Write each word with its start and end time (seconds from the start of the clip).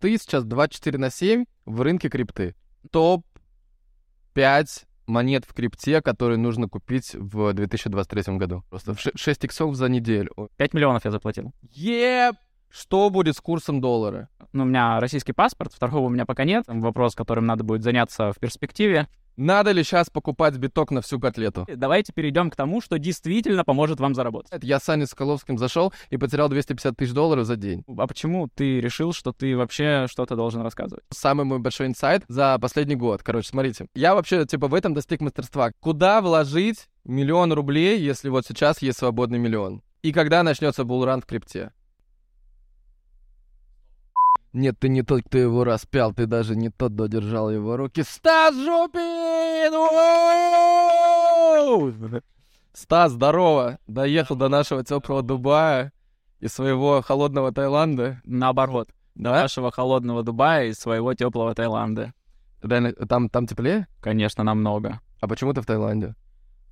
ты 0.00 0.16
сейчас 0.18 0.44
24 0.44 0.98
на 0.98 1.10
7 1.10 1.44
в 1.64 1.80
рынке 1.80 2.08
крипты. 2.08 2.54
Топ-5 2.90 4.66
монет 5.06 5.44
в 5.44 5.54
крипте, 5.54 6.00
которые 6.02 6.38
нужно 6.38 6.68
купить 6.68 7.14
в 7.14 7.52
2023 7.52 8.36
году. 8.36 8.64
Просто 8.70 8.94
6 8.96 9.44
иксов 9.44 9.74
за 9.74 9.88
неделю. 9.88 10.50
5 10.56 10.74
миллионов 10.74 11.04
я 11.04 11.10
заплатил. 11.10 11.52
Еп! 11.72 12.36
Что 12.70 13.10
будет 13.10 13.36
с 13.36 13.40
курсом 13.40 13.80
доллара? 13.80 14.28
Ну, 14.52 14.64
у 14.64 14.66
меня 14.66 15.00
российский 15.00 15.32
паспорт, 15.32 15.72
второго 15.72 16.06
у 16.06 16.10
меня 16.10 16.26
пока 16.26 16.44
нет. 16.44 16.64
Вопрос, 16.66 17.14
которым 17.14 17.46
надо 17.46 17.64
будет 17.64 17.82
заняться 17.82 18.32
в 18.32 18.38
перспективе. 18.38 19.08
Надо 19.38 19.70
ли 19.70 19.84
сейчас 19.84 20.10
покупать 20.10 20.56
биток 20.56 20.90
на 20.90 21.00
всю 21.00 21.20
котлету? 21.20 21.64
Давайте 21.72 22.12
перейдем 22.12 22.50
к 22.50 22.56
тому, 22.56 22.80
что 22.80 22.98
действительно 22.98 23.62
поможет 23.62 24.00
вам 24.00 24.12
заработать. 24.12 24.64
Я 24.64 24.80
с 24.80 24.88
Аней 24.88 25.06
Соколовским 25.06 25.58
зашел 25.58 25.92
и 26.10 26.16
потерял 26.16 26.48
250 26.48 26.96
тысяч 26.96 27.12
долларов 27.12 27.46
за 27.46 27.54
день. 27.54 27.84
А 27.96 28.08
почему 28.08 28.48
ты 28.52 28.80
решил, 28.80 29.12
что 29.12 29.32
ты 29.32 29.56
вообще 29.56 30.06
что-то 30.10 30.34
должен 30.34 30.62
рассказывать? 30.62 31.04
Самый 31.10 31.44
мой 31.44 31.60
большой 31.60 31.86
инсайт 31.86 32.24
за 32.26 32.58
последний 32.58 32.96
год. 32.96 33.22
Короче, 33.22 33.48
смотрите. 33.48 33.86
Я 33.94 34.16
вообще, 34.16 34.44
типа, 34.44 34.66
в 34.66 34.74
этом 34.74 34.92
достиг 34.92 35.20
мастерства. 35.20 35.70
Куда 35.78 36.20
вложить 36.20 36.88
миллион 37.04 37.52
рублей, 37.52 38.00
если 38.00 38.30
вот 38.30 38.44
сейчас 38.44 38.82
есть 38.82 38.98
свободный 38.98 39.38
миллион? 39.38 39.82
И 40.02 40.12
когда 40.12 40.42
начнется 40.42 40.82
булран 40.82 41.20
в 41.20 41.26
крипте? 41.26 41.70
Нет, 44.52 44.78
ты 44.78 44.88
не 44.88 45.02
тот, 45.02 45.22
кто 45.24 45.38
его 45.38 45.64
распял, 45.64 46.12
ты 46.14 46.26
даже 46.26 46.56
не 46.56 46.70
тот, 46.70 46.94
кто 46.94 47.06
держал 47.06 47.50
его 47.50 47.76
руки. 47.76 48.02
Стас 48.02 48.54
Жупин! 48.54 49.72
Стас, 52.72 53.12
здорово! 53.12 53.78
Доехал 53.86 54.36
до 54.36 54.48
нашего 54.48 54.84
теплого 54.84 55.22
Дубая 55.22 55.92
и 56.40 56.48
своего 56.48 57.02
холодного 57.02 57.52
Таиланда. 57.52 58.20
Наоборот. 58.24 58.88
До 59.14 59.30
нашего 59.30 59.70
холодного 59.70 60.22
Дубая 60.22 60.68
и 60.68 60.72
своего 60.72 61.12
теплого 61.12 61.54
Таиланда. 61.54 62.14
Реально, 62.62 62.92
там, 62.92 63.28
там 63.28 63.46
теплее? 63.46 63.86
Конечно, 64.00 64.44
намного. 64.44 65.00
А 65.20 65.28
почему 65.28 65.52
ты 65.52 65.60
в 65.60 65.66
Таиланде? 65.66 66.14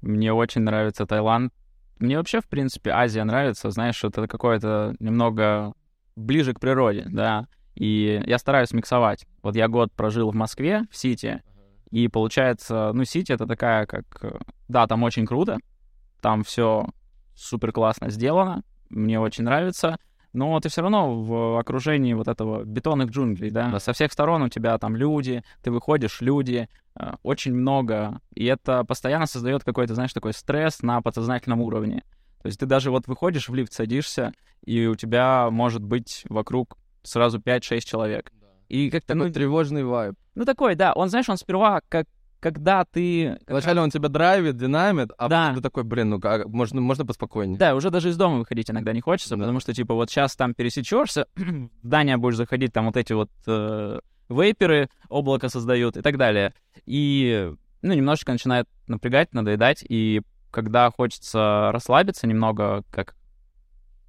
Мне 0.01 0.33
очень 0.33 0.63
нравится 0.63 1.07
Таиланд. 1.07 1.53
Мне 1.99 2.17
вообще, 2.19 2.41
в 2.41 2.49
принципе, 2.49 2.91
Азия 2.91 3.25
нравится. 3.25 3.71
Знаешь, 3.71 4.03
это 4.05 4.27
какое-то 4.29 4.95
немного 5.01 5.73
ближе 6.15 6.55
к 6.55 6.61
природе, 6.61 7.05
да. 7.07 7.47
И 7.77 8.23
я 8.27 8.39
стараюсь 8.39 8.73
миксовать. 8.73 9.27
Вот 9.43 9.55
я 9.55 9.69
год 9.69 9.93
прожил 9.93 10.31
в 10.31 10.35
Москве, 10.35 10.83
в 10.91 10.97
Сити, 10.97 11.43
и 11.91 12.09
получается, 12.09 12.91
ну, 12.93 13.05
Сити 13.05 13.33
это 13.33 13.47
такая, 13.47 13.87
как... 13.87 14.05
э, 14.23 14.39
Да, 14.69 14.87
там 14.87 15.03
очень 15.03 15.27
круто, 15.27 15.59
там 16.21 16.43
все 16.43 16.87
супер 17.35 17.73
классно 17.73 18.11
сделано, 18.11 18.63
мне 18.89 19.21
очень 19.21 19.45
нравится, 19.45 19.99
но 20.33 20.59
ты 20.61 20.69
все 20.69 20.83
равно 20.83 21.23
в 21.23 21.59
окружении 21.59 22.15
вот 22.15 22.29
этого 22.29 22.65
бетонных 22.65 23.11
джунглей, 23.11 23.51
да, 23.51 23.79
со 23.79 23.93
всех 23.93 24.13
сторон 24.13 24.43
у 24.43 24.49
тебя 24.49 24.77
там 24.79 24.97
люди, 24.97 25.45
ты 25.63 25.71
выходишь, 25.71 26.21
люди, 26.21 26.69
э, 26.99 27.13
очень 27.23 27.55
много, 27.55 28.21
и 28.35 28.47
это 28.47 28.85
постоянно 28.85 29.27
создает 29.27 29.65
какой-то, 29.65 29.95
знаешь, 29.95 30.13
такой 30.13 30.33
стресс 30.33 30.83
на 30.83 31.01
подсознательном 31.03 31.61
уровне. 31.61 32.03
То 32.43 32.49
есть 32.49 32.59
ты 32.61 32.67
даже 32.67 32.91
вот 32.91 33.07
выходишь 33.07 33.49
в 33.49 33.55
лифт, 33.55 33.73
садишься, 33.73 34.33
и 34.65 34.87
у 34.87 34.95
тебя 34.95 35.51
может 35.51 35.83
быть 35.83 36.25
вокруг 36.29 36.77
сразу 37.07 37.39
5-6 37.39 37.81
человек. 37.81 38.33
И 38.69 38.91
как-то, 38.91 39.15
Такой 39.15 39.29
ну, 39.29 39.33
тревожный 39.33 39.85
вайб. 39.85 40.15
ну 40.35 40.45
такой, 40.45 40.75
да, 40.75 40.93
он, 40.93 41.09
знаешь, 41.09 41.29
он 41.29 41.37
сперва, 41.37 41.81
как, 41.89 42.07
когда 42.41 42.85
ты... 42.85 43.39
Вначале 43.47 43.81
он 43.81 43.91
тебя 43.91 44.09
драйвит, 44.09 44.57
динамит, 44.57 45.11
а 45.19 45.29
Да. 45.29 45.55
ты 45.55 45.61
такой, 45.61 45.85
блин, 45.85 46.11
ну 46.11 46.21
как, 46.21 46.47
можно, 46.49 46.81
можно 46.81 47.07
поспокойнее. 47.07 47.59
Да, 47.59 47.75
уже 47.77 47.91
даже 47.91 48.09
из 48.11 48.17
дома 48.17 48.39
выходить 48.39 48.71
иногда 48.71 48.93
не 48.93 49.01
хочется, 49.01 49.37
Да. 49.37 49.43
потому 49.43 49.61
что, 49.61 49.73
типа, 49.73 49.95
вот 49.95 50.11
сейчас 50.11 50.35
там 50.37 50.53
пересечешься, 50.55 51.27
в 51.37 51.69
здание 51.87 52.17
будешь 52.17 52.37
заходить, 52.37 52.73
там 52.73 52.87
вот 52.87 52.97
эти 52.97 53.13
вот 53.13 53.31
э, 53.47 54.01
вейперы 54.29 54.89
облако 55.09 55.49
создают 55.49 55.97
и 55.97 56.03
так 56.03 56.17
далее. 56.19 56.53
И, 56.87 57.53
ну, 57.83 57.93
немножечко 57.95 58.33
начинает 58.33 58.69
напрягать, 58.89 59.33
надоедать, 59.33 59.85
и 59.89 60.23
когда 60.51 60.91
хочется 60.91 61.71
расслабиться 61.73 62.27
немного, 62.27 62.83
как 62.91 63.15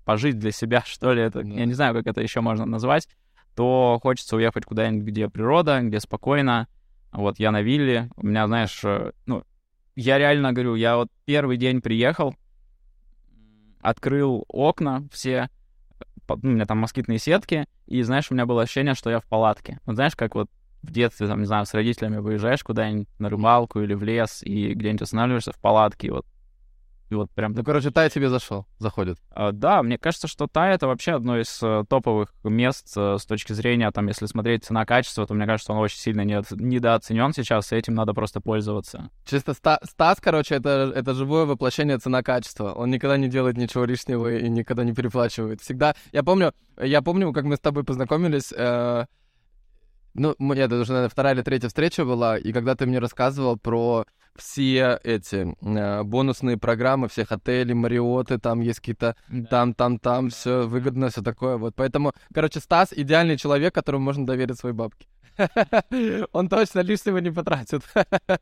пожить 0.08 0.40
для 0.40 0.52
себя, 0.54 0.82
что 0.86 1.14
ли, 1.14 1.22
это, 1.22 1.44
Да. 1.44 1.50
я 1.50 1.66
не 1.66 1.74
знаю, 1.74 1.94
как 1.94 2.08
это 2.08 2.22
еще 2.22 2.40
можно 2.40 2.66
назвать, 2.66 3.10
то 3.56 4.00
хочется 4.02 4.38
уехать 4.38 4.64
куда-нибудь, 4.64 5.06
где 5.06 5.28
природа, 5.28 5.82
где 5.82 6.00
спокойно. 6.00 6.68
Вот 7.12 7.40
я 7.40 7.52
на 7.52 7.62
вилле, 7.62 8.10
у 8.16 8.26
меня, 8.26 8.48
знаешь, 8.48 8.80
э, 8.86 9.12
ну, 9.26 9.44
я 9.96 10.18
реально 10.18 10.54
говорю, 10.54 10.76
я 10.76 10.96
вот 10.96 11.10
первый 11.26 11.58
день 11.58 11.82
приехал, 11.82 12.36
открыл 13.82 14.46
окна 14.48 15.08
все, 15.12 15.50
ну, 16.30 16.38
у 16.42 16.48
меня 16.48 16.66
там 16.66 16.78
москитные 16.78 17.20
сетки, 17.20 17.66
и, 17.86 18.02
знаешь, 18.04 18.28
у 18.30 18.34
меня 18.34 18.46
было 18.46 18.62
ощущение, 18.62 18.94
что 18.94 19.10
я 19.10 19.20
в 19.20 19.26
палатке. 19.26 19.80
Вот 19.86 19.96
знаешь, 19.96 20.16
как 20.16 20.36
вот 20.36 20.50
в 20.84 20.92
детстве, 20.92 21.28
там, 21.28 21.40
не 21.42 21.48
знаю, 21.48 21.66
с 21.66 21.74
родителями 21.74 22.18
выезжаешь 22.18 22.64
куда-нибудь 22.64 23.10
на 23.20 23.30
рыбалку 23.30 23.82
или 23.82 23.94
в 23.94 24.04
лес, 24.04 24.42
и 24.44 24.74
где-нибудь 24.74 25.02
останавливаешься 25.02 25.52
в 25.52 25.60
палатке, 25.60 26.08
и 26.08 26.12
вот, 26.12 26.26
и 27.10 27.16
вот 27.16 27.32
прям 27.32 27.54
Ну, 27.54 27.64
короче, 27.64 27.90
Тай 27.92 28.10
тебе 28.10 28.30
зашел, 28.30 28.66
заходит. 28.80 29.18
а, 29.32 29.52
Да, 29.52 29.82
мне 29.84 29.98
кажется, 29.98 30.28
что 30.28 30.48
Тай 30.48 30.74
это 30.76 30.88
вообще 30.88 31.14
одно 31.14 31.40
из 31.40 31.60
э, 31.64 31.84
топовых 31.90 32.34
мест 32.44 32.94
э, 32.98 33.18
с 33.18 33.26
точки 33.26 33.54
зрения, 33.54 33.90
там, 33.92 34.08
если 34.08 34.26
смотреть 34.26 34.66
цена-качество, 34.66 35.26
то 35.26 35.34
мне 35.34 35.46
кажется, 35.46 35.72
он 35.72 35.80
очень 35.80 36.00
сильно 36.00 36.22
недо- 36.22 36.46
недооценен 36.56 37.34
сейчас, 37.34 37.72
и 37.72 37.76
этим 37.76 37.94
надо 37.94 38.14
просто 38.14 38.42
пользоваться. 38.42 39.10
Чисто 39.26 39.54
Ста- 39.54 39.80
Стас, 39.84 40.20
короче, 40.20 40.56
это, 40.56 40.92
это 40.96 41.14
живое 41.14 41.46
воплощение 41.46 41.98
цена-качества. 41.98 42.74
Он 42.74 42.90
никогда 42.92 43.18
не 43.18 43.30
делает 43.30 43.58
ничего 43.58 43.86
лишнего 43.86 44.34
и 44.36 44.50
никогда 44.50 44.84
не 44.84 44.94
переплачивает. 44.94 45.62
Всегда... 45.62 45.96
Я 46.12 46.24
помню, 46.24 46.54
я 46.82 47.02
помню, 47.02 47.32
как 47.34 47.46
мы 47.46 47.56
с 47.56 47.60
тобой 47.60 47.84
познакомились... 47.84 48.52
э, 48.56 49.06
Ну, 50.14 50.36
это 50.54 50.80
уже, 50.80 50.92
наверное, 50.94 51.10
вторая 51.10 51.36
или 51.36 51.42
третья 51.44 51.68
встреча 51.68 52.04
была, 52.04 52.38
и 52.38 52.52
когда 52.52 52.76
ты 52.76 52.86
мне 52.86 53.00
рассказывал 53.00 53.56
про 53.58 54.06
все 54.38 55.00
эти 55.04 55.56
э, 55.62 56.04
бонусные 56.04 56.58
программы, 56.58 57.08
всех 57.08 57.32
отелей, 57.32 57.74
Мариоты, 57.74 58.38
там 58.38 58.62
есть 58.62 58.80
какие-то 58.80 59.16
там, 59.50 59.74
там, 59.74 60.00
там, 60.00 60.30
все 60.30 60.68
выгодно, 60.68 61.10
все 61.10 61.22
такое. 61.22 61.58
Вот 61.58 61.76
поэтому, 61.76 62.14
короче, 62.34 62.60
Стас 62.60 62.94
идеальный 62.94 63.38
человек, 63.38 63.74
которому 63.74 64.06
можно 64.06 64.26
доверить 64.26 64.58
свои 64.58 64.74
бабки. 64.74 65.08
Он 66.34 66.50
точно 66.50 66.80
лишнего 66.82 67.18
не 67.20 67.32
потратит. 67.32 67.84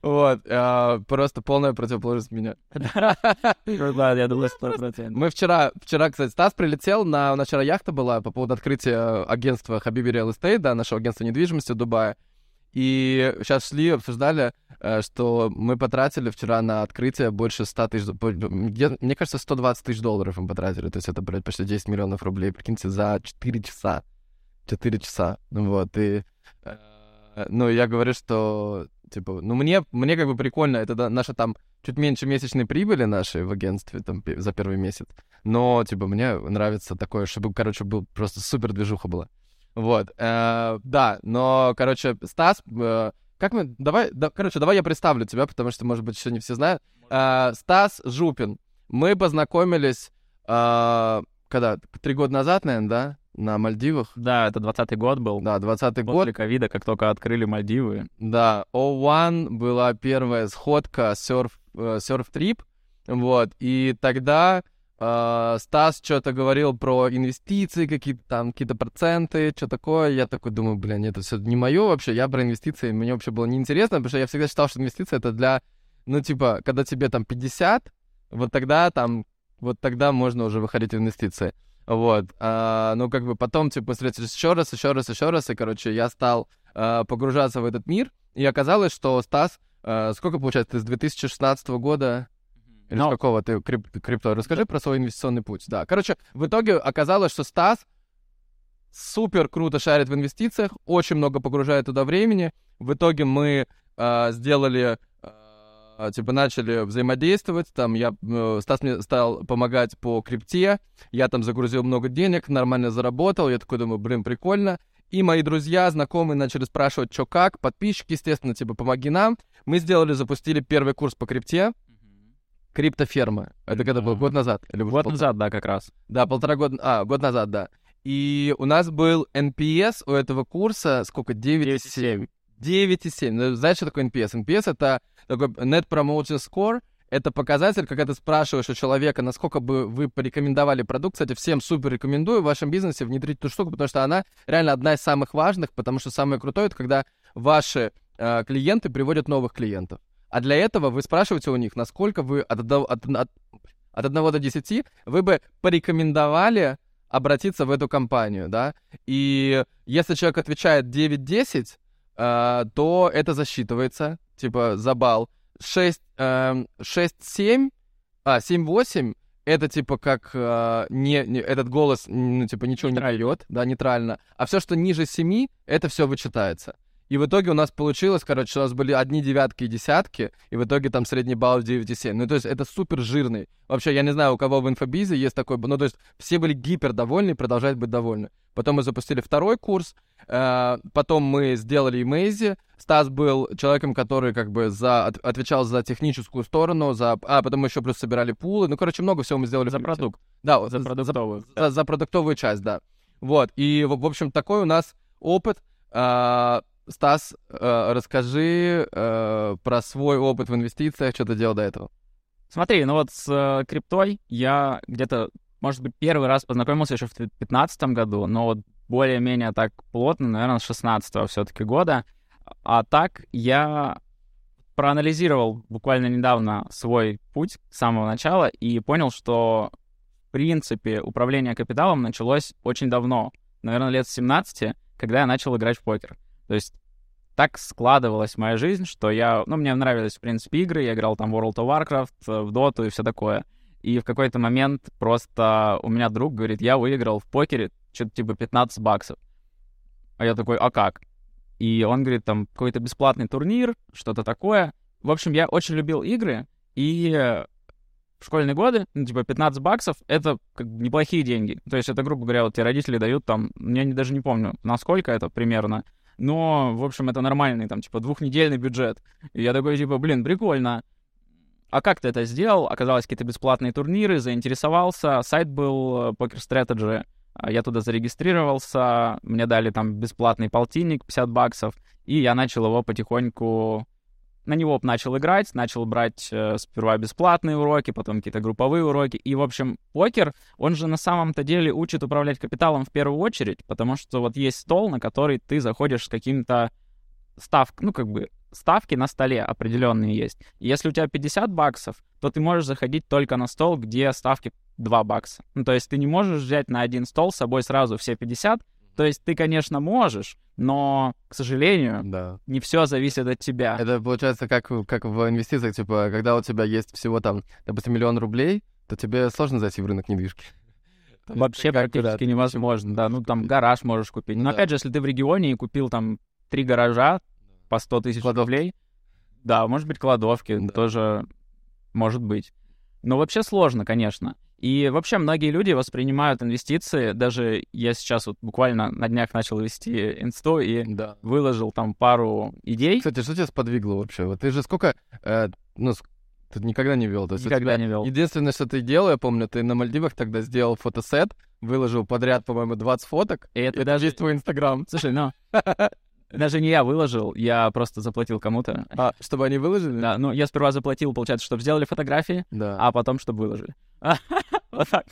Вот, 0.00 0.40
а, 0.48 1.00
просто 1.08 1.42
полная 1.42 1.72
противоположность 1.72 2.30
меня. 2.30 2.54
Да, 2.72 4.12
я 4.12 4.28
думаю, 4.28 4.48
100%. 4.48 5.10
Мы 5.10 5.28
вчера, 5.28 5.72
вчера, 5.82 6.08
кстати, 6.08 6.30
Стас 6.30 6.54
прилетел, 6.54 7.04
на, 7.04 7.32
у 7.32 7.36
нас 7.36 7.48
вчера 7.48 7.62
яхта 7.62 7.90
была 7.92 8.20
по 8.20 8.30
поводу 8.30 8.54
открытия 8.54 9.24
агентства 9.24 9.80
Хабиби 9.80 10.10
Real 10.10 10.30
Estate, 10.30 10.58
да, 10.58 10.74
нашего 10.74 11.00
агентства 11.00 11.24
недвижимости 11.24 11.72
в 11.72 11.74
Дубае. 11.74 12.16
И 12.72 13.34
сейчас 13.40 13.68
шли, 13.68 13.90
обсуждали, 13.90 14.52
э, 14.80 15.02
что 15.02 15.50
мы 15.54 15.76
потратили 15.76 16.30
вчера 16.30 16.62
на 16.62 16.82
открытие 16.82 17.30
больше 17.30 17.64
100 17.64 17.88
тысяч... 17.88 18.08
Мне 19.00 19.14
кажется, 19.14 19.38
120 19.38 19.84
тысяч 19.84 20.00
долларов 20.00 20.38
мы 20.38 20.48
потратили. 20.48 20.88
То 20.88 20.96
есть 20.96 21.08
это, 21.08 21.20
блядь, 21.22 21.44
почти 21.44 21.64
10 21.64 21.88
миллионов 21.88 22.22
рублей. 22.22 22.52
Прикиньте, 22.52 22.88
за 22.88 23.20
4 23.22 23.62
часа. 23.62 24.02
4 24.66 24.98
часа. 24.98 25.38
Вот, 25.50 25.96
и... 25.98 26.24
э, 26.64 27.46
Ну, 27.48 27.68
я 27.68 27.86
говорю, 27.86 28.14
что, 28.14 28.86
типа, 29.10 29.40
ну, 29.42 29.54
мне, 29.54 29.84
мне 29.92 30.16
как 30.16 30.26
бы 30.26 30.36
прикольно, 30.36 30.78
это 30.78 31.08
наша 31.08 31.34
там 31.34 31.56
чуть 31.82 31.98
меньше 31.98 32.26
месячной 32.26 32.64
прибыли 32.66 33.04
нашей 33.04 33.44
в 33.44 33.50
агентстве 33.50 34.00
там 34.00 34.22
за 34.36 34.52
первый 34.52 34.76
месяц. 34.78 35.06
Но, 35.44 35.84
типа, 35.84 36.06
мне 36.06 36.38
нравится 36.38 36.94
такое, 36.96 37.26
чтобы, 37.26 37.52
короче, 37.52 37.84
был 37.84 38.06
просто 38.14 38.40
супер 38.40 38.72
движуха 38.72 39.08
была. 39.08 39.28
Вот, 39.74 40.10
э, 40.16 40.78
да, 40.82 41.18
но, 41.22 41.74
короче, 41.76 42.16
Стас, 42.24 42.62
э, 42.70 43.10
как 43.38 43.52
мы, 43.52 43.74
давай, 43.78 44.10
да, 44.12 44.30
короче, 44.30 44.58
давай 44.58 44.76
я 44.76 44.82
представлю 44.82 45.24
тебя, 45.24 45.46
потому 45.46 45.70
что, 45.70 45.84
может 45.84 46.04
быть, 46.04 46.16
еще 46.16 46.30
не 46.30 46.40
все 46.40 46.54
знают. 46.54 46.82
Э, 47.10 47.52
Стас 47.54 48.00
Жупин. 48.04 48.58
Мы 48.88 49.16
познакомились, 49.16 50.12
э, 50.46 51.22
когда, 51.48 51.76
три 52.00 52.14
года 52.14 52.32
назад, 52.34 52.64
наверное, 52.64 52.88
да, 52.88 53.16
на 53.34 53.58
Мальдивах. 53.58 54.12
Да, 54.14 54.48
это 54.48 54.60
20 54.60 54.96
год 54.98 55.18
был. 55.18 55.40
Да, 55.40 55.58
20 55.58 56.04
год. 56.04 56.14
После 56.14 56.32
ковида, 56.32 56.68
как 56.68 56.84
только 56.84 57.10
открыли 57.10 57.44
Мальдивы. 57.44 58.06
Да, 58.18 58.66
O1 58.74 59.48
была 59.50 59.94
первая 59.94 60.48
сходка 60.48 61.14
серф, 61.16 61.58
э, 61.76 61.98
серф-трип, 62.00 62.62
вот, 63.06 63.50
и 63.58 63.96
тогда 64.00 64.62
э, 65.02 65.58
Стас 65.58 66.00
что-то 66.02 66.32
говорил 66.32 66.76
про 66.76 67.10
инвестиции, 67.10 67.86
какие-то 67.86 68.22
там, 68.28 68.52
какие-то 68.52 68.76
проценты, 68.76 69.52
что 69.56 69.68
такое, 69.68 70.10
я 70.10 70.26
такой 70.26 70.52
думаю, 70.52 70.76
блин, 70.76 71.04
это 71.04 71.20
все 71.20 71.38
не 71.38 71.56
мое 71.56 71.82
вообще, 71.82 72.14
я 72.14 72.28
про 72.28 72.42
инвестиции, 72.42 72.92
мне 72.92 73.12
вообще 73.12 73.30
было 73.30 73.46
неинтересно, 73.46 73.98
потому 73.98 74.08
что 74.08 74.18
я 74.18 74.26
всегда 74.26 74.48
считал, 74.48 74.68
что 74.68 74.80
инвестиции 74.80 75.16
это 75.16 75.32
для, 75.32 75.60
ну, 76.06 76.20
типа, 76.20 76.60
когда 76.64 76.84
тебе 76.84 77.08
там 77.08 77.24
50, 77.24 77.92
вот 78.30 78.52
тогда 78.52 78.90
там, 78.90 79.26
вот 79.60 79.80
тогда 79.80 80.12
можно 80.12 80.44
уже 80.44 80.60
выходить 80.60 80.92
в 80.92 80.96
инвестиции. 80.96 81.54
Вот, 81.86 82.26
а, 82.38 82.94
ну, 82.94 83.10
как 83.10 83.24
бы 83.24 83.34
потом, 83.34 83.70
типа, 83.70 83.92
встретились 83.92 84.34
еще 84.34 84.52
раз, 84.52 84.72
еще 84.72 84.92
раз, 84.92 85.08
еще 85.08 85.30
раз, 85.30 85.50
и, 85.50 85.54
короче, 85.56 85.92
я 85.92 86.08
стал 86.08 86.48
э, 86.74 87.02
погружаться 87.08 87.60
в 87.60 87.64
этот 87.64 87.86
мир, 87.86 88.12
и 88.34 88.44
оказалось, 88.44 88.92
что 88.92 89.20
Стас, 89.20 89.58
э, 89.82 90.12
сколько 90.16 90.38
получается, 90.38 90.78
с 90.78 90.84
2016 90.84 91.68
года, 91.70 92.28
или 92.92 92.98
Но- 92.98 93.10
какого 93.10 93.42
ты 93.42 93.54
крип- 93.54 94.00
крипто? 94.00 94.34
Расскажи 94.34 94.66
про 94.66 94.78
свой 94.78 94.98
инвестиционный 94.98 95.42
путь. 95.42 95.64
Да, 95.66 95.86
короче, 95.86 96.16
в 96.34 96.46
итоге 96.46 96.76
оказалось, 96.76 97.32
что 97.32 97.42
Стас 97.42 97.86
супер 98.90 99.48
круто 99.48 99.78
шарит 99.78 100.10
в 100.10 100.14
инвестициях, 100.14 100.72
очень 100.84 101.16
много 101.16 101.40
погружает 101.40 101.86
туда 101.86 102.04
времени. 102.04 102.52
В 102.78 102.92
итоге 102.92 103.24
мы 103.24 103.66
э, 103.96 104.32
сделали 104.32 104.98
а, 105.98 106.10
типа 106.10 106.32
начали 106.32 106.80
взаимодействовать, 106.84 107.72
там 107.72 107.94
я, 107.94 108.12
э, 108.22 108.58
Стас 108.60 108.82
мне 108.82 109.00
стал 109.02 109.44
помогать 109.44 109.96
по 109.98 110.20
крипте, 110.20 110.80
я 111.12 111.28
там 111.28 111.42
загрузил 111.42 111.82
много 111.82 112.08
денег, 112.08 112.48
нормально 112.48 112.90
заработал, 112.90 113.48
я 113.48 113.58
такой 113.58 113.78
думаю, 113.78 113.98
блин, 113.98 114.24
прикольно. 114.24 114.78
И 115.10 115.22
мои 115.22 115.42
друзья, 115.42 115.90
знакомые 115.90 116.36
начали 116.36 116.64
спрашивать, 116.64 117.12
что 117.12 117.24
как, 117.26 117.60
подписчики, 117.60 118.14
естественно, 118.14 118.54
типа, 118.54 118.74
помоги 118.74 119.10
нам. 119.10 119.36
Мы 119.66 119.78
сделали, 119.78 120.14
запустили 120.14 120.60
первый 120.60 120.94
курс 120.94 121.14
по 121.14 121.26
крипте, 121.26 121.72
криптоферма. 122.72 123.52
Это 123.66 123.84
когда 123.84 124.00
был 124.00 124.16
год 124.16 124.32
назад? 124.32 124.62
Или 124.72 124.82
год 124.82 125.04
пол... 125.04 125.12
назад, 125.12 125.36
да, 125.36 125.50
как 125.50 125.64
раз. 125.64 125.90
Да, 126.08 126.26
полтора 126.26 126.56
года, 126.56 126.78
а, 126.80 127.04
год 127.04 127.22
назад, 127.22 127.50
да. 127.50 127.68
И 128.04 128.54
у 128.58 128.64
нас 128.64 128.90
был 128.90 129.28
NPS 129.32 130.02
у 130.06 130.12
этого 130.12 130.44
курса, 130.44 131.04
сколько, 131.06 131.32
9,7. 131.32 132.28
9,7. 132.60 133.30
Ну, 133.30 133.54
знаешь, 133.54 133.76
что 133.76 133.86
такое 133.86 134.04
NPS? 134.04 134.44
NPS— 134.44 134.62
это 134.72 135.00
такой 135.26 135.48
Net 135.48 135.86
Promotion 135.88 136.38
Score, 136.38 136.80
это 137.12 137.30
показатель, 137.30 137.86
когда 137.86 138.06
ты 138.06 138.14
спрашиваешь 138.14 138.70
у 138.70 138.74
человека, 138.74 139.20
насколько 139.20 139.60
бы 139.60 139.86
вы 139.86 140.08
порекомендовали 140.08 140.80
продукт. 140.80 141.16
Кстати, 141.16 141.34
всем 141.34 141.60
супер 141.60 141.92
рекомендую 141.92 142.40
в 142.40 142.44
вашем 142.44 142.70
бизнесе 142.70 143.04
внедрить 143.04 143.36
эту 143.36 143.50
штуку, 143.50 143.72
потому 143.72 143.86
что 143.86 144.02
она 144.02 144.24
реально 144.46 144.72
одна 144.72 144.94
из 144.94 145.02
самых 145.02 145.34
важных, 145.34 145.74
потому 145.74 145.98
что 145.98 146.10
самое 146.10 146.40
крутое— 146.40 146.66
это 146.68 146.76
когда 146.76 147.04
ваши 147.34 147.92
э, 148.16 148.44
клиенты 148.46 148.88
приводят 148.88 149.28
новых 149.28 149.52
клиентов. 149.52 150.00
А 150.32 150.40
для 150.40 150.56
этого 150.56 150.88
вы 150.88 151.02
спрашиваете 151.02 151.50
у 151.50 151.56
них, 151.56 151.76
насколько 151.76 152.22
вы 152.22 152.40
от, 152.40 152.60
от, 152.60 153.04
от, 153.06 153.30
от 153.92 154.04
1 154.06 154.12
до 154.14 154.38
10 154.38 154.84
вы 155.04 155.20
бы 155.20 155.42
порекомендовали 155.60 156.78
обратиться 157.10 157.66
в 157.66 157.70
эту 157.70 157.86
компанию, 157.86 158.48
да? 158.48 158.74
И 159.04 159.62
если 159.84 160.14
человек 160.14 160.38
отвечает 160.38 160.86
9-10, 160.86 161.76
э, 162.16 162.64
то 162.74 163.10
это 163.12 163.34
засчитывается, 163.34 164.18
типа, 164.36 164.78
за 164.78 164.94
балл. 164.94 165.28
6, 165.60 166.00
э, 166.16 166.64
6-7, 166.80 167.70
а, 168.24 168.40
7-8, 168.40 169.14
это 169.44 169.68
типа 169.68 169.98
как 169.98 170.30
э, 170.32 170.86
не, 170.88 171.26
не 171.26 171.40
этот 171.40 171.68
голос, 171.68 172.04
ну, 172.06 172.46
типа 172.46 172.64
ничего 172.64 172.90
не 172.90 173.00
дает, 173.00 173.44
да, 173.50 173.66
нейтрально. 173.66 174.18
А 174.38 174.46
все, 174.46 174.60
что 174.60 174.76
ниже 174.76 175.04
7, 175.04 175.48
это 175.66 175.88
все 175.90 176.06
вычитается. 176.06 176.74
И 177.12 177.18
в 177.18 177.26
итоге 177.26 177.50
у 177.50 177.54
нас 177.54 177.70
получилось, 177.70 178.24
короче, 178.24 178.58
у 178.58 178.62
нас 178.62 178.72
были 178.72 178.92
одни 178.92 179.20
девятки 179.20 179.64
и 179.64 179.66
десятки, 179.66 180.32
и 180.48 180.56
в 180.56 180.64
итоге 180.64 180.88
там 180.88 181.04
средний 181.04 181.34
балл 181.34 181.60
9,7. 181.60 182.14
Ну, 182.14 182.26
то 182.26 182.36
есть 182.36 182.46
это 182.46 182.64
супер 182.64 183.00
жирный. 183.00 183.50
Вообще, 183.68 183.94
я 183.94 184.00
не 184.00 184.14
знаю, 184.14 184.32
у 184.32 184.38
кого 184.38 184.62
в 184.62 184.68
инфобизе 184.70 185.14
есть 185.14 185.36
такой, 185.36 185.58
ну, 185.58 185.76
то 185.76 185.84
есть 185.84 185.96
все 186.16 186.38
были 186.38 186.54
гипер 186.54 186.94
довольны 186.94 187.32
и 187.32 187.34
продолжают 187.34 187.78
быть 187.78 187.90
довольны. 187.90 188.30
Потом 188.54 188.76
мы 188.76 188.82
запустили 188.82 189.20
второй 189.20 189.58
курс, 189.58 189.94
э, 190.26 190.78
потом 190.94 191.22
мы 191.22 191.56
сделали 191.56 192.02
Имейзи. 192.02 192.56
Стас 192.78 193.10
был 193.10 193.46
человеком, 193.58 193.92
который 193.92 194.32
как 194.32 194.50
бы 194.50 194.70
за, 194.70 195.04
от, 195.04 195.18
отвечал 195.18 195.64
за 195.64 195.82
техническую 195.82 196.44
сторону, 196.44 196.94
за, 196.94 197.18
а 197.26 197.42
потом 197.42 197.60
мы 197.60 197.66
еще 197.66 197.82
плюс 197.82 197.98
собирали 197.98 198.32
пулы. 198.32 198.68
Ну, 198.68 198.78
короче, 198.78 199.02
много 199.02 199.22
всего 199.22 199.38
мы 199.38 199.46
сделали. 199.46 199.68
За 199.68 199.80
продукт. 199.80 200.18
Да, 200.42 200.66
за 200.70 200.80
продуктовую. 200.80 201.44
За, 201.56 201.64
за, 201.64 201.70
за 201.72 201.84
продуктовую 201.84 202.36
часть, 202.36 202.62
да. 202.62 202.80
Вот, 203.20 203.50
и, 203.56 203.84
в, 203.86 204.00
в 204.00 204.06
общем, 204.06 204.32
такой 204.32 204.62
у 204.62 204.64
нас 204.64 204.94
опыт. 205.20 205.62
Э, 205.90 206.62
Стас, 206.92 207.34
э, 207.48 207.92
расскажи 207.92 208.88
э, 208.90 209.56
про 209.62 209.82
свой 209.82 210.18
опыт 210.18 210.48
в 210.48 210.54
инвестициях, 210.54 211.14
что 211.14 211.24
ты 211.24 211.34
делал 211.34 211.54
до 211.54 211.62
этого. 211.62 211.90
Смотри, 212.48 212.84
ну 212.84 212.92
вот 212.92 213.10
с 213.10 213.26
э, 213.28 213.64
криптой 213.66 214.20
я 214.28 214.80
где-то, 214.86 215.30
может 215.60 215.82
быть, 215.82 215.94
первый 215.98 216.28
раз 216.28 216.44
познакомился 216.44 216.94
еще 216.94 217.06
в 217.06 217.14
2015 217.14 217.82
году, 217.84 218.26
но 218.26 218.44
вот 218.44 218.58
более-менее 218.88 219.52
так 219.52 219.72
плотно, 219.90 220.28
наверное, 220.28 220.58
с 220.58 220.64
16 220.64 221.30
все-таки 221.30 221.64
года. 221.64 222.04
А 222.62 222.84
так 222.84 223.22
я 223.32 223.96
проанализировал 224.74 225.64
буквально 225.68 226.06
недавно 226.06 226.66
свой 226.70 227.20
путь 227.32 227.58
с 227.70 227.78
самого 227.78 228.06
начала 228.06 228.48
и 228.48 228.80
понял, 228.80 229.10
что, 229.10 229.70
в 230.28 230.30
принципе, 230.32 231.00
управление 231.00 231.54
капиталом 231.54 232.02
началось 232.02 232.52
очень 232.62 232.90
давно, 232.90 233.32
наверное, 233.62 233.90
лет 233.90 234.06
с 234.06 234.12
17, 234.12 234.74
когда 234.98 235.20
я 235.20 235.26
начал 235.26 235.56
играть 235.56 235.78
в 235.78 235.82
покер. 235.82 236.18
То 236.48 236.54
есть 236.54 236.74
так 237.34 237.58
складывалась 237.58 238.36
моя 238.36 238.56
жизнь, 238.56 238.84
что 238.84 239.10
я... 239.10 239.42
Ну, 239.46 239.56
мне 239.56 239.74
нравились, 239.74 240.16
в 240.16 240.20
принципе, 240.20 240.62
игры. 240.62 240.82
Я 240.82 240.94
играл 240.94 241.16
там 241.16 241.34
World 241.34 241.54
of 241.56 241.66
Warcraft, 241.66 242.12
э, 242.28 242.40
в 242.42 242.50
Dota 242.50 242.86
и 242.86 242.90
все 242.90 243.02
такое. 243.02 243.44
И 243.82 243.98
в 243.98 244.04
какой-то 244.04 244.38
момент 244.38 244.90
просто 244.98 245.78
у 245.82 245.88
меня 245.88 246.08
друг 246.08 246.34
говорит, 246.34 246.60
я 246.60 246.78
выиграл 246.78 247.18
в 247.18 247.24
покере 247.24 247.70
что-то 247.92 248.10
типа 248.10 248.34
15 248.34 248.78
баксов. 248.80 249.18
А 250.18 250.24
я 250.24 250.34
такой, 250.34 250.56
а 250.56 250.70
как? 250.70 251.00
И 251.58 251.84
он 251.84 252.02
говорит, 252.02 252.24
там 252.24 252.46
какой-то 252.46 252.80
бесплатный 252.80 253.28
турнир, 253.28 253.74
что-то 253.92 254.22
такое. 254.24 254.72
В 255.02 255.10
общем, 255.10 255.32
я 255.32 255.46
очень 255.48 255.74
любил 255.74 256.02
игры, 256.02 256.46
и 256.74 257.44
в 258.22 258.24
школьные 258.24 258.54
годы, 258.54 258.86
ну, 258.94 259.04
типа, 259.04 259.24
15 259.24 259.60
баксов— 259.60 259.96
это 260.06 260.38
как 260.54 260.68
бы 260.68 260.82
неплохие 260.82 261.22
деньги. 261.22 261.58
То 261.68 261.76
есть 261.76 261.88
это, 261.88 262.02
грубо 262.02 262.24
говоря, 262.24 262.44
вот 262.44 262.54
тебе 262.54 262.64
родители 262.64 262.98
дают 262.98 263.24
там, 263.24 263.50
я 263.58 263.84
не, 263.84 263.92
даже 263.92 264.14
не 264.14 264.20
помню, 264.20 264.54
насколько 264.62 265.10
это 265.10 265.28
примерно, 265.28 265.84
но, 266.22 266.72
в 266.76 266.84
общем, 266.84 267.08
это 267.08 267.20
нормальный, 267.20 267.66
там, 267.66 267.80
типа, 267.80 267.98
двухнедельный 267.98 268.56
бюджет. 268.56 269.02
И 269.32 269.42
я 269.42 269.52
такой, 269.52 269.76
типа, 269.76 269.98
блин, 269.98 270.22
прикольно. 270.22 270.84
А 271.70 271.82
как 271.82 272.00
ты 272.00 272.08
это 272.08 272.24
сделал? 272.24 272.66
Оказалось, 272.66 273.06
какие-то 273.06 273.24
бесплатные 273.24 273.72
турниры, 273.72 274.20
заинтересовался. 274.20 275.20
Сайт 275.22 275.48
был 275.48 275.96
э, 275.96 276.10
Poker 276.10 276.36
Strategy. 276.36 277.04
А 277.34 277.50
я 277.50 277.62
туда 277.62 277.80
зарегистрировался, 277.80 279.18
мне 279.22 279.46
дали 279.46 279.70
там 279.70 279.94
бесплатный 279.94 280.48
полтинник, 280.48 281.04
50 281.04 281.28
баксов, 281.30 281.74
и 282.04 282.20
я 282.20 282.34
начал 282.34 282.66
его 282.66 282.82
потихоньку 282.82 283.88
на 284.46 284.54
него 284.54 284.78
начал 284.82 285.16
играть, 285.16 285.54
начал 285.54 285.84
брать 285.86 286.28
э, 286.32 286.58
сперва 286.58 286.98
бесплатные 286.98 287.56
уроки, 287.56 287.90
потом 287.90 288.16
какие-то 288.18 288.40
групповые 288.40 288.84
уроки. 288.84 289.16
И, 289.16 289.34
в 289.34 289.42
общем, 289.42 289.78
покер, 289.92 290.34
он 290.56 290.74
же 290.74 290.86
на 290.86 290.96
самом-то 290.96 291.44
деле 291.44 291.72
учит 291.72 292.02
управлять 292.02 292.38
капиталом 292.38 292.84
в 292.84 292.90
первую 292.90 293.18
очередь, 293.18 293.64
потому 293.66 293.96
что 293.96 294.20
вот 294.20 294.36
есть 294.36 294.58
стол, 294.58 294.90
на 294.90 295.00
который 295.00 295.38
ты 295.38 295.60
заходишь 295.60 296.04
с 296.04 296.08
каким-то 296.08 296.70
став, 297.38 297.72
ну, 297.80 297.92
как 297.92 298.08
бы, 298.08 298.28
ставки 298.52 298.94
на 298.94 299.06
столе 299.06 299.42
определенные 299.42 300.16
есть. 300.16 300.38
Если 300.58 300.88
у 300.88 300.92
тебя 300.92 301.08
50 301.08 301.50
баксов, 301.52 301.96
то 302.20 302.30
ты 302.30 302.40
можешь 302.40 302.66
заходить 302.66 303.06
только 303.08 303.36
на 303.36 303.46
стол, 303.46 303.76
где 303.76 304.12
ставки 304.12 304.52
2 304.76 305.04
бакса. 305.04 305.42
Ну, 305.54 305.64
то 305.64 305.72
есть 305.72 305.88
ты 305.88 305.98
не 305.98 306.06
можешь 306.06 306.42
взять 306.42 306.68
на 306.68 306.82
один 306.82 307.04
стол 307.06 307.32
с 307.32 307.36
собой 307.36 307.62
сразу 307.62 307.96
все 307.96 308.16
50, 308.16 308.60
то 308.96 309.04
есть 309.04 309.22
ты, 309.24 309.34
конечно, 309.34 309.80
можешь, 309.80 310.36
но, 310.56 311.14
к 311.28 311.34
сожалению, 311.34 312.02
да. 312.04 312.38
не 312.46 312.60
все 312.60 312.86
зависит 312.86 313.26
от 313.26 313.38
тебя. 313.38 313.76
Это 313.78 314.00
получается 314.00 314.48
как, 314.48 314.70
как 314.86 315.04
в 315.04 315.28
инвестициях, 315.28 315.74
типа, 315.74 316.08
когда 316.10 316.36
у 316.36 316.42
тебя 316.42 316.64
есть 316.64 316.94
всего 316.94 317.20
там, 317.20 317.42
допустим, 317.66 317.94
миллион 317.94 318.18
рублей, 318.18 318.62
то 318.86 318.96
тебе 318.96 319.30
сложно 319.30 319.58
зайти 319.58 319.80
в 319.80 319.86
рынок 319.86 320.08
недвижки. 320.08 320.44
Вообще 321.26 321.72
практически 321.72 322.24
невозможно, 322.24 322.94
да. 322.94 323.08
Ну, 323.08 323.22
там 323.22 323.46
гараж 323.46 323.82
можешь 323.84 324.10
купить. 324.10 324.36
Но, 324.36 324.50
опять 324.50 324.68
же, 324.68 324.76
если 324.76 324.90
ты 324.90 325.00
в 325.00 325.06
регионе 325.06 325.52
и 325.52 325.54
купил 325.54 325.88
там 325.88 326.18
три 326.50 326.64
гаража 326.64 327.20
по 327.68 327.78
100 327.78 328.00
тысяч 328.02 328.22
рублей, 328.22 328.74
да, 329.44 329.66
может 329.66 329.88
быть, 329.88 329.98
кладовки 329.98 330.68
тоже 330.68 331.26
может 331.92 332.22
быть. 332.22 332.52
Но 333.02 333.18
вообще 333.18 333.42
сложно, 333.42 333.84
конечно. 333.84 334.36
И 334.62 334.88
вообще 334.90 335.18
многие 335.18 335.50
люди 335.50 335.72
воспринимают 335.72 336.40
инвестиции, 336.40 337.12
даже 337.12 337.64
я 337.72 337.94
сейчас 337.94 338.28
вот 338.28 338.36
буквально 338.42 338.92
на 338.92 339.08
днях 339.08 339.34
начал 339.34 339.58
вести 339.58 340.22
инсту 340.22 340.60
и 340.60 340.84
да. 340.84 341.16
выложил 341.20 341.72
там 341.72 341.94
пару 341.94 342.54
идей. 342.62 342.98
Кстати, 342.98 343.22
что 343.22 343.34
тебя 343.34 343.46
сподвигло 343.46 343.94
вообще? 343.94 344.24
Вот 344.24 344.38
ты 344.38 344.52
же 344.52 344.62
сколько, 344.62 344.94
э, 345.24 345.48
ну, 345.76 345.94
ты 346.52 346.60
никогда 346.60 346.94
не 346.94 347.08
вел. 347.08 347.26
То 347.26 347.34
есть 347.34 347.44
никогда 347.44 347.76
не 347.76 347.88
вел. 347.88 348.04
Единственное, 348.04 348.52
что 348.52 348.66
ты 348.66 348.82
делал, 348.82 349.10
я 349.10 349.18
помню, 349.18 349.48
ты 349.48 349.64
на 349.64 349.74
Мальдивах 349.74 350.14
тогда 350.14 350.42
сделал 350.42 350.76
фотосет, 350.76 351.30
выложил 351.60 352.06
подряд, 352.06 352.44
по-моему, 352.44 352.76
20 352.76 353.08
фоток. 353.08 353.48
И 353.54 353.60
это 353.60 353.80
и 353.80 353.84
даже... 353.84 354.04
Весь 354.04 354.14
твой 354.14 354.32
Инстаграм. 354.32 354.86
Слушай, 354.88 355.10
ну, 355.10 355.32
даже 356.30 356.60
не 356.60 356.68
я 356.68 356.84
выложил, 356.84 357.34
я 357.34 357.68
просто 357.72 358.00
заплатил 358.00 358.38
кому-то. 358.38 358.86
А, 358.90 359.12
чтобы 359.18 359.44
они 359.44 359.58
выложили? 359.58 360.00
Да, 360.00 360.18
ну, 360.18 360.30
я 360.30 360.46
сперва 360.46 360.70
заплатил, 360.70 361.12
получается, 361.12 361.44
чтобы 361.44 361.62
сделали 361.62 361.84
фотографии, 361.84 362.44
да. 362.52 362.76
а 362.78 362.92
потом, 362.92 363.18
чтобы 363.18 363.40
выложили. 363.40 363.74
Вот 364.70 364.88
так. 364.88 365.06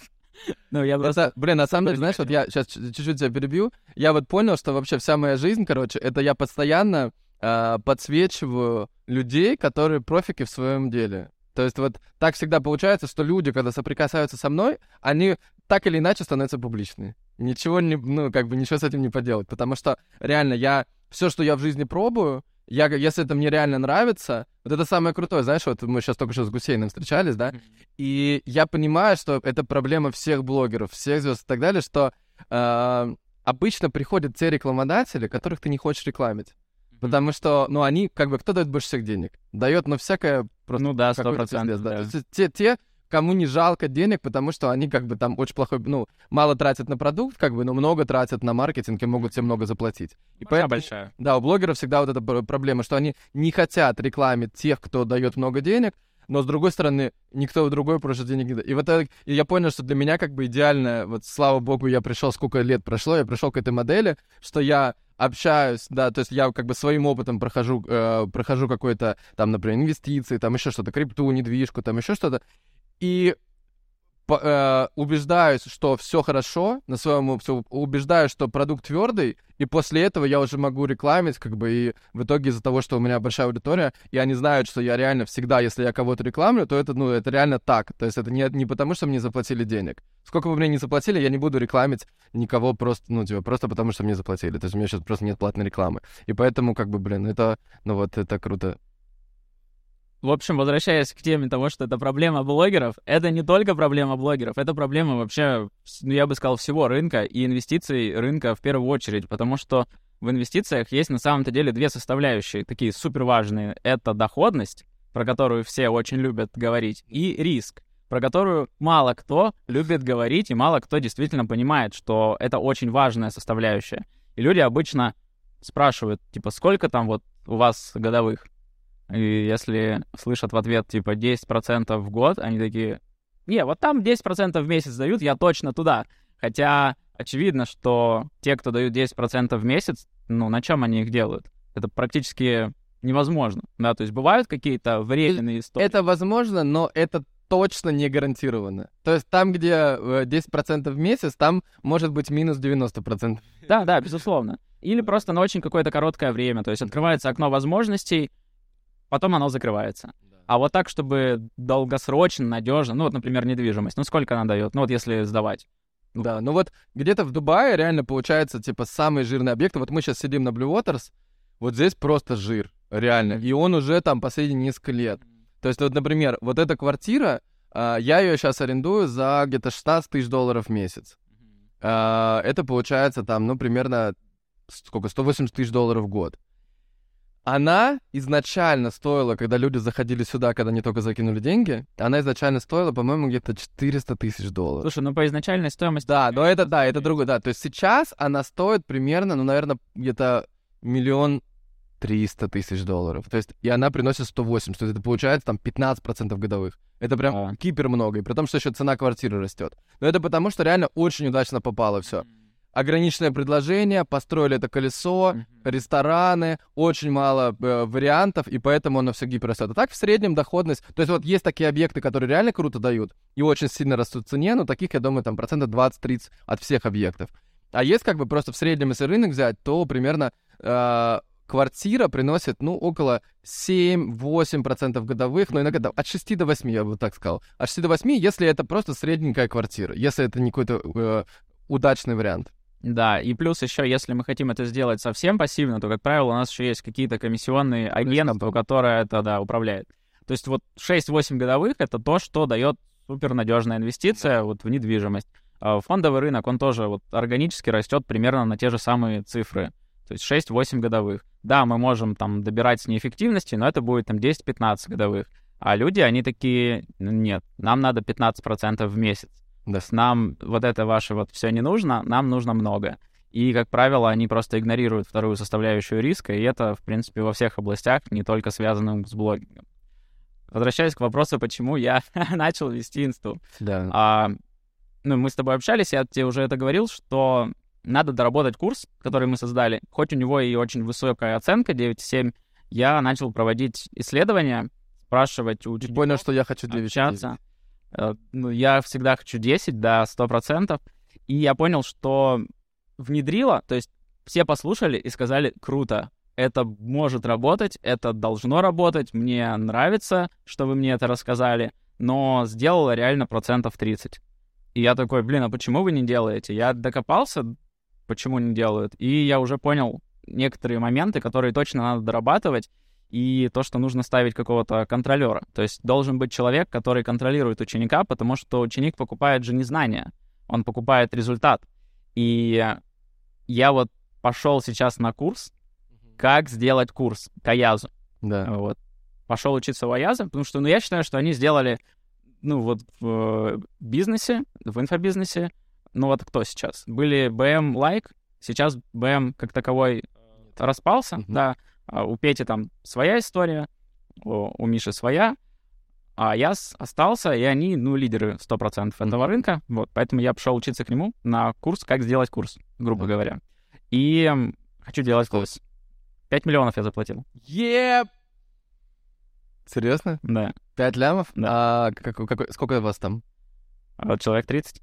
Ну, 0.71 0.83
я 0.85 0.99
просто... 0.99 1.33
Блин, 1.37 1.59
на 1.59 1.67
самом 1.67 1.87
деле, 1.87 1.99
знаешь, 1.99 2.19
вот 2.19 2.31
я 2.31 2.47
сейчас 2.47 2.67
чуть-чуть 2.67 3.19
тебя 3.19 3.31
перебью. 3.31 3.73
Я 3.95 4.13
вот 4.13 4.27
понял, 4.27 4.57
что 4.57 4.73
вообще 4.73 4.99
вся 4.99 5.17
моя 5.17 5.37
жизнь, 5.37 5.67
короче, 5.67 5.99
это 5.99 6.21
я 6.21 6.35
постоянно 6.35 7.13
э, 7.41 7.79
подсвечиваю 7.85 8.89
людей, 9.07 9.57
которые 9.57 10.01
профики 10.01 10.45
в 10.45 10.51
своем 10.51 10.91
деле. 10.91 11.31
То 11.55 11.63
есть 11.63 11.79
вот 11.79 12.01
так 12.19 12.37
всегда 12.37 12.61
получается, 12.61 13.07
что 13.07 13.23
люди, 13.23 13.53
когда 13.53 13.71
соприкасаются 13.71 14.37
со 14.37 14.49
мной, 14.49 14.79
они 15.03 15.37
так 15.67 15.87
или 15.87 15.99
иначе 15.99 16.25
становятся 16.25 16.59
публичными. 16.59 17.17
Ничего 17.39 17.81
не, 17.81 17.97
ну, 17.97 18.33
как 18.33 18.49
бы 18.49 18.57
ничего 18.57 18.79
с 18.79 18.83
этим 18.83 19.03
не 19.03 19.11
поделать. 19.11 19.49
Потому 19.49 19.77
что 19.77 19.99
реально 20.21 20.55
я 20.55 20.87
все, 21.11 21.29
что 21.29 21.43
я 21.43 21.57
в 21.57 21.61
жизни 21.61 21.85
пробую, 21.85 22.45
я, 22.71 22.87
если 22.87 23.25
это 23.25 23.35
мне 23.35 23.51
реально 23.51 23.79
нравится, 23.79 24.47
вот 24.65 24.73
это 24.73 24.85
самое 24.85 25.15
крутое, 25.15 25.43
знаешь, 25.43 25.67
вот 25.67 25.83
мы 25.83 26.01
сейчас 26.01 26.17
только 26.17 26.33
что 26.33 26.45
с 26.45 26.51
Гусейном 26.51 26.89
встречались, 26.89 27.37
да, 27.37 27.53
и 27.99 28.43
я 28.47 28.67
понимаю, 28.67 29.17
что 29.17 29.41
это 29.43 29.65
проблема 29.65 30.13
всех 30.13 30.45
блогеров, 30.45 30.93
всех 30.93 31.21
звезд 31.21 31.43
и 31.43 31.47
так 31.47 31.61
далее, 31.61 31.83
что 31.83 32.13
э, 32.49 33.15
обычно 33.45 33.91
приходят 33.91 34.37
те 34.37 34.49
рекламодатели, 34.51 35.27
которых 35.27 35.61
ты 35.61 35.69
не 35.69 35.79
хочешь 35.79 36.07
рекламить. 36.07 36.55
Потому 37.01 37.33
что, 37.33 37.67
ну, 37.69 37.83
они, 37.83 38.09
как 38.09 38.29
бы, 38.29 38.39
кто 38.39 38.53
дает 38.53 38.69
больше 38.69 38.89
всех 38.89 39.05
денег? 39.05 39.33
Дает, 39.53 39.89
ну, 39.89 39.97
всякое 39.97 40.47
просто... 40.67 40.85
Ну 40.85 40.93
да, 40.93 41.15
сто 41.15 41.33
процентов, 41.33 41.83
да. 41.83 41.97
То 41.97 42.01
есть 42.03 42.27
те, 42.31 42.49
те, 42.49 42.79
кому 43.11 43.33
не 43.33 43.47
жалко 43.47 43.89
денег, 43.89 44.21
потому 44.23 44.53
что 44.53 44.71
они, 44.71 44.89
как 44.89 45.07
бы, 45.07 45.17
там 45.17 45.39
очень 45.39 45.55
плохой, 45.55 45.81
ну, 45.81 46.07
мало 46.31 46.57
тратят 46.57 46.89
на 46.89 46.97
продукт, 46.97 47.37
как 47.37 47.55
бы, 47.55 47.65
но 47.65 47.75
много 47.75 48.05
тратят 48.05 48.43
на 48.43 48.55
маркетинг 48.55 49.03
и 49.03 49.07
могут 49.07 49.33
тебе 49.33 49.43
много 49.43 49.67
заплатить. 49.67 50.17
И 50.39 50.45
поэтому, 50.45 50.71
большая. 50.71 51.13
да, 51.19 51.37
у 51.37 51.41
блогеров 51.41 51.77
всегда 51.77 52.01
вот 52.01 52.09
эта 52.09 52.21
пр- 52.23 52.45
проблема, 52.45 52.83
что 52.83 52.97
они 52.97 53.15
не 53.35 53.51
хотят 53.51 54.01
рекламить 54.01 54.55
тех, 54.55 54.81
кто 54.81 55.05
дает 55.05 55.37
много 55.37 55.61
денег, 55.61 55.95
но 56.29 56.43
с 56.43 56.47
другой 56.47 56.71
стороны, 56.71 57.13
никто 57.33 57.69
другой 57.69 57.99
просто 57.99 58.25
денег 58.25 58.47
не 58.47 58.55
дает. 58.55 58.69
И 58.69 58.75
вот 58.75 58.89
это, 58.89 59.09
и 59.25 59.35
я 59.35 59.45
понял, 59.45 59.71
что 59.71 59.83
для 59.83 59.97
меня 59.97 60.17
как 60.17 60.33
бы 60.33 60.47
идеально, 60.47 61.07
вот 61.07 61.25
слава 61.25 61.59
богу, 61.59 61.89
я 61.89 62.01
пришел, 62.01 62.31
сколько 62.31 62.61
лет 62.61 62.85
прошло, 62.85 63.17
я 63.17 63.27
пришел 63.27 63.51
к 63.51 63.57
этой 63.57 63.73
модели, 63.73 64.17
что 64.41 64.61
я 64.61 64.95
общаюсь, 65.17 65.87
да, 65.91 66.11
то 66.11 66.21
есть 66.21 66.31
я 66.31 66.51
как 66.51 66.65
бы 66.65 66.75
своим 66.75 67.05
опытом 67.05 67.41
прохожу, 67.41 67.85
э, 67.87 68.27
прохожу 68.33 68.69
какой-то, 68.69 69.19
там, 69.37 69.51
например, 69.51 69.81
инвестиции, 69.81 70.39
там 70.39 70.55
еще 70.55 70.71
что-то, 70.71 70.93
крипту, 70.93 71.31
недвижку, 71.31 71.83
там 71.83 71.99
еще 71.99 72.15
что-то, 72.15 72.41
и 73.01 73.35
э, 74.29 74.87
убеждаюсь, 74.95 75.63
что 75.67 75.97
все 75.97 76.23
хорошо, 76.23 76.81
на 76.87 76.97
своем 76.97 77.39
всё- 77.39 77.65
убеждаюсь, 77.71 78.31
что 78.31 78.49
продукт 78.49 78.87
твердый, 78.87 79.37
и 79.59 79.67
после 79.67 80.03
этого 80.03 80.25
я 80.25 80.41
уже 80.41 80.57
могу 80.57 80.87
рекламить, 80.87 81.39
как 81.39 81.57
бы, 81.57 81.71
и 81.73 81.95
в 82.13 82.23
итоге 82.23 82.51
из-за 82.51 82.63
того, 82.63 82.81
что 82.81 82.97
у 82.97 83.01
меня 83.01 83.21
большая 83.21 83.49
аудитория, 83.49 83.93
и 84.11 84.19
они 84.19 84.35
знают, 84.35 84.69
что 84.69 84.81
я 84.81 84.97
реально 84.97 85.25
всегда, 85.27 85.61
если 85.61 85.83
я 85.83 85.93
кого-то 85.93 86.23
рекламлю, 86.25 86.67
то 86.67 86.77
это, 86.77 86.95
ну, 86.95 87.09
это 87.09 87.31
реально 87.31 87.59
так. 87.59 87.93
То 87.99 88.07
есть 88.07 88.19
это 88.19 88.31
не, 88.31 88.49
не 88.51 88.67
потому, 88.67 88.95
что 88.95 89.07
мне 89.07 89.21
заплатили 89.21 89.65
денег. 89.65 90.03
Сколько 90.25 90.49
бы 90.49 90.57
мне 90.57 90.69
не 90.69 90.79
заплатили, 90.79 91.19
я 91.19 91.29
не 91.29 91.39
буду 91.39 91.59
рекламить 91.59 92.07
никого 92.33 92.73
просто, 92.75 93.13
ну, 93.13 93.25
типа, 93.25 93.43
просто 93.43 93.69
потому, 93.69 93.93
что 93.93 94.05
мне 94.05 94.15
заплатили. 94.15 94.59
То 94.59 94.67
есть 94.67 94.75
у 94.75 94.79
меня 94.79 94.89
сейчас 94.89 95.03
просто 95.03 95.25
нет 95.25 95.39
платной 95.39 95.67
рекламы. 95.67 96.01
И 96.27 96.33
поэтому, 96.33 96.75
как 96.75 96.89
бы, 96.89 96.99
блин, 96.99 97.27
это, 97.27 97.59
ну, 97.85 97.97
вот, 97.97 98.17
это 98.17 98.39
круто. 98.39 98.79
В 100.23 100.31
общем, 100.31 100.59
возвращаясь 100.59 101.15
к 101.15 101.23
теме 101.23 101.49
того, 101.49 101.71
что 101.71 101.85
это 101.85 101.97
проблема 101.97 102.43
блогеров, 102.43 102.97
это 103.07 103.31
не 103.31 103.43
только 103.43 103.75
проблема 103.75 104.17
блогеров, 104.17 104.59
это 104.59 104.75
проблема 104.75 105.17
вообще, 105.17 105.71
ну, 106.03 106.13
я 106.13 106.27
бы 106.27 106.35
сказал, 106.35 106.57
всего 106.57 106.89
рынка 106.89 107.23
и 107.23 107.47
инвестиций 107.47 108.15
рынка 108.15 108.55
в 108.55 108.61
первую 108.61 108.87
очередь, 108.91 109.29
потому 109.29 109.57
что 109.57 109.89
в 110.21 110.29
инвестициях 110.29 110.93
есть 110.93 111.09
на 111.09 111.19
самом-то 111.19 111.51
деле 111.51 111.73
две 111.73 111.89
составляющие, 111.89 112.67
такие 112.67 112.93
супер 112.93 113.25
важные. 113.25 113.75
Это 113.83 114.13
доходность, 114.13 114.85
про 115.15 115.25
которую 115.25 115.65
все 115.65 115.89
очень 115.89 116.19
любят 116.19 116.51
говорить, 116.55 117.03
и 117.09 117.35
риск, 117.43 117.83
про 118.11 118.21
которую 118.21 118.69
мало 118.79 119.15
кто 119.15 119.55
любит 119.69 120.03
говорить, 120.03 120.51
и 120.51 120.55
мало 120.55 120.81
кто 120.81 120.99
действительно 120.99 121.47
понимает, 121.47 121.95
что 121.95 122.37
это 122.39 122.59
очень 122.59 122.91
важная 122.91 123.31
составляющая. 123.31 124.05
И 124.37 124.43
люди 124.43 124.59
обычно 124.59 125.15
спрашивают, 125.63 126.21
типа, 126.31 126.51
сколько 126.51 126.91
там 126.91 127.07
вот 127.07 127.23
у 127.47 127.57
вас 127.57 127.93
годовых? 127.95 128.45
И 129.13 129.47
если 129.47 130.03
слышат 130.19 130.53
в 130.53 130.57
ответ, 130.57 130.87
типа, 130.89 131.15
10% 131.15 131.97
в 131.99 132.11
год, 132.11 132.39
они 132.39 132.59
такие, 132.59 133.01
не, 133.47 133.65
вот 133.65 133.81
там 133.81 134.01
10% 134.01 134.61
в 134.61 134.69
месяц 134.69 134.95
дают, 134.97 135.23
я 135.23 135.37
точно 135.37 135.73
туда. 135.73 136.05
Хотя 136.37 136.97
очевидно, 137.15 137.67
что 137.67 138.29
те, 138.41 138.57
кто 138.57 138.71
дают 138.71 138.95
10% 138.95 139.57
в 139.57 139.65
месяц, 139.65 140.07
ну, 140.29 140.49
на 140.49 140.63
чем 140.63 140.85
они 140.85 141.03
их 141.03 141.11
делают? 141.11 141.51
Это 141.75 141.89
практически 141.89 142.73
невозможно, 143.03 143.63
да, 143.79 143.95
то 143.95 144.03
есть 144.03 144.13
бывают 144.13 144.47
какие-то 144.47 145.01
временные 145.01 145.61
истории. 145.61 145.87
Это 145.87 146.03
возможно, 146.03 146.65
но 146.65 146.91
это 146.95 147.25
точно 147.49 147.91
не 147.91 148.09
гарантированно. 148.09 148.91
То 149.03 149.15
есть 149.15 149.27
там, 149.29 149.53
где 149.53 149.71
э, 149.71 150.25
10% 150.25 150.91
в 150.91 150.99
месяц, 150.99 151.35
там 151.35 151.63
может 151.83 152.13
быть 152.13 152.31
минус 152.31 152.59
90%. 152.59 153.39
Да, 153.69 153.85
да, 153.85 154.01
безусловно. 154.01 154.59
Или 154.81 155.01
просто 155.01 155.33
на 155.33 155.41
очень 155.41 155.61
какое-то 155.61 155.91
короткое 155.91 156.33
время, 156.33 156.63
то 156.63 156.71
есть 156.71 156.83
открывается 156.83 157.29
окно 157.29 157.51
возможностей, 157.51 158.31
потом 159.11 159.35
оно 159.35 159.51
закрывается. 159.51 160.13
А 160.47 160.57
вот 160.59 160.73
так, 160.73 160.89
чтобы 160.89 161.49
долгосрочно, 161.59 162.47
надежно, 162.47 162.95
ну 162.95 163.05
вот, 163.05 163.13
например, 163.13 163.45
недвижимость, 163.45 163.99
ну 163.99 164.05
сколько 164.05 164.35
она 164.35 164.47
дает, 164.47 164.75
ну 164.75 164.81
вот 164.81 164.91
если 164.91 165.23
сдавать. 165.25 165.69
Да, 166.15 166.41
ну 166.41 166.53
вот 166.53 166.73
где-то 166.95 167.25
в 167.25 167.31
Дубае 167.31 167.77
реально 167.77 168.05
получается, 168.05 168.61
типа, 168.61 168.85
самые 168.85 169.25
жирные 169.25 169.53
объекты. 169.53 169.79
Вот 169.79 169.91
мы 169.91 170.03
сейчас 170.03 170.19
сидим 170.19 170.43
на 170.43 170.49
Blue 170.49 170.75
Waters, 170.75 171.13
вот 171.61 171.75
здесь 171.75 171.95
просто 171.95 172.37
жир, 172.37 172.73
реально. 172.91 173.35
И 173.35 173.53
он 173.53 173.75
уже 173.75 174.01
там 174.01 174.21
последние 174.21 174.59
несколько 174.59 174.93
лет. 174.93 175.21
То 175.61 175.69
есть, 175.69 175.81
вот, 175.81 175.95
например, 175.95 176.39
вот 176.41 176.59
эта 176.59 176.77
квартира, 176.77 177.43
а, 177.71 177.97
я 177.99 178.21
ее 178.21 178.37
сейчас 178.37 178.61
арендую 178.61 179.07
за 179.07 179.45
где-то 179.47 179.71
16 179.71 180.11
тысяч 180.11 180.29
долларов 180.29 180.67
в 180.67 180.71
месяц. 180.71 181.19
А, 181.81 182.41
это 182.43 182.65
получается 182.65 183.23
там, 183.23 183.47
ну, 183.47 183.57
примерно, 183.57 184.15
сколько, 184.69 185.09
180 185.09 185.55
тысяч 185.55 185.71
долларов 185.71 186.05
в 186.05 186.09
год. 186.09 186.39
Она 187.55 187.99
изначально 188.13 188.93
стоила, 188.93 189.35
когда 189.35 189.57
люди 189.57 189.79
заходили 189.79 190.23
сюда, 190.23 190.55
когда 190.55 190.71
они 190.71 190.83
только 190.83 191.01
закинули 191.01 191.41
деньги, 191.41 191.85
она 191.99 192.21
изначально 192.21 192.61
стоила, 192.61 192.93
по-моему, 192.93 193.29
где-то 193.29 193.57
400 193.57 194.15
тысяч 194.15 194.51
долларов. 194.51 194.83
Слушай, 194.83 195.03
ну 195.03 195.13
по 195.15 195.27
изначальной 195.27 195.71
стоимости... 195.73 196.07
Да, 196.07 196.31
но 196.31 196.45
это, 196.45 196.65
да, 196.65 196.87
это 196.87 197.01
другое, 197.01 197.27
да. 197.27 197.41
То 197.41 197.49
есть 197.49 197.61
сейчас 197.61 198.15
она 198.17 198.45
стоит 198.45 198.87
примерно, 198.87 199.35
ну, 199.35 199.43
наверное, 199.43 199.79
где-то 199.97 200.47
миллион 200.81 201.43
триста 201.99 202.49
тысяч 202.49 202.85
долларов. 202.85 203.27
То 203.29 203.37
есть, 203.37 203.51
и 203.63 203.69
она 203.69 203.91
приносит 203.91 204.27
180, 204.27 204.79
то 204.79 204.85
есть 204.85 204.95
это 204.97 205.03
получается 205.03 205.47
там 205.47 205.59
15% 205.63 206.37
годовых. 206.37 206.79
Это 207.01 207.17
прям 207.17 207.35
А. 207.35 207.57
кипер 207.57 207.89
много, 207.89 208.21
и 208.21 208.23
при 208.23 208.33
том, 208.33 208.47
что 208.47 208.59
еще 208.59 208.71
цена 208.71 208.97
квартиры 208.97 209.41
растет. 209.41 209.75
Но 209.99 210.07
это 210.07 210.21
потому, 210.21 210.51
что 210.51 210.63
реально 210.63 210.89
очень 210.95 211.27
удачно 211.27 211.61
попало 211.61 212.01
все. 212.01 212.25
Ограниченное 212.73 213.33
предложение, 213.33 214.05
построили 214.05 214.57
это 214.57 214.69
колесо, 214.69 215.33
Мгм. 215.35 215.47
рестораны, 215.65 216.59
очень 216.75 217.11
мало 217.11 217.57
э, 217.61 217.85
вариантов, 217.85 218.47
и 218.47 218.59
поэтому 218.59 219.01
оно 219.01 219.13
все 219.13 219.27
гиперрастет. 219.27 219.71
А 219.71 219.75
так 219.75 219.91
в 219.91 219.97
среднем 219.97 220.35
доходность, 220.35 220.83
то 220.95 221.03
есть 221.03 221.11
вот 221.11 221.25
есть 221.25 221.43
такие 221.45 221.69
объекты, 221.69 222.01
которые 222.01 222.29
реально 222.29 222.53
круто 222.53 222.79
дают 222.79 223.13
и 223.35 223.43
очень 223.43 223.69
сильно 223.69 223.97
растут 223.97 224.27
в 224.27 224.31
цене, 224.31 224.55
но 224.55 224.65
таких, 224.65 224.95
я 224.95 225.01
думаю, 225.01 225.25
там 225.25 225.37
процентов 225.37 225.69
20-30 225.71 226.31
от 226.47 226.61
всех 226.61 226.87
объектов. 226.87 227.31
А 227.73 227.83
есть 227.85 228.05
как 228.05 228.17
бы 228.17 228.27
просто 228.27 228.53
в 228.53 228.57
среднем, 228.57 228.91
если 228.91 229.05
рынок 229.05 229.31
взять, 229.31 229.57
то 229.63 229.85
примерно 229.85 230.33
э, 230.61 231.21
квартира 231.47 232.09
приносит, 232.09 232.63
ну, 232.63 232.77
около 232.77 233.23
7-8% 233.45 235.01
годовых, 235.05 235.51
но 235.51 235.61
иногда 235.61 235.91
от 235.95 236.07
6 236.07 236.37
до 236.37 236.47
8, 236.47 236.71
я 236.71 236.85
бы 236.85 236.97
так 236.97 237.15
сказал. 237.15 237.43
От 237.59 237.69
6 237.69 237.83
до 237.83 237.89
8, 237.89 238.11
если 238.13 238.47
это 238.47 238.65
просто 238.65 238.95
средненькая 238.95 239.49
квартира, 239.49 239.95
если 239.95 240.25
это 240.25 240.41
не 240.41 240.51
какой-то 240.51 240.81
э, 240.95 241.25
удачный 241.69 242.15
вариант. 242.15 242.53
Да, 242.83 243.21
и 243.21 243.35
плюс 243.35 243.63
еще, 243.63 243.89
если 243.89 244.15
мы 244.15 244.25
хотим 244.25 244.51
это 244.51 244.65
сделать 244.65 245.01
совсем 245.01 245.37
пассивно, 245.39 245.81
то, 245.81 245.89
как 245.89 246.01
правило, 246.01 246.31
у 246.31 246.35
нас 246.35 246.51
еще 246.51 246.67
есть 246.67 246.83
какие-то 246.83 247.19
комиссионные 247.19 247.91
агентства, 247.91 248.51
которые 248.53 249.03
это, 249.03 249.23
да, 249.23 249.41
управляют. 249.41 249.89
То 250.27 250.33
есть 250.33 250.47
вот 250.47 250.63
6-8 250.79 251.37
годовых— 251.37 251.75
это 251.79 251.99
то, 251.99 252.19
что 252.19 252.47
дает 252.47 252.77
супернадежная 253.07 253.77
инвестиция 253.77 254.43
вот 254.43 254.65
в 254.65 254.69
недвижимость. 254.69 255.29
А 255.61 255.81
Фондовый 255.81 256.21
рынок, 256.21 256.47
он 256.47 256.59
тоже 256.59 256.87
вот 256.87 257.03
органически 257.11 257.69
растет 257.69 258.07
примерно 258.07 258.45
на 258.47 258.57
те 258.57 258.71
же 258.71 258.79
самые 258.79 259.23
цифры. 259.23 259.73
То 260.09 260.15
есть 260.15 260.25
6-8 260.31 260.79
годовых. 260.79 261.25
Да, 261.43 261.67
мы 261.67 261.77
можем 261.77 262.17
там 262.17 262.43
добирать 262.43 262.81
с 262.81 262.89
неэффективности, 262.89 263.57
но 263.57 263.69
это 263.69 263.83
будет 263.83 264.07
там 264.07 264.17
10-15 264.17 264.89
годовых. 264.89 265.27
А 265.59 265.77
люди, 265.77 266.01
они 266.01 266.23
такие, 266.23 266.85
«Ну, 266.99 267.11
нет, 267.11 267.45
нам 267.59 267.81
надо 267.81 268.01
15% 268.01 268.87
в 268.87 268.97
месяц. 268.97 269.29
То 269.73 269.77
есть 269.77 269.93
нам 269.93 270.37
вот 270.41 270.65
это 270.65 270.87
ваше 270.87 271.15
вот 271.15 271.31
все 271.33 271.51
не 271.51 271.61
нужно, 271.61 272.03
нам 272.05 272.29
нужно 272.29 272.55
много. 272.55 272.99
И, 273.31 273.53
как 273.53 273.69
правило, 273.69 274.11
они 274.11 274.27
просто 274.27 274.59
игнорируют 274.59 275.07
вторую 275.07 275.37
составляющую 275.37 276.01
риска, 276.01 276.33
и 276.33 276.43
это, 276.43 276.75
в 276.75 276.83
принципе, 276.83 277.23
во 277.23 277.33
всех 277.33 277.59
областях, 277.59 278.03
не 278.11 278.25
только 278.25 278.51
связанным 278.51 279.05
с 279.07 279.15
блогингом. 279.15 279.67
Возвращаясь 280.51 280.97
к 280.97 281.01
вопросу, 281.01 281.39
почему 281.39 281.77
я 281.77 282.03
начал 282.35 282.71
вести 282.71 283.05
инсту. 283.05 283.41
Да. 283.61 283.89
А, 283.93 284.31
ну, 285.05 285.17
мы 285.17 285.31
с 285.31 285.37
тобой 285.37 285.55
общались, 285.55 285.93
я 285.93 286.05
тебе 286.05 286.27
уже 286.27 286.43
это 286.43 286.57
говорил, 286.57 286.89
что 286.89 287.53
надо 287.85 288.13
доработать 288.13 288.57
курс, 288.57 288.87
который 289.01 289.29
мы 289.29 289.37
создали. 289.37 289.81
Хоть 289.91 290.13
у 290.13 290.17
него 290.17 290.41
и 290.41 290.55
очень 290.57 290.83
высокая 290.85 291.37
оценка, 291.37 291.73
9,7, 291.73 292.35
я 292.71 293.01
начал 293.01 293.33
проводить 293.33 293.89
исследования, 293.95 294.69
спрашивать 295.03 295.67
у 295.67 295.73
учеников, 295.73 295.97
понял, 295.97 296.19
что 296.19 296.33
я 296.33 296.45
хочу 296.45 296.67
9 296.67 296.85
общаться. 296.85 297.27
Э, 297.27 297.31
Ну, 297.31 297.39
я 298.33 298.81
всегда 298.81 299.17
хочу 299.17 299.39
10, 299.39 299.81
да, 299.81 300.05
100%. 300.05 300.81
И 301.27 301.37
я 301.37 301.55
понял, 301.55 301.83
что 301.83 302.41
внедрила, 302.99 303.63
то 303.67 303.75
есть 303.75 303.91
все 304.25 304.45
послушали 304.45 304.99
и 304.99 305.09
сказали, 305.09 305.55
круто, 305.61 306.11
это 306.37 306.65
может 306.65 307.27
работать, 307.27 307.79
это 307.83 308.13
должно 308.13 308.63
работать, 308.63 309.13
мне 309.13 309.57
нравится, 309.57 310.31
что 310.45 310.67
вы 310.67 310.75
мне 310.75 310.93
это 310.93 311.07
рассказали, 311.07 311.73
но 311.99 312.45
сделала 312.47 312.95
реально 312.95 313.27
процентов 313.27 313.77
30. 313.77 314.21
И 314.75 314.83
я 314.83 314.95
такой, 314.95 315.23
блин, 315.23 315.43
а 315.43 315.51
почему 315.51 315.83
вы 315.83 315.93
не 315.93 316.03
делаете? 316.03 316.55
Я 316.55 316.73
докопался, 316.73 317.45
почему 318.07 318.39
не 318.39 318.55
делают, 318.55 318.95
и 318.99 319.27
я 319.27 319.41
уже 319.41 319.59
понял 319.59 320.01
некоторые 320.27 320.79
моменты, 320.79 321.21
которые 321.21 321.53
точно 321.53 321.83
надо 321.83 322.03
дорабатывать, 322.03 322.71
и 323.11 323.51
то, 323.53 323.63
что 323.63 323.79
нужно 323.79 324.03
ставить 324.03 324.35
какого-то 324.35 324.87
контролера. 324.87 325.43
То 325.53 325.63
есть 325.63 325.81
должен 325.83 326.19
быть 326.19 326.33
человек, 326.33 326.69
который 326.69 327.03
контролирует 327.03 327.61
ученика, 327.61 328.05
потому 328.05 328.37
что 328.37 328.61
ученик 328.61 328.97
покупает 328.97 329.45
же 329.45 329.55
не 329.55 329.65
знания, 329.65 330.13
он 330.49 330.65
покупает 330.65 331.13
результат. 331.15 331.63
И 332.15 332.65
я 333.47 333.73
вот 333.73 333.91
пошел 334.23 334.61
сейчас 334.61 334.99
на 334.99 335.13
курс, 335.13 335.53
как 336.17 336.49
сделать 336.49 336.93
курс 336.93 337.31
к 337.43 337.49
Аязу. 337.49 337.91
Да. 338.21 338.47
Вот. 338.51 338.79
Пошел 339.27 339.55
учиться 339.55 339.87
у 339.87 339.93
Аяза, 339.93 340.25
потому 340.25 340.45
что, 340.45 340.61
ну, 340.61 340.69
я 340.69 340.81
считаю, 340.81 341.03
что 341.05 341.19
они 341.19 341.33
сделали, 341.33 341.79
ну, 342.43 342.61
вот 342.61 342.81
в 343.01 343.55
э, 343.55 343.59
бизнесе, 343.81 344.43
в 344.65 344.81
инфобизнесе, 344.81 345.51
ну, 345.95 346.09
вот 346.09 346.25
кто 346.25 346.45
сейчас? 346.45 346.85
Были 346.87 347.29
BM 347.29 347.73
Like, 347.73 348.11
сейчас 348.41 348.77
BM 348.95 349.33
как 349.37 349.53
таковой 349.53 350.05
распался, 350.57 351.19
Мгм. 351.19 351.25
да, 351.29 351.57
у 351.93 352.17
Пети 352.17 352.45
там 352.45 352.71
своя 352.83 353.19
история, 353.19 353.69
у, 354.25 354.51
у 354.63 354.67
Миши 354.67 354.93
своя, 354.93 355.37
а 356.17 356.37
я 356.37 356.53
остался, 356.79 357.33
и 357.33 357.43
они, 357.43 357.77
ну, 357.77 357.97
лидеры 357.97 358.37
100% 358.41 358.95
этого 358.99 359.27
рынка, 359.27 359.63
вот, 359.69 359.91
поэтому 359.95 360.21
я 360.21 360.35
пошел 360.35 360.55
учиться 360.55 360.85
к 360.85 360.91
нему 360.91 361.15
на 361.23 361.53
курс, 361.55 361.85
как 361.85 362.03
сделать 362.03 362.29
курс, 362.31 362.59
грубо 362.79 363.07
говоря. 363.07 363.41
И 363.91 364.31
хочу 364.81 365.03
делать 365.03 365.29
курс. 365.29 365.61
5 366.29 366.47
миллионов 366.47 366.77
я 366.77 366.83
заплатил, 366.83 367.25
Еп! 367.43 368.09
Серьезно? 369.67 370.19
да, 370.23 370.53
Пять 370.77 370.97
лямов? 370.97 371.29
Да. 371.35 371.87
А 371.87 371.93
какой, 371.93 372.27
какой- 372.27 372.53
сколько 372.53 372.79
у 372.79 372.81
вас 372.83 372.99
там? 372.99 373.23
А 373.97 374.17
человек 374.19 374.47
30. 374.47 374.83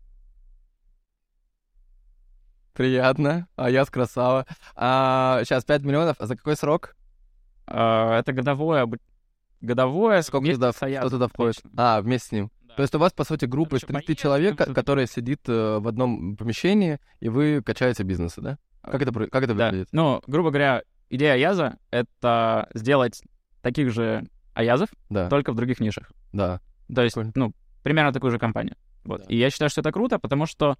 Приятно. 2.74 3.48
А 3.56 3.70
я 3.70 3.84
с 3.84 3.90
красава. 3.90 4.46
А, 4.76 5.42
сейчас 5.44 5.66
5 5.66 5.82
миллионов. 5.82 6.18
А 6.20 6.28
за 6.28 6.36
какой 6.38 6.56
срок? 6.56 6.96
А, 7.68 8.20
это 8.20 8.34
годовое, 8.34 8.88
годовое, 9.62 10.22
Сколько 10.22 10.52
туда, 10.54 10.72
кто 10.72 11.10
туда 11.10 11.28
входит? 11.28 11.62
А, 11.76 12.02
вместе 12.02 12.28
с 12.28 12.32
ним. 12.32 12.52
То 12.76 12.84
есть 12.84 12.94
у 12.94 13.00
вас, 13.00 13.12
по 13.12 13.24
сути, 13.24 13.46
группа 13.46 13.76
из 13.76 13.82
ещё 13.84 13.88
30 13.88 14.06
поездки, 14.06 14.22
человек, 14.22 14.58
которая 14.76 15.08
сидит 15.08 15.42
э, 15.48 15.80
в 15.80 15.88
одном 15.88 16.38
помещении, 16.38 17.00
и 17.20 17.28
вы 17.30 17.64
качаете 17.66 18.04
бизнесы, 18.04 18.40
да? 18.42 18.58
Как 18.84 19.02
это, 19.02 19.12
как 19.12 19.44
это 19.44 19.56
Да. 19.56 19.66
выглядит? 19.66 19.90
Ну, 19.92 20.22
грубо 20.28 20.50
говоря, 20.52 20.84
идея 21.10 21.34
Аяза— 21.34 21.78
это 21.92 22.70
сделать 22.76 23.22
таких 23.64 23.92
же 23.92 24.28
Аязов, 24.54 24.90
Да, 25.10 25.28
только 25.28 25.52
в 25.54 25.56
других 25.56 25.80
нишах. 25.80 26.12
да. 26.34 26.62
То 26.94 27.02
есть, 27.02 27.16
Прикольно. 27.16 27.32
ну, 27.36 27.54
примерно 27.84 28.14
такую 28.14 28.32
же 28.32 28.38
компанию. 28.40 28.76
Вот. 29.04 29.22
Да. 29.22 29.26
И 29.28 29.38
я 29.38 29.50
считаю, 29.50 29.70
что 29.72 29.82
это 29.82 29.92
круто, 29.92 30.20
потому 30.20 30.46
что 30.46 30.78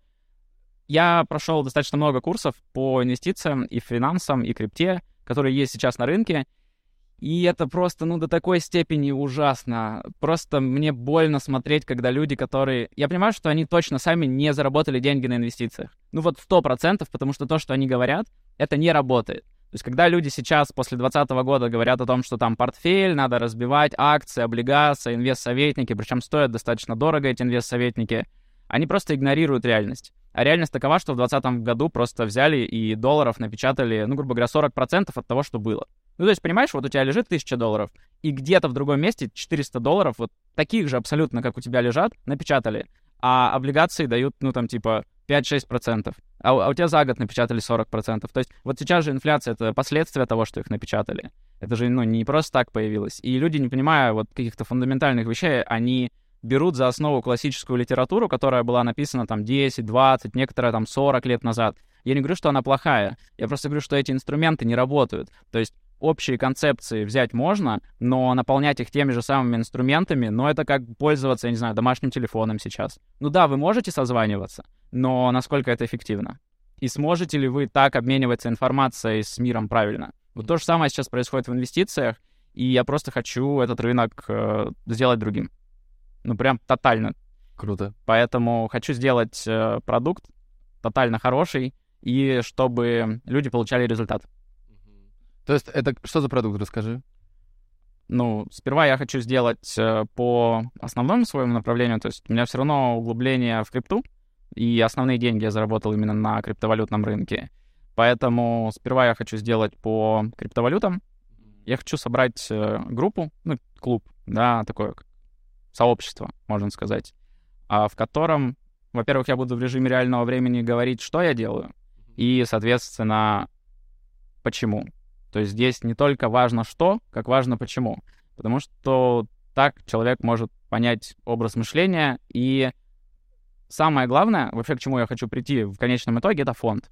я 0.88 1.26
прошел 1.28 1.64
достаточно 1.64 1.98
много 1.98 2.22
курсов 2.22 2.56
по 2.74 3.04
инвестициям 3.04 3.64
и 3.64 3.80
финансам, 3.80 4.42
и 4.42 4.54
крипте, 4.54 5.02
которые 5.26 5.56
есть 5.56 5.74
сейчас 5.74 5.98
на 5.98 6.06
рынке. 6.06 6.46
И 7.20 7.44
это 7.44 7.68
просто, 7.68 8.06
ну, 8.06 8.18
до 8.18 8.28
такой 8.28 8.60
степени 8.60 9.12
ужасно. 9.12 10.04
Просто 10.20 10.60
мне 10.60 10.92
больно 10.92 11.40
смотреть, 11.40 11.84
когда 11.84 12.12
люди, 12.12 12.36
которые... 12.36 12.90
Я 12.96 13.08
понимаю, 13.08 13.34
что 13.34 13.50
они 13.50 13.66
точно 13.66 13.98
сами 13.98 14.28
не 14.28 14.54
заработали 14.54 15.00
деньги 15.00 15.26
на 15.26 15.38
инвестициях. 15.38 15.92
Ну 16.12 16.22
вот 16.22 16.38
сто 16.40 16.62
процентов, 16.62 17.10
потому 17.10 17.34
что 17.34 17.48
то, 17.48 17.58
что 17.58 17.74
они 17.74 17.88
говорят, 17.88 18.28
это 18.58 18.78
не 18.78 18.92
работает. 18.92 19.44
То 19.70 19.76
есть, 19.76 19.84
когда 19.84 20.08
люди 20.08 20.30
сейчас, 20.30 20.72
после 20.72 20.98
2020 20.98 21.44
года, 21.44 21.70
говорят 21.70 22.00
о 22.00 22.06
том, 22.06 22.24
что 22.24 22.38
там 22.38 22.56
портфель, 22.56 23.16
надо 23.16 23.38
разбивать 23.38 23.92
акции, 23.98 24.42
облигации, 24.42 25.16
инвестсоветники, 25.16 25.94
причем 25.94 26.22
стоят 26.22 26.52
достаточно 26.52 26.96
дорого 26.96 27.28
эти 27.28 27.42
инвестсоветники, 27.42 28.28
они 28.70 28.88
просто 28.88 29.16
игнорируют 29.16 29.66
реальность. 29.66 30.14
А 30.38 30.44
реальность 30.44 30.72
такова, 30.72 31.00
что 31.00 31.14
в 31.14 31.16
2020 31.16 31.64
году 31.64 31.90
просто 31.90 32.26
взяли 32.26 32.58
и 32.58 32.94
долларов 32.94 33.40
напечатали, 33.40 34.06
ну, 34.08 34.14
грубо 34.14 34.36
говоря, 34.36 34.46
40% 34.46 35.10
от 35.16 35.26
того, 35.26 35.42
что 35.42 35.58
было. 35.58 35.88
Ну, 36.20 36.26
то 36.26 36.30
есть, 36.30 36.44
понимаешь, 36.44 36.76
вот 36.76 36.86
у 36.86 36.90
тебя 36.90 37.04
лежит 37.04 37.26
1000 37.26 37.58
долларов, 37.58 37.90
и 38.22 38.30
где-то 38.30 38.68
в 38.68 38.74
другом 38.74 39.02
месте 39.02 39.32
400 39.34 39.80
долларов, 39.80 40.14
вот 40.20 40.32
таких 40.54 40.90
же 40.90 40.98
абсолютно, 40.98 41.42
как 41.42 41.58
у 41.58 41.62
тебя 41.62 41.82
лежат, 41.82 42.12
напечатали. 42.28 42.86
А 43.20 43.52
облигации 43.56 44.06
дают, 44.06 44.36
ну, 44.40 44.52
там, 44.52 44.68
типа, 44.68 45.06
5-6%. 45.28 46.14
А, 46.42 46.50
а 46.52 46.70
у 46.70 46.74
тебя 46.76 46.88
за 46.88 47.04
год 47.04 47.18
напечатали 47.18 47.60
40%. 47.60 48.30
То 48.32 48.38
есть 48.38 48.52
вот 48.64 48.78
сейчас 48.78 49.06
же 49.06 49.10
инфляция— 49.10 49.54
это 49.56 49.74
последствия 49.74 50.28
того, 50.28 50.46
что 50.46 50.60
их 50.60 50.70
напечатали. 50.70 51.32
Это 51.60 51.76
же, 51.76 51.90
ну, 51.90 52.04
не 52.04 52.26
просто 52.26 52.52
так 52.52 52.72
появилось. 52.72 53.20
И 53.24 53.40
люди, 53.40 53.58
не 53.58 53.70
понимая 53.70 54.14
вот 54.14 54.28
каких-то 54.36 54.66
фундаментальных 54.66 55.26
вещей, 55.26 55.64
они 55.64 56.12
берут 56.42 56.76
за 56.76 56.88
основу 56.88 57.22
классическую 57.22 57.78
литературу, 57.78 58.30
которая 58.30 58.64
была 58.64 58.84
написана 58.84 59.28
там 59.28 59.44
10, 59.44 59.86
20, 59.86 60.36
некоторая 60.36 60.72
там 60.72 60.86
40 60.86 61.26
лет 61.26 61.44
назад. 61.44 61.78
Я 62.04 62.14
не 62.14 62.22
говорю, 62.22 62.36
что 62.36 62.50
она 62.50 62.62
плохая. 62.62 63.18
Я 63.38 63.48
просто 63.48 63.70
говорю, 63.70 63.82
что 63.82 63.96
эти 63.96 64.12
инструменты 64.12 64.66
не 64.66 64.76
работают. 64.76 65.30
То 65.52 65.60
есть 65.60 65.74
общие 66.00 66.38
концепции 66.38 67.04
взять 67.04 67.34
можно, 67.34 67.82
но 68.00 68.34
наполнять 68.34 68.80
их 68.80 68.92
теми 68.92 69.12
же 69.12 69.22
самыми 69.22 69.58
инструментами, 69.58 70.30
но 70.30 70.50
это 70.50 70.66
как 70.66 70.82
пользоваться, 70.98 71.48
я 71.48 71.52
не 71.52 71.58
знаю, 71.58 71.76
домашним 71.76 72.12
телефоном 72.12 72.60
сейчас. 72.60 73.00
Ну 73.20 73.30
да, 73.30 73.48
вы 73.48 73.58
можете 73.58 73.92
созваниваться, 73.92 74.64
но 74.92 75.32
насколько 75.32 75.72
это 75.72 75.86
эффективно? 75.86 76.40
И 76.80 76.88
сможете 76.88 77.40
ли 77.40 77.48
вы 77.48 77.68
так 77.68 77.96
обмениваться 77.96 78.50
информацией 78.50 79.24
с 79.24 79.40
миром 79.40 79.68
правильно? 79.68 80.14
Вот 80.36 80.48
то 80.48 80.58
же 80.58 80.64
самое 80.64 80.90
сейчас 80.90 81.10
происходит 81.10 81.48
в 81.48 81.54
инвестициях, 81.54 82.18
и 82.54 82.66
я 82.66 82.84
просто 82.84 83.12
хочу 83.12 83.60
этот 83.60 83.80
рынок 83.82 84.26
э, 84.28 84.70
сделать 84.86 85.20
другим. 85.20 85.50
Ну, 86.28 86.36
прям 86.36 86.60
тотально. 86.68 87.14
Круто. 87.56 87.94
Поэтому 88.06 88.68
хочу 88.70 88.92
сделать 88.92 89.46
э, 89.48 89.80
продукт 89.86 90.26
тотально 90.82 91.20
хороший, 91.20 91.74
и 92.02 92.42
чтобы 92.44 93.22
люди 93.24 93.50
получали 93.50 93.88
результат. 93.88 94.28
То 95.46 95.54
есть 95.54 95.70
это 95.70 95.96
что 96.04 96.20
за 96.20 96.28
продукт, 96.28 96.60
расскажи? 96.60 97.02
Ну, 98.10 98.46
сперва 98.52 98.86
я 98.88 98.98
хочу 98.98 99.22
сделать 99.22 99.74
э, 99.78 100.04
по 100.16 100.64
основному 100.82 101.24
своему 101.24 101.54
направлению, 101.54 102.02
то 102.02 102.10
есть 102.10 102.30
у 102.30 102.34
меня 102.34 102.44
все 102.44 102.58
равно 102.58 102.98
углубление 102.98 103.64
в 103.64 103.72
крипту, 103.72 104.04
и 104.54 104.82
основные 104.82 105.18
деньги 105.18 105.46
я 105.46 105.52
заработал 105.52 105.94
именно 105.94 106.14
на 106.14 106.42
криптовалютном 106.42 107.06
рынке. 107.06 107.50
Поэтому 107.96 108.70
сперва 108.76 109.08
я 109.08 109.16
хочу 109.16 109.38
сделать 109.38 109.78
по 109.78 110.26
криптовалютам. 110.36 111.02
Я 111.66 111.78
хочу 111.78 111.96
собрать 111.96 112.48
э, 112.52 112.80
группу, 112.90 113.32
ну, 113.46 113.58
клуб, 113.80 114.04
да, 114.26 114.66
такое 114.66 114.92
как 114.92 115.08
сообщество, 115.78 116.32
можно 116.48 116.72
сказать, 116.72 117.14
а, 117.70 117.88
в 117.88 117.96
котором, 117.96 118.58
во-первых, 118.94 119.28
я 119.28 119.36
буду 119.36 119.56
в 119.56 119.62
режиме 119.62 119.90
реального 119.90 120.26
времени 120.26 120.62
говорить, 120.62 121.02
что 121.02 121.22
я 121.22 121.36
делаю, 121.36 121.72
и, 122.16 122.44
соответственно, 122.48 123.48
почему. 124.42 124.86
То 125.32 125.40
есть 125.40 125.52
здесь 125.52 125.84
не 125.84 125.94
только 125.94 126.30
важно 126.30 126.64
что, 126.64 127.00
как 127.12 127.28
важно 127.28 127.58
почему. 127.58 128.04
Потому 128.36 128.60
что 128.60 129.28
так 129.54 129.84
человек 129.86 130.20
может 130.22 130.52
понять 130.70 131.16
образ 131.26 131.56
мышления. 131.56 132.20
И 132.34 132.72
самое 133.68 134.08
главное, 134.08 134.50
вообще 134.52 134.76
к 134.76 134.80
чему 134.80 134.98
я 135.00 135.06
хочу 135.06 135.28
прийти 135.28 135.64
в 135.64 135.78
конечном 135.78 136.20
итоге, 136.20 136.44
это 136.44 136.54
фонд. 136.54 136.90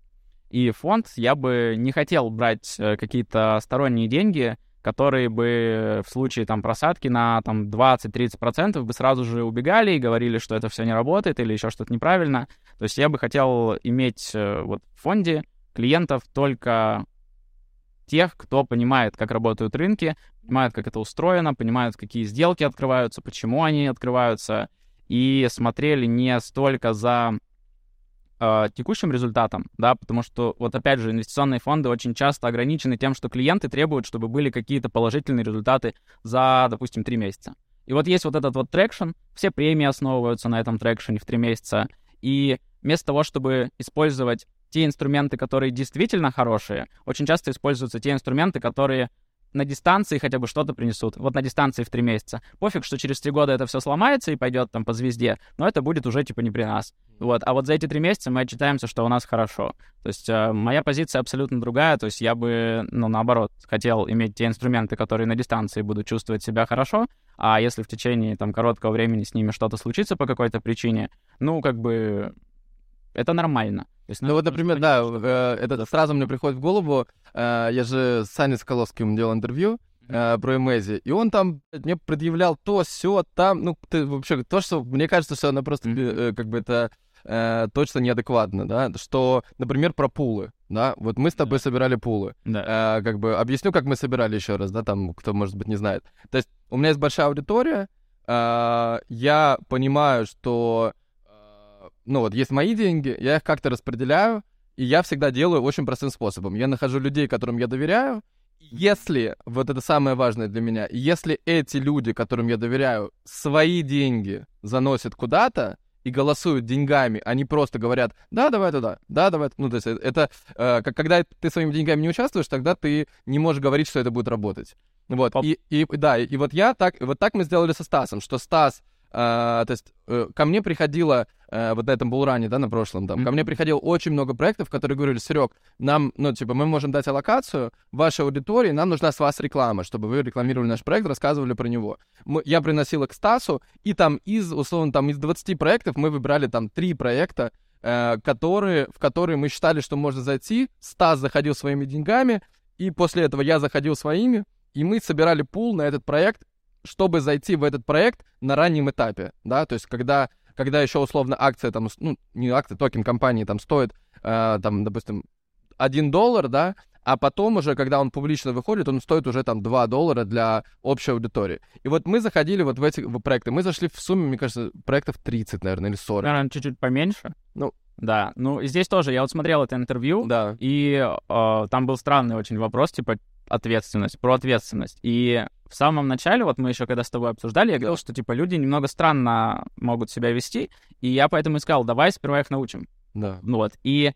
И 0.51 0.69
фонд 0.71 1.11
я 1.15 1.33
бы 1.33 1.73
не 1.77 1.91
хотел 1.91 2.29
брать 2.29 2.75
э, 2.77 2.97
какие-то 2.97 3.59
сторонние 3.61 4.07
деньги, 4.07 4.57
которые 4.85 5.29
бы 5.29 6.03
в 6.05 6.09
случае 6.11 6.45
там 6.45 6.61
просадки 6.61 7.07
на 7.07 7.41
там 7.41 7.71
20-30% 7.71 8.83
бы 8.83 8.93
сразу 8.93 9.23
же 9.23 9.43
убегали 9.43 9.93
и 9.93 9.97
говорили, 9.97 10.37
что 10.37 10.55
это 10.55 10.69
все 10.69 10.83
не 10.83 10.93
работает 10.93 11.39
или 11.39 11.53
еще 11.53 11.71
что-то 11.71 11.91
неправильно. 11.91 12.47
То 12.77 12.83
есть 12.83 12.95
я 12.99 13.09
бы 13.09 13.17
хотел 13.17 13.75
иметь 13.81 14.29
э, 14.35 14.61
вот 14.61 14.83
в 14.93 15.01
фонде 15.01 15.43
клиентов 15.73 16.21
только 16.31 17.03
тех, 18.05 18.37
кто 18.37 18.63
понимает, 18.63 19.17
как 19.17 19.31
работают 19.31 19.75
рынки, 19.75 20.15
понимает, 20.43 20.73
как 20.73 20.85
это 20.85 20.99
устроено, 20.99 21.55
понимает, 21.55 21.95
какие 21.95 22.23
сделки 22.23 22.63
открываются, 22.63 23.23
почему 23.23 23.63
они 23.63 23.87
открываются, 23.87 24.69
и 25.07 25.47
смотрели 25.49 26.05
не 26.05 26.39
столько 26.39 26.93
за 26.93 27.39
э, 28.39 28.67
текущим 28.73 29.11
результатом, 29.11 29.65
да, 29.77 29.95
потому 29.95 30.23
что, 30.23 30.55
вот 30.59 30.75
опять 30.75 30.99
же, 30.99 31.11
инвестиционные 31.11 31.59
фонды 31.59 31.89
очень 31.89 32.13
часто 32.13 32.47
ограничены 32.47 32.97
тем, 32.97 33.13
что 33.13 33.29
клиенты 33.29 33.69
требуют, 33.69 34.05
чтобы 34.05 34.27
были 34.27 34.49
какие-то 34.49 34.89
положительные 34.89 35.43
результаты 35.43 35.95
за, 36.23 36.67
допустим, 36.69 37.03
три 37.03 37.17
месяца. 37.17 37.53
И 37.85 37.93
вот 37.93 38.07
есть 38.07 38.25
вот 38.25 38.35
этот 38.35 38.55
вот 38.55 38.69
traction, 38.69 39.11
все 39.35 39.51
премии 39.51 39.85
основываются 39.85 40.49
на 40.49 40.59
этом 40.59 40.79
traction 40.79 41.15
е 41.15 41.19
в 41.19 41.25
три 41.25 41.37
месяца, 41.37 41.87
и 42.21 42.59
вместо 42.81 43.07
того, 43.07 43.23
чтобы 43.23 43.69
использовать 43.77 44.47
те 44.69 44.85
инструменты, 44.85 45.37
которые 45.37 45.71
действительно 45.71 46.31
хорошие, 46.31 46.87
очень 47.05 47.25
часто 47.25 47.51
используются 47.51 47.99
те 47.99 48.11
инструменты, 48.11 48.59
которые 48.59 49.09
на 49.55 49.65
дистанции 49.65 50.17
хотя 50.17 50.37
бы 50.37 50.47
что-то 50.47 50.73
принесут. 50.73 51.17
Вот 51.17 51.33
на 51.33 51.41
дистанции 51.41 51.83
в 51.83 51.89
три 51.89 52.01
месяца. 52.01 52.41
Пофиг, 52.59 52.83
что 52.83 52.97
через 52.97 53.19
три 53.19 53.31
года 53.31 53.53
это 53.53 53.65
все 53.65 53.79
сломается 53.79 54.31
и 54.31 54.35
пойдет 54.35 54.71
там 54.71 54.85
по 54.85 54.93
звезде, 54.93 55.39
но 55.57 55.67
это 55.67 55.81
будет 55.81 56.05
уже 56.05 56.23
типа 56.23 56.41
не 56.41 56.51
при 56.51 56.63
нас. 56.63 56.93
Вот. 57.19 57.41
А 57.45 57.53
вот 57.53 57.65
за 57.65 57.73
эти 57.73 57.87
три 57.87 57.99
месяца 57.99 58.29
мы 58.29 58.41
отчитаемся, 58.41 58.87
что 58.87 59.05
у 59.05 59.07
нас 59.07 59.25
хорошо. 59.25 59.73
То 60.03 60.09
есть 60.09 60.29
э, 60.29 60.51
моя 60.51 60.83
позиция 60.83 61.21
абсолютно 61.21 61.59
другая. 61.59 61.97
То 61.97 62.05
есть 62.05 62.21
я 62.21 62.35
бы, 62.35 62.85
ну, 62.91 63.07
наоборот, 63.07 63.51
хотел 63.67 64.07
иметь 64.09 64.35
те 64.35 64.45
инструменты, 64.45 64.95
которые 64.95 65.25
на 65.25 65.35
дистанции 65.35 65.81
будут 65.81 66.05
чувствовать 66.05 66.43
себя 66.43 66.65
хорошо, 66.65 67.07
а 67.37 67.59
если 67.59 67.81
в 67.81 67.87
течение 67.87 68.37
там 68.37 68.53
короткого 68.53 68.91
времени 68.91 69.23
с 69.23 69.33
ними 69.33 69.51
что-то 69.51 69.77
случится 69.77 70.15
по 70.15 70.25
какой-то 70.25 70.61
причине, 70.61 71.09
ну, 71.39 71.61
как 71.61 71.79
бы 71.79 72.33
это 73.15 73.33
нормально. 73.33 73.83
То 74.05 74.11
есть, 74.11 74.21
Ну 74.21 74.33
вот, 74.33 74.45
например, 74.45 74.79
да, 74.79 75.01
э, 75.03 75.57
это 75.61 75.85
сразу 75.85 76.13
мне 76.13 76.27
приходит 76.27 76.57
в 76.57 76.61
голову, 76.61 77.07
э, 77.33 77.69
я 77.71 77.83
же 77.83 78.23
с 78.25 78.29
Саней 78.29 78.57
Соколовским 78.57 79.15
делал 79.15 79.33
интервью 79.33 79.79
э, 80.07 80.37
про 80.37 80.55
Эмези, 80.57 81.01
и 81.03 81.11
он 81.11 81.31
там 81.31 81.61
мне 81.71 81.97
предъявлял 81.97 82.55
то, 82.55 82.83
все, 82.83 83.23
там, 83.33 83.63
ну, 83.63 83.75
ты, 83.89 84.05
вообще, 84.05 84.43
то, 84.43 84.61
что, 84.61 84.83
мне 84.83 85.07
кажется, 85.07 85.35
что 85.35 85.49
она 85.49 85.63
просто, 85.63 85.89
э, 85.89 86.33
как 86.35 86.47
бы, 86.47 86.59
это 86.59 86.91
э, 87.23 87.67
точно 87.73 87.99
неадекватно, 87.99 88.67
да, 88.67 88.91
что, 88.97 89.43
например, 89.57 89.93
про 89.93 90.07
пулы. 90.07 90.51
да, 90.69 90.93
вот 90.97 91.17
мы 91.17 91.31
с 91.31 91.33
тобой 91.33 91.57
Да. 91.57 91.63
собирали 91.63 91.95
пулы. 91.95 92.35
Да. 92.45 92.97
Э, 92.99 93.03
как 93.03 93.17
бы 93.19 93.35
объясню, 93.35 93.71
как 93.71 93.85
мы 93.85 93.95
собирали 93.95 94.35
еще 94.35 94.55
раз, 94.57 94.69
да, 94.71 94.83
там, 94.83 95.15
кто, 95.15 95.33
может 95.33 95.55
быть, 95.55 95.67
не 95.67 95.75
знает. 95.77 96.03
То 96.29 96.37
есть 96.37 96.49
у 96.69 96.77
меня 96.77 96.89
есть 96.89 96.99
большая 96.99 97.25
аудитория, 97.27 97.87
э, 98.27 98.99
я 99.09 99.57
понимаю, 99.67 100.27
что, 100.27 100.93
ну 102.05 102.21
вот, 102.21 102.33
есть 102.33 102.51
мои 102.51 102.75
деньги, 102.75 103.15
я 103.19 103.37
их 103.37 103.43
как-то 103.43 103.69
распределяю, 103.69 104.43
и 104.75 104.83
я 104.83 105.01
всегда 105.01 105.31
делаю 105.31 105.61
очень 105.61 105.85
простым 105.85 106.09
способом. 106.09 106.55
Я 106.55 106.67
нахожу 106.67 106.99
людей, 106.99 107.27
которым 107.27 107.57
я 107.57 107.67
доверяю, 107.67 108.21
если, 108.59 109.35
вот 109.45 109.69
это 109.69 109.81
самое 109.81 110.15
важное 110.15 110.47
для 110.47 110.61
меня, 110.61 110.87
если 110.89 111.39
эти 111.45 111.77
люди, 111.77 112.13
которым 112.13 112.47
я 112.47 112.57
доверяю, 112.57 113.11
свои 113.23 113.81
деньги 113.81 114.45
заносят 114.63 115.15
куда-то, 115.15 115.77
и 116.05 116.11
голосуют 116.11 116.65
деньгами, 116.65 117.19
они 117.25 117.45
просто 117.45 117.79
говорят, 117.79 118.13
да, 118.29 118.51
давай 118.51 118.71
туда, 118.71 118.99
да, 119.07 119.31
давай, 119.31 119.49
ну, 119.57 119.69
то 119.69 119.77
есть 119.77 119.87
э, 119.87 119.95
это, 119.95 120.29
э, 120.55 120.83
как, 120.83 120.95
когда 120.95 121.23
ты 121.23 121.49
своими 121.49 121.73
деньгами 121.73 122.01
не 122.01 122.09
участвуешь, 122.09 122.47
тогда 122.47 122.75
ты 122.75 123.07
не 123.25 123.39
можешь 123.39 123.61
говорить, 123.61 123.87
что 123.87 123.99
это 123.99 124.11
будет 124.11 124.27
работать. 124.27 124.75
Вот, 125.07 125.33
и, 125.43 125.59
и, 125.69 125.85
да, 125.97 126.19
и, 126.19 126.37
вот 126.37 126.53
я 126.53 126.75
так, 126.75 126.95
вот 126.99 127.17
так 127.17 127.33
мы 127.33 127.43
сделали 127.43 127.73
со 127.73 127.83
Стасом, 127.83 128.21
что 128.21 128.37
Стас, 128.37 128.83
то 129.15 129.71
есть 129.71 129.93
э, 130.07 130.27
ко 130.35 130.45
мне 130.45 130.61
приходило, 130.61 131.27
э, 131.49 131.73
вот 131.73 131.85
на 131.87 131.91
этом 131.91 132.09
булране, 132.09 132.49
да, 132.49 132.59
на 132.59 132.69
прошлом, 132.69 133.07
там, 133.07 133.17
ко 133.19 133.23
Мгм. 133.23 133.33
мне 133.33 133.45
приходило 133.45 133.77
очень 133.77 134.11
много 134.11 134.33
проектов, 134.35 134.69
которые 134.69 134.97
говорили, 134.97 135.19
Серег, 135.19 135.51
нам, 135.79 136.11
ну, 136.17 136.33
типа, 136.33 136.53
мы 136.53 136.65
можем 136.65 136.91
дать 136.91 137.07
аллокацию 137.07 137.71
вашей 137.91 138.21
аудитории, 138.25 138.71
нам 138.71 138.89
нужна 138.89 139.11
с 139.11 139.19
вас 139.19 139.39
реклама, 139.39 139.83
чтобы 139.83 140.07
вы 140.09 140.21
рекламировали 140.21 140.67
наш 140.67 140.83
проект, 140.83 141.07
рассказывали 141.07 141.53
про 141.53 141.67
него. 141.67 141.97
Мы- 142.25 142.41
я 142.45 142.61
приносил 142.61 143.03
их 143.03 143.09
к 143.09 143.13
Стасу, 143.13 143.61
и 143.83 143.93
там 143.93 144.17
из, 144.25 144.51
условно, 144.51 144.91
там 144.91 145.09
из 145.09 145.17
20 145.17 145.55
проектов 145.55 145.95
мы 145.95 146.09
выбрали 146.09 146.47
там 146.47 146.69
три 146.69 146.93
проекта, 146.93 147.51
э, 147.81 148.17
которые, 148.23 148.87
в 148.93 148.99
которые 148.99 149.37
мы 149.37 149.47
считали, 149.49 149.79
что 149.79 149.95
можно 149.95 150.21
зайти. 150.21 150.69
Стас 150.79 151.19
заходил 151.19 151.53
своими 151.55 151.85
деньгами, 151.85 152.41
и 152.77 152.91
после 152.91 153.23
этого 153.23 153.41
я 153.41 153.59
заходил 153.59 153.95
своими, 153.95 154.43
и 154.73 154.83
мы 154.83 154.99
собирали 154.99 155.43
пул 155.43 155.75
на 155.75 155.83
этот 155.83 156.03
проект, 156.03 156.41
чтобы 156.85 157.21
зайти 157.21 157.55
в 157.55 157.63
этот 157.63 157.85
проект 157.85 158.25
на 158.41 158.55
раннем 158.55 158.89
этапе, 158.89 159.31
да, 159.43 159.65
то 159.65 159.73
есть 159.73 159.85
когда, 159.87 160.29
когда 160.55 160.81
еще 160.81 160.99
условно 160.99 161.35
акция 161.37 161.71
там, 161.71 161.89
ну, 161.99 162.17
не 162.33 162.49
акция, 162.49 162.77
токен 162.77 163.03
компании 163.03 163.43
там 163.43 163.59
стоит, 163.59 163.93
э, 164.23 164.59
там, 164.61 164.83
допустим, 164.83 165.23
1 165.77 166.11
доллар, 166.11 166.47
да, 166.47 166.75
а 167.03 167.17
потом 167.17 167.57
уже, 167.57 167.75
когда 167.75 167.99
он 168.01 168.09
публично 168.09 168.51
выходит, 168.51 168.87
он 168.87 168.99
стоит 168.99 169.27
уже 169.27 169.43
там 169.43 169.61
2 169.61 169.87
доллара 169.87 170.23
для 170.23 170.63
общей 170.81 171.11
аудитории. 171.11 171.59
И 171.83 171.87
вот 171.87 172.07
мы 172.07 172.19
заходили 172.19 172.63
вот 172.63 172.79
в 172.79 172.83
эти 172.83 173.01
в 173.01 173.19
проекты, 173.19 173.51
мы 173.51 173.61
зашли 173.61 173.87
в 173.93 173.99
сумме, 173.99 174.27
мне 174.27 174.37
кажется, 174.37 174.71
проектов 174.85 175.17
30, 175.23 175.63
наверное, 175.63 175.89
или 175.91 175.97
40. 175.97 176.23
Наверное, 176.23 176.49
чуть-чуть 176.49 176.79
поменьше. 176.79 177.35
Ну. 177.53 177.73
Да, 177.97 178.33
ну 178.35 178.59
и 178.59 178.67
здесь 178.67 178.89
тоже, 178.89 179.13
я 179.13 179.21
вот 179.21 179.29
смотрел 179.29 179.63
это 179.63 179.75
интервью, 179.77 180.25
Да. 180.27 180.57
и 180.59 180.95
э, 181.29 181.67
там 181.71 181.85
был 181.85 181.95
странный 181.95 182.35
очень 182.35 182.57
вопрос, 182.57 182.91
типа 182.91 183.17
ответственность, 183.49 184.19
про 184.19 184.35
ответственность. 184.35 184.99
И 185.01 185.45
в 185.69 185.75
самом 185.75 186.07
начале, 186.07 186.43
вот 186.43 186.57
мы 186.57 186.69
еще 186.69 186.85
когда 186.85 187.03
с 187.03 187.09
тобой 187.09 187.31
обсуждали, 187.31 187.71
я 187.71 187.77
говорил, 187.77 187.97
что 187.97 188.13
типа 188.13 188.33
люди 188.33 188.55
немного 188.55 188.87
странно 188.87 189.65
могут 189.77 190.09
себя 190.09 190.31
вести, 190.31 190.69
и 191.01 191.09
я 191.09 191.27
поэтому 191.27 191.57
и 191.57 191.59
сказал, 191.59 191.83
давай 191.83 192.11
сперва 192.11 192.41
их 192.41 192.49
научим. 192.49 192.87
Да. 193.13 193.39
Ну 193.41 193.57
вот, 193.57 193.73
и 193.83 194.11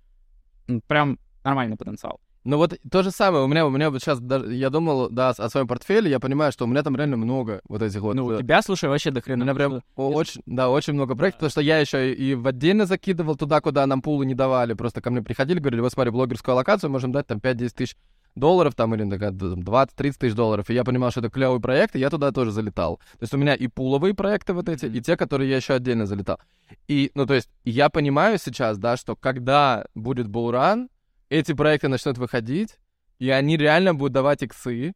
прям 0.88 1.19
нормальный 1.43 1.75
потенциал. 1.75 2.21
Ну 2.45 2.58
вот 2.58 2.77
то 2.91 3.01
же 3.01 3.10
самое, 3.10 3.43
у 3.43 3.47
меня, 3.47 3.65
у 3.65 3.71
меня 3.71 3.89
вот 3.89 4.01
сейчас, 4.01 4.19
даже, 4.19 4.53
я 4.53 4.69
думал, 4.69 5.10
да, 5.10 5.29
о 5.29 5.49
своем 5.49 5.67
портфеле, 5.67 6.12
я 6.12 6.19
понимаю, 6.19 6.51
что 6.51 6.65
у 6.65 6.67
меня 6.67 6.84
там 6.84 6.95
реально 6.95 7.17
много 7.17 7.62
вот 7.67 7.81
этих 7.81 8.01
вот... 8.01 8.15
ну, 8.15 8.25
у 8.25 8.31
э, 8.34 8.38
тебя, 8.38 8.62
слушай, 8.62 8.88
вообще 8.88 9.10
до 9.10 9.19
у 9.19 9.23
хрена. 9.23 9.41
меня 9.41 9.55
прям 9.55 9.81
очень, 9.95 10.43
да, 10.45 10.69
очень 10.69 10.93
много 10.93 11.15
проектов, 11.15 11.39
потому 11.39 11.49
что 11.49 11.62
я 11.62 11.79
еще 11.79 12.13
и 12.13 12.36
в 12.36 12.45
отдельно 12.45 12.86
закидывал 12.86 13.36
туда, 13.36 13.62
куда 13.62 13.88
нам 13.88 14.03
пулы 14.03 14.27
не 14.27 14.36
давали. 14.36 14.73
Просто 14.73 15.01
ко 15.01 15.10
мне 15.10 15.23
приходили, 15.23 15.58
говорили, 15.58 15.81
вот 15.81 15.91
смотри, 15.91 16.12
блогерскую 16.12 16.55
локацию 16.55 16.91
можем 16.91 17.12
дать 17.12 17.25
там 17.25 17.39
5-10 17.39 17.69
тысяч 17.75 17.97
долларов 18.36 18.75
там 18.75 18.93
или 18.93 19.05
20-30 19.05 20.13
тысяч 20.19 20.36
долларов, 20.36 20.69
и 20.69 20.73
я 20.75 20.84
понимал, 20.84 21.10
что 21.10 21.21
это 21.21 21.29
клевый 21.31 21.60
проект, 21.60 21.95
и 21.95 21.99
я 21.99 22.12
туда 22.12 22.31
тоже 22.31 22.51
залетал. 22.51 22.97
То 23.13 23.23
есть 23.23 23.34
у 23.34 23.38
меня 23.38 23.55
и 23.55 23.67
пуловые 23.67 24.13
проекты 24.13 24.53
вот 24.53 24.69
эти, 24.69 24.86
и 24.86 25.01
те, 25.01 25.17
которые 25.17 25.49
я 25.49 25.55
еще 25.55 25.73
отдельно 25.73 26.05
залетал. 26.05 26.39
И, 26.88 27.12
ну, 27.15 27.25
то 27.25 27.34
есть 27.34 27.49
я 27.63 27.89
понимаю 27.89 28.38
сейчас, 28.38 28.77
да, 28.77 28.97
что 28.97 29.15
когда 29.15 29.86
будет 29.95 30.27
булран, 30.27 30.89
эти 31.29 31.53
проекты 31.53 31.88
начнут 31.88 32.17
выходить, 32.17 32.77
и 33.19 33.29
они 33.29 33.57
реально 33.57 33.93
будут 33.93 34.13
давать 34.13 34.43
иксы, 34.43 34.93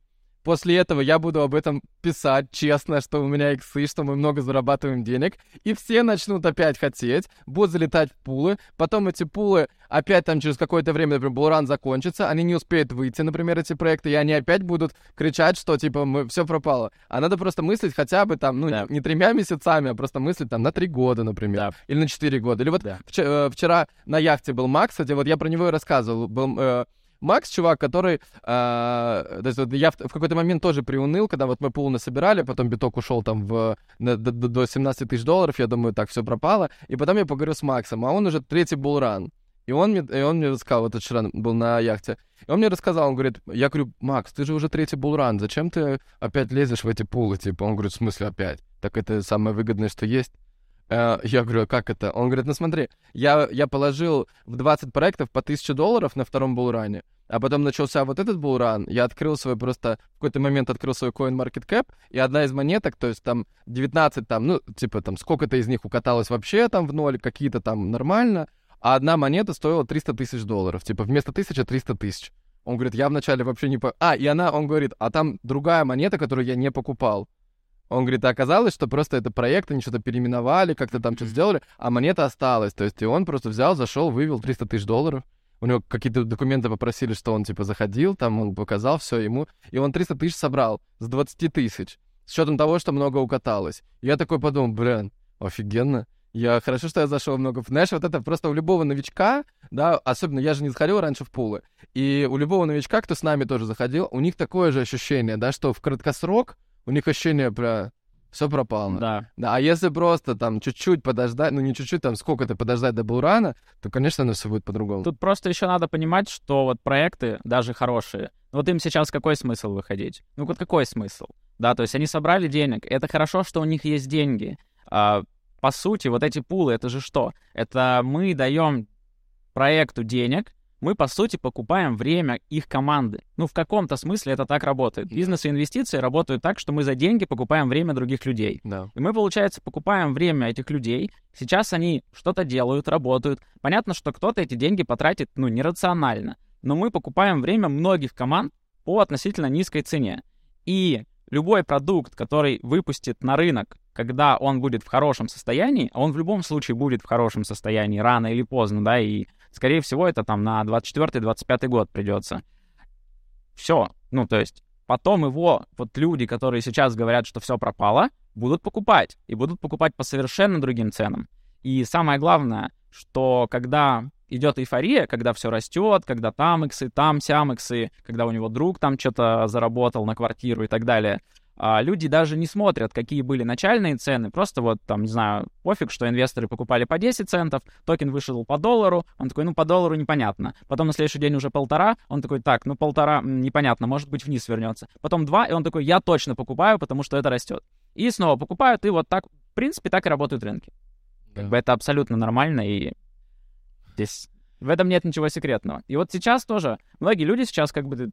После 0.50 0.78
этого 0.78 1.02
я 1.02 1.20
буду 1.20 1.44
об 1.44 1.54
этом 1.54 1.80
писать 2.02 2.48
честно, 2.50 3.02
что 3.02 3.24
у 3.24 3.28
меня 3.28 3.52
иксы, 3.52 3.86
что 3.86 4.04
мы 4.04 4.16
много 4.16 4.42
зарабатываем 4.42 5.04
денег, 5.04 5.36
и 5.64 5.76
все 5.76 6.02
начнут 6.02 6.44
опять 6.44 6.80
хотеть, 6.80 7.30
будут 7.46 7.70
залетать 7.70 8.10
в 8.12 8.16
пулы, 8.24 8.58
потом 8.76 9.08
эти 9.08 9.26
пулы 9.26 9.68
опять 9.90 10.26
там 10.26 10.40
через 10.40 10.58
какое-то 10.58 10.92
время, 10.92 11.18
например, 11.18 11.36
булран 11.36 11.68
закончится, 11.68 12.30
они 12.30 12.42
не 12.42 12.56
успеют 12.56 12.92
выйти, 12.92 13.22
например, 13.22 13.60
эти 13.60 13.74
проекты, 13.74 14.10
и 14.10 14.16
они 14.16 14.34
опять 14.34 14.64
будут 14.64 14.96
кричать, 15.14 15.56
что 15.56 15.78
типа 15.78 16.06
мы 16.06 16.28
все 16.28 16.48
пропало. 16.48 16.92
А 17.10 17.22
надо 17.22 17.38
просто 17.38 17.62
мыслить 17.62 17.94
хотя 17.94 18.26
бы 18.26 18.36
там, 18.36 18.60
ну, 18.60 18.72
да. 18.72 18.88
не 18.90 19.02
тремя 19.02 19.34
месяцами, 19.34 19.92
а 19.92 19.94
просто 19.94 20.20
мыслить 20.20 20.50
там 20.50 20.64
на 20.64 20.72
три 20.72 20.88
года, 20.88 21.24
например, 21.24 21.60
да. 21.60 21.72
или 21.86 22.00
на 22.00 22.08
четыре 22.08 22.40
года. 22.40 22.64
Или 22.64 22.72
вот 22.72 22.82
да. 22.82 22.98
вчера, 23.06 23.28
э, 23.28 23.50
вчера 23.52 23.88
на 24.08 24.18
яхте 24.18 24.54
был 24.54 24.66
Макс, 24.66 24.94
кстати, 24.94 25.12
вот 25.12 25.28
я 25.28 25.38
про 25.38 25.48
него 25.48 25.68
и 25.68 25.72
рассказывал, 25.72 26.28
был... 26.28 26.56
Э, 26.58 26.86
Макс, 27.22 27.50
чувак, 27.50 27.80
который... 27.80 28.22
Э, 28.44 29.40
то 29.42 29.46
есть 29.46 29.58
вот 29.58 29.74
я 29.74 29.92
в, 29.92 29.96
в 30.00 30.14
какой-то 30.14 30.36
момент 30.36 30.62
тоже 30.62 30.84
приуныл, 30.84 31.28
когда 31.28 31.46
вот 31.46 31.60
мы 31.62 31.72
пул 31.72 31.90
насобирали, 31.90 32.44
потом 32.44 32.70
биток 32.70 32.98
ушел 32.98 33.24
там 33.24 33.46
в, 33.46 33.78
на, 34.00 34.18
до, 34.18 34.32
до 34.32 34.66
17 34.66 35.10
тысяч 35.10 35.24
долларов, 35.24 35.60
я 35.60 35.68
думаю, 35.68 35.94
так, 35.94 36.10
все 36.10 36.24
пропало. 36.24 36.70
И 36.88 36.96
потом 36.96 37.18
я 37.18 37.26
поговорю 37.26 37.54
с 37.54 37.62
Максом, 37.62 38.06
а 38.06 38.12
он 38.12 38.26
уже 38.28 38.42
третий 38.42 38.76
булран. 38.76 39.32
И 39.70 39.72
он 39.72 39.92
мне, 39.92 40.02
и 40.02 40.24
он 40.24 40.38
мне 40.38 40.50
рассказал, 40.50 40.82
вот 40.82 40.96
вчера 40.96 41.26
был 41.32 41.54
на 41.54 41.80
яхте, 41.80 42.18
и 42.48 42.50
он 42.52 42.58
мне 42.58 42.70
рассказал, 42.70 43.10
он 43.10 43.14
говорит, 43.14 43.40
я 43.46 43.70
говорю, 43.70 43.92
Макс, 44.00 44.34
ты 44.34 44.44
же 44.44 44.56
уже 44.56 44.68
третий 44.68 44.96
булран, 44.96 45.40
зачем 45.40 45.70
ты 45.70 46.00
опять 46.20 46.52
лезешь 46.52 46.84
в 46.84 46.88
эти 46.88 47.04
пулы, 47.04 47.38
типа? 47.38 47.66
Он 47.66 47.76
говорит, 47.76 47.92
в 47.92 47.98
смысле 47.98 48.28
опять? 48.28 48.62
Так 48.82 48.98
это 48.98 49.22
самое 49.22 49.56
выгодное, 49.56 49.90
что 49.90 50.08
есть. 50.08 50.32
Uh, 50.90 51.20
я 51.24 51.44
говорю, 51.44 51.62
а 51.62 51.68
как 51.68 51.92
это? 51.92 52.10
Он 52.12 52.30
говорит, 52.30 52.46
ну 52.46 52.54
смотри, 52.54 52.90
я, 53.14 53.48
я 53.52 53.68
положил 53.68 54.28
в 54.48 54.56
20 54.56 54.92
проектов 54.92 55.30
по 55.30 55.42
1000 55.42 55.76
долларов 55.76 56.16
на 56.16 56.26
втором 56.26 56.56
булране, 56.56 57.04
а 57.28 57.40
потом 57.40 57.62
начался 57.62 58.04
вот 58.06 58.18
этот 58.18 58.40
булран, 58.40 58.88
я 58.90 59.04
открыл 59.04 59.38
свой 59.38 59.56
просто, 59.56 60.00
в 60.10 60.14
какой-то 60.16 60.40
момент 60.40 60.72
открыл 60.72 60.96
свой 60.96 61.12
CoinMarketCap, 61.12 61.86
и 62.10 62.18
одна 62.18 62.44
из 62.44 62.52
монеток, 62.54 62.96
то 62.96 63.06
есть 63.06 63.22
там 63.22 63.46
19 63.68 64.28
там, 64.28 64.48
ну, 64.48 64.62
типа 64.76 65.04
там 65.04 65.16
сколько-то 65.16 65.58
из 65.58 65.68
них 65.68 65.86
укаталось 65.86 66.32
вообще 66.32 66.68
там 66.70 66.88
в 66.88 66.94
ноль, 66.94 67.20
какие-то 67.20 67.62
там 67.62 67.92
нормально, 67.92 68.48
а 68.82 68.96
одна 68.96 69.16
монета 69.16 69.54
стоила 69.54 69.86
300 69.86 70.14
тысяч 70.16 70.44
долларов, 70.44 70.84
типа 70.84 71.04
вместо 71.04 71.30
1000 71.30 71.66
300 71.66 71.96
тысяч. 71.96 72.32
Он 72.66 72.78
говорит, 72.78 72.96
я 72.96 73.10
вначале 73.10 73.44
вообще 73.44 73.70
не... 73.70 73.78
По... 73.78 73.94
А, 74.00 74.16
и 74.16 74.26
она, 74.26 74.52
он 74.52 74.68
говорит, 74.68 74.94
а 75.00 75.10
там 75.10 75.40
другая 75.44 75.86
монета, 75.86 76.18
которую 76.18 76.46
я 76.46 76.56
не 76.56 76.72
покупал. 76.72 77.28
Он 77.90 78.06
говорит, 78.06 78.24
а 78.24 78.30
оказалось, 78.30 78.76
что 78.76 78.88
просто 78.88 79.18
это 79.18 79.32
проект, 79.32 79.72
они 79.72 79.82
что-то 79.82 80.00
переименовали, 80.00 80.76
как-то 80.76 81.00
там 81.00 81.16
что-то 81.16 81.32
сделали, 81.32 81.62
а 81.78 81.90
монета 81.90 82.24
осталась. 82.24 82.74
То 82.74 82.84
есть 82.84 83.02
и 83.02 83.06
он 83.06 83.26
просто 83.26 83.50
взял, 83.50 83.76
зашел, 83.76 84.12
вывел 84.12 84.40
300 84.40 84.68
тысяч 84.68 84.86
долларов. 84.86 85.24
У 85.60 85.66
него 85.66 85.82
какие-то 85.86 86.24
документы 86.24 86.70
попросили, 86.70 87.14
что 87.14 87.34
он, 87.34 87.44
типа, 87.44 87.64
заходил, 87.64 88.16
там 88.16 88.40
он 88.40 88.56
показал 88.56 88.98
все 88.98 89.18
ему, 89.18 89.48
и 89.72 89.78
он 89.78 89.92
300 89.92 90.16
тысяч 90.16 90.36
собрал 90.36 90.82
с 91.00 91.08
20 91.08 91.52
тысяч, 91.52 92.00
с 92.26 92.34
учетом 92.34 92.58
того, 92.58 92.80
что 92.80 92.92
много 92.92 93.18
укаталось. 93.18 93.82
Я 94.02 94.16
такой 94.16 94.40
подумал, 94.40 94.70
блин, 94.70 95.12
офигенно. 95.40 96.06
Я 96.32 96.62
хорошо, 96.62 96.90
что 96.90 97.02
я 97.02 97.08
зашел 97.08 97.38
много. 97.40 97.64
Знаешь, 97.68 97.92
вот 97.92 98.04
это 98.04 98.22
просто 98.22 98.50
у 98.50 98.54
любого 98.54 98.84
новичка, 98.84 99.44
да, 99.72 99.98
особенно 99.98 100.40
я 100.40 100.54
же 100.54 100.62
не 100.62 100.70
заходил 100.70 101.02
раньше 101.02 101.26
в 101.26 101.32
пулы, 101.32 101.64
и 101.96 102.28
у 102.30 102.38
любого 102.38 102.66
новичка, 102.66 103.02
кто 103.02 103.16
с 103.16 103.24
нами 103.24 103.46
тоже 103.46 103.66
заходил, 103.66 104.08
у 104.12 104.20
них 104.20 104.36
такое 104.36 104.72
же 104.72 104.82
ощущение, 104.82 105.38
да, 105.38 105.52
что 105.52 105.74
в 105.74 105.82
краткосрок 105.82 106.56
у 106.90 106.92
них 106.92 107.08
ощущение 107.08 107.52
про 107.52 107.92
все 108.32 108.50
пропало. 108.50 109.00
Да. 109.00 109.30
да. 109.38 109.56
А 109.56 109.60
если 109.60 109.90
просто 109.90 110.36
там 110.36 110.60
чуть-чуть 110.60 111.04
подождать, 111.04 111.52
ну 111.52 111.62
не 111.62 111.74
чуть-чуть, 111.74 112.02
там 112.02 112.16
сколько-то 112.16 112.56
подождать 112.56 112.96
до 112.96 113.04
Булрана, 113.04 113.56
то, 113.82 113.90
конечно, 113.90 114.24
оно 114.24 114.34
все 114.34 114.50
будет 114.50 114.66
по-другому. 114.66 115.04
Тут 115.04 115.20
просто 115.20 115.50
еще 115.50 115.68
надо 115.68 115.88
понимать, 115.88 116.30
что 116.30 116.66
вот 116.66 116.82
проекты, 116.82 117.40
даже 117.44 117.74
хорошие, 117.74 118.32
вот 118.52 118.68
им 118.70 118.80
сейчас 118.80 119.12
какой 119.12 119.36
смысл 119.36 119.74
выходить? 119.74 120.24
Ну 120.36 120.46
вот 120.46 120.58
какой 120.58 120.86
смысл? 120.86 121.26
Да, 121.60 121.76
то 121.76 121.84
есть 121.84 121.96
они 121.96 122.08
собрали 122.08 122.48
денег, 122.48 122.86
это 122.86 123.08
хорошо, 123.08 123.44
что 123.44 123.62
у 123.62 123.66
них 123.66 123.86
есть 123.86 124.08
деньги. 124.08 124.58
А, 124.88 125.24
по 125.62 125.72
сути, 125.72 126.08
вот 126.08 126.24
эти 126.24 126.40
пулы, 126.40 126.74
это 126.74 126.90
же 126.90 127.02
что? 127.02 127.34
Это 127.54 128.02
мы 128.04 128.34
даем 128.34 128.88
проекту 129.54 130.04
денег, 130.04 130.54
мы, 130.82 130.96
по 130.96 131.08
сути, 131.08 131.38
покупаем 131.38 131.98
время 131.98 132.40
их 132.50 132.68
команды. 132.68 133.22
Ну, 133.38 133.48
в 133.48 133.54
каком-то 133.54 133.98
смысле 133.98 134.34
это 134.34 134.46
так 134.46 134.64
работает. 134.64 135.10
Бизнес 135.10 135.46
и 135.46 135.50
инвестиции 135.50 135.98
работают 135.98 136.42
так, 136.42 136.60
что 136.60 136.72
мы 136.72 136.84
за 136.84 136.96
деньги 136.96 137.26
покупаем 137.26 137.70
время 137.70 137.94
других 137.94 138.26
людей. 138.26 138.62
Да. 138.64 138.90
И 138.96 139.00
мы, 139.00 139.14
получается, 139.14 139.62
покупаем 139.62 140.14
время 140.14 140.48
этих 140.48 140.70
людей. 140.70 141.12
Сейчас 141.38 141.74
они 141.74 142.04
что-то 142.14 142.44
делают, 142.44 142.88
работают. 142.88 143.40
Понятно, 143.62 143.94
что 143.94 144.12
кто-то 144.12 144.42
эти 144.42 144.56
деньги 144.56 144.84
потратит, 144.84 145.30
ну, 145.36 145.48
нерационально. 145.48 146.38
Но 146.62 146.76
мы 146.76 146.92
покупаем 146.92 147.42
время 147.42 147.70
многих 147.70 148.14
команд 148.14 148.54
по 148.84 149.00
относительно 149.00 149.48
низкой 149.48 149.82
цене. 149.82 150.24
И 150.66 151.04
любой 151.30 151.64
продукт, 151.64 152.16
который 152.16 152.60
выпустит 152.64 153.24
на 153.24 153.36
рынок, 153.36 153.78
когда 153.94 154.38
он 154.38 154.62
будет 154.62 154.84
в 154.84 154.88
хорошем 154.88 155.28
состоянии, 155.28 155.90
а 155.94 156.02
он 156.02 156.12
в 156.12 156.18
любом 156.18 156.42
случае 156.44 156.76
будет 156.76 157.02
в 157.02 157.06
хорошем 157.06 157.44
состоянии 157.44 158.00
рано 158.00 158.28
или 158.28 158.44
поздно, 158.44 158.84
да, 158.84 159.00
и 159.00 159.26
Скорее 159.52 159.82
всего, 159.82 160.08
это 160.08 160.24
там 160.24 160.44
на 160.44 160.62
24-25 160.64 161.68
год 161.68 161.90
придется. 161.90 162.42
Все. 163.56 163.90
Ну, 164.12 164.28
то 164.28 164.40
есть 164.40 164.64
потом 164.86 165.26
его 165.26 165.66
вот 165.78 165.98
люди, 165.98 166.26
которые 166.26 166.62
сейчас 166.62 166.96
говорят, 166.96 167.26
что 167.26 167.40
все 167.40 167.58
пропало, 167.58 168.10
будут 168.36 168.62
покупать. 168.62 169.18
И 169.28 169.36
будут 169.36 169.60
покупать 169.60 169.96
по 169.96 170.04
совершенно 170.04 170.62
другим 170.62 170.92
ценам. 170.92 171.28
И 171.62 171.84
самое 171.84 172.20
главное, 172.20 172.72
что 172.90 173.48
когда 173.50 174.06
идет 174.30 174.60
эйфория, 174.60 175.08
когда 175.08 175.34
все 175.34 175.50
растет, 175.50 176.04
когда 176.06 176.32
там 176.32 176.66
иксы, 176.66 176.90
там 176.90 177.20
сям 177.20 177.52
иксы, 177.52 177.92
когда 178.04 178.26
у 178.26 178.32
него 178.32 178.50
друг 178.50 178.80
там 178.80 178.98
что-то 178.98 179.48
заработал 179.48 180.06
на 180.06 180.16
квартиру 180.16 180.64
и 180.64 180.68
так 180.68 180.86
далее, 180.86 181.22
а 181.62 181.82
люди 181.82 182.08
даже 182.08 182.38
не 182.38 182.48
смотрят, 182.48 182.94
какие 182.94 183.22
были 183.22 183.44
начальные 183.44 183.98
цены, 183.98 184.32
просто 184.32 184.62
вот 184.62 184.78
там, 184.86 185.02
не 185.02 185.10
знаю, 185.10 185.48
пофиг, 185.62 185.92
что 185.92 186.08
инвесторы 186.08 186.48
покупали 186.48 186.86
по 186.86 186.98
10 186.98 187.30
центов, 187.30 187.62
токен 187.86 188.12
вышел 188.12 188.46
по 188.46 188.58
доллару, 188.58 189.06
он 189.18 189.28
такой, 189.28 189.44
ну, 189.44 189.54
по 189.54 189.66
доллару 189.66 189.96
непонятно. 189.96 190.56
Потом 190.70 190.88
на 190.88 190.94
следующий 190.94 191.20
день 191.20 191.36
уже 191.36 191.50
полтора, 191.50 191.98
он 192.08 192.22
такой, 192.22 192.42
так, 192.42 192.66
ну, 192.66 192.76
полтора 192.76 193.22
непонятно, 193.22 193.88
может 193.88 194.10
быть, 194.10 194.26
вниз 194.26 194.48
вернется. 194.48 194.88
Потом 195.02 195.26
два, 195.26 195.46
и 195.46 195.52
он 195.52 195.66
такой, 195.66 195.84
я 195.84 196.00
точно 196.00 196.34
покупаю, 196.34 196.80
потому 196.80 197.04
что 197.04 197.18
это 197.18 197.30
растет. 197.30 197.62
И 197.94 198.10
снова 198.10 198.38
покупают, 198.38 198.86
и 198.86 198.90
вот 198.90 199.10
так, 199.10 199.26
в 199.26 199.54
принципе, 199.54 199.90
так 199.90 200.06
и 200.06 200.10
работают 200.10 200.42
рынки. 200.46 200.72
Да. 201.36 201.42
Как 201.42 201.50
бы 201.50 201.58
это 201.58 201.74
абсолютно 201.74 202.16
нормально, 202.16 202.62
и 202.62 202.94
здесь 203.96 204.30
в 204.62 204.70
этом 204.70 204.88
нет 204.88 205.04
ничего 205.04 205.28
секретного. 205.28 205.84
И 205.90 205.98
вот 205.98 206.10
сейчас 206.10 206.46
тоже, 206.46 206.78
многие 207.02 207.26
люди 207.26 207.44
сейчас 207.44 207.74
как 207.74 207.86
бы, 207.86 208.12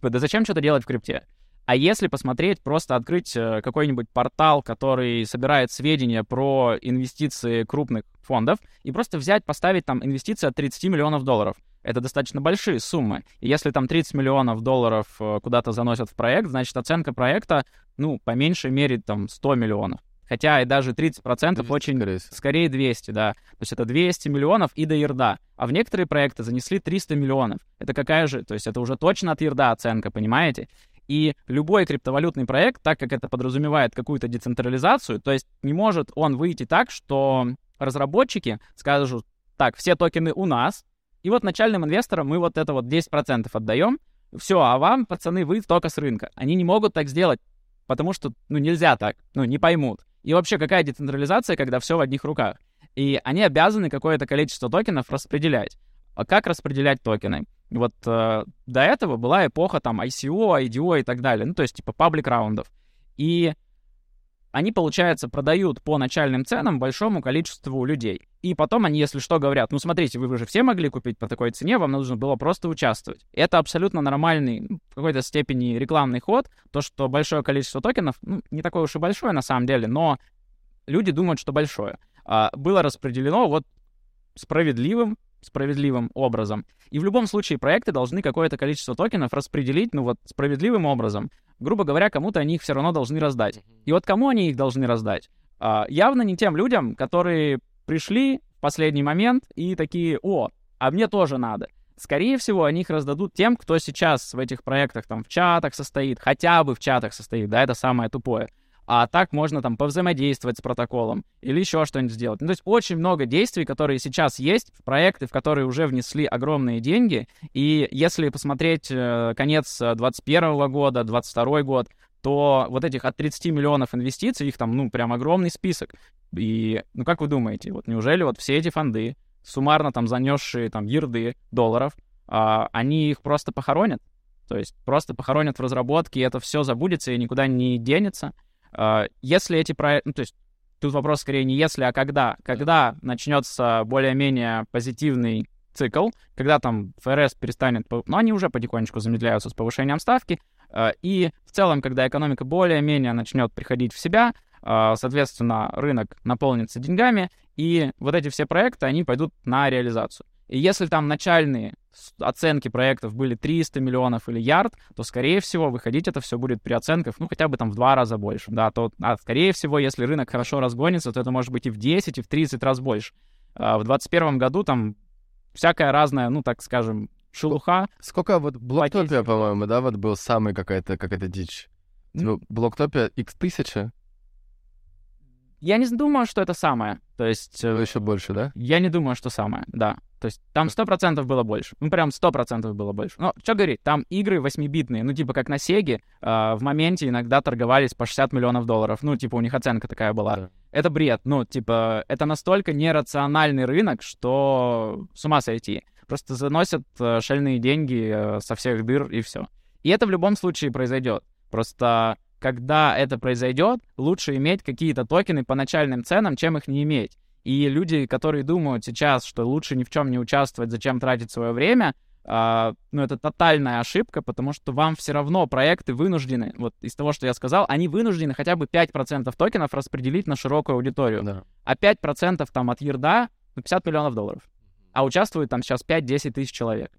да 0.00 0.18
зачем 0.18 0.44
что-то 0.44 0.62
делать 0.62 0.84
в 0.84 0.86
крипте? 0.86 1.26
А 1.64 1.76
если 1.76 2.08
посмотреть, 2.08 2.60
просто 2.60 2.96
открыть 2.96 3.36
э, 3.36 3.60
какой-нибудь 3.62 4.08
портал, 4.10 4.62
который 4.62 5.24
собирает 5.26 5.70
сведения 5.70 6.24
про 6.24 6.76
инвестиции 6.80 7.62
крупных 7.64 8.02
фондов, 8.20 8.58
и 8.82 8.90
просто 8.90 9.18
взять, 9.18 9.44
поставить 9.44 9.84
там 9.84 10.04
инвестиции 10.04 10.48
от 10.48 10.54
30 10.56 10.84
миллионов 10.84 11.22
долларов. 11.22 11.56
Это 11.82 12.00
достаточно 12.00 12.40
большие 12.40 12.80
суммы. 12.80 13.24
И 13.40 13.48
если 13.48 13.70
там 13.70 13.88
30 13.88 14.14
миллионов 14.14 14.60
долларов 14.60 15.06
э, 15.20 15.38
куда-то 15.42 15.72
заносят 15.72 16.10
в 16.10 16.14
проект, 16.14 16.48
значит 16.48 16.76
оценка 16.76 17.12
проекта, 17.12 17.64
ну, 17.96 18.20
по 18.24 18.32
меньшей 18.32 18.70
мере, 18.70 19.00
там 19.00 19.28
100 19.28 19.54
миллионов. 19.54 20.00
Хотя 20.28 20.62
и 20.62 20.64
даже 20.64 20.92
30% 20.92 21.56
200, 21.56 21.70
очень... 21.70 21.96
Скорее. 21.96 22.18
скорее 22.18 22.68
200, 22.68 23.10
да. 23.10 23.32
То 23.32 23.56
есть 23.60 23.72
это 23.72 23.84
200 23.84 24.28
миллионов 24.28 24.70
и 24.74 24.86
до 24.86 24.94
ерда. 24.94 25.38
А 25.56 25.66
в 25.66 25.72
некоторые 25.72 26.06
проекты 26.06 26.42
занесли 26.42 26.78
300 26.78 27.16
миллионов. 27.16 27.58
Это 27.78 27.92
какая 27.92 28.26
же... 28.26 28.42
То 28.42 28.54
есть 28.54 28.66
это 28.66 28.80
уже 28.80 28.96
точно 28.96 29.32
от 29.32 29.40
ерда 29.42 29.72
оценка, 29.72 30.10
понимаете? 30.10 30.68
И 31.08 31.34
любой 31.46 31.84
криптовалютный 31.84 32.46
проект, 32.46 32.82
так 32.82 32.98
как 32.98 33.12
это 33.12 33.28
подразумевает 33.28 33.94
какую-то 33.94 34.28
децентрализацию, 34.28 35.20
то 35.20 35.32
есть 35.32 35.46
не 35.62 35.72
может 35.72 36.10
он 36.14 36.36
выйти 36.36 36.64
так, 36.64 36.90
что 36.90 37.48
разработчики 37.78 38.58
скажут, 38.76 39.26
так, 39.56 39.76
все 39.76 39.94
токены 39.96 40.32
у 40.32 40.46
нас, 40.46 40.84
и 41.22 41.30
вот 41.30 41.44
начальным 41.44 41.84
инвесторам 41.84 42.28
мы 42.28 42.38
вот 42.38 42.56
это 42.56 42.72
вот 42.72 42.86
10% 42.86 43.48
отдаем, 43.52 43.98
все, 44.36 44.60
а 44.60 44.78
вам, 44.78 45.06
пацаны, 45.06 45.44
вы 45.44 45.60
только 45.60 45.88
с 45.88 45.98
рынка. 45.98 46.30
Они 46.34 46.54
не 46.54 46.64
могут 46.64 46.94
так 46.94 47.08
сделать, 47.08 47.40
потому 47.86 48.12
что, 48.12 48.32
ну, 48.48 48.58
нельзя 48.58 48.96
так, 48.96 49.16
ну, 49.34 49.44
не 49.44 49.58
поймут. 49.58 50.00
И 50.22 50.34
вообще, 50.34 50.58
какая 50.58 50.82
децентрализация, 50.82 51.56
когда 51.56 51.80
все 51.80 51.96
в 51.96 52.00
одних 52.00 52.24
руках? 52.24 52.56
И 52.94 53.20
они 53.24 53.42
обязаны 53.42 53.90
какое-то 53.90 54.26
количество 54.26 54.70
токенов 54.70 55.10
распределять. 55.10 55.78
А 56.14 56.24
как 56.24 56.46
распределять 56.46 57.02
токены? 57.02 57.44
Вот 57.70 57.94
э, 58.06 58.44
до 58.66 58.80
этого 58.80 59.16
была 59.16 59.46
эпоха 59.46 59.80
там 59.80 60.00
ICO, 60.00 60.62
IDO 60.62 61.00
и 61.00 61.02
так 61.02 61.20
далее, 61.20 61.46
ну, 61.46 61.54
то 61.54 61.62
есть 61.62 61.76
типа 61.76 61.92
паблик 61.92 62.26
раундов. 62.26 62.70
И 63.16 63.54
они, 64.52 64.70
получается, 64.70 65.30
продают 65.30 65.82
по 65.82 65.96
начальным 65.96 66.44
ценам 66.44 66.78
большому 66.78 67.22
количеству 67.22 67.84
людей. 67.86 68.28
И 68.42 68.54
потом 68.54 68.84
они, 68.84 68.98
если 68.98 69.18
что, 69.18 69.38
говорят, 69.38 69.72
ну 69.72 69.78
смотрите, 69.78 70.18
вы 70.18 70.36
же 70.36 70.44
все 70.44 70.62
могли 70.62 70.90
купить 70.90 71.18
по 71.18 71.26
такой 71.26 71.52
цене, 71.52 71.78
вам 71.78 71.92
нужно 71.92 72.16
было 72.16 72.36
просто 72.36 72.68
участвовать. 72.68 73.24
Это 73.32 73.58
абсолютно 73.58 74.02
нормальный, 74.02 74.60
ну, 74.60 74.78
в 74.90 74.94
какой-то 74.94 75.22
степени 75.22 75.76
рекламный 75.76 76.20
ход, 76.20 76.50
то, 76.70 76.82
что 76.82 77.08
большое 77.08 77.42
количество 77.42 77.80
токенов, 77.80 78.16
ну, 78.20 78.42
не 78.50 78.60
такое 78.60 78.82
уж 78.82 78.94
и 78.94 78.98
большое 78.98 79.32
на 79.32 79.42
самом 79.42 79.66
деле, 79.66 79.88
но 79.88 80.18
люди 80.86 81.12
думают, 81.12 81.40
что 81.40 81.52
большое, 81.52 81.98
а, 82.26 82.50
было 82.54 82.82
распределено 82.82 83.48
вот 83.48 83.64
справедливым 84.34 85.16
справедливым 85.42 86.10
образом. 86.14 86.64
И 86.90 86.98
в 86.98 87.04
любом 87.04 87.26
случае 87.26 87.58
проекты 87.58 87.92
должны 87.92 88.22
какое-то 88.22 88.56
количество 88.56 88.94
токенов 88.94 89.32
распределить, 89.32 89.92
ну 89.92 90.04
вот, 90.04 90.16
справедливым 90.24 90.86
образом. 90.86 91.30
Грубо 91.58 91.84
говоря, 91.84 92.10
кому-то 92.10 92.40
они 92.40 92.56
их 92.56 92.62
все 92.62 92.72
равно 92.72 92.92
должны 92.92 93.18
раздать. 93.18 93.62
И 93.84 93.92
вот 93.92 94.06
кому 94.06 94.28
они 94.28 94.48
их 94.48 94.56
должны 94.56 94.86
раздать? 94.86 95.28
А, 95.58 95.84
явно 95.88 96.22
не 96.22 96.36
тем 96.36 96.56
людям, 96.56 96.94
которые 96.94 97.60
пришли 97.86 98.40
в 98.56 98.60
последний 98.60 99.02
момент 99.02 99.44
и 99.54 99.74
такие, 99.74 100.18
о, 100.22 100.48
а 100.78 100.90
мне 100.90 101.08
тоже 101.08 101.38
надо. 101.38 101.68
Скорее 101.96 102.38
всего, 102.38 102.64
они 102.64 102.80
их 102.80 102.90
раздадут 102.90 103.34
тем, 103.34 103.56
кто 103.56 103.78
сейчас 103.78 104.34
в 104.34 104.38
этих 104.38 104.64
проектах 104.64 105.06
там 105.06 105.22
в 105.22 105.28
чатах 105.28 105.74
состоит, 105.74 106.18
хотя 106.18 106.64
бы 106.64 106.74
в 106.74 106.80
чатах 106.80 107.12
состоит, 107.12 107.48
да, 107.48 107.62
это 107.62 107.74
самое 107.74 108.08
тупое 108.08 108.48
а 108.94 109.06
так 109.06 109.32
можно 109.32 109.62
там 109.62 109.78
повзаимодействовать 109.78 110.58
с 110.58 110.60
протоколом 110.60 111.24
или 111.40 111.58
еще 111.58 111.86
что-нибудь 111.86 112.12
сделать. 112.12 112.42
Ну, 112.42 112.48
то 112.48 112.50
есть 112.50 112.60
очень 112.66 112.98
много 112.98 113.24
действий, 113.24 113.64
которые 113.64 113.98
сейчас 113.98 114.38
есть, 114.38 114.70
в 114.78 114.84
проекты, 114.84 115.24
в 115.26 115.30
которые 115.30 115.64
уже 115.64 115.86
внесли 115.86 116.26
огромные 116.26 116.78
деньги, 116.78 117.26
и 117.54 117.88
если 117.90 118.28
посмотреть 118.28 118.88
э, 118.90 119.32
конец 119.34 119.78
2021 119.78 120.70
года, 120.70 121.04
2022 121.04 121.62
год, 121.62 121.88
то 122.20 122.66
вот 122.68 122.84
этих 122.84 123.06
от 123.06 123.16
30 123.16 123.46
миллионов 123.46 123.94
инвестиций, 123.94 124.46
их 124.46 124.58
там, 124.58 124.76
ну, 124.76 124.90
прям 124.90 125.14
огромный 125.14 125.48
список. 125.48 125.94
И, 126.36 126.82
ну, 126.92 127.06
как 127.06 127.22
вы 127.22 127.28
думаете, 127.28 127.72
вот 127.72 127.88
неужели 127.88 128.22
вот 128.24 128.36
все 128.36 128.58
эти 128.58 128.68
фонды, 128.68 129.16
суммарно 129.42 129.92
там 129.92 130.06
занесшие 130.06 130.68
там 130.68 130.84
ерды 130.84 131.36
долларов, 131.50 131.94
а, 132.26 132.68
они 132.72 133.08
их 133.08 133.22
просто 133.22 133.52
похоронят? 133.52 134.02
То 134.48 134.58
есть 134.58 134.76
просто 134.84 135.14
похоронят 135.14 135.58
в 135.58 135.62
разработке, 135.62 136.20
и 136.20 136.24
это 136.24 136.40
все 136.40 136.62
забудется 136.62 137.12
и 137.12 137.16
никуда 137.16 137.46
не 137.46 137.78
денется. 137.78 138.34
А, 138.72 139.06
если 139.20 139.58
эти 139.58 139.72
проекты... 139.72 140.08
Ну, 140.08 140.12
то 140.14 140.20
есть 140.20 140.34
тут 140.80 140.92
вопрос 140.92 141.20
скорее 141.20 141.44
не 141.44 141.56
если, 141.56 141.84
а 141.84 141.92
когда. 141.92 142.36
Когда 142.44 142.96
начнется 143.02 143.82
более-менее 143.84 144.64
позитивный 144.70 145.48
цикл, 145.72 146.10
когда 146.34 146.58
там 146.58 146.92
ФРС 146.98 147.34
перестанет... 147.34 147.86
Ну, 147.90 148.16
они 148.16 148.32
уже 148.32 148.50
потихонечку 148.50 149.00
замедляются 149.00 149.48
с 149.48 149.54
повышением 149.54 149.98
ставки, 149.98 150.40
а, 150.70 150.92
и 151.02 151.30
в 151.44 151.52
целом, 151.52 151.82
когда 151.82 152.06
экономика 152.06 152.44
более-менее 152.44 153.12
начнет 153.12 153.52
приходить 153.52 153.92
в 153.92 153.98
себя, 153.98 154.34
а, 154.62 154.96
соответственно, 154.96 155.70
рынок 155.72 156.16
наполнится 156.24 156.80
деньгами, 156.80 157.30
и 157.56 157.90
вот 157.98 158.14
эти 158.14 158.28
все 158.28 158.46
проекты, 158.46 158.86
они 158.86 159.04
пойдут 159.04 159.32
на 159.44 159.68
реализацию. 159.68 160.26
И 160.48 160.58
если 160.58 160.86
там 160.86 161.08
начальные 161.08 161.74
оценки 162.18 162.68
проектов 162.68 163.14
были 163.14 163.34
300 163.34 163.80
миллионов 163.80 164.28
или 164.28 164.40
ярд, 164.40 164.74
то, 164.94 165.02
скорее 165.02 165.40
всего, 165.40 165.70
выходить 165.70 166.08
это 166.08 166.20
все 166.20 166.38
будет 166.38 166.62
при 166.62 166.72
оценках, 166.72 167.16
ну, 167.18 167.28
хотя 167.28 167.48
бы 167.48 167.56
там 167.56 167.70
в 167.70 167.74
два 167.74 167.94
раза 167.94 168.18
больше, 168.18 168.50
да, 168.50 168.70
то, 168.70 168.90
а, 169.00 169.16
скорее 169.16 169.52
всего, 169.52 169.78
если 169.78 170.04
рынок 170.04 170.30
хорошо 170.30 170.60
разгонится, 170.60 171.12
то 171.12 171.20
это 171.20 171.30
может 171.30 171.50
быть 171.50 171.66
и 171.66 171.70
в 171.70 171.76
10, 171.76 172.18
и 172.18 172.22
в 172.22 172.28
30 172.28 172.62
раз 172.62 172.80
больше. 172.80 173.12
А 173.54 173.78
в 173.78 173.84
2021 173.84 174.38
году 174.38 174.62
там 174.62 174.96
всякая 175.52 175.92
разная, 175.92 176.28
ну, 176.28 176.42
так 176.42 176.62
скажем, 176.62 177.10
шелуха. 177.32 177.86
Сколько 178.00 178.38
вот 178.38 178.56
Блоктопия, 178.56 179.22
по-моему, 179.22 179.66
да, 179.66 179.80
вот 179.80 179.96
был 179.96 180.16
самый 180.16 180.54
какая-то 180.54 180.96
какая-то 180.96 181.28
дичь. 181.28 181.68
Mm. 182.14 182.42
Блоктопия 182.48 183.08
X1000? 183.16 183.90
Я 185.60 185.76
не 185.78 185.88
думаю, 185.88 186.26
что 186.26 186.42
это 186.42 186.54
самое. 186.54 187.00
То 187.22 187.28
есть... 187.28 187.62
Э, 187.62 187.80
Еще 187.80 188.00
больше, 188.00 188.32
да? 188.32 188.50
Я 188.56 188.80
не 188.80 188.88
думаю, 188.88 189.14
что 189.14 189.30
самое, 189.30 189.62
да. 189.68 189.98
То 190.18 190.26
есть 190.26 190.42
там 190.52 190.68
сто 190.70 190.84
процентов 190.84 191.24
было 191.24 191.44
больше. 191.44 191.76
Ну, 191.78 191.88
прям 191.88 192.10
сто 192.10 192.32
процентов 192.32 192.74
было 192.74 192.90
больше. 192.90 193.14
Ну, 193.18 193.32
что 193.40 193.54
говорить, 193.54 193.80
там 193.84 194.02
игры 194.10 194.38
8-битные, 194.38 195.04
ну, 195.04 195.12
типа 195.12 195.32
как 195.32 195.48
на 195.48 195.58
Сеге, 195.58 196.00
э, 196.20 196.26
в 196.26 196.58
моменте 196.62 197.06
иногда 197.06 197.40
торговались 197.40 197.94
по 197.94 198.06
60 198.06 198.32
миллионов 198.32 198.66
долларов. 198.66 199.04
Ну, 199.04 199.14
типа 199.16 199.36
у 199.36 199.40
них 199.40 199.54
оценка 199.54 199.86
такая 199.86 200.12
была. 200.12 200.34
Да. 200.34 200.50
Это 200.72 200.90
бред. 200.90 201.20
Ну, 201.22 201.44
типа, 201.44 202.04
это 202.08 202.26
настолько 202.26 202.72
нерациональный 202.72 203.66
рынок, 203.66 204.02
что 204.02 205.06
с 205.14 205.24
ума 205.24 205.40
сойти. 205.42 205.84
Просто 206.08 206.34
заносят 206.34 206.82
э, 206.98 207.20
шальные 207.20 207.60
деньги 207.60 208.10
э, 208.12 208.40
со 208.40 208.56
всех 208.56 208.84
дыр 208.84 209.04
и 209.12 209.20
все. 209.20 209.46
И 209.84 209.90
это 209.90 210.06
в 210.06 210.10
любом 210.10 210.34
случае 210.34 210.72
произойдет. 210.72 211.22
Просто 211.52 212.16
когда 212.42 212.98
это 212.98 213.18
произойдет, 213.18 213.80
лучше 213.96 214.36
иметь 214.36 214.62
какие-то 214.62 215.06
токены 215.06 215.44
по 215.44 215.54
начальным 215.54 216.04
ценам, 216.04 216.36
чем 216.36 216.58
их 216.58 216.68
не 216.68 216.82
иметь. 216.82 217.16
И 217.44 217.68
люди, 217.68 218.06
которые 218.06 218.44
думают 218.44 218.84
сейчас, 218.84 219.24
что 219.24 219.44
лучше 219.44 219.76
ни 219.76 219.84
в 219.84 219.90
чем 219.90 220.10
не 220.10 220.18
участвовать, 220.18 220.70
зачем 220.70 221.00
тратить 221.00 221.30
свое 221.30 221.52
время, 221.52 221.94
Uh, 222.24 222.76
ну, 222.92 223.02
это 223.02 223.18
тотальная 223.18 223.80
ошибка, 223.80 224.22
потому 224.22 224.52
что 224.52 224.70
вам 224.70 224.94
все 224.94 225.10
равно 225.10 225.48
проекты 225.48 225.92
вынуждены, 225.92 226.54
вот 226.56 226.72
из 226.80 226.94
того, 226.94 227.12
что 227.12 227.26
я 227.26 227.34
сказал, 227.34 227.66
они 227.68 227.88
вынуждены 227.88 228.32
хотя 228.32 228.54
бы 228.54 228.66
5% 228.66 229.28
токенов 229.36 229.74
распределить 229.74 230.28
на 230.28 230.36
широкую 230.36 230.76
аудиторию. 230.76 231.24
Да. 231.24 231.42
А 231.64 231.74
5% 231.74 232.46
там 232.52 232.70
от 232.70 232.80
ерда, 232.80 233.28
ну, 233.56 233.62
50 233.62 233.86
миллионов 233.86 234.14
долларов. 234.14 234.42
А 234.92 235.04
участвует 235.04 235.50
там 235.50 235.64
сейчас 235.64 235.84
5-10 235.84 236.30
тысяч 236.30 236.52
человек. 236.52 236.92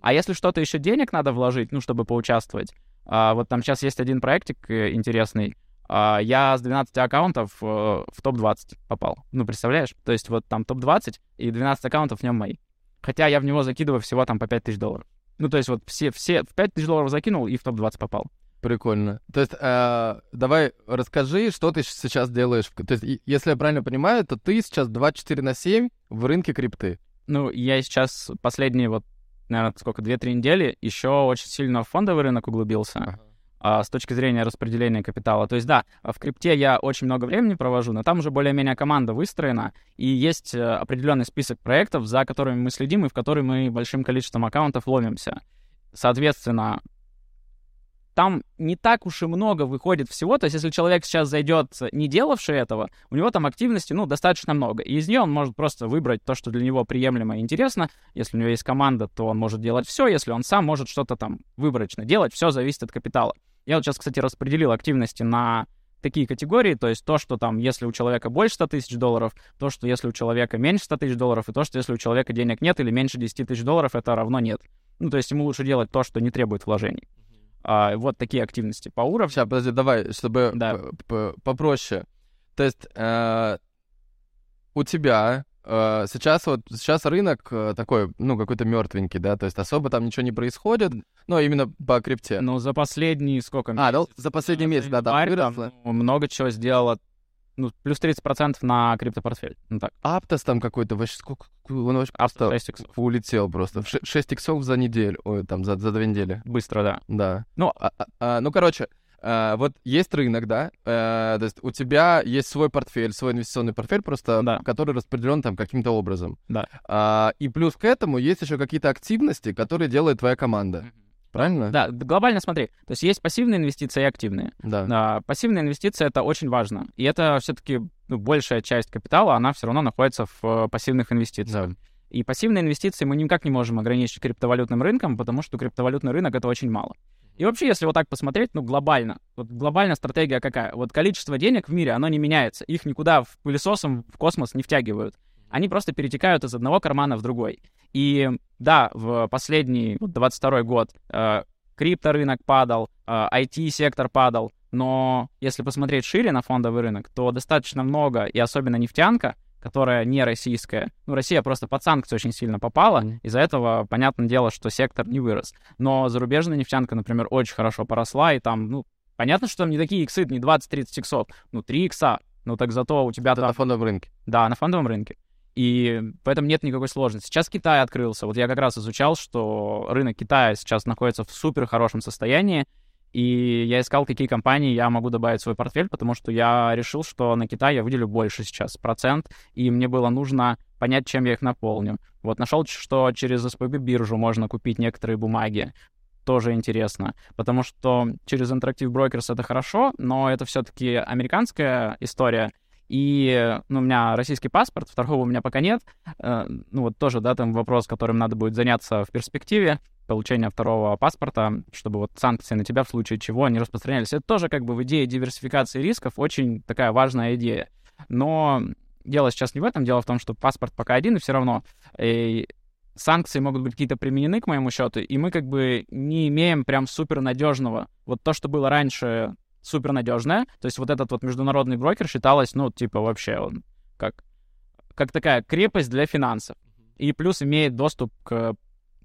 А 0.00 0.12
если 0.12 0.32
что-то 0.32 0.60
еще 0.60 0.78
денег 0.78 1.12
надо 1.12 1.32
вложить, 1.32 1.72
ну, 1.72 1.80
чтобы 1.80 2.04
поучаствовать, 2.04 2.72
uh, 3.08 3.34
вот 3.34 3.48
там 3.48 3.62
сейчас 3.62 3.82
есть 3.82 4.00
один 4.00 4.20
проектик 4.20 4.70
э, 4.70 4.92
интересный, 4.92 5.56
а, 5.88 6.18
я 6.18 6.56
с 6.56 6.60
12 6.60 6.96
аккаунтов 6.98 7.56
э, 7.62 7.64
в 7.64 8.22
топ-20 8.22 8.76
попал. 8.88 9.24
Ну, 9.32 9.46
представляешь? 9.46 9.94
То 10.04 10.12
есть 10.12 10.28
вот 10.28 10.44
там 10.46 10.64
топ-20, 10.64 11.18
и 11.38 11.50
12 11.50 11.84
аккаунтов 11.84 12.20
в 12.20 12.22
нем 12.22 12.36
мои. 12.36 12.56
Хотя 13.00 13.26
я 13.26 13.40
в 13.40 13.44
него 13.44 13.62
закидываю 13.62 14.00
всего 14.00 14.24
там 14.26 14.38
по 14.38 14.46
5 14.46 14.64
тысяч 14.64 14.78
долларов. 14.78 15.06
Ну, 15.38 15.48
то 15.48 15.56
есть 15.56 15.68
вот 15.68 15.82
все, 15.86 16.10
все 16.10 16.42
в 16.42 16.54
5 16.54 16.74
тысяч 16.74 16.86
долларов 16.86 17.10
закинул 17.10 17.46
и 17.46 17.56
в 17.56 17.62
топ-20 17.62 17.98
попал. 17.98 18.26
Прикольно. 18.60 19.20
То 19.32 19.40
есть, 19.40 19.54
э, 19.58 20.20
давай 20.32 20.72
расскажи, 20.86 21.50
что 21.52 21.70
ты 21.70 21.82
сейчас 21.82 22.28
делаешь. 22.28 22.66
То 22.86 22.94
есть, 22.94 23.22
если 23.24 23.50
я 23.50 23.56
правильно 23.56 23.82
понимаю, 23.82 24.26
то 24.26 24.36
ты 24.36 24.60
сейчас 24.60 24.88
24 24.88 25.42
на 25.42 25.54
7 25.54 25.88
в 26.10 26.24
рынке 26.26 26.52
крипты. 26.52 26.98
Ну, 27.28 27.50
я 27.50 27.80
сейчас 27.82 28.30
последние 28.42 28.88
вот, 28.88 29.04
наверное, 29.48 29.74
сколько, 29.78 30.02
2-3 30.02 30.34
недели 30.34 30.76
еще 30.80 31.08
очень 31.08 31.46
сильно 31.46 31.84
фондовый 31.84 32.24
рынок 32.24 32.48
углубился. 32.48 33.18
А, 33.60 33.82
с 33.82 33.90
точки 33.90 34.12
зрения 34.12 34.44
распределения 34.44 35.02
капитала. 35.02 35.48
То 35.48 35.56
есть, 35.56 35.66
да, 35.66 35.84
в 36.04 36.16
крипте 36.18 36.54
я 36.54 36.78
очень 36.78 37.06
много 37.06 37.24
времени 37.24 37.54
провожу, 37.54 37.92
но 37.92 38.04
там 38.04 38.20
уже 38.20 38.30
более-менее 38.30 38.76
команда 38.76 39.14
выстроена, 39.14 39.72
и 39.96 40.06
есть 40.06 40.54
э, 40.54 40.62
определенный 40.62 41.24
список 41.24 41.58
проектов, 41.58 42.06
за 42.06 42.24
которыми 42.24 42.60
мы 42.60 42.70
следим 42.70 43.04
и 43.04 43.08
в 43.08 43.12
которые 43.12 43.42
мы 43.42 43.68
большим 43.70 44.04
количеством 44.04 44.44
аккаунтов 44.44 44.86
ломимся. 44.86 45.42
Соответственно, 45.92 46.80
там 48.18 48.42
не 48.58 48.74
так 48.74 49.06
уж 49.06 49.22
и 49.22 49.26
много 49.26 49.62
выходит 49.62 50.08
всего. 50.08 50.38
То 50.38 50.46
есть, 50.46 50.54
если 50.54 50.70
человек 50.70 51.04
сейчас 51.04 51.28
зайдет, 51.28 51.68
не 51.92 52.08
делавший 52.08 52.56
этого, 52.56 52.90
у 53.10 53.16
него 53.16 53.30
там 53.30 53.46
активности, 53.46 53.92
ну, 53.92 54.06
достаточно 54.06 54.54
много. 54.54 54.82
И 54.82 54.96
из 54.96 55.06
нее 55.06 55.20
он 55.20 55.30
может 55.30 55.54
просто 55.54 55.86
выбрать 55.86 56.24
то, 56.24 56.34
что 56.34 56.50
для 56.50 56.64
него 56.64 56.84
приемлемо 56.84 57.38
и 57.38 57.40
интересно. 57.40 57.90
Если 58.14 58.36
у 58.36 58.40
него 58.40 58.50
есть 58.50 58.64
команда, 58.64 59.06
то 59.06 59.26
он 59.28 59.38
может 59.38 59.60
делать 59.60 59.86
все. 59.86 60.08
Если 60.08 60.32
он 60.32 60.42
сам 60.42 60.64
может 60.64 60.88
что-то 60.88 61.14
там 61.14 61.38
выборочно 61.56 62.04
делать, 62.04 62.34
все 62.34 62.50
зависит 62.50 62.82
от 62.82 62.90
капитала. 62.90 63.34
Я 63.66 63.76
вот 63.76 63.84
сейчас, 63.84 63.98
кстати, 63.98 64.18
распределил 64.18 64.72
активности 64.72 65.22
на 65.22 65.68
такие 66.02 66.26
категории, 66.26 66.74
то 66.74 66.88
есть 66.88 67.04
то, 67.04 67.18
что 67.18 67.36
там, 67.36 67.58
если 67.58 67.86
у 67.86 67.92
человека 67.92 68.30
больше 68.30 68.56
100 68.56 68.66
тысяч 68.66 68.96
долларов, 68.96 69.32
то, 69.60 69.70
что 69.70 69.86
если 69.86 70.08
у 70.08 70.12
человека 70.12 70.58
меньше 70.58 70.86
100 70.86 70.96
тысяч 70.96 71.14
долларов, 71.14 71.48
и 71.48 71.52
то, 71.52 71.62
что 71.62 71.78
если 71.78 71.92
у 71.92 71.98
человека 71.98 72.32
денег 72.32 72.62
нет 72.62 72.80
или 72.80 72.90
меньше 72.90 73.16
10 73.16 73.46
тысяч 73.46 73.62
долларов, 73.62 73.94
это 73.94 74.16
равно 74.16 74.40
нет. 74.40 74.60
Ну, 74.98 75.08
то 75.08 75.18
есть 75.18 75.30
ему 75.30 75.44
лучше 75.44 75.62
делать 75.64 75.92
то, 75.92 76.02
что 76.02 76.20
не 76.20 76.32
требует 76.32 76.66
вложений. 76.66 77.06
А, 77.62 77.96
вот 77.96 78.16
такие 78.16 78.42
активности 78.42 78.88
по 78.88 79.02
уровню. 79.02 79.30
Сейчас, 79.30 79.44
подожди, 79.44 79.70
давай, 79.70 80.12
чтобы 80.12 80.52
да. 80.54 80.80
попроще. 81.42 82.04
То 82.56 82.64
есть 82.64 82.86
э, 82.94 83.58
у 84.74 84.84
тебя 84.84 85.44
Э, 85.70 86.06
сейчас 86.10 86.46
вот 86.46 86.62
сейчас 86.70 87.04
рынок 87.04 87.46
э, 87.50 87.74
такой, 87.76 88.08
ну, 88.16 88.38
какой-то 88.38 88.64
мертвенький, 88.64 89.20
да, 89.20 89.36
то 89.36 89.44
есть 89.44 89.58
особо 89.58 89.90
там 89.90 90.06
ничего 90.06 90.22
не 90.22 90.32
происходит, 90.32 90.92
но 91.26 91.40
именно 91.40 91.70
по 91.86 92.00
крипте. 92.00 92.40
Ну, 92.40 92.58
за 92.58 92.72
последние 92.72 93.42
сколько 93.42 93.72
месяцев? 93.72 93.88
А, 93.88 93.92
да, 93.92 94.12
за 94.16 94.30
последний 94.30 94.64
месяц, 94.64 94.88
да, 94.88 95.02
да, 95.02 95.26
выросло. 95.26 95.70
Там, 95.84 95.94
много 95.94 96.26
чего 96.26 96.48
сделало, 96.48 96.98
ну, 97.58 97.72
плюс 97.82 97.98
30% 97.98 98.56
на 98.62 98.96
криптопортфель. 98.96 99.56
Ну, 99.68 99.78
так. 99.80 99.90
Аптос 100.02 100.42
там 100.42 100.60
какой-то, 100.60 100.96
вообще 100.96 101.16
сколько, 101.16 101.46
он 101.68 101.96
вообще 101.96 102.12
просто 102.12 102.50
6 102.50 102.68
иксов. 102.70 102.86
улетел 102.96 103.50
просто. 103.50 103.82
6 103.84 104.32
иксов 104.32 104.62
за 104.62 104.76
неделю, 104.76 105.18
ой, 105.24 105.44
там, 105.44 105.64
за, 105.64 105.76
за 105.76 105.92
две 105.92 106.06
недели. 106.06 106.40
Быстро, 106.44 106.82
да. 106.82 107.00
Да. 107.08 107.44
Ну, 107.56 107.72
а, 107.78 107.90
а, 107.98 108.06
а 108.20 108.40
ну, 108.40 108.50
короче, 108.50 108.88
Uh, 109.20 109.56
вот 109.56 109.72
есть 109.82 110.14
рынок, 110.14 110.46
да, 110.46 110.70
uh, 110.84 111.38
то 111.40 111.40
есть 111.42 111.58
у 111.62 111.72
тебя 111.72 112.22
есть 112.24 112.46
свой 112.46 112.70
портфель, 112.70 113.12
свой 113.12 113.32
инвестиционный 113.32 113.72
портфель 113.72 114.00
просто, 114.00 114.42
да. 114.44 114.60
который 114.64 114.94
распределен 114.94 115.42
там 115.42 115.56
каким-то 115.56 115.90
образом. 115.90 116.38
Да. 116.46 116.68
Uh, 116.88 117.34
и 117.40 117.48
плюс 117.48 117.74
к 117.74 117.84
этому 117.84 118.18
есть 118.18 118.42
еще 118.42 118.56
какие-то 118.58 118.90
активности, 118.90 119.52
которые 119.52 119.88
делает 119.88 120.20
твоя 120.20 120.36
команда. 120.36 120.92
Правильно? 121.32 121.70
Да, 121.70 121.88
глобально 121.90 122.40
смотри. 122.40 122.66
То 122.86 122.92
есть 122.92 123.02
есть 123.02 123.20
пассивные 123.22 123.58
инвестиции 123.58 124.02
и 124.02 124.04
активные. 124.04 124.52
Да. 124.62 124.86
А, 124.90 125.20
пассивные 125.22 125.62
инвестиции 125.62 126.06
это 126.06 126.22
очень 126.22 126.48
важно. 126.48 126.86
И 126.96 127.04
это 127.04 127.38
все-таки 127.40 127.80
ну, 128.08 128.18
большая 128.18 128.62
часть 128.62 128.90
капитала, 128.90 129.34
она 129.34 129.52
все 129.52 129.66
равно 129.66 129.82
находится 129.82 130.26
в 130.26 130.38
э, 130.42 130.68
пассивных 130.68 131.12
инвестициях. 131.12 131.70
Да. 131.70 131.76
И 132.10 132.22
пассивные 132.22 132.62
инвестиции 132.62 133.04
мы 133.04 133.16
никак 133.16 133.44
не 133.44 133.50
можем 133.50 133.78
ограничить 133.78 134.20
криптовалютным 134.20 134.82
рынком, 134.82 135.18
потому 135.18 135.42
что 135.42 135.58
криптовалютный 135.58 136.12
рынок 136.12 136.34
это 136.34 136.48
очень 136.48 136.70
мало. 136.70 136.94
И 137.36 137.44
вообще, 137.44 137.68
если 137.68 137.86
вот 137.86 137.92
так 137.92 138.08
посмотреть, 138.08 138.50
ну, 138.54 138.62
глобально, 138.62 139.18
вот 139.36 139.46
глобальная 139.46 139.94
стратегия 139.94 140.40
какая? 140.40 140.72
Вот 140.74 140.92
количество 140.92 141.38
денег 141.38 141.68
в 141.68 141.72
мире, 141.72 141.92
оно 141.92 142.08
не 142.08 142.18
меняется. 142.18 142.64
Их 142.64 142.84
никуда 142.84 143.22
в 143.22 143.38
пылесосом 143.44 144.04
в 144.12 144.16
космос 144.16 144.54
не 144.54 144.62
втягивают. 144.62 145.14
Они 145.50 145.68
просто 145.68 145.92
перетекают 145.92 146.44
из 146.44 146.54
одного 146.54 146.80
кармана 146.80 147.16
в 147.16 147.22
другой. 147.22 147.60
И 147.92 148.30
да, 148.58 148.90
в 148.92 149.28
последний 149.28 149.96
вот, 149.98 150.12
22 150.12 150.62
год 150.62 150.90
э, 151.10 151.44
крипторынок 151.74 152.44
падал, 152.44 152.90
э, 153.06 153.28
IT-сектор 153.32 154.08
падал, 154.08 154.52
но 154.70 155.30
если 155.40 155.62
посмотреть 155.62 156.04
шире 156.04 156.32
на 156.32 156.42
фондовый 156.42 156.82
рынок, 156.82 157.08
то 157.08 157.30
достаточно 157.30 157.82
много, 157.82 158.24
и 158.24 158.38
особенно 158.38 158.76
нефтянка, 158.76 159.36
которая 159.60 160.04
не 160.04 160.22
российская. 160.22 160.90
Ну, 161.06 161.14
Россия 161.14 161.42
просто 161.42 161.66
под 161.66 161.82
санкции 161.82 162.14
очень 162.14 162.32
сильно 162.32 162.58
попала, 162.58 163.04
из-за 163.22 163.40
этого, 163.40 163.86
понятное 163.88 164.28
дело, 164.28 164.50
что 164.50 164.70
сектор 164.70 165.06
не 165.08 165.20
вырос. 165.20 165.54
Но 165.78 166.08
зарубежная 166.08 166.56
нефтянка, 166.56 166.94
например, 166.94 167.26
очень 167.30 167.54
хорошо 167.54 167.84
поросла, 167.84 168.34
и 168.34 168.40
там, 168.40 168.68
ну, 168.70 168.86
понятно, 169.16 169.48
что 169.48 169.58
там 169.58 169.70
не 169.70 169.78
такие 169.78 170.04
иксы, 170.04 170.24
не 170.24 170.38
20-30 170.38 170.98
иксов, 170.98 171.26
ну, 171.50 171.62
3 171.62 171.86
икса, 171.86 172.18
ну, 172.44 172.56
так 172.56 172.72
зато 172.72 173.04
у 173.04 173.12
тебя 173.12 173.32
Это 173.32 173.42
там 173.42 173.48
на 173.48 173.54
фондовом 173.54 173.84
рынке. 173.84 174.10
да, 174.26 174.48
на 174.48 174.54
фондовом 174.54 174.86
рынке. 174.86 175.16
И 175.58 176.00
поэтому 176.22 176.46
нет 176.46 176.62
никакой 176.62 176.86
сложности. 176.86 177.26
Сейчас 177.26 177.48
Китай 177.48 177.80
открылся. 177.80 178.28
Вот 178.28 178.36
я 178.36 178.46
как 178.46 178.58
раз 178.58 178.78
изучал, 178.78 179.16
что 179.16 179.88
рынок 179.90 180.16
Китая 180.16 180.54
сейчас 180.54 180.86
находится 180.86 181.24
в 181.24 181.32
супер 181.32 181.66
хорошем 181.66 182.00
состоянии. 182.00 182.64
И 183.12 183.64
я 183.66 183.80
искал, 183.80 184.06
какие 184.06 184.28
компании 184.28 184.72
я 184.72 184.88
могу 184.88 185.10
добавить 185.10 185.40
в 185.40 185.42
свой 185.42 185.56
портфель, 185.56 185.88
потому 185.88 186.14
что 186.14 186.30
я 186.30 186.76
решил, 186.76 187.02
что 187.02 187.34
на 187.34 187.48
Китай 187.48 187.74
я 187.74 187.82
выделю 187.82 188.06
больше 188.06 188.44
сейчас 188.44 188.76
процент, 188.76 189.30
и 189.52 189.68
мне 189.72 189.88
было 189.88 190.10
нужно 190.10 190.58
понять, 190.78 191.08
чем 191.08 191.24
я 191.24 191.32
их 191.32 191.42
наполню. 191.42 191.98
Вот 192.22 192.38
нашел, 192.38 192.64
что 192.64 193.10
через 193.10 193.44
SPB 193.44 193.78
биржу 193.78 194.16
можно 194.16 194.46
купить 194.46 194.78
некоторые 194.78 195.16
бумаги. 195.16 195.72
Тоже 196.24 196.52
интересно, 196.52 197.16
потому 197.34 197.64
что 197.64 198.06
через 198.26 198.52
Interactive 198.52 198.92
Brokers 198.92 199.32
это 199.32 199.42
хорошо, 199.42 199.92
но 199.98 200.30
это 200.30 200.44
все-таки 200.44 200.94
американская 200.94 201.96
история, 201.98 202.52
и 202.88 203.58
ну, 203.68 203.80
у 203.80 203.82
меня 203.82 204.16
российский 204.16 204.48
паспорт, 204.48 204.88
второго 204.88 205.22
у 205.22 205.26
меня 205.26 205.42
пока 205.42 205.60
нет. 205.60 205.82
Э, 206.18 206.46
Ну 206.70 206.82
вот 206.82 206.96
тоже, 206.98 207.20
да, 207.20 207.34
там 207.34 207.52
вопрос, 207.52 207.86
которым 207.86 208.18
надо 208.18 208.36
будет 208.36 208.54
заняться 208.54 209.04
в 209.04 209.10
перспективе 209.10 209.80
получения 210.06 210.48
второго 210.48 210.96
паспорта, 210.96 211.62
чтобы 211.72 211.98
вот 211.98 212.12
санкции 212.16 212.54
на 212.54 212.64
тебя 212.64 212.82
в 212.82 212.88
случае 212.88 213.18
чего 213.18 213.48
не 213.48 213.58
распространялись. 213.58 214.12
Это 214.12 214.22
тоже 214.22 214.48
как 214.48 214.64
бы 214.64 214.74
в 214.74 214.82
идее 214.82 215.06
диверсификации 215.06 215.82
рисков 215.82 216.14
очень 216.16 216.62
такая 216.62 216.92
важная 216.92 217.34
идея. 217.34 217.68
Но 218.08 218.62
дело 219.04 219.30
сейчас 219.30 219.54
не 219.54 219.60
в 219.60 219.64
этом, 219.64 219.84
дело 219.84 220.00
в 220.00 220.06
том, 220.06 220.18
что 220.18 220.34
паспорт 220.34 220.72
пока 220.74 220.94
один, 220.94 221.16
и 221.16 221.20
все 221.20 221.32
равно 221.32 221.62
э, 221.98 222.44
санкции 222.94 223.38
могут 223.38 223.62
быть 223.62 223.72
какие-то 223.72 223.96
применены 223.96 224.40
к 224.40 224.46
моему 224.46 224.70
счету, 224.70 225.00
и 225.00 225.18
мы 225.18 225.30
как 225.30 225.44
бы 225.44 225.84
не 225.90 226.28
имеем 226.28 226.64
прям 226.64 226.86
супер 226.86 227.20
надежного. 227.20 227.88
Вот 228.06 228.22
то, 228.22 228.32
что 228.32 228.48
было 228.48 228.70
раньше 228.70 229.34
супер 229.68 229.92
надежное, 229.92 230.46
то 230.60 230.66
есть 230.66 230.78
вот 230.78 230.90
этот 230.90 231.10
вот 231.10 231.22
международный 231.22 231.76
брокер 231.76 232.08
считалось, 232.08 232.54
ну, 232.54 232.70
типа 232.70 233.00
вообще 233.00 233.38
он 233.38 233.64
как, 233.96 234.24
как 234.94 235.12
такая 235.12 235.42
крепость 235.42 235.90
для 235.90 236.06
финансов. 236.06 236.56
И 236.96 237.12
плюс 237.12 237.42
имеет 237.42 237.76
доступ 237.76 238.12
к 238.24 238.54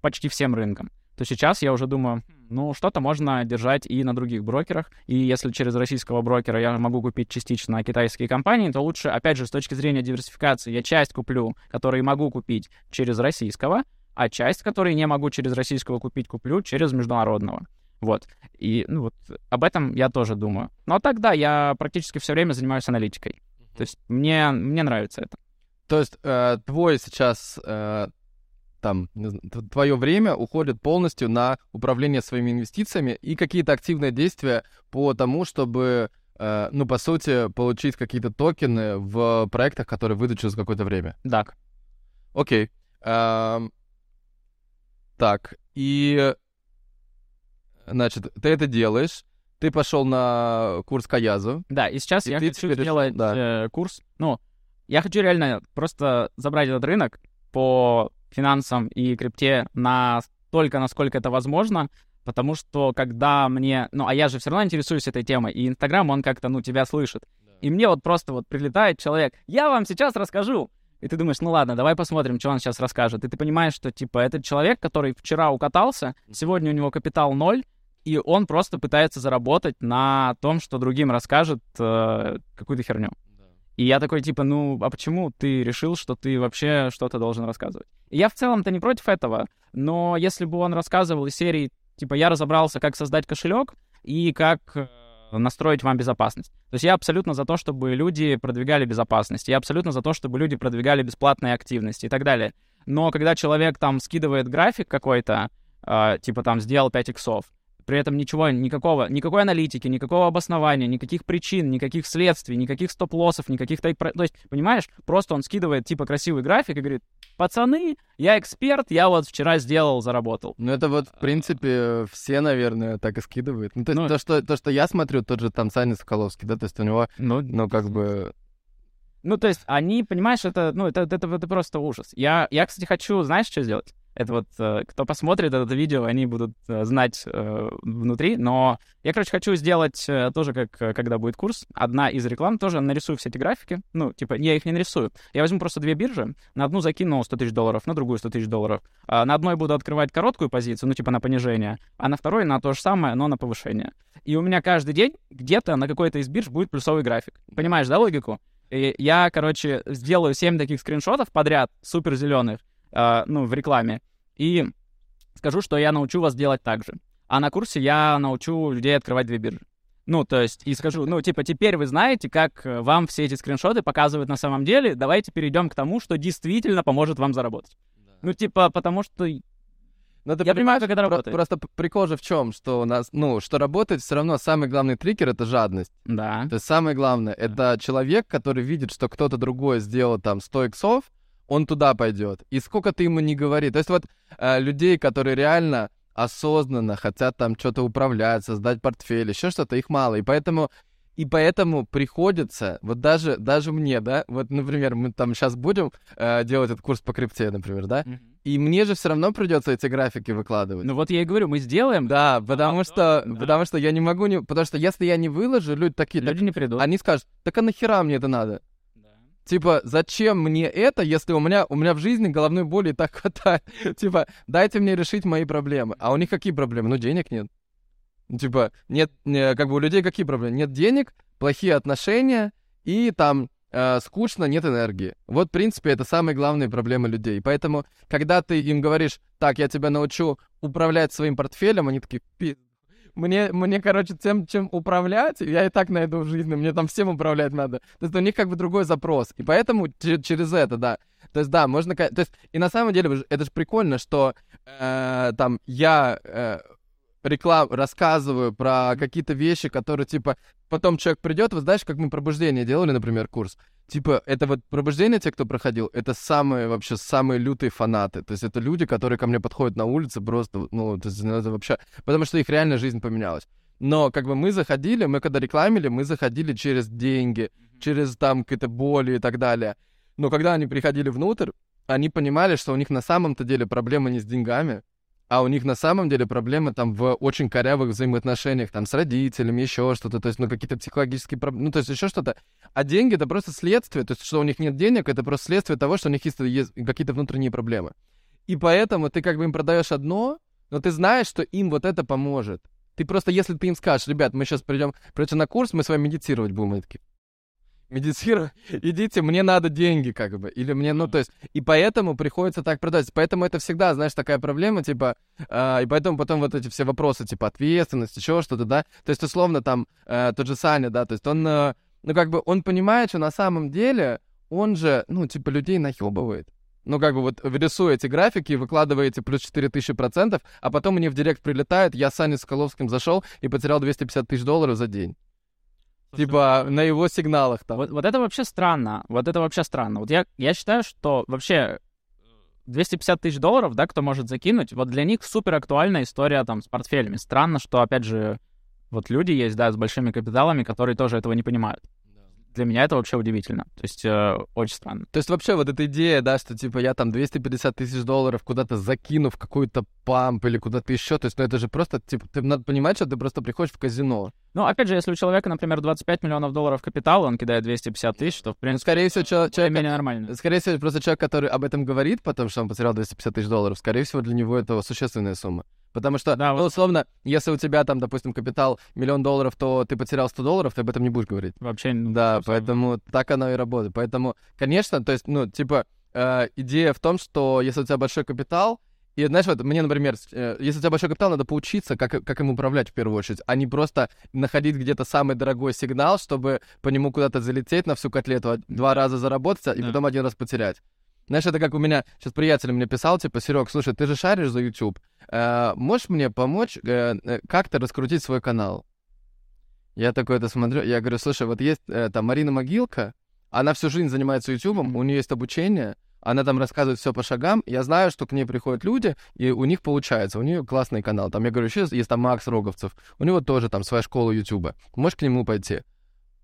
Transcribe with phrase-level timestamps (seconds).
[0.01, 0.91] почти всем рынкам.
[1.16, 4.91] То сейчас я уже думаю, ну, что-то можно держать и на других брокерах.
[5.05, 9.45] И если через российского брокера я могу купить частично китайские компании, то лучше, опять же,
[9.45, 13.84] с точки зрения диверсификации, я часть куплю, которые могу купить через российского,
[14.16, 17.66] а часть, которые не могу через российского купить, куплю через международного.
[18.04, 18.28] Вот.
[18.58, 19.16] И ну, вот
[19.49, 20.70] об этом я тоже думаю.
[20.86, 23.41] Но тогда я практически все время занимаюсь аналитикой.
[23.76, 25.38] То есть мне, мне нравится это.
[25.88, 28.08] То есть э, твой сейчас э,
[28.82, 29.10] там
[29.72, 36.10] твое время уходит полностью на управление своими инвестициями и какие-то активные действия по тому, чтобы,
[36.38, 41.16] э, ну по сути, получить какие-то токены в проектах, которые выйдут через какое-то время.
[41.24, 41.45] Да.
[42.34, 42.70] Окей.
[43.01, 43.72] Эм,
[45.18, 46.36] так и
[47.88, 49.24] значит ты это делаешь.
[49.60, 51.64] Ты пошел на курс Каязу.
[51.70, 53.64] Да, и сейчас И я хочу теперь- сделать да.
[53.66, 54.02] э, курс.
[54.20, 54.40] Ну,
[54.88, 57.20] я хочу реально просто забрать этот рынок
[57.54, 61.88] по финансам и крипте настолько, насколько это возможно,
[62.26, 63.88] потому что когда мне...
[63.92, 66.86] Ну, а я же все равно интересуюсь этой темой, и Инстаграм, он как-то, ну, тебя
[66.86, 67.24] слышит.
[67.62, 70.70] И мне вот просто вот прилетает человек, я вам сейчас расскажу.
[71.04, 73.26] И ты думаешь, ну ладно, давай посмотрим, что он сейчас расскажет.
[73.26, 77.66] И ты понимаешь, что, типа, этот человек, который вчера укатался, сегодня у него капитал ноль,
[78.06, 83.10] и он просто пытается заработать на том, что другим расскажет э, какую-то херню.
[83.76, 87.88] И я такой, типа, ну, а почему ты решил, что ты вообще что-то должен рассказывать?
[88.10, 92.14] И я в целом-то не против этого, но если бы он рассказывал из серии, типа,
[92.14, 93.74] я разобрался, как создать кошелек
[94.04, 94.88] и как э,
[95.40, 96.52] настроить вам безопасность.
[96.70, 99.48] То есть я абсолютно за то, чтобы люди продвигали безопасность.
[99.48, 102.54] Я абсолютно за то, чтобы люди продвигали бесплатные активности и так далее.
[102.86, 105.50] Но когда человек там скидывает график какой-то,
[105.86, 107.46] э, типа там сделал 5 иксов,
[107.86, 113.82] при этом ничего, никакого, никакой аналитики, никакого обоснования, никаких причин, никаких следствий, никаких стоп-лоссов, никаких.
[113.82, 117.04] То есть, понимаешь, просто он скидывает типа красивый график и говорит,
[117.38, 120.56] пацаны, я эксперт, я вот вчера сделал, заработал.
[120.58, 123.76] Ну, это вот, в принципе, все, наверное, так и скидывают.
[123.76, 126.48] Ну, то есть Ну, то, что, то, что я смотрю, тот же там Саня Соколовский,
[126.48, 128.34] да, то есть у него, Ну, ну, как бы...
[129.24, 132.12] ну то есть они, понимаешь, это, ну, это, это, это просто ужас.
[132.16, 133.94] Я, я, кстати, хочу, знаешь, что сделать?
[134.16, 138.38] Это вот, э, кто посмотрит это видео, они будут э, знать э, внутри.
[138.38, 143.18] Но я, короче, хочу сделать тоже, как когда будет курс, одна из реклам тоже нарисую
[143.18, 143.82] все эти графики.
[143.93, 145.11] Ну, типа, я их не нарисую.
[145.34, 148.47] Я возьму просто две биржи, на одну закину 100 тысяч долларов, на другую 100 тысяч
[148.47, 148.82] долларов.
[149.07, 152.59] А на одной буду открывать короткую позицию, ну, типа на понижение, а на второй на
[152.59, 153.93] то же самое, но на повышение.
[154.24, 157.34] И у меня каждый день где-то на какой-то из бирж будет плюсовый график.
[157.55, 158.39] Понимаешь, да, логику?
[158.70, 162.59] И я, короче, сделаю 7 таких скриншотов подряд, супер зеленых,
[162.94, 164.02] э, ну, в рекламе,
[164.38, 164.66] и
[165.36, 166.94] скажу, что я научу вас делать так же.
[167.28, 169.60] А на курсе я научу людей открывать две биржи.
[170.06, 173.36] Ну, то есть, и скажу, ну, типа, теперь вы знаете, как э, вам все эти
[173.36, 177.78] скриншоты показывают на самом деле, давайте перейдем к тому, что действительно поможет вам заработать.
[178.22, 179.26] Ну, типа, потому что
[180.26, 181.34] Ну, это Я понимаю, как это про- работает.
[181.34, 184.96] Просто прикол же в чем, что у нас, ну, что работает все равно самый главный
[184.96, 185.91] триггер это жадность.
[186.06, 186.48] Да.
[186.50, 191.04] То есть самое главное, это человек, который видит, что кто-то другой сделал там 100 иксов,
[191.54, 192.43] он туда пойдет.
[192.49, 193.70] И сколько ты ему не говори.
[193.70, 194.06] То есть вот
[194.38, 200.16] э, людей, которые реально осознанно хотят там что-то управлять, создать портфель, еще что-то, их мало.
[200.16, 200.70] И поэтому
[201.16, 206.43] и поэтому приходится, вот даже, даже мне, да, вот, например, мы там сейчас будем э,
[206.43, 208.20] делать этот курс по крипте, например, да, Мгм.
[208.43, 210.86] и мне же все равно придется эти графики выкладывать.
[210.86, 213.36] Ну вот я и говорю, мы сделаем, да, потому а, что, да.
[213.39, 216.34] потому что я не могу не, потому что если я не выложу, люди такие, так
[216.34, 216.82] люди не придут.
[216.82, 218.62] они скажут, так а нахера мне это надо?
[219.46, 223.16] Типа, зачем мне это, если у меня, у меня в жизни головной боли и так
[223.16, 223.64] хватает?
[223.98, 225.96] Типа, дайте мне решить мои проблемы.
[226.00, 226.89] А у них какие проблемы?
[226.89, 227.48] Ну, денег нет.
[228.39, 230.56] Типа, нет, не, как бы у людей какие проблемы?
[230.56, 235.16] Нет денег, плохие отношения и там э, скучно, нет энергии.
[235.28, 237.41] Вот, в принципе, это самые главные проблемы людей.
[237.41, 242.58] Поэтому, когда ты им говоришь, так, я тебя научу управлять своим портфелем, они такие, «Пи-
[243.16, 247.09] мне, мне, короче, тем, чем управлять, я и так найду в жизни, мне там всем
[247.09, 247.80] управлять надо.
[247.99, 249.34] То есть у них как бы другой запрос.
[249.38, 250.97] И поэтому че- через это, да.
[251.32, 251.95] То есть, да, можно...
[251.95, 254.34] То есть, и на самом деле, это же прикольно, что
[254.66, 256.59] э, там я э,
[257.28, 260.38] реклам рассказываю про какие-то вещи, которые, типа,
[260.70, 263.58] потом человек придет, вы знаешь, как мы пробуждение делали, например, курс.
[263.88, 268.24] Типа, это вот пробуждение, те, кто проходил, это самые вообще самые лютые фанаты.
[268.24, 271.36] То есть это люди, которые ко мне подходят на улице просто, ну, то есть, ну,
[271.36, 271.78] это вообще...
[272.06, 273.48] Потому что их реально жизнь поменялась.
[273.80, 278.68] Но как бы мы заходили, мы когда рекламили, мы заходили через деньги, через там какие-то
[278.68, 279.76] боли и так далее.
[280.18, 281.50] Но когда они приходили внутрь,
[281.88, 284.84] они понимали, что у них на самом-то деле проблема не с деньгами,
[285.28, 289.62] а у них на самом деле проблемы там в очень корявых взаимоотношениях, там, с родителями,
[289.62, 292.36] еще что-то, то есть, ну, какие-то психологические проблемы, ну, то есть, еще что-то.
[292.74, 295.78] А деньги— это просто следствие, то есть, что у них нет денег, это просто следствие
[295.78, 297.94] того, что у них есть, есть какие-то внутренние проблемы.
[298.48, 302.04] И поэтому ты как бы им продаешь одно, но ты знаешь, что им вот это
[302.04, 302.62] поможет.
[302.96, 305.90] Ты просто, если ты им скажешь, ребят, мы сейчас придем, придете на курс, мы с
[305.90, 307.02] вами медитировать будем, они такие,
[307.94, 312.64] медитируй, идите, мне надо деньги, как бы, или мне, ну, то есть, и поэтому приходится
[312.64, 315.16] так продать, поэтому это всегда, знаешь, такая проблема, типа,
[315.50, 319.24] а, и поэтому потом вот эти все вопросы, типа, ответственность, еще что-то, да, то есть,
[319.24, 321.74] условно, там, э, тот же Саня, да, то есть, он, э,
[322.04, 324.20] ну, как бы, он понимает, что на самом деле
[324.50, 326.50] он же, ну, типа, людей наебывает.
[326.86, 331.14] Ну, как бы вот рисуя эти графики, выкладываете плюс 4000 процентов, а потом мне в
[331.14, 335.16] директ прилетает, я с Саней Соколовским зашел и потерял 250 тысяч долларов за день.
[336.16, 337.78] Типа на его сигналах там.
[337.78, 339.03] Вот, вот это вообще странно.
[339.09, 339.99] Вот это вообще странно.
[339.99, 341.80] Вот я, я считаю, что вообще
[342.66, 346.68] 250 тысяч долларов, да, кто может закинуть, вот для них супер актуальная история там с
[346.68, 347.18] портфелями.
[347.18, 348.39] Странно, что, опять же,
[348.89, 351.82] вот люди есть, да, с большими капиталами, которые тоже этого не понимают.
[352.53, 353.64] Для меня это вообще удивительно.
[353.76, 355.05] То есть э, очень странно.
[355.11, 358.78] То есть вообще вот эта идея, да, что типа я там 250 тысяч долларов куда-то
[358.78, 362.43] закину в какой-то памп или куда-то еще, то есть ну это же просто, типа, ты
[362.43, 364.32] надо понимать, что ты просто приходишь в казино.
[364.54, 368.41] Ну, опять же, если у человека, например, 25 миллионов долларов капитала, он кидает 250 тысяч,
[368.41, 370.36] то, в Ну, принципе, скорее всего, чел- человек, более-менее нормально.
[370.36, 373.78] скорее всего, просто человек, который об этом говорит, потому что он потерял 250 тысяч долларов,
[373.80, 375.66] скорее всего, для него это существенная сумма.
[375.91, 379.86] Потому что, Да, ну, вот- условно, если у тебя там, допустим, капитал миллион долларов, то
[379.86, 381.56] ты потерял 100 долларов, ты об этом не будешь говорить.
[381.60, 382.54] Вообще, ну, Да, совсем.
[382.54, 383.93] поэтому так оно и работает.
[383.95, 388.24] Поэтому, конечно, то есть, ну, типа, э, идея в том, что если у тебя большой
[388.24, 388.80] капитал,
[389.16, 392.39] и, знаешь, вот мне, например, э, если у тебя большой капитал, надо поучиться, как, как
[392.39, 396.89] им управлять в первую очередь, а не просто находить где-то самый дорогой сигнал, чтобы по
[396.89, 399.88] нему куда-то залететь на всю котлету, а два раза заработать, а- и Да.
[399.88, 400.82] потом один раз потерять.
[401.28, 404.49] Знаешь, это как у меня сейчас приятель мне писал, типа, Серег, слушай, ты же шаришь
[404.49, 404.99] за YouTube,
[405.32, 408.86] э, можешь мне помочь э, э, как-то раскрутить свой канал?
[409.95, 413.14] Я такой это смотрю, я говорю, слушай, вот есть э, там Марина Могилка,
[413.51, 414.51] она всю жизнь занимается
[414.84, 414.95] Мгм.
[414.95, 418.46] у нее есть обучение, она там рассказывает все по шагам, я знаю, что к ней
[418.46, 421.30] приходят люди, и у них получается, у нее классный канал.
[421.30, 424.76] Там, я говорю, еще есть там Макс Роговцев, у него тоже там своя школа ютуба,
[424.96, 425.82] можешь к нему пойти?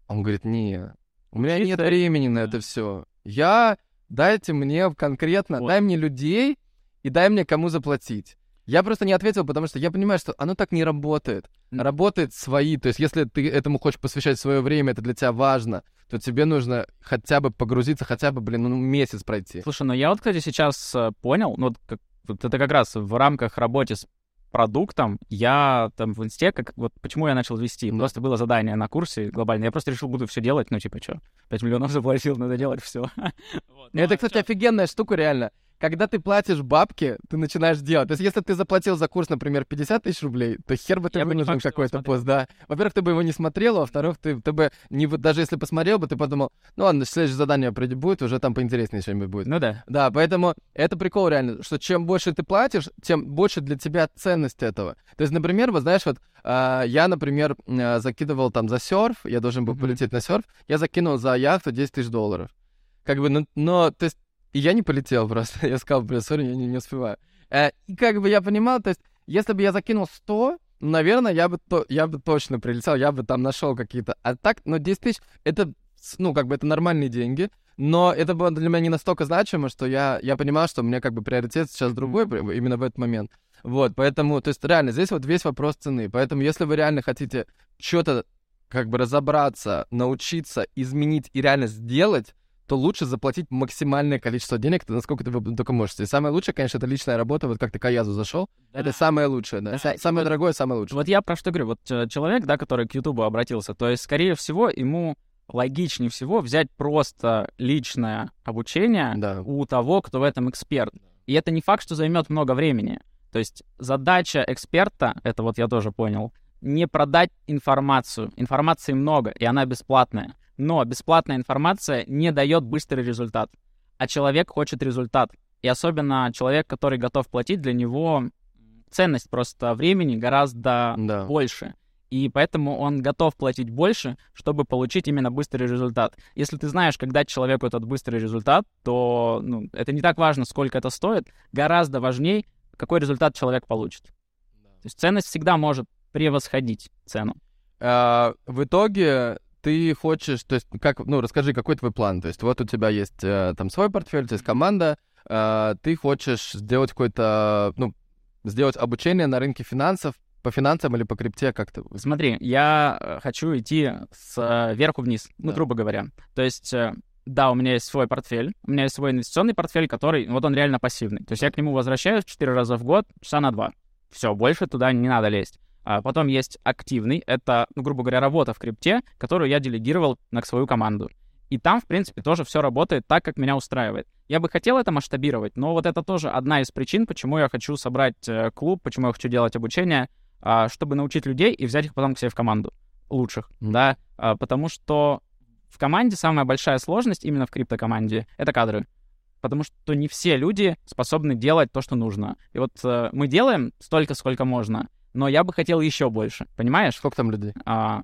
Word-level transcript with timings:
Он 0.07 0.21
говорит, 0.21 0.43
не, 0.43 0.93
у 1.31 1.39
меня 1.39 1.59
нет 1.59 1.79
времени 1.79 2.27
на 2.27 2.39
это 2.39 2.59
все. 2.59 3.05
Я, 3.23 3.77
дайте 4.09 4.53
мне 4.53 4.93
конкретно, 4.93 5.59
Вот. 5.59 5.67
дай 5.67 5.81
мне 5.81 5.95
людей 5.95 6.57
и 7.03 7.09
дай 7.09 7.29
мне 7.29 7.45
кому 7.45 7.69
заплатить. 7.69 8.37
Я 8.69 8.83
просто 8.83 9.03
не 9.03 9.13
ответил, 9.13 9.47
потому 9.47 9.65
что 9.65 9.79
я 9.79 9.89
понимаю, 9.89 10.19
что 10.19 10.35
оно 10.37 10.53
так 10.53 10.71
не 10.71 10.83
работает. 10.83 11.49
Работает 11.71 12.35
свои. 12.35 12.77
То 12.77 12.89
есть, 12.89 12.99
если 12.99 13.23
ты 13.23 13.49
этому 13.49 13.79
хочешь 13.79 13.99
посвящать 13.99 14.39
свое 14.39 14.61
время, 14.61 14.91
это 14.91 15.01
для 15.01 15.15
тебя 15.15 15.31
важно, 15.31 15.81
то 16.07 16.19
тебе 16.19 16.45
нужно 16.45 16.85
хотя 17.01 17.39
бы 17.41 17.49
погрузиться, 17.49 18.05
хотя 18.05 18.31
бы, 18.31 18.41
блин, 18.41 18.63
ну, 18.63 18.75
месяц 18.75 19.23
пройти. 19.23 19.63
Слушай, 19.63 19.87
ну 19.87 19.93
я 19.93 20.09
вот, 20.09 20.19
кстати, 20.19 20.39
сейчас 20.39 20.93
э, 20.93 21.09
понял, 21.19 21.55
ну 21.57 21.69
вот, 21.69 21.77
как, 21.87 21.99
вот 22.27 22.45
это 22.45 22.59
как 22.59 22.71
раз 22.71 22.93
в 22.93 23.11
рамках 23.15 23.57
работы 23.57 23.95
с 23.95 24.05
продуктом, 24.51 25.17
я 25.29 25.89
там 25.95 26.13
в 26.13 26.23
инсте, 26.23 26.51
как, 26.51 26.73
вот 26.75 26.93
почему 27.01 27.27
я 27.27 27.33
начал 27.33 27.57
вести, 27.57 27.89
Да. 27.89 27.97
просто 27.97 28.21
было 28.21 28.37
задание 28.37 28.75
на 28.75 28.87
курсе 28.87 29.29
глобально, 29.29 29.65
я 29.65 29.71
просто 29.71 29.89
решил, 29.91 30.09
буду 30.09 30.27
все 30.27 30.41
делать, 30.41 30.69
ну 30.69 30.79
типа 30.79 31.01
что, 31.01 31.19
5 31.49 31.63
миллионов 31.63 31.91
заплатил, 31.91 32.35
надо 32.35 32.55
делать 32.55 32.83
все. 32.83 33.09
Ну, 33.91 34.01
это, 34.01 34.17
кстати, 34.17 34.37
офигенная 34.37 34.85
штука, 34.85 35.15
реально. 35.15 35.49
Когда 35.79 36.07
ты 36.07 36.19
платишь 36.19 36.61
бабки, 36.61 37.17
ты 37.29 37.37
начинаешь 37.37 37.79
делать. 37.79 38.07
То 38.07 38.13
есть, 38.13 38.23
если 38.23 38.41
ты 38.41 38.53
заплатил 38.53 38.97
за 38.97 39.07
курс, 39.07 39.29
например, 39.29 39.65
50 39.65 40.03
тысяч 40.03 40.21
рублей, 40.21 40.57
то 40.65 40.75
хер 40.75 40.99
бы 40.99 41.09
ты 41.09 41.23
вынужден 41.23 41.59
какой-то 41.59 42.01
пост, 42.01 42.23
да. 42.23 42.47
Во-первых, 42.67 42.93
ты 42.93 43.01
бы 43.01 43.11
его 43.11 43.21
не 43.21 43.31
смотрел, 43.31 43.77
а 43.77 43.79
во-вторых, 43.81 44.17
ты, 44.17 44.39
ты 44.39 44.51
бы, 44.51 44.71
не, 44.89 45.07
даже 45.07 45.41
если 45.41 45.55
посмотрел 45.55 45.97
бы, 45.99 46.07
ты 46.07 46.17
подумал, 46.17 46.51
ну 46.75 46.83
ладно, 46.83 47.05
следующее 47.05 47.37
задание 47.37 47.71
будет, 47.71 48.21
уже 48.21 48.39
там 48.39 48.53
поинтереснее 48.53 49.01
что-нибудь 49.01 49.29
будет. 49.29 49.47
Ну 49.47 49.59
да. 49.59 49.83
Да, 49.87 50.11
поэтому 50.11 50.53
это 50.73 50.97
прикол 50.97 51.29
реально, 51.29 51.63
что 51.63 51.79
чем 51.79 52.05
больше 52.05 52.33
ты 52.33 52.43
платишь, 52.43 52.89
тем 53.01 53.25
больше 53.25 53.61
для 53.61 53.77
тебя 53.77 54.09
ценность 54.15 54.61
этого. 54.61 54.95
То 55.15 55.21
есть, 55.21 55.33
например, 55.33 55.71
вот 55.71 55.81
знаешь, 55.81 56.05
вот 56.05 56.17
а, 56.43 56.83
я, 56.83 57.07
например, 57.07 57.55
а, 57.67 57.99
закидывал 57.99 58.51
там 58.51 58.69
за 58.69 58.79
серф, 58.79 59.17
я 59.25 59.39
должен 59.39 59.65
был 59.65 59.73
Мгм. 59.73 59.81
полететь 59.81 60.11
на 60.11 60.21
серф, 60.21 60.43
я 60.67 60.77
закинул 60.77 61.17
за 61.17 61.35
яхту 61.35 61.71
10 61.71 61.93
тысяч 61.93 62.09
долларов. 62.09 62.49
Как 63.03 63.17
бы, 63.19 63.29
ну, 63.29 63.45
но, 63.55 63.91
то 63.91 64.05
есть, 64.05 64.17
и 64.53 64.59
я 64.59 64.73
не 64.73 64.81
полетел 64.81 65.27
просто. 65.27 65.67
Я 65.67 65.77
сказал, 65.77 66.03
блин, 66.03 66.21
сори, 66.21 66.43
я 66.43 66.55
не, 66.55 66.67
не 66.67 66.77
успеваю. 66.77 67.17
Э, 67.49 67.69
и 67.87 67.95
как 67.95 68.21
бы 68.21 68.29
я 68.29 68.41
понимал, 68.41 68.79
то 68.79 68.89
есть, 68.89 69.01
если 69.27 69.53
бы 69.53 69.61
я 69.61 69.71
закинул 69.71 70.07
100, 70.07 70.57
ну, 70.79 70.89
наверное, 70.89 71.33
я 71.33 71.49
бы, 71.49 71.57
то, 71.57 71.85
я 71.89 72.07
бы 72.07 72.19
точно 72.19 72.59
прилетел, 72.59 72.95
я 72.95 73.11
бы 73.11 73.23
там 73.23 73.41
нашел 73.41 73.75
какие-то. 73.75 74.15
А 74.21 74.35
так, 74.35 74.61
ну, 74.65 74.77
10 74.77 74.99
тысяч, 74.99 75.19
это, 75.43 75.73
ну, 76.17 76.33
как 76.33 76.47
бы 76.47 76.55
это 76.55 76.65
нормальные 76.65 77.09
деньги. 77.09 77.49
Но 77.77 78.13
это 78.13 78.33
было 78.33 78.51
для 78.51 78.67
меня 78.67 78.81
не 78.81 78.89
настолько 78.89 79.23
значимо, 79.23 79.69
что 79.69 79.85
я, 79.85 80.19
я 80.21 80.35
понимал, 80.35 80.67
что 80.67 80.81
у 80.81 80.83
меня 80.83 80.99
как 80.99 81.13
бы 81.13 81.21
приоритет 81.21 81.71
сейчас 81.71 81.93
другой 81.93 82.25
именно 82.25 82.75
в 82.75 82.83
этот 82.83 82.97
момент. 82.97 83.31
Вот, 83.63 83.93
поэтому, 83.95 84.41
то 84.41 84.49
есть 84.49 84.63
реально, 84.65 84.91
здесь 84.91 85.11
вот 85.11 85.25
весь 85.25 85.45
вопрос 85.45 85.75
цены. 85.75 86.09
Поэтому, 86.09 86.41
если 86.41 86.65
вы 86.65 86.75
реально 86.75 87.01
хотите 87.01 87.45
что-то 87.77 88.25
как 88.67 88.89
бы 88.89 88.97
разобраться, 88.97 89.87
научиться, 89.91 90.67
изменить 90.75 91.29
и 91.31 91.41
реально 91.41 91.67
сделать, 91.67 92.35
то 92.69 92.77
лучше 92.77 93.05
заплатить 93.05 93.47
максимальное 93.49 94.19
количество 94.19 94.57
денег, 94.57 94.87
насколько 94.87 95.23
ты 95.23 95.31
только 95.55 95.73
можете. 95.73 96.03
И 96.03 96.05
самое 96.05 96.33
лучшее, 96.33 96.53
конечно, 96.53 96.77
это 96.77 96.85
личная 96.87 97.17
работа. 97.17 97.47
Вот 97.47 97.57
как 97.57 97.71
ты 97.71 97.79
к 97.79 97.85
Аязу 97.85 98.13
зашел, 98.13 98.47
это 98.71 98.93
самое 98.93 99.27
лучшее, 99.27 99.61
да. 99.61 99.71
Да, 99.71 99.97
самое 99.97 100.23
вот- 100.23 100.29
дорогое, 100.29 100.53
самое 100.53 100.79
лучшее. 100.79 100.95
Вот 100.97 101.07
я 101.07 101.21
про 101.21 101.35
что 101.35 101.49
говорю. 101.51 101.65
Вот 101.67 101.79
э, 101.89 102.07
человек, 102.07 102.45
да, 102.45 102.57
который 102.57 102.87
к 102.87 102.93
Ютубу 102.93 103.23
обратился, 103.23 103.73
то 103.73 103.89
есть, 103.89 104.03
скорее 104.03 104.35
всего, 104.35 104.69
ему 104.69 105.15
логичнее 105.51 106.11
всего 106.11 106.41
взять 106.41 106.69
просто 106.77 107.51
личное 107.57 108.31
обучение 108.43 109.13
Да. 109.17 109.41
у 109.41 109.65
того, 109.65 110.01
кто 110.03 110.19
в 110.19 110.23
этом 110.23 110.49
эксперт. 110.49 110.93
И 111.25 111.33
это 111.33 111.49
не 111.51 111.61
факт, 111.61 111.81
что 111.83 111.95
займет 111.95 112.29
много 112.29 112.53
времени. 112.53 112.99
То 113.31 113.39
есть 113.39 113.63
задача 113.79 114.43
эксперта, 114.47 115.19
это 115.23 115.41
вот 115.41 115.57
я 115.57 115.67
тоже 115.67 115.91
понял, 115.91 116.33
не 116.61 116.87
продать 116.87 117.31
информацию. 117.47 118.31
Информации 118.35 118.93
много, 118.93 119.31
и 119.31 119.45
она 119.45 119.65
бесплатная. 119.65 120.35
Но 120.59 120.83
бесплатная 120.83 121.37
информация 121.37 122.03
не 122.05 122.33
дает 122.33 122.65
быстрый 122.65 123.01
результат. 123.03 123.49
А 123.97 124.07
человек 124.07 124.49
хочет 124.49 124.83
результат. 124.83 125.31
И 125.61 125.69
особенно 125.69 126.29
человек, 126.33 126.67
который 126.67 126.99
готов 126.99 127.29
платить, 127.29 127.61
для 127.61 127.71
него 127.71 128.25
ценность 128.91 129.29
просто 129.29 129.73
времени 129.73 130.17
гораздо 130.17 130.95
Да. 130.97 131.25
больше. 131.25 131.75
И 132.09 132.27
поэтому 132.27 132.77
он 132.77 133.01
готов 133.01 133.37
платить 133.37 133.69
больше, 133.69 134.17
чтобы 134.33 134.65
получить 134.65 135.07
именно 135.07 135.31
быстрый 135.31 135.63
результат. 135.63 136.17
Если 136.35 136.57
ты 136.57 136.67
знаешь, 136.67 136.97
как 136.97 137.13
дать 137.13 137.29
человеку 137.29 137.65
этот 137.65 137.85
быстрый 137.85 138.19
результат, 138.19 138.65
то 138.83 139.39
ну, 139.41 139.69
это 139.71 139.93
не 139.93 140.01
так 140.01 140.17
важно, 140.17 140.43
сколько 140.43 140.77
это 140.77 140.89
стоит. 140.89 141.29
Гораздо 141.53 142.01
важнее, 142.01 142.43
какой 142.75 142.99
результат 142.99 143.33
человек 143.33 143.65
получит. 143.65 144.03
То 144.03 144.85
есть 144.85 144.99
ценность 144.99 145.27
всегда 145.27 145.55
может 145.55 145.85
превосходить 146.11 146.89
цену. 147.05 147.35
А, 147.79 148.33
в 148.45 148.63
итоге 148.63 149.37
ты 149.61 149.93
хочешь, 149.93 150.43
то 150.43 150.55
есть, 150.55 150.67
как, 150.81 150.99
ну, 151.05 151.21
расскажи, 151.21 151.53
какой 151.53 151.75
твой 151.75 151.91
план? 151.91 152.21
То 152.21 152.27
есть, 152.27 152.41
вот 152.43 152.61
у 152.61 152.65
тебя 152.65 152.89
есть 152.89 153.23
э, 153.23 153.53
там 153.57 153.69
свой 153.69 153.89
портфель, 153.89 154.27
то 154.27 154.33
есть 154.33 154.45
команда, 154.45 154.97
а, 155.25 155.75
ты 155.81 155.95
хочешь 155.95 156.53
сделать 156.53 156.91
какой-то, 156.91 157.73
ну, 157.77 157.93
сделать 158.43 158.77
обучение 158.77 159.27
на 159.27 159.39
рынке 159.39 159.63
финансов, 159.63 160.15
по 160.41 160.51
финансам 160.51 160.95
или 160.95 161.03
по 161.03 161.15
крипте 161.15 161.51
как-то? 161.53 161.83
Смотри, 161.97 162.37
я 162.39 162.97
э, 162.99 163.19
хочу 163.21 163.55
идти 163.57 163.91
сверху 164.13 165.01
вниз, 165.01 165.27
ну, 165.37 165.49
Да. 165.49 165.55
грубо 165.55 165.75
говоря. 165.75 166.05
То 166.33 166.41
есть, 166.41 166.73
э, 166.73 166.93
да, 167.25 167.51
у 167.51 167.55
меня 167.55 167.73
есть 167.73 167.85
свой 167.85 168.07
портфель, 168.07 168.53
у 168.63 168.71
меня 168.71 168.83
есть 168.83 168.95
свой 168.95 169.11
инвестиционный 169.11 169.53
портфель, 169.53 169.87
который, 169.87 170.27
вот 170.27 170.45
он 170.45 170.55
реально 170.55 170.79
пассивный. 170.79 171.23
То 171.25 171.33
есть 171.33 171.43
я 171.43 171.51
к 171.51 171.57
нему 171.57 171.73
возвращаюсь 171.73 172.23
4 172.25 172.53
раза 172.53 172.77
в 172.77 172.83
год, 172.83 173.05
часа 173.21 173.39
на 173.41 173.51
2. 173.51 173.71
Все, 174.11 174.33
больше 174.33 174.65
туда 174.67 174.91
не 174.93 175.07
надо 175.07 175.27
лезть. 175.27 175.59
А 175.83 176.01
потом 176.01 176.27
есть 176.27 176.59
активный, 176.63 177.23
это, 177.25 177.67
ну, 177.75 177.83
грубо 177.83 178.03
говоря, 178.03 178.19
работа 178.19 178.53
в 178.53 178.59
крипте, 178.59 179.01
которую 179.17 179.49
я 179.49 179.59
делегировал 179.59 180.19
на 180.31 180.41
свою 180.41 180.67
команду. 180.67 181.09
И 181.49 181.57
там, 181.57 181.81
в 181.81 181.87
принципе, 181.87 182.21
тоже 182.21 182.43
все 182.43 182.61
работает 182.61 183.07
так, 183.07 183.25
как 183.25 183.37
меня 183.37 183.55
устраивает. 183.55 184.07
Я 184.27 184.39
бы 184.39 184.49
хотел 184.49 184.77
это 184.77 184.91
масштабировать, 184.91 185.57
но 185.57 185.73
вот 185.73 185.87
это 185.87 186.03
тоже 186.03 186.29
одна 186.29 186.61
из 186.61 186.69
причин, 186.69 187.07
почему 187.07 187.39
я 187.39 187.49
хочу 187.49 187.75
собрать 187.75 188.27
э, 188.27 188.51
клуб, 188.51 188.81
почему 188.83 189.07
я 189.07 189.13
хочу 189.13 189.29
делать 189.29 189.55
обучение, 189.55 190.09
а, 190.41 190.69
чтобы 190.69 190.95
научить 190.95 191.25
людей 191.25 191.53
и 191.53 191.65
взять 191.65 191.85
их 191.85 191.95
потом 191.95 192.13
к 192.13 192.19
себе 192.19 192.29
в 192.29 192.35
команду 192.35 192.71
лучших, 193.09 193.49
Мгм. 193.59 193.71
да, 193.71 193.97
А, 194.17 194.35
потому 194.35 194.69
что 194.69 195.21
в 195.69 195.77
команде 195.79 196.15
самая 196.15 196.45
большая 196.45 196.77
сложность 196.77 197.25
именно 197.25 197.45
в 197.45 197.51
криптокоманде— 197.51 198.27
это 198.37 198.53
кадры. 198.53 198.85
Потому 199.41 199.63
что 199.63 199.93
не 199.93 200.07
все 200.07 200.35
люди 200.35 200.77
способны 200.85 201.33
делать 201.33 201.71
то, 201.71 201.81
что 201.81 201.95
нужно. 201.95 202.35
И 202.53 202.59
вот 202.59 202.71
э, 202.83 203.09
мы 203.13 203.27
делаем 203.27 203.71
столько, 203.79 204.13
сколько 204.13 204.43
можно, 204.45 204.89
но 205.19 205.27
я 205.27 205.43
бы 205.43 205.51
хотел 205.51 205.81
еще 205.81 206.09
больше, 206.09 206.47
понимаешь? 206.55 206.95
Сколько 206.95 207.17
там 207.17 207.29
людей? 207.29 207.51
А, 207.65 208.03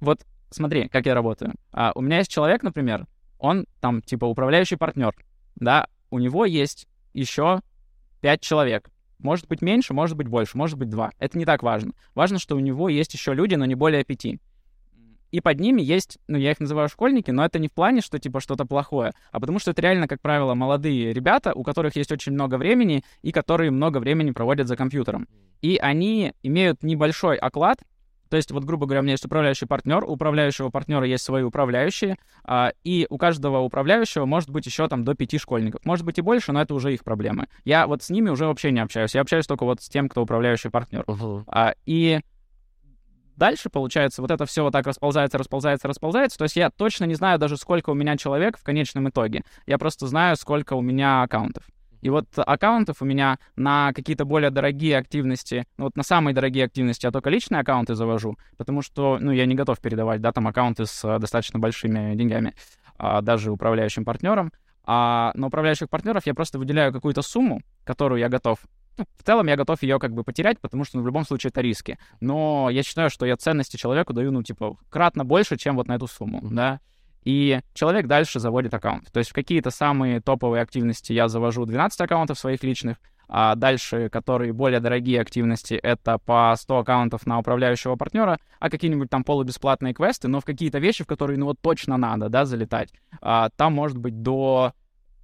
вот 0.00 0.26
смотри, 0.50 0.88
как 0.88 1.06
я 1.06 1.14
работаю. 1.14 1.54
А, 1.70 1.92
у 1.94 2.00
меня 2.00 2.18
есть 2.18 2.30
человек, 2.30 2.64
например, 2.64 3.06
он 3.38 3.66
там 3.80 4.02
типа 4.02 4.24
управляющий 4.24 4.74
партнер, 4.74 5.14
да, 5.54 5.86
у 6.10 6.18
него 6.18 6.44
есть 6.44 6.88
еще 7.14 7.60
пять 8.20 8.40
человек. 8.40 8.90
Может 9.20 9.46
быть 9.46 9.62
меньше, 9.62 9.94
может 9.94 10.16
быть 10.16 10.26
больше, 10.26 10.58
может 10.58 10.76
быть 10.76 10.90
два. 10.90 11.12
Это 11.20 11.38
не 11.38 11.44
так 11.44 11.62
важно. 11.62 11.92
Важно, 12.16 12.40
что 12.40 12.56
у 12.56 12.60
него 12.60 12.88
есть 12.88 13.14
еще 13.14 13.32
люди, 13.32 13.54
но 13.54 13.64
не 13.64 13.76
более 13.76 14.02
пяти. 14.02 14.40
И 15.30 15.40
под 15.40 15.60
ними 15.60 15.82
есть, 15.82 16.18
ну, 16.28 16.38
я 16.38 16.52
их 16.52 16.60
называю 16.60 16.88
школьники, 16.88 17.30
но 17.30 17.44
это 17.44 17.58
не 17.58 17.68
в 17.68 17.72
плане, 17.72 18.00
что 18.00 18.18
типа 18.18 18.40
что-то 18.40 18.64
плохое, 18.64 19.12
а 19.32 19.40
потому 19.40 19.58
что 19.58 19.72
это 19.72 19.82
реально, 19.82 20.08
как 20.08 20.20
правило, 20.20 20.54
молодые 20.54 21.12
ребята, 21.12 21.52
у 21.54 21.62
которых 21.62 21.96
есть 21.96 22.12
очень 22.12 22.32
много 22.32 22.56
времени 22.56 23.02
и 23.22 23.32
которые 23.32 23.70
много 23.70 23.98
времени 23.98 24.30
проводят 24.30 24.68
за 24.68 24.76
компьютером. 24.76 25.28
И 25.62 25.78
они 25.80 26.32
имеют 26.42 26.82
небольшой 26.82 27.36
оклад, 27.36 27.78
то 28.28 28.36
есть, 28.36 28.50
вот, 28.50 28.64
грубо 28.64 28.86
говоря, 28.86 29.00
у 29.00 29.02
меня 29.04 29.12
есть 29.12 29.24
управляющий 29.24 29.66
партнер, 29.66 30.04
у 30.04 30.12
управляющего 30.12 30.70
партнера 30.70 31.06
есть 31.06 31.24
свои 31.24 31.42
управляющие, 31.42 32.16
а, 32.44 32.72
и 32.82 33.06
у 33.08 33.18
каждого 33.18 33.60
управляющего 33.60 34.26
может 34.26 34.50
быть 34.50 34.66
еще 34.66 34.88
там 34.88 35.04
до 35.04 35.14
пяти 35.14 35.38
школьников. 35.38 35.84
Может 35.84 36.04
быть 36.04 36.18
и 36.18 36.22
больше, 36.22 36.52
но 36.52 36.62
это 36.62 36.74
уже 36.74 36.92
их 36.92 37.04
проблемы. 37.04 37.46
Я 37.64 37.86
вот 37.86 38.02
с 38.02 38.10
ними 38.10 38.30
уже 38.30 38.46
вообще 38.46 38.72
не 38.72 38.80
общаюсь. 38.80 39.14
Я 39.14 39.20
общаюсь 39.20 39.46
только 39.46 39.64
вот 39.64 39.80
с 39.80 39.88
тем, 39.88 40.08
кто 40.08 40.22
управляющий 40.22 40.70
партнер. 40.70 41.04
А, 41.46 41.74
и 41.84 42.20
дальше, 43.36 43.70
получается, 43.70 44.22
вот 44.22 44.30
это 44.30 44.46
все 44.46 44.62
вот 44.62 44.72
так 44.72 44.86
расползается, 44.86 45.38
расползается, 45.38 45.88
расползается. 45.88 46.38
То 46.38 46.44
есть 46.44 46.56
я 46.56 46.70
точно 46.70 47.04
не 47.04 47.14
знаю 47.14 47.38
даже, 47.38 47.56
сколько 47.56 47.90
у 47.90 47.94
меня 47.94 48.16
человек 48.16 48.58
в 48.58 48.62
конечном 48.62 49.08
итоге. 49.08 49.42
Я 49.66 49.78
просто 49.78 50.06
знаю, 50.06 50.36
сколько 50.36 50.74
у 50.74 50.80
меня 50.80 51.22
аккаунтов. 51.22 51.64
И 52.02 52.10
вот 52.10 52.26
аккаунтов 52.36 53.02
у 53.02 53.04
меня 53.04 53.38
на 53.56 53.92
какие-то 53.92 54.24
более 54.24 54.50
дорогие 54.50 54.96
активности, 54.96 55.66
ну 55.76 55.86
вот 55.86 55.96
на 55.96 56.02
самые 56.02 56.34
дорогие 56.34 56.64
активности 56.64 57.06
я 57.06 57.10
только 57.10 57.30
личные 57.30 57.60
аккаунты 57.60 57.94
завожу, 57.94 58.36
потому 58.56 58.82
что, 58.82 59.18
ну, 59.20 59.32
я 59.32 59.46
не 59.46 59.54
готов 59.54 59.80
передавать, 59.80 60.20
да, 60.20 60.30
там 60.30 60.46
аккаунты 60.46 60.86
с 60.86 61.04
а, 61.04 61.18
достаточно 61.18 61.58
большими 61.58 62.14
деньгами, 62.14 62.54
а, 62.98 63.22
даже 63.22 63.50
управляющим 63.50 64.04
партнерам. 64.04 64.52
А 64.84 65.32
на 65.34 65.48
управляющих 65.48 65.90
партнеров 65.90 66.26
я 66.26 66.34
просто 66.34 66.60
выделяю 66.60 66.92
какую-то 66.92 67.22
сумму, 67.22 67.60
которую 67.82 68.20
я 68.20 68.28
готов 68.28 68.60
в 68.96 69.22
целом 69.22 69.46
я 69.46 69.56
готов 69.56 69.82
ее 69.82 69.98
как 69.98 70.12
бы 70.12 70.24
потерять, 70.24 70.58
потому 70.60 70.84
что 70.84 70.96
ну, 70.96 71.02
в 71.02 71.06
любом 71.06 71.24
случае 71.24 71.50
это 71.50 71.60
риски. 71.60 71.98
Но 72.20 72.68
я 72.70 72.82
считаю, 72.82 73.10
что 73.10 73.26
я 73.26 73.36
ценности 73.36 73.76
человеку 73.76 74.12
даю, 74.12 74.30
ну, 74.32 74.42
типа, 74.42 74.76
кратно 74.88 75.24
больше, 75.24 75.56
чем 75.56 75.76
вот 75.76 75.88
на 75.88 75.96
эту 75.96 76.06
сумму, 76.06 76.40
да. 76.42 76.80
И 77.24 77.60
человек 77.74 78.06
дальше 78.06 78.38
заводит 78.38 78.72
аккаунт. 78.72 79.10
То 79.12 79.18
есть 79.18 79.30
в 79.30 79.34
какие-то 79.34 79.70
самые 79.70 80.20
топовые 80.20 80.62
активности 80.62 81.12
я 81.12 81.26
завожу 81.26 81.66
12 81.66 82.00
аккаунтов 82.00 82.38
своих 82.38 82.62
личных, 82.62 82.98
а 83.28 83.56
дальше, 83.56 84.08
которые 84.08 84.52
более 84.52 84.78
дорогие 84.78 85.20
активности, 85.20 85.74
это 85.74 86.18
по 86.18 86.54
100 86.56 86.78
аккаунтов 86.78 87.26
на 87.26 87.40
управляющего 87.40 87.96
партнера, 87.96 88.38
а 88.60 88.70
какие-нибудь 88.70 89.10
там 89.10 89.24
полубесплатные 89.24 89.92
квесты, 89.92 90.28
но 90.28 90.40
в 90.40 90.44
какие-то 90.44 90.78
вещи, 90.78 91.02
в 91.02 91.08
которые, 91.08 91.36
ну, 91.36 91.46
вот 91.46 91.58
точно 91.60 91.96
надо, 91.96 92.28
да, 92.28 92.44
залетать, 92.44 92.92
а, 93.20 93.50
там 93.56 93.74
может 93.74 93.98
быть 93.98 94.22
до, 94.22 94.72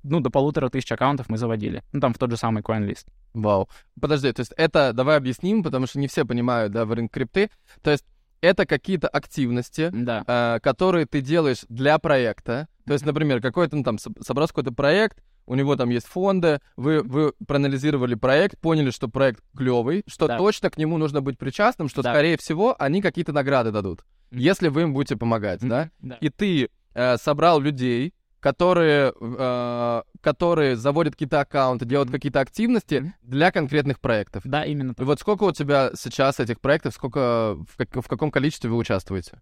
ну, 0.03 0.19
до 0.19 0.31
полутора 0.31 0.69
тысяч 0.69 0.91
аккаунтов 0.91 1.29
мы 1.29 1.39
заводили. 1.39 1.85
Ну, 1.93 2.01
там 2.01 2.13
в 2.13 2.19
тот 2.19 2.31
же 2.31 2.37
самый 2.37 2.63
CoinList. 2.63 3.07
Вау. 3.35 3.69
Подожди, 4.01 4.33
то 4.33 4.41
есть 4.41 4.53
это, 4.57 4.93
давай 4.93 5.17
объясним, 5.17 5.63
потому 5.63 5.87
что 5.87 5.99
не 5.99 6.09
все 6.09 6.25
понимают, 6.25 6.73
да, 6.73 6.85
в 6.85 6.93
рынке 6.93 7.13
крипты. 7.13 7.51
То 7.83 7.91
есть 7.91 8.05
это 8.41 8.67
какие-то 8.67 9.09
активности, 9.09 9.91
Да. 9.93 10.25
э, 10.27 10.61
которые 10.61 11.07
ты 11.07 11.21
делаешь 11.21 11.65
для 11.69 11.99
проекта. 11.99 12.69
То 12.87 12.93
есть, 12.93 13.07
например, 13.07 13.41
какой-то, 13.41 13.77
ну, 13.77 13.85
там, 13.85 13.97
соб- 13.97 14.21
собрался 14.23 14.53
какой-то 14.55 14.73
проект, 14.75 15.23
у 15.47 15.55
него 15.55 15.77
там 15.77 15.89
есть 15.91 16.07
фонды, 16.07 16.61
вы, 16.77 17.03
вы 17.03 17.33
проанализировали 17.47 18.15
проект, 18.15 18.59
поняли, 18.61 18.91
что 18.91 19.09
проект 19.09 19.43
клевый, 19.57 20.03
что 20.07 20.27
Да. 20.29 20.39
точно 20.39 20.71
к 20.71 20.77
нему 20.77 20.99
нужно 20.99 21.21
быть 21.21 21.39
причастным, 21.39 21.89
что, 21.89 22.03
Да. 22.03 22.13
скорее 22.13 22.37
всего, 22.37 22.77
они 22.79 23.01
какие-то 23.03 23.33
награды 23.33 23.71
дадут, 23.71 24.05
Мгм. 24.31 24.41
если 24.41 24.69
вы 24.69 24.83
им 24.83 24.93
будете 24.93 25.17
помогать, 25.17 25.61
да? 25.63 25.91
Да. 26.01 26.17
И 26.21 26.29
ты 26.29 26.69
э, 26.95 27.17
собрал 27.17 27.59
людей, 27.59 28.13
которые, 28.43 29.13
э, 29.21 30.03
которые 30.21 30.77
заводят 30.77 31.15
какие-то 31.15 31.41
аккаунты, 31.41 31.87
делают 31.87 32.11
какие-то 32.11 32.41
активности 32.41 32.97
Мгм. 32.97 33.15
для 33.23 33.53
конкретных 33.53 34.01
проектов. 34.01 34.43
Да, 34.45 34.65
именно 34.65 34.91
И 34.91 34.95
так. 34.97 35.07
вот 35.07 35.21
сколько 35.21 35.45
у 35.45 35.53
тебя 35.53 35.93
сейчас 35.95 36.41
этих 36.41 36.61
проектов, 36.61 36.93
сколько, 36.95 37.57
в, 37.69 37.77
как- 37.77 38.05
в 38.05 38.09
каком 38.09 38.31
количестве 38.33 38.69
вы 38.69 38.77
участвуете? 38.77 39.41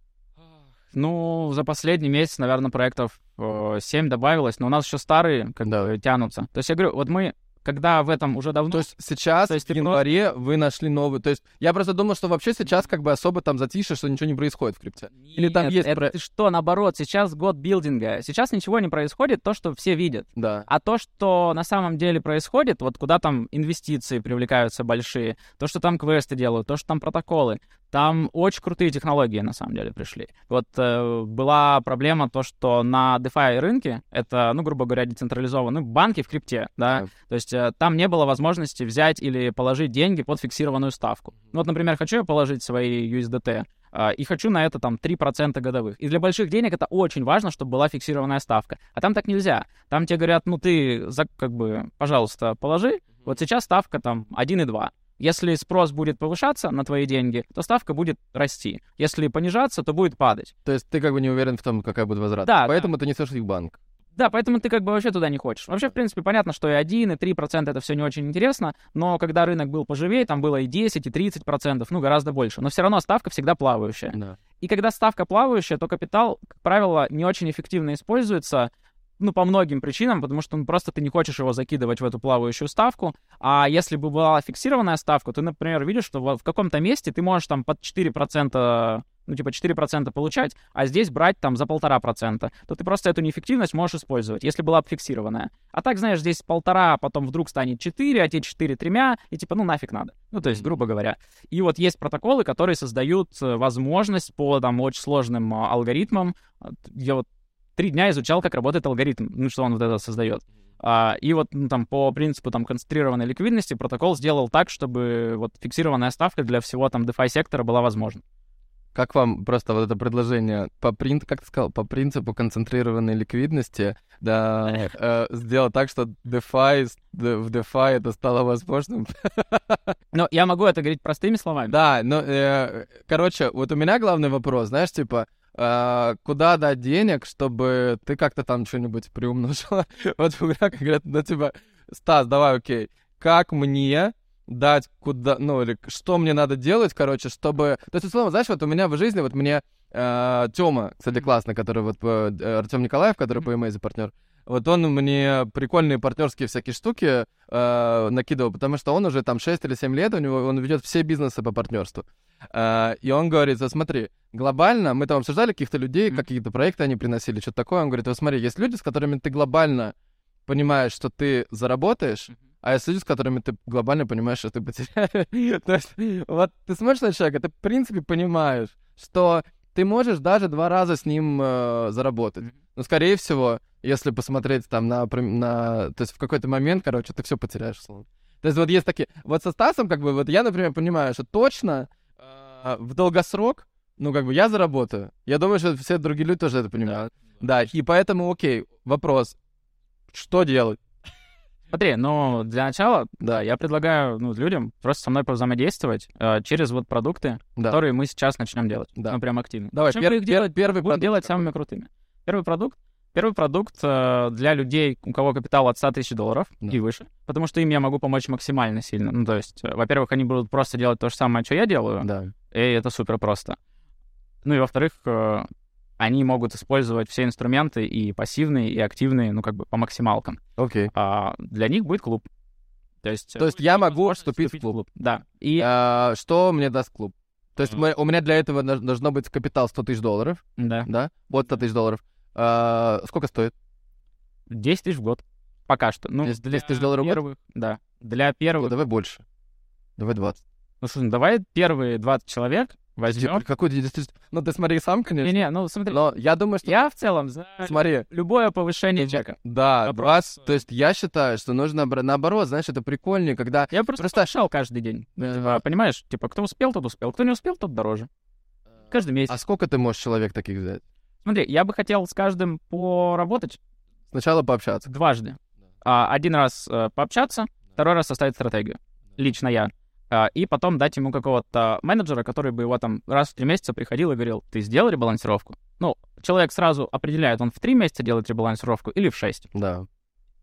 Ну, 0.93 1.51
за 1.55 1.65
последний 1.65 2.09
месяц, 2.09 2.39
наверное, 2.39 2.71
проектов 2.71 3.21
э, 3.39 3.79
7 3.81 4.09
добавилось, 4.09 4.59
но 4.59 4.67
у 4.67 4.71
нас 4.71 4.85
еще 4.87 4.99
старые 4.99 5.53
как 5.55 5.69
Да. 5.71 5.85
бы 5.87 5.99
тянутся. 5.99 6.47
То 6.53 6.59
есть 6.59 6.69
я 6.69 6.75
говорю, 6.75 6.95
вот 6.95 7.09
мы, 7.09 7.35
когда 7.71 8.03
в 8.03 8.11
этом 8.11 8.37
уже 8.37 8.53
давно... 8.53 8.73
То 8.73 8.79
есть 8.79 8.97
сейчас, 8.99 9.49
То 9.49 9.55
есть 9.55 9.69
в 9.69 9.75
январе, 9.75 10.33
вы 10.33 10.57
нашли 10.57 10.89
новый... 10.89 11.21
То 11.21 11.31
есть 11.31 11.43
я 11.61 11.73
просто 11.73 11.93
думал, 11.93 12.17
что 12.17 12.27
вообще 12.27 12.53
сейчас 12.53 12.89
как 12.89 13.03
бы 13.03 13.13
особо 13.13 13.43
там 13.43 13.59
затишье, 13.59 13.95
что 13.95 14.09
ничего 14.09 14.27
не 14.27 14.35
происходит 14.35 14.77
в 14.77 14.81
крипте. 14.81 15.11
Или 15.37 15.49
там 15.49 15.65
Нет, 15.65 15.73
есть 15.73 15.89
это 15.89 16.19
что, 16.19 16.51
наоборот, 16.51 16.97
сейчас 16.97 17.35
год 17.35 17.57
билдинга. 17.57 18.23
Сейчас 18.23 18.51
ничего 18.51 18.81
не 18.81 18.89
происходит, 18.89 19.43
то, 19.45 19.55
что 19.55 19.73
все 19.75 19.95
видят. 19.95 20.27
Да. 20.35 20.65
А 20.67 20.81
то, 20.81 20.99
что 20.99 21.53
на 21.55 21.63
самом 21.63 21.97
деле 21.97 22.21
происходит, 22.21 22.83
вот 22.83 22.99
куда 22.99 23.21
там 23.21 23.47
инвестиции 23.53 24.19
привлекаются 24.19 24.83
большие, 24.83 25.37
то, 25.57 25.69
что 25.69 25.79
там 25.79 25.97
квесты 25.97 26.35
делают, 26.35 26.67
то, 26.67 26.77
что 26.77 26.89
там 26.89 26.99
протоколы, 26.99 27.61
там 27.91 28.31
очень 28.33 28.63
крутые 28.63 28.91
технологии 28.91 29.41
на 29.41 29.53
самом 29.53 29.75
деле 29.75 29.93
пришли. 29.93 30.29
Вот 30.49 30.67
э, 30.77 31.23
была 31.27 31.81
проблема 31.81 32.29
то, 32.31 32.43
что 32.43 32.83
на 32.83 33.19
DeFi 33.21 33.59
рынке, 33.59 34.03
это, 34.11 34.53
ну, 34.55 34.63
грубо 34.63 34.85
говоря, 34.85 35.07
децентрализованные 35.07 35.83
банки 35.83 36.23
в 36.23 36.29
крипте, 36.29 36.69
да, 36.77 37.01
Да. 37.01 37.07
то 37.29 37.35
есть 37.35 37.53
э, 37.53 37.73
там 37.79 37.97
не 37.97 38.09
было 38.09 38.25
возможности 38.25 38.85
взять 38.85 39.21
или 39.23 39.51
положить 39.51 39.91
деньги 39.91 40.23
под 40.23 40.41
фиксированную 40.41 40.91
ставку. 40.93 41.35
Ну 41.53 41.61
вот, 41.61 41.67
например, 41.67 41.97
хочу 41.97 42.17
я 42.19 42.25
положить 42.25 42.63
свои 42.63 43.11
USDT, 43.13 43.65
а, 43.93 44.11
и 44.11 44.25
хочу 44.25 44.51
на 44.51 44.65
это 44.65 44.79
там 44.79 44.97
3% 45.03 45.61
годовых. 45.61 45.99
И 45.99 46.09
для 46.09 46.21
больших 46.21 46.49
денег 46.49 46.73
это 46.73 46.87
очень 46.87 47.25
важно, 47.25 47.51
чтобы 47.51 47.73
была 47.73 47.89
фиксированная 47.89 48.39
ставка. 48.39 48.79
А 48.95 49.01
там 49.01 49.15
так 49.15 49.27
нельзя. 49.27 49.67
Там 49.89 50.07
тебе 50.07 50.19
говорят, 50.19 50.47
ну 50.47 50.59
ты, 50.59 51.11
за, 51.11 51.27
как 51.37 51.53
бы, 51.53 51.91
пожалуйста, 51.99 52.55
положи. 52.55 53.01
Вот 53.25 53.39
сейчас 53.39 53.65
ставка 53.65 54.01
там 54.01 54.27
1,2. 54.37 54.91
Если 55.21 55.55
спрос 55.55 55.93
будет 55.93 56.19
повышаться 56.19 56.71
на 56.71 56.83
твои 56.83 57.05
деньги, 57.05 57.45
то 57.55 57.61
ставка 57.61 57.93
будет 57.93 58.19
расти. 58.33 58.83
Если 58.97 59.29
понижаться, 59.29 59.83
то 59.83 59.93
будет 59.93 60.17
падать. 60.17 60.55
То 60.65 60.73
есть 60.73 60.89
ты 60.89 60.99
как 60.99 61.13
бы 61.13 61.21
не 61.21 61.29
уверен 61.29 61.59
в 61.59 61.63
том, 61.63 61.83
какая 61.83 62.07
будет 62.07 62.21
возврат. 62.21 62.47
Да, 62.47 62.65
Поэтому 62.67 62.97
ты 62.97 63.05
несешь 63.05 63.31
их 63.33 63.43
в 63.43 63.45
банк. 63.45 63.79
Да, 64.17 64.31
поэтому 64.31 64.61
ты 64.61 64.69
как 64.69 64.83
бы 64.83 64.93
вообще 64.93 65.11
туда 65.11 65.29
не 65.29 65.37
хочешь. 65.39 65.69
Вообще, 65.69 65.91
в 65.91 65.93
принципе, 65.93 66.23
понятно, 66.23 66.53
что 66.53 66.69
и 66.69 66.73
1, 66.73 67.13
и 67.13 67.15
3% 67.15 67.71
это 67.71 67.81
все 67.81 67.95
не 67.95 68.03
очень 68.03 68.29
интересно, 68.29 68.75
но 68.95 69.19
когда 69.19 69.47
рынок 69.47 69.69
был 69.69 69.85
поживее, 69.85 70.25
там 70.25 70.41
было 70.41 70.57
и 70.57 70.67
10, 70.67 71.07
и 71.07 71.11
30%, 71.11 71.87
ну, 71.91 72.01
гораздо 72.01 72.33
больше. 72.33 72.61
Но 72.61 72.71
все 72.71 72.83
равно 72.83 73.01
ставка 73.01 73.31
всегда 73.31 73.55
плавающая. 73.55 74.13
Да. 74.15 74.39
И 74.61 74.69
когда 74.69 74.91
ставка 74.91 75.27
плавающая, 75.27 75.79
то 75.79 75.87
капитал, 75.87 76.39
как 76.49 76.61
правило, 76.61 77.07
не 77.11 77.25
очень 77.25 77.51
эффективно 77.51 77.95
используется, 77.95 78.71
ну, 79.21 79.33
по 79.33 79.45
многим 79.45 79.81
причинам, 79.81 80.21
потому 80.21 80.41
что 80.41 80.57
ну, 80.57 80.65
просто 80.65 80.93
ты 80.93 81.01
не 81.01 81.09
хочешь 81.09 81.39
его 81.39 81.53
закидывать 81.53 82.01
в 82.01 82.05
эту 82.05 82.19
плавающую 82.19 82.69
ставку. 82.69 83.15
А 83.39 83.69
если 83.69 83.97
бы 83.97 84.11
была 84.11 84.41
фиксированная 84.41 84.97
ставка, 84.97 85.33
ты, 85.33 85.43
например, 85.43 85.85
видишь, 85.85 86.05
что 86.05 86.21
в 86.21 86.41
в 86.41 86.43
каком-то 86.43 86.81
месте 86.81 87.13
ты 87.13 87.21
можешь 87.21 87.47
там 87.49 87.65
под 87.65 87.81
4%, 87.81 89.03
ну, 89.27 89.35
типа 89.35 89.49
4% 89.49 90.11
получать, 90.11 90.57
а 90.73 90.87
здесь 90.87 91.11
брать 91.11 91.39
там 91.39 91.57
за 91.57 91.67
полтора 91.67 92.01
процента, 92.01 92.51
то 92.67 92.75
ты 92.75 92.83
просто 92.83 93.11
эту 93.11 93.21
неэффективность 93.21 93.75
можешь 93.75 93.97
использовать, 93.97 94.43
если 94.43 94.63
была 94.63 94.81
бы 94.81 94.89
фиксированная. 94.89 95.51
А 95.71 95.83
так, 95.83 95.99
знаешь, 95.99 96.21
здесь 96.21 96.43
полтора, 96.43 96.97
потом 96.97 97.27
вдруг 97.27 97.51
станет 97.51 97.79
4, 97.79 98.23
а 98.23 98.29
те 98.29 98.41
4 98.41 98.77
тремя, 98.77 99.19
и 99.29 99.37
типа, 99.37 99.55
ну, 99.55 99.65
нафиг 99.65 99.93
надо. 99.93 100.15
Ну, 100.31 100.41
то 100.41 100.51
есть, 100.51 100.63
грубо 100.63 100.87
говоря. 100.87 101.19
И 101.51 101.61
вот 101.61 101.79
есть 101.79 101.99
протоколы, 101.99 102.43
которые 102.43 102.75
создают 102.75 103.31
э, 103.43 103.57
возможность 103.57 104.35
по 104.35 104.61
там 104.61 104.81
очень 104.81 105.03
сложным 105.03 105.53
а, 105.53 105.71
алгоритмам. 105.71 106.35
А, 106.61 106.71
Я 106.95 107.17
вот 107.17 107.27
три 107.75 107.91
дня 107.91 108.11
изучал, 108.11 108.43
как 108.43 108.55
работает 108.55 108.87
алгоритм, 108.87 109.27
ну, 109.31 109.51
что 109.51 109.65
он 109.65 109.75
вот 109.75 109.83
это 109.83 109.99
создает. 109.99 110.43
А, 110.83 111.17
и 111.21 111.33
вот 111.35 111.49
ну, 111.53 111.69
там 111.69 111.87
по 111.87 112.11
принципу 112.11 112.51
там 112.51 112.65
концентрированной 112.65 113.27
ликвидности 113.27 113.75
протокол 113.75 114.17
сделал 114.17 114.49
так, 114.49 114.71
чтобы 114.71 115.35
вот 115.37 115.53
фиксированная 115.61 116.11
ставка 116.11 116.43
для 116.43 116.61
всего 116.61 116.89
там 116.89 117.03
DeFi 117.03 117.29
сектора 117.29 117.65
была 117.65 117.83
возможна. 117.83 118.23
Как 118.93 119.15
вам 119.15 119.45
просто 119.45 119.73
вот 119.73 119.83
это 119.83 119.95
предложение 119.95 120.69
по 120.81 120.93
принципу, 120.93 121.29
как 121.29 121.41
ты 121.43 121.47
сказал, 121.47 121.71
по 121.71 121.85
принципу 121.85 122.35
концентрированной 122.35 123.15
ликвидности, 123.15 123.97
да, 124.21 124.89
э, 124.93 125.27
сделать 125.31 125.73
так, 125.73 125.91
что 125.91 126.09
DeFi, 126.27 126.89
в 127.13 127.51
DeFi 127.51 127.91
это 127.99 128.11
стало 128.13 128.43
возможным? 128.43 129.07
Но 130.13 130.27
я 130.33 130.45
могу 130.45 130.65
это 130.65 130.81
говорить 130.81 131.03
простыми 131.03 131.37
словами. 131.37 131.71
Да, 131.71 132.01
но, 132.03 132.21
э, 132.21 132.87
короче, 133.07 133.51
вот 133.53 133.71
у 133.71 133.77
меня 133.77 133.99
главный 134.01 134.29
вопрос, 134.29 134.69
знаешь, 134.69 134.91
типа, 134.91 135.29
куда 135.55 136.57
дать 136.57 136.81
денег, 136.81 137.27
чтобы 137.27 137.99
ты 138.05 138.17
как-то 138.17 138.45
там 138.45 138.67
что-нибудь 138.67 139.11
приумножила? 139.13 139.87
Вот 140.19 140.37
у 140.41 140.47
меня 140.47 140.57
конкретно, 140.59 141.11
ну, 141.11 141.23
типа, 141.23 141.53
Стас, 141.93 142.27
давай, 142.27 142.57
окей, 142.57 142.91
как 143.19 143.53
мне 143.53 144.13
дать 144.47 144.89
куда, 144.99 145.37
ну, 145.39 145.63
или 145.63 145.79
что 145.87 146.19
мне 146.19 146.33
надо 146.33 146.57
делать, 146.57 146.93
короче, 146.93 147.29
чтобы... 147.29 147.79
То 147.91 147.97
есть, 147.97 148.07
условно, 148.07 148.31
знаешь, 148.31 148.49
вот 148.49 148.63
у 148.63 148.67
меня 148.67 148.89
в 148.89 148.97
жизни, 148.97 149.21
вот 149.21 149.33
мне 149.33 149.63
э, 149.93 150.49
Тёма, 150.55 150.93
кстати, 150.99 151.21
классный, 151.21 151.55
который 151.55 151.83
вот, 151.83 151.97
э, 152.03 152.59
Артем 152.59 152.83
Николаев, 152.83 153.17
который 153.17 153.43
по 153.43 153.55
Эмейзе 153.55 153.79
партнер, 153.79 154.13
вот 154.51 154.67
он 154.67 154.83
мне 154.83 155.47
прикольные 155.55 156.01
партнерские 156.01 156.49
всякие 156.49 156.75
штуки 156.75 157.25
э, 157.49 158.09
накидывал, 158.11 158.53
потому 158.53 158.79
что 158.79 158.93
он 158.93 159.07
уже 159.07 159.23
там 159.23 159.39
6 159.39 159.65
или 159.65 159.75
7 159.75 159.95
лет, 159.95 160.13
у 160.13 160.19
него 160.19 160.39
он 160.39 160.59
ведет 160.59 160.85
все 160.85 161.03
бизнесы 161.03 161.41
по 161.41 161.53
партнерству. 161.53 162.05
Э, 162.53 162.97
и 163.01 163.13
он 163.13 163.29
говорит, 163.29 163.61
вот 163.61 163.71
смотри, 163.71 164.11
глобально, 164.33 164.93
мы 164.95 165.07
там 165.07 165.19
обсуждали 165.19 165.53
каких-то 165.53 165.79
людей, 165.79 166.11
какие-то 166.11 166.51
проекты 166.51 166.83
они 166.83 166.97
приносили, 166.97 167.39
что-то 167.39 167.59
такое. 167.59 167.83
Он 167.83 167.91
говорит, 167.91 168.09
вот 168.09 168.17
смотри, 168.17 168.41
есть 168.41 168.59
люди, 168.59 168.75
с 168.75 168.83
которыми 168.83 169.21
ты 169.21 169.31
глобально 169.31 169.95
понимаешь, 170.47 170.95
что 170.95 171.11
ты 171.11 171.47
заработаешь, 171.53 172.29
а 172.61 172.73
есть 172.73 172.89
люди, 172.89 172.99
с 172.99 173.05
которыми 173.05 173.39
ты 173.39 173.55
глобально 173.67 174.05
понимаешь, 174.05 174.39
что 174.39 174.51
ты 174.51 174.61
потеряешь. 174.61 175.63
То 175.65 175.75
есть, 175.75 175.95
вот 176.27 176.51
ты 176.67 176.75
смотришь 176.75 177.03
на 177.03 177.13
человека, 177.13 177.41
ты, 177.41 177.49
в 177.51 177.55
принципе, 177.61 178.03
понимаешь, 178.03 178.71
что 178.97 179.45
ты 179.75 179.85
можешь 179.85 180.19
даже 180.19 180.49
два 180.49 180.69
раза 180.69 180.97
с 180.97 181.07
ним 181.07 181.41
э, 181.41 181.89
заработать. 181.93 182.43
Мгм. 182.43 182.53
Но, 182.81 182.85
скорее 182.85 183.17
всего, 183.17 183.59
если 183.83 184.11
посмотреть 184.11 184.67
там 184.67 184.89
на, 184.89 185.05
на... 185.05 185.91
То 185.93 186.01
есть 186.01 186.15
в 186.15 186.19
какой-то 186.19 186.49
момент, 186.49 186.83
короче, 186.83 187.13
ты 187.13 187.23
все 187.23 187.37
потеряешь, 187.37 187.79
условно. 187.79 188.07
То 188.41 188.49
есть 188.49 188.57
вот 188.57 188.71
есть 188.71 188.87
такие... 188.87 189.07
Вот 189.23 189.43
со 189.43 189.53
Стасом, 189.53 189.87
как 189.87 190.01
бы, 190.01 190.15
вот 190.15 190.31
я, 190.31 190.43
например, 190.43 190.73
понимаю, 190.73 191.13
что 191.13 191.25
точно 191.25 191.91
э, 192.17 192.77
в 192.79 192.95
долгосрок, 192.95 193.69
ну, 193.99 194.15
как 194.15 194.25
бы, 194.25 194.33
я 194.33 194.49
заработаю. 194.49 195.13
Я 195.27 195.37
думаю, 195.37 195.59
что 195.59 195.77
все 195.77 195.99
другие 195.99 196.27
люди 196.27 196.39
тоже 196.39 196.61
это 196.61 196.71
понимают. 196.71 197.13
Да, 197.43 197.65
и 197.65 197.83
поэтому, 197.83 198.33
окей, 198.33 198.65
вопрос. 198.87 199.37
Что 200.15 200.45
делать? 200.45 200.81
Смотри, 201.69 201.97
ну, 201.97 202.45
для 202.45 202.65
начала, 202.65 203.09
да, 203.19 203.43
я 203.43 203.59
предлагаю 203.59 204.19
ну, 204.19 204.33
людям 204.33 204.73
просто 204.81 205.03
со 205.03 205.11
мной 205.11 205.25
повзаимодействовать 205.25 206.09
э, 206.19 206.41
через 206.45 206.71
вот 206.71 206.89
продукты, 206.89 207.41
Да. 207.57 207.65
которые 207.65 207.93
мы 207.93 208.07
сейчас 208.07 208.39
начнем 208.39 208.71
делать. 208.71 208.89
Да. 208.97 209.13
Ну, 209.13 209.21
прям 209.21 209.39
активно. 209.39 209.69
Давай, 209.71 209.93
пер- 209.93 210.01
пер- 210.01 210.25
делать, 210.25 210.55
первый 210.55 210.81
будем 210.81 210.93
продукт 210.93 211.03
делать 211.03 211.25
самыми 211.27 211.51
крутыми. 211.51 211.87
Первый 212.31 212.45
продукт. 212.45 212.79
Первый 213.13 213.35
продукт 213.35 213.75
э, 213.83 214.29
для 214.31 214.55
людей, 214.55 214.97
у 215.03 215.13
кого 215.13 215.33
капитал 215.35 215.67
от 215.67 215.77
100 215.79 215.91
тысяч 215.91 216.11
долларов 216.15 216.47
Да. 216.61 216.77
и 216.77 216.79
выше, 216.79 217.09
потому 217.27 217.49
что 217.49 217.61
им 217.61 217.69
я 217.71 217.81
могу 217.81 217.99
помочь 217.99 218.29
максимально 218.29 218.83
сильно. 218.83 219.11
Ну, 219.11 219.25
то 219.25 219.35
есть, 219.35 219.65
э, 219.65 219.75
во-первых, 219.75 220.13
они 220.13 220.23
будут 220.23 220.49
просто 220.49 220.79
делать 220.79 221.01
то 221.01 221.09
же 221.09 221.17
самое, 221.17 221.45
что 221.45 221.57
я 221.57 221.67
делаю, 221.67 222.03
Да. 222.05 222.27
и 222.53 222.61
это 222.61 222.91
супер 222.91 223.19
просто. 223.19 223.57
Ну 224.45 224.55
и 224.55 224.61
во-вторых, 224.61 224.93
э, 225.07 225.45
они 225.99 226.23
могут 226.23 226.55
использовать 226.55 227.11
все 227.11 227.25
инструменты 227.25 227.85
и 227.85 228.13
пассивные, 228.13 228.71
и 228.71 228.79
активные, 228.79 229.33
ну 229.33 229.43
как 229.43 229.57
бы 229.57 229.67
по 229.67 229.77
максималкам. 229.77 230.39
Окей. 230.55 230.89
А 230.95 231.35
для 231.39 231.67
них 231.67 231.85
будет 231.85 232.03
клуб. 232.03 232.23
То 233.03 233.11
есть, 233.11 233.33
То 233.33 233.47
есть 233.47 233.57
будет 233.59 233.65
я 233.65 233.77
могу 233.77 234.13
вступить 234.13 234.53
в 234.55 234.61
клуб? 234.61 234.89
Да. 234.95 235.25
И 235.41 235.61
А, 235.65 236.15
что 236.15 236.53
мне 236.53 236.71
даст 236.71 236.91
клуб? 236.93 237.13
То 237.57 237.63
есть 237.63 237.75
мы- 237.75 237.93
у 237.97 238.05
меня 238.05 238.21
для 238.21 238.37
этого 238.39 238.63
должно 238.63 239.11
быть 239.11 239.29
капитал 239.29 239.69
100 239.69 239.83
тысяч 239.83 240.01
долларов, 240.01 240.45
да, 240.57 240.85
да? 240.87 241.11
Вот 241.29 241.47
100 241.47 241.57
тысяч 241.57 241.73
долларов. 241.73 242.01
А, 242.35 243.01
сколько 243.07 243.27
стоит? 243.27 243.55
10 244.47 244.83
тысяч 244.85 244.97
в 244.97 245.03
год. 245.03 245.23
Пока 245.67 245.93
что. 245.93 246.11
Ну, 246.11 246.25
10 246.25 246.43
для 246.43 246.61
тысяч 246.61 246.81
долларов 246.81 247.07
в 247.07 247.23
год? 247.23 247.39
Да. 247.55 247.79
Для 248.01 248.29
Ну, 248.29 248.35
первых. 248.39 248.71
давай 248.71 248.87
больше. 248.87 249.25
Давай 249.97 250.15
20. 250.15 250.45
Ну, 250.81 250.89
слушай, 250.89 251.05
ну, 251.05 251.11
давай 251.11 251.39
первые 251.53 251.99
20 251.99 252.27
человек 252.27 252.75
возьмем. 252.97 253.35
Типа, 253.39 253.47
Какой 253.47 253.69
10 253.71 253.93
тысяч? 253.93 254.09
Ну, 254.31 254.43
ты 254.43 254.53
смотри 254.53 254.81
сам, 254.81 255.05
конечно. 255.05 255.31
Не-не, 255.31 255.51
ну 255.51 255.69
смотри, 255.69 255.93
Но 255.93 256.13
я 256.17 256.35
думаю, 256.37 256.59
что... 256.59 256.71
я 256.71 256.89
в 256.91 256.95
целом 256.95 257.29
за 257.29 257.47
Смотри, 257.67 258.05
любое 258.11 258.51
повышение 258.51 259.07
чека. 259.09 259.37
да, 259.45 259.87
Вопрос, 259.89 260.35
20... 260.37 260.45
То 260.47 260.53
есть 260.55 260.73
я 260.73 260.95
считаю, 260.95 261.37
что 261.39 261.53
нужно 261.53 261.85
наоборот, 261.87 262.49
знаешь, 262.49 262.69
это 262.69 262.83
прикольнее, 262.83 263.37
когда... 263.37 263.69
Я 263.71 263.85
просто, 263.85 264.05
Просто- 264.05 264.27
шел 264.27 264.49
каждый 264.49 264.81
день. 264.81 265.07
Типа, 265.17 265.61
понимаешь? 265.63 266.05
Типа, 266.09 266.29
кто 266.29 266.43
успел, 266.43 266.73
тот 266.73 266.87
успел. 266.87 267.13
Кто 267.13 267.25
не 267.25 267.31
успел, 267.33 267.57
тот 267.57 267.75
дороже. 267.75 268.09
Каждый 268.91 269.13
месяц. 269.13 269.31
А 269.33 269.39
сколько 269.39 269.67
ты 269.69 269.79
можешь 269.79 270.03
человек 270.03 270.33
таких 270.33 270.59
взять? 270.59 270.83
Смотри, 271.23 271.45
я 271.47 271.65
бы 271.65 271.73
хотел 271.75 272.07
с 272.07 272.15
каждым 272.15 272.59
поработать 272.71 273.61
Сначала 274.11 274.43
пообщаться. 274.43 274.91
дважды. 274.91 275.37
А, 275.85 276.13
один 276.13 276.35
раз 276.35 276.69
э, 276.71 276.91
пообщаться, 276.95 277.45
второй 277.73 277.95
раз 277.95 278.07
составить 278.07 278.35
стратегию. 278.35 278.79
Лично 279.17 279.49
я. 279.49 279.69
а, 280.11 280.27
и 280.35 280.45
потом 280.47 280.77
дать 280.79 280.97
ему 280.97 281.13
какого-то 281.13 281.79
менеджера, 281.83 282.23
который 282.23 282.53
бы 282.53 282.63
его 282.63 282.77
там 282.79 283.03
раз 283.07 283.29
в 283.31 283.35
три 283.35 283.45
месяца 283.47 283.73
приходил 283.73 284.11
и 284.13 284.15
говорил, 284.15 284.43
ты 284.51 284.61
сделал 284.61 284.89
ребалансировку? 284.91 285.55
Ну, 285.79 285.95
человек 286.23 286.53
сразу 286.53 286.89
определяет, 286.91 287.41
он 287.41 287.51
в 287.51 287.61
три 287.61 287.75
месяца 287.75 288.03
делает 288.03 288.29
ребалансировку 288.29 288.91
или 288.91 289.09
в 289.09 289.17
шесть. 289.17 289.47
Да. 289.55 289.87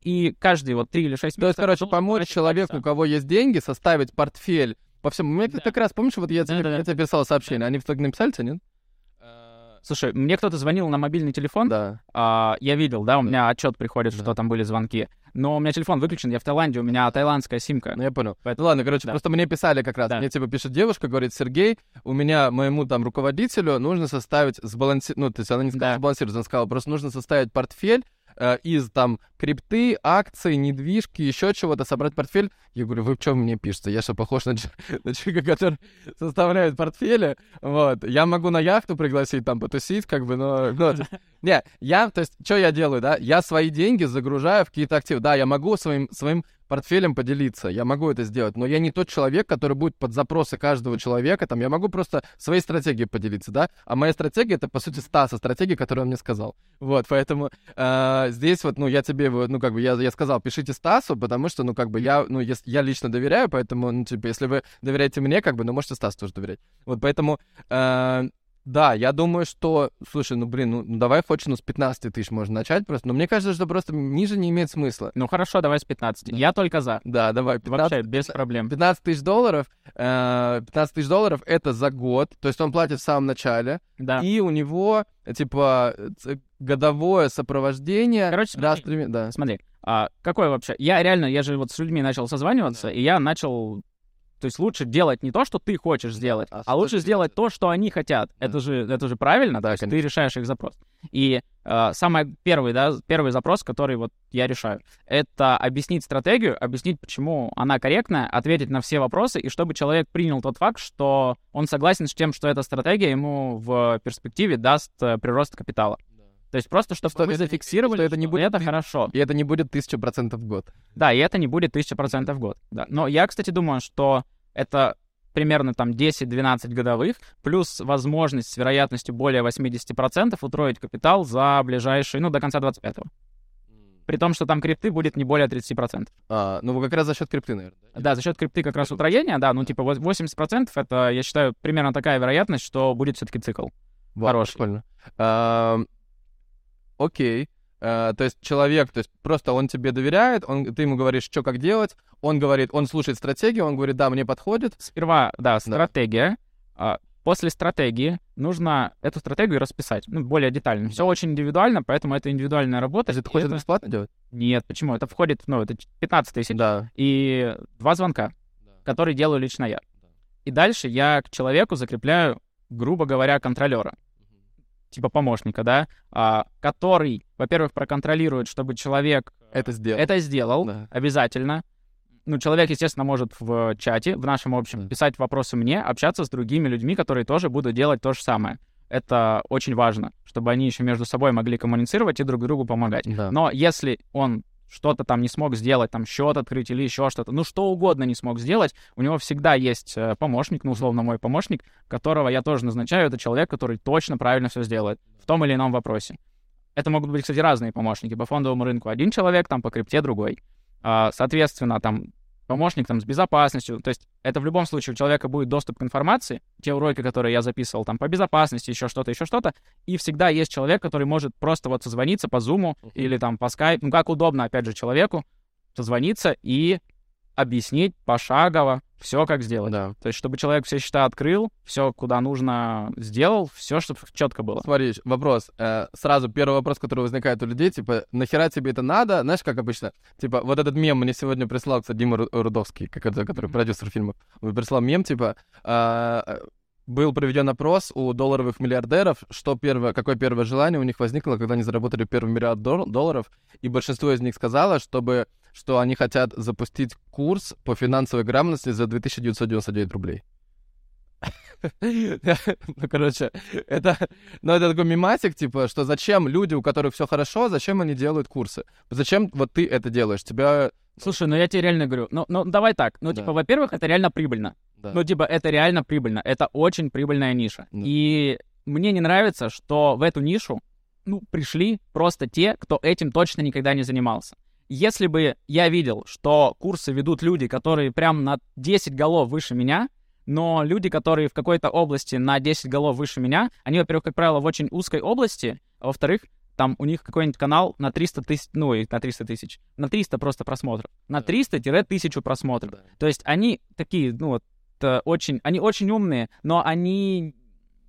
И 0.01 0.33
каждый 0.39 0.73
вот 0.75 0.89
три 0.89 1.03
или 1.05 1.15
шесть 1.15 1.35
То 1.37 1.47
есть, 1.47 1.57
месяцев... 1.57 1.63
короче, 1.63 1.85
помочь 1.87 2.27
человеку, 2.27 2.77
у 2.77 2.81
кого 2.81 3.03
есть 3.05 3.27
деньги, 3.27 3.59
составить 3.59 4.13
портфель 4.13 4.77
по 5.01 5.09
всему. 5.09 5.33
Мне 5.33 5.47
Да. 5.49 5.59
как 5.59 5.75
раз, 5.77 5.91
помнишь, 5.93 6.17
вот 6.17 6.31
я 6.31 6.45
тебе, 6.45 6.57
Да-да-да. 6.57 6.77
я 6.77 6.83
тебе 6.83 7.03
писал 7.03 7.25
сообщение, 7.25 7.65
они 7.67 7.79
так 7.79 7.97
написали 7.99 8.31
тебе, 8.31 8.53
нет? 8.53 8.61
Слушай, 9.87 10.11
мне 10.11 10.35
кто-то 10.35 10.57
звонил 10.57 10.89
на 10.89 10.97
мобильный 10.97 11.31
телефон, 11.31 11.69
Да. 11.69 12.01
а, 12.13 12.57
я 12.59 12.75
видел, 12.75 13.05
да, 13.05 13.17
у 13.19 13.21
Да. 13.23 13.27
меня 13.27 13.47
отчет 13.47 13.77
приходит, 13.77 14.13
Да. 14.17 14.21
что 14.21 14.33
там 14.35 14.49
были 14.49 14.63
звонки, 14.63 15.07
но 15.33 15.55
у 15.55 15.59
меня 15.61 15.71
телефон 15.71 16.01
выключен, 16.01 16.29
я 16.29 16.39
в 16.39 16.43
Таиланде, 16.43 16.81
у 16.81 16.83
меня 16.83 17.09
таиландская 17.09 17.59
симка. 17.59 17.93
Ну, 17.95 18.03
я 18.03 18.11
понял. 18.11 18.37
Поэтому- 18.43 18.65
Ну 18.65 18.67
ладно, 18.67 18.83
короче, 18.83 19.07
да. 19.07 19.13
просто 19.13 19.29
мне 19.29 19.45
писали 19.45 19.83
как 19.83 19.97
раз. 19.97 20.09
Да. 20.09 20.17
Мне 20.19 20.27
типа 20.29 20.47
пишет 20.47 20.73
девушка, 20.73 21.07
говорит, 21.07 21.33
Сергей, 21.33 21.77
у 22.03 22.11
меня 22.11 22.51
моему 22.51 22.83
там 22.85 23.03
руководителю 23.05 23.79
нужно 23.79 24.07
составить 24.09 24.57
сбаланси... 24.61 25.13
Ну, 25.15 25.29
то 25.31 25.39
есть 25.41 25.51
она 25.51 25.63
не 25.63 25.71
сказала 25.71 25.93
Да. 25.93 25.97
сбалансировать, 25.99 26.35
она 26.35 26.43
сказала, 26.43 26.65
просто 26.65 26.89
нужно 26.89 27.09
составить 27.09 27.53
портфель 27.53 28.03
э, 28.37 28.57
из 28.63 28.89
там 28.89 29.19
крипты, 29.37 29.97
акций, 30.03 30.55
недвижки, 30.55 31.21
еще 31.21 31.53
чего-то, 31.53 31.85
собрать 31.85 32.15
портфель. 32.15 32.51
Я 32.73 32.85
говорю, 32.85 33.03
вы 33.03 33.15
в 33.15 33.19
чем 33.19 33.39
мне 33.39 33.57
пишете? 33.57 33.91
Я 33.91 34.01
что, 34.01 34.13
похож 34.13 34.45
на, 34.45 34.55
на 35.03 35.13
человека, 35.13 35.51
который 35.51 35.79
составляет 36.17 36.77
портфели? 36.77 37.35
Вот. 37.61 38.03
Я 38.03 38.25
могу 38.25 38.49
на 38.49 38.59
яхту 38.59 38.95
пригласить, 38.95 39.45
там, 39.45 39.59
потусить, 39.59 40.05
как 40.05 40.25
бы, 40.25 40.35
но... 40.35 40.71
но 40.71 40.93
не, 41.41 41.63
я, 41.79 42.09
то 42.09 42.21
есть, 42.21 42.33
что 42.43 42.57
я 42.57 42.71
делаю, 42.71 43.01
да? 43.01 43.17
Я 43.17 43.41
свои 43.41 43.69
деньги 43.69 44.05
загружаю 44.05 44.65
в 44.65 44.69
какие-то 44.69 44.97
активы. 44.97 45.19
Да, 45.19 45.35
я 45.35 45.45
могу 45.45 45.77
своим, 45.77 46.07
своим 46.11 46.43
портфелем 46.67 47.15
поделиться, 47.15 47.67
я 47.69 47.85
могу 47.85 48.09
это 48.09 48.23
сделать, 48.23 48.57
но 48.57 48.65
я 48.65 48.79
не 48.79 48.91
тот 48.91 49.07
человек, 49.07 49.47
который 49.47 49.73
будет 49.73 49.95
под 49.95 50.13
запросы 50.13 50.57
каждого 50.57 50.99
человека, 50.99 51.47
там, 51.47 51.59
я 51.59 51.69
могу 51.69 51.89
просто 51.89 52.23
своей 52.37 52.61
стратегией 52.61 53.07
поделиться, 53.07 53.51
да? 53.51 53.69
А 53.85 53.95
моя 53.95 54.13
стратегия— 54.13 54.55
это, 54.55 54.67
по 54.67 54.79
сути, 54.79 54.99
Стаса 54.99 55.37
стратегия, 55.37 55.75
которую 55.75 56.03
он 56.03 56.07
мне 56.07 56.17
сказал. 56.17 56.55
Вот, 56.79 57.05
поэтому 57.07 57.49
э, 57.75 58.27
здесь 58.29 58.63
вот, 58.63 58.77
ну, 58.77 58.87
я 58.87 59.01
тебе, 59.01 59.29
ну, 59.29 59.59
как 59.59 59.73
бы, 59.73 59.81
я, 59.81 59.93
я 59.93 60.11
сказал, 60.11 60.41
пишите 60.41 60.73
Стасу, 60.73 61.15
потому 61.15 61.49
что, 61.49 61.63
ну, 61.63 61.73
как 61.73 61.89
бы, 61.89 61.99
я, 61.99 62.25
ну, 62.27 62.39
если, 62.39 62.69
я 62.69 62.81
лично 62.81 63.11
доверяю, 63.11 63.49
поэтому, 63.49 63.91
ну, 63.91 64.05
типа, 64.05 64.27
если 64.27 64.47
вы 64.47 64.63
доверяете 64.81 65.21
мне, 65.21 65.41
как 65.41 65.55
бы, 65.55 65.63
ну, 65.63 65.73
можете 65.73 65.95
Стасу 65.95 66.19
тоже 66.19 66.33
доверять. 66.33 66.59
Вот, 66.85 66.99
поэтому... 67.01 67.39
э, 67.69 68.29
да, 68.67 68.93
я 68.93 69.13
думаю, 69.13 69.45
что, 69.45 69.91
слушай, 70.11 70.35
ну 70.35 70.45
блин, 70.45 70.71
ну 70.71 70.83
ну, 70.83 70.97
давай 70.99 71.23
хоть 71.25 71.47
ну 71.47 71.55
с 71.55 71.61
15 71.61 72.13
тысяч 72.13 72.31
можно 72.31 72.55
начать 72.55 72.85
просто, 72.85 73.07
но 73.07 73.13
мне 73.13 73.25
кажется, 73.25 73.53
что 73.53 73.65
просто 73.65 73.95
ниже 73.95 74.37
не 74.37 74.49
имеет 74.49 74.69
смысла. 74.69 75.11
Ну 75.15 75.27
хорошо, 75.27 75.61
давай 75.61 75.79
с 75.79 75.85
15. 75.85 76.31
Да. 76.31 76.35
Я 76.37 76.51
только 76.51 76.81
за. 76.81 76.99
Да, 77.05 77.31
давай, 77.31 77.59
15, 77.59 77.91
Вообще, 77.91 78.01
без 78.07 78.25
проблем. 78.25 78.69
15 78.69 79.01
тысяч 79.01 79.21
долларов, 79.21 79.67
э, 79.95 80.61
15 80.65 80.93
тысяч 80.95 81.07
долларов 81.07 81.41
это 81.45 81.71
за 81.71 81.91
год, 81.91 82.33
то 82.41 82.49
есть 82.49 82.59
он 82.59 82.73
платит 82.73 82.99
в 82.99 83.03
самом 83.03 83.25
начале, 83.25 83.79
Да. 83.97 84.19
и 84.19 84.41
у 84.41 84.49
него, 84.49 85.05
типа, 85.33 85.95
годовое 86.59 87.29
сопровождение. 87.29 88.29
Короче, 88.29 88.59
раз 88.59 88.79
смотри. 88.79 88.83
три 88.83 88.95
ме- 88.97 89.07
да. 89.07 89.31
Смотри, 89.31 89.59
а 89.83 90.09
какой 90.21 90.49
вообще? 90.49 90.75
Я 90.77 91.01
реально, 91.01 91.25
я 91.25 91.43
же 91.43 91.57
вот 91.57 91.71
с 91.71 91.79
людьми 91.79 92.01
начал 92.01 92.27
созваниваться, 92.27 92.89
и 92.89 93.01
я 93.01 93.19
начал... 93.19 93.81
То 94.39 94.45
есть 94.45 94.59
лучше 94.59 94.85
делать 94.85 95.23
не 95.23 95.31
то, 95.31 95.45
что 95.45 95.59
ты 95.59 95.75
хочешь 95.77 96.13
сделать, 96.13 96.47
а 96.51 96.63
а, 96.65 96.75
лучше 96.75 96.99
сделать 96.99 97.33
то, 97.33 97.49
что 97.49 97.69
они 97.69 97.89
хотят. 97.89 98.29
Да. 98.39 98.45
Это 98.45 98.59
же 98.59 98.87
это 98.89 99.07
же 99.07 99.15
правильно, 99.15 99.61
Да, 99.61 99.75
то 99.75 99.83
есть 99.83 99.89
ты 99.89 100.01
решаешь 100.01 100.37
их 100.37 100.45
запрос. 100.45 100.73
И 101.11 101.41
э, 101.63 101.91
самый 101.93 102.35
первый, 102.43 102.73
да, 102.73 102.93
первый 103.05 103.31
запрос, 103.31 103.63
который 103.63 103.95
вот 103.95 104.11
я 104.31 104.47
решаю, 104.47 104.81
это 105.05 105.57
объяснить 105.57 106.03
стратегию, 106.03 106.61
объяснить, 106.61 106.99
почему 106.99 107.51
она 107.55 107.79
корректная, 107.79 108.27
ответить 108.27 108.69
на 108.69 108.81
все 108.81 108.99
вопросы, 108.99 109.39
и 109.39 109.49
чтобы 109.49 109.73
человек 109.73 110.07
принял 110.11 110.41
тот 110.41 110.57
факт, 110.57 110.79
что 110.79 111.37
он 111.51 111.67
согласен 111.67 112.07
с 112.07 112.13
тем, 112.13 112.33
что 112.33 112.47
эта 112.47 112.61
стратегия 112.61 113.11
ему 113.11 113.57
в 113.57 113.99
перспективе 114.03 114.57
даст 114.57 114.91
э, 115.01 115.17
прирост 115.17 115.55
капитала. 115.55 115.97
То 116.51 116.57
есть 116.57 116.69
просто, 116.69 116.95
чтобы 116.95 117.11
Что 117.11 117.25
мы 117.25 117.35
зафиксировали, 117.35 117.99
что 117.99 118.03
это 118.03 118.17
не 118.17 118.27
будет 118.27 118.53
это 118.53 118.63
хорошо. 118.63 119.09
И 119.13 119.19
это 119.19 119.33
не 119.33 119.43
будет 119.43 119.69
тысяча 119.69 119.97
процентов 119.97 120.39
в 120.39 120.45
год. 120.45 120.71
Да, 120.95 121.11
и 121.11 121.17
это 121.17 121.37
не 121.37 121.47
будет 121.47 121.75
1000% 121.75 122.33
в 122.33 122.39
год. 122.39 122.57
Да. 122.71 122.85
Но 122.89 123.07
я, 123.07 123.27
кстати, 123.27 123.49
думаю, 123.49 123.81
что 123.81 124.23
это 124.53 124.95
примерно 125.33 125.73
там 125.73 125.91
10-12 125.91 126.69
годовых, 126.69 127.17
плюс 127.43 127.79
возможность 127.79 128.51
с 128.51 128.57
вероятностью 128.57 129.13
более 129.13 129.43
80% 129.43 130.35
утроить 130.41 130.79
капитал 130.79 131.25
за 131.25 131.61
ближайшие, 131.63 132.21
ну, 132.21 132.31
до 132.31 132.39
конца 132.39 132.59
25-го. 132.59 133.03
При 134.07 134.17
том, 134.17 134.33
что 134.33 134.45
там 134.45 134.61
крипты 134.61 134.89
будет 134.89 135.17
не 135.17 135.25
более 135.25 135.47
30%. 135.47 136.07
А, 136.29 136.59
ну, 136.63 136.81
как 136.81 136.93
раз 136.93 137.05
за 137.05 137.13
счет 137.13 137.29
крипты, 137.29 137.55
наверное. 137.55 137.77
Да, 137.93 138.15
за 138.15 138.21
счет 138.21 138.37
крипты 138.37 138.63
как 138.63 138.75
раз 138.77 138.89
утроения, 138.91 139.37
да, 139.37 139.53
ну, 139.53 139.65
типа 139.65 139.83
вот 139.83 139.97
80% 139.97 140.69
это, 140.73 141.09
я 141.09 141.21
считаю, 141.21 141.53
примерно 141.61 141.93
такая 141.93 142.17
вероятность, 142.17 142.63
что 142.63 142.95
будет 142.95 143.17
все-таки 143.17 143.37
цикл. 143.37 143.67
Вау, 144.15 144.27
Хороший. 144.27 144.53
Прикольно. 144.53 144.83
А, 145.17 145.81
окей. 146.97 147.49
А, 147.79 148.13
то 148.13 148.23
есть 148.23 148.37
человек, 148.41 148.91
то 148.91 148.99
есть 148.99 149.11
просто 149.21 149.53
он 149.53 149.67
тебе 149.67 149.91
доверяет, 149.91 150.43
он, 150.47 150.73
ты 150.73 150.81
ему 150.81 150.95
говоришь, 150.95 151.23
что 151.23 151.43
как 151.43 151.59
делать, 151.59 151.95
он 152.21 152.39
говорит, 152.39 152.69
он 152.73 152.87
слушает 152.87 153.17
стратегию, 153.17 153.65
он 153.65 153.75
говорит, 153.75 153.95
да, 153.95 154.09
мне 154.09 154.25
подходит. 154.25 154.73
Сперва, 154.79 155.31
да, 155.37 155.59
стратегия. 155.59 156.37
а 156.75 156.97
После 157.23 157.49
стратегии 157.49 158.19
нужно 158.37 158.93
эту 159.01 159.19
стратегию 159.19 159.59
расписать, 159.59 160.05
ну, 160.07 160.23
более 160.23 160.49
детально. 160.49 160.89
Все 160.89 161.05
очень 161.05 161.31
индивидуально, 161.31 161.83
поэтому 161.83 162.15
это 162.15 162.31
индивидуальная 162.31 162.79
работа. 162.79 163.11
И 163.11 163.15
хочешь 163.15 163.29
это 163.33 163.47
это- 163.47 163.55
бесплатно 163.55 163.89
делать? 163.89 164.09
Нет, 164.31 164.63
почему? 164.65 164.95
Это 164.95 165.07
входит, 165.07 165.41
ну, 165.45 165.61
это 165.61 165.75
15 165.99 166.33
тысяч. 166.33 166.55
Да. 166.55 166.89
И 166.95 167.53
два 167.79 167.95
звонка, 167.95 168.31
которые 168.85 169.13
делаю 169.13 169.41
лично 169.41 169.65
я. 169.65 169.81
И 170.45 170.51
дальше 170.51 170.87
я 170.87 171.21
к 171.21 171.29
человеку 171.29 171.75
закрепляю, 171.75 172.41
грубо 172.69 173.05
говоря, 173.05 173.41
контролера, 173.41 173.95
типа 174.89 175.09
помощника, 175.09 175.63
да, 175.63 175.87
а, 176.11 176.45
который, 176.59 177.25
во-первых, 177.37 177.73
проконтролирует, 177.73 178.47
чтобы 178.47 178.75
человек 178.75 179.33
Это 179.51 179.71
сделал. 179.71 179.99
это 179.99 180.19
сделал 180.19 180.65
Да. 180.65 180.87
обязательно. 180.91 181.63
Ну, 182.25 182.37
человек, 182.39 182.69
естественно, 182.69 183.03
может 183.05 183.33
в 183.39 183.75
чате, 183.77 184.15
в 184.17 184.25
нашем 184.25 184.53
общем, 184.55 184.81
Да. 184.81 184.87
писать 184.89 185.17
вопросы 185.17 185.55
мне, 185.55 185.81
общаться 185.81 186.25
с 186.25 186.29
другими 186.29 186.67
людьми, 186.67 186.95
которые 186.95 187.23
тоже 187.25 187.49
будут 187.49 187.73
делать 187.73 188.01
то 188.01 188.13
же 188.13 188.21
самое. 188.21 188.57
Это 188.89 189.41
очень 189.49 189.75
важно, 189.75 190.11
чтобы 190.25 190.51
они 190.51 190.65
еще 190.65 190.83
между 190.83 191.05
собой 191.05 191.31
могли 191.31 191.57
коммуницировать 191.57 192.19
и 192.19 192.23
друг 192.23 192.41
другу 192.43 192.65
помогать. 192.65 193.03
Да. 193.05 193.31
Но 193.31 193.49
если 193.51 193.99
он 194.13 194.43
что-то 194.69 195.03
там 195.03 195.21
не 195.21 195.27
смог 195.27 195.55
сделать, 195.55 195.91
там 195.91 196.05
счет 196.05 196.37
открыть 196.37 196.69
или 196.69 196.83
еще 196.83 197.09
что-то, 197.09 197.31
ну 197.31 197.43
что 197.43 197.65
угодно 197.65 198.03
не 198.03 198.15
смог 198.15 198.39
сделать, 198.39 198.73
у 198.95 199.01
него 199.01 199.17
всегда 199.17 199.53
есть 199.55 199.93
э, 199.97 200.15
помощник, 200.17 200.63
ну 200.63 200.71
условно 200.71 201.03
мой 201.03 201.19
помощник, 201.19 201.63
которого 201.87 202.29
я 202.29 202.41
тоже 202.41 202.65
назначаю, 202.65 203.07
это 203.07 203.17
человек, 203.17 203.49
который 203.49 203.77
точно 203.77 204.17
правильно 204.17 204.49
все 204.49 204.63
сделает 204.63 204.99
в 205.21 205.25
том 205.25 205.43
или 205.45 205.53
ином 205.53 205.71
вопросе. 205.71 206.17
Это 206.75 206.91
могут 206.91 207.09
быть, 207.09 207.21
кстати, 207.21 207.39
разные 207.39 207.71
помощники. 207.71 208.13
По 208.13 208.27
фондовому 208.27 208.63
рынку 208.63 208.89
один 208.89 209.09
человек, 209.09 209.47
там 209.47 209.63
по 209.63 209.71
крипте 209.71 209.99
другой. 210.01 210.37
А, 210.83 211.11
Соответственно, 211.11 211.79
там 211.79 212.13
помощник 212.47 212.87
там 212.87 212.99
с 212.99 213.05
безопасностью. 213.05 213.79
То 213.81 213.89
есть 213.89 214.07
это 214.23 214.39
в 214.39 214.45
любом 214.45 214.65
случае 214.65 214.93
у 214.93 214.95
человека 214.95 215.27
будет 215.27 215.49
доступ 215.49 215.77
к 215.79 215.83
информации, 215.83 216.41
те 216.61 216.73
уроки, 216.73 217.01
которые 217.01 217.33
я 217.33 217.41
записывал 217.41 217.85
там 217.85 217.97
по 217.97 218.07
безопасности, 218.07 218.71
еще 218.71 218.87
что-то, 218.87 219.11
еще 219.11 219.25
что-то, 219.25 219.53
и 219.85 219.97
всегда 219.97 220.29
есть 220.29 220.51
человек, 220.51 220.81
который 220.81 221.05
может 221.05 221.35
просто 221.35 221.69
вот 221.69 221.83
созвониться 221.83 222.27
по 222.27 222.37
Zoom 222.37 222.57
Мгм. 222.57 222.91
или 222.95 223.17
там 223.17 223.37
по 223.37 223.45
Skype, 223.45 223.79
ну 223.81 223.91
как 223.91 224.09
удобно, 224.09 224.45
опять 224.45 224.65
же, 224.65 224.73
человеку 224.73 225.23
созвониться 225.75 226.35
и 226.41 226.79
объяснить 227.35 227.95
пошагово 228.05 228.81
все, 228.99 229.25
как 229.25 229.43
сделать. 229.43 229.71
Да. 229.71 229.93
То 230.01 230.07
есть, 230.07 230.17
чтобы 230.19 230.37
человек 230.37 230.65
все 230.65 230.79
счета 230.79 231.05
открыл, 231.05 231.49
все, 231.63 231.93
куда 231.93 232.19
нужно, 232.21 232.91
сделал, 232.97 233.49
все, 233.53 233.79
чтобы 233.79 233.99
четко 234.13 234.43
было. 234.43 234.61
Смотри, 234.61 234.93
вопрос. 235.05 235.51
Э, 235.57 235.87
сразу 235.93 236.29
первый 236.29 236.55
вопрос, 236.55 236.79
который 236.79 237.01
возникает 237.01 237.41
у 237.43 237.45
людей, 237.45 237.69
типа, 237.69 238.05
нахера 238.11 238.49
тебе 238.49 238.71
это 238.71 238.81
надо? 238.81 239.21
Знаешь, 239.21 239.43
как 239.43 239.57
обычно? 239.57 239.91
Типа, 240.19 240.41
вот 240.43 240.59
этот 240.59 240.75
мем 240.75 240.99
мне 240.99 241.13
сегодня 241.13 241.47
прислал, 241.47 241.81
кстати, 241.81 241.97
Дима 241.97 242.17
Ру- 242.17 242.29
Рудовский, 242.31 242.87
который 242.87 243.23
Мгм. 243.25 243.51
продюсер 243.51 243.89
фильмов. 243.89 244.15
Он 244.41 244.53
прислал 244.55 244.81
мем, 244.81 245.03
типа, 245.03 245.35
а, 245.63 246.39
был 246.85 247.11
проведен 247.13 247.49
опрос 247.49 247.91
у 247.93 248.13
долларовых 248.13 248.59
миллиардеров, 248.61 249.17
что 249.29 249.55
первое, 249.55 249.91
какое 249.93 250.15
первое 250.15 250.45
желание 250.45 250.79
у 250.79 250.83
них 250.83 250.99
возникло, 251.01 251.35
когда 251.37 251.55
они 251.55 251.63
заработали 251.63 252.05
первый 252.05 252.31
миллиард 252.31 252.61
дол- 252.61 252.85
долларов, 252.85 253.29
и 253.61 253.67
большинство 253.67 254.11
из 254.13 254.21
них 254.21 254.33
сказало, 254.35 254.79
чтобы, 254.79 255.27
что 255.57 255.79
они 255.79 255.95
хотят 255.95 256.33
запустить 256.37 256.93
курс 257.09 257.55
по 257.63 257.73
финансовой 257.75 258.23
грамотности 258.23 258.69
за 258.69 258.85
2999 258.85 259.91
рублей. 259.91 260.23
Ну, 261.81 262.87
короче, 262.87 263.31
это, 263.65 263.97
ну, 264.43 264.53
это 264.53 264.69
такой 264.69 264.85
мемасик, 264.85 265.33
типа, 265.33 265.67
что 265.67 265.85
зачем 265.85 266.27
люди, 266.27 266.53
у 266.53 266.61
которых 266.61 266.93
все 266.93 267.07
хорошо, 267.07 267.49
зачем 267.49 267.81
они 267.81 267.95
делают 267.95 268.27
курсы? 268.27 268.63
Зачем 268.91 269.31
вот 269.33 269.51
ты 269.51 269.65
это 269.65 269.89
делаешь? 269.89 270.23
Тебя... 270.23 270.69
Слушай, 271.01 271.27
ну 271.27 271.35
я 271.35 271.47
тебе 271.47 271.61
реально 271.63 271.87
говорю, 271.87 272.07
ну, 272.11 272.25
ну 272.27 272.45
давай 272.45 272.75
так, 272.75 272.97
ну 273.01 273.11
Да. 273.11 273.21
типа, 273.21 273.33
во-первых, 273.33 273.73
это 273.73 273.87
реально 273.87 274.11
прибыльно. 274.11 274.53
Да. 274.75 274.91
Ну 274.93 275.03
типа, 275.03 275.23
это 275.23 275.49
реально 275.49 275.83
прибыльно, 275.83 276.21
это 276.23 276.47
очень 276.53 276.91
прибыльная 276.91 277.33
ниша. 277.33 277.67
Да. 277.71 277.81
И 277.83 278.37
мне 278.67 278.91
не 278.91 279.01
нравится, 279.01 279.49
что 279.49 279.95
в 279.95 280.03
эту 280.03 280.21
нишу, 280.21 280.59
ну, 281.05 281.21
пришли 281.31 281.79
просто 281.93 282.27
те, 282.27 282.55
кто 282.59 282.77
этим 282.83 283.11
точно 283.11 283.41
никогда 283.41 283.73
не 283.73 283.81
занимался. 283.81 284.35
Если 284.69 285.07
бы 285.07 285.35
я 285.47 285.69
видел, 285.69 286.03
что 286.05 286.55
курсы 286.59 286.91
ведут 286.91 287.21
люди, 287.21 287.47
которые 287.47 287.91
прям 287.91 288.23
на 288.23 288.37
10 288.55 288.93
голов 288.95 289.29
выше 289.29 289.55
меня, 289.55 289.89
но 290.25 290.61
люди, 290.63 290.89
которые 290.89 291.29
в 291.29 291.33
какой-то 291.33 291.69
области 291.69 292.17
на 292.17 292.39
10 292.39 292.69
голов 292.69 292.97
выше 292.97 293.21
меня, 293.21 293.49
они, 293.63 293.79
во-первых, 293.79 294.03
как 294.03 294.15
правило, 294.15 294.39
в 294.39 294.45
очень 294.45 294.67
узкой 294.71 295.01
области, 295.01 295.61
а 295.79 295.87
во-вторых, 295.87 296.21
там 296.57 296.75
у 296.79 296.85
них 296.85 297.03
какой-нибудь 297.03 297.37
канал 297.37 297.75
на 297.77 297.91
300 297.91 298.23
тысяч, 298.23 298.49
ну, 298.53 298.73
и 298.73 298.85
на 298.89 298.99
300 298.99 299.25
тысяч, 299.25 299.59
на 299.77 299.87
300 299.89 300.17
просто 300.17 300.43
просмотров, 300.43 300.89
на 301.07 301.19
300-1000 301.19 302.21
просмотров. 302.21 302.71
Да. 302.71 302.79
То 302.97 303.07
есть 303.07 303.21
они 303.23 303.61
такие, 303.75 304.11
ну, 304.11 304.29
вот, 304.29 304.43
э, 304.81 304.99
очень, 305.05 305.39
они 305.43 305.59
очень 305.59 305.89
умные, 305.91 306.29
но 306.43 306.65
они 306.65 307.35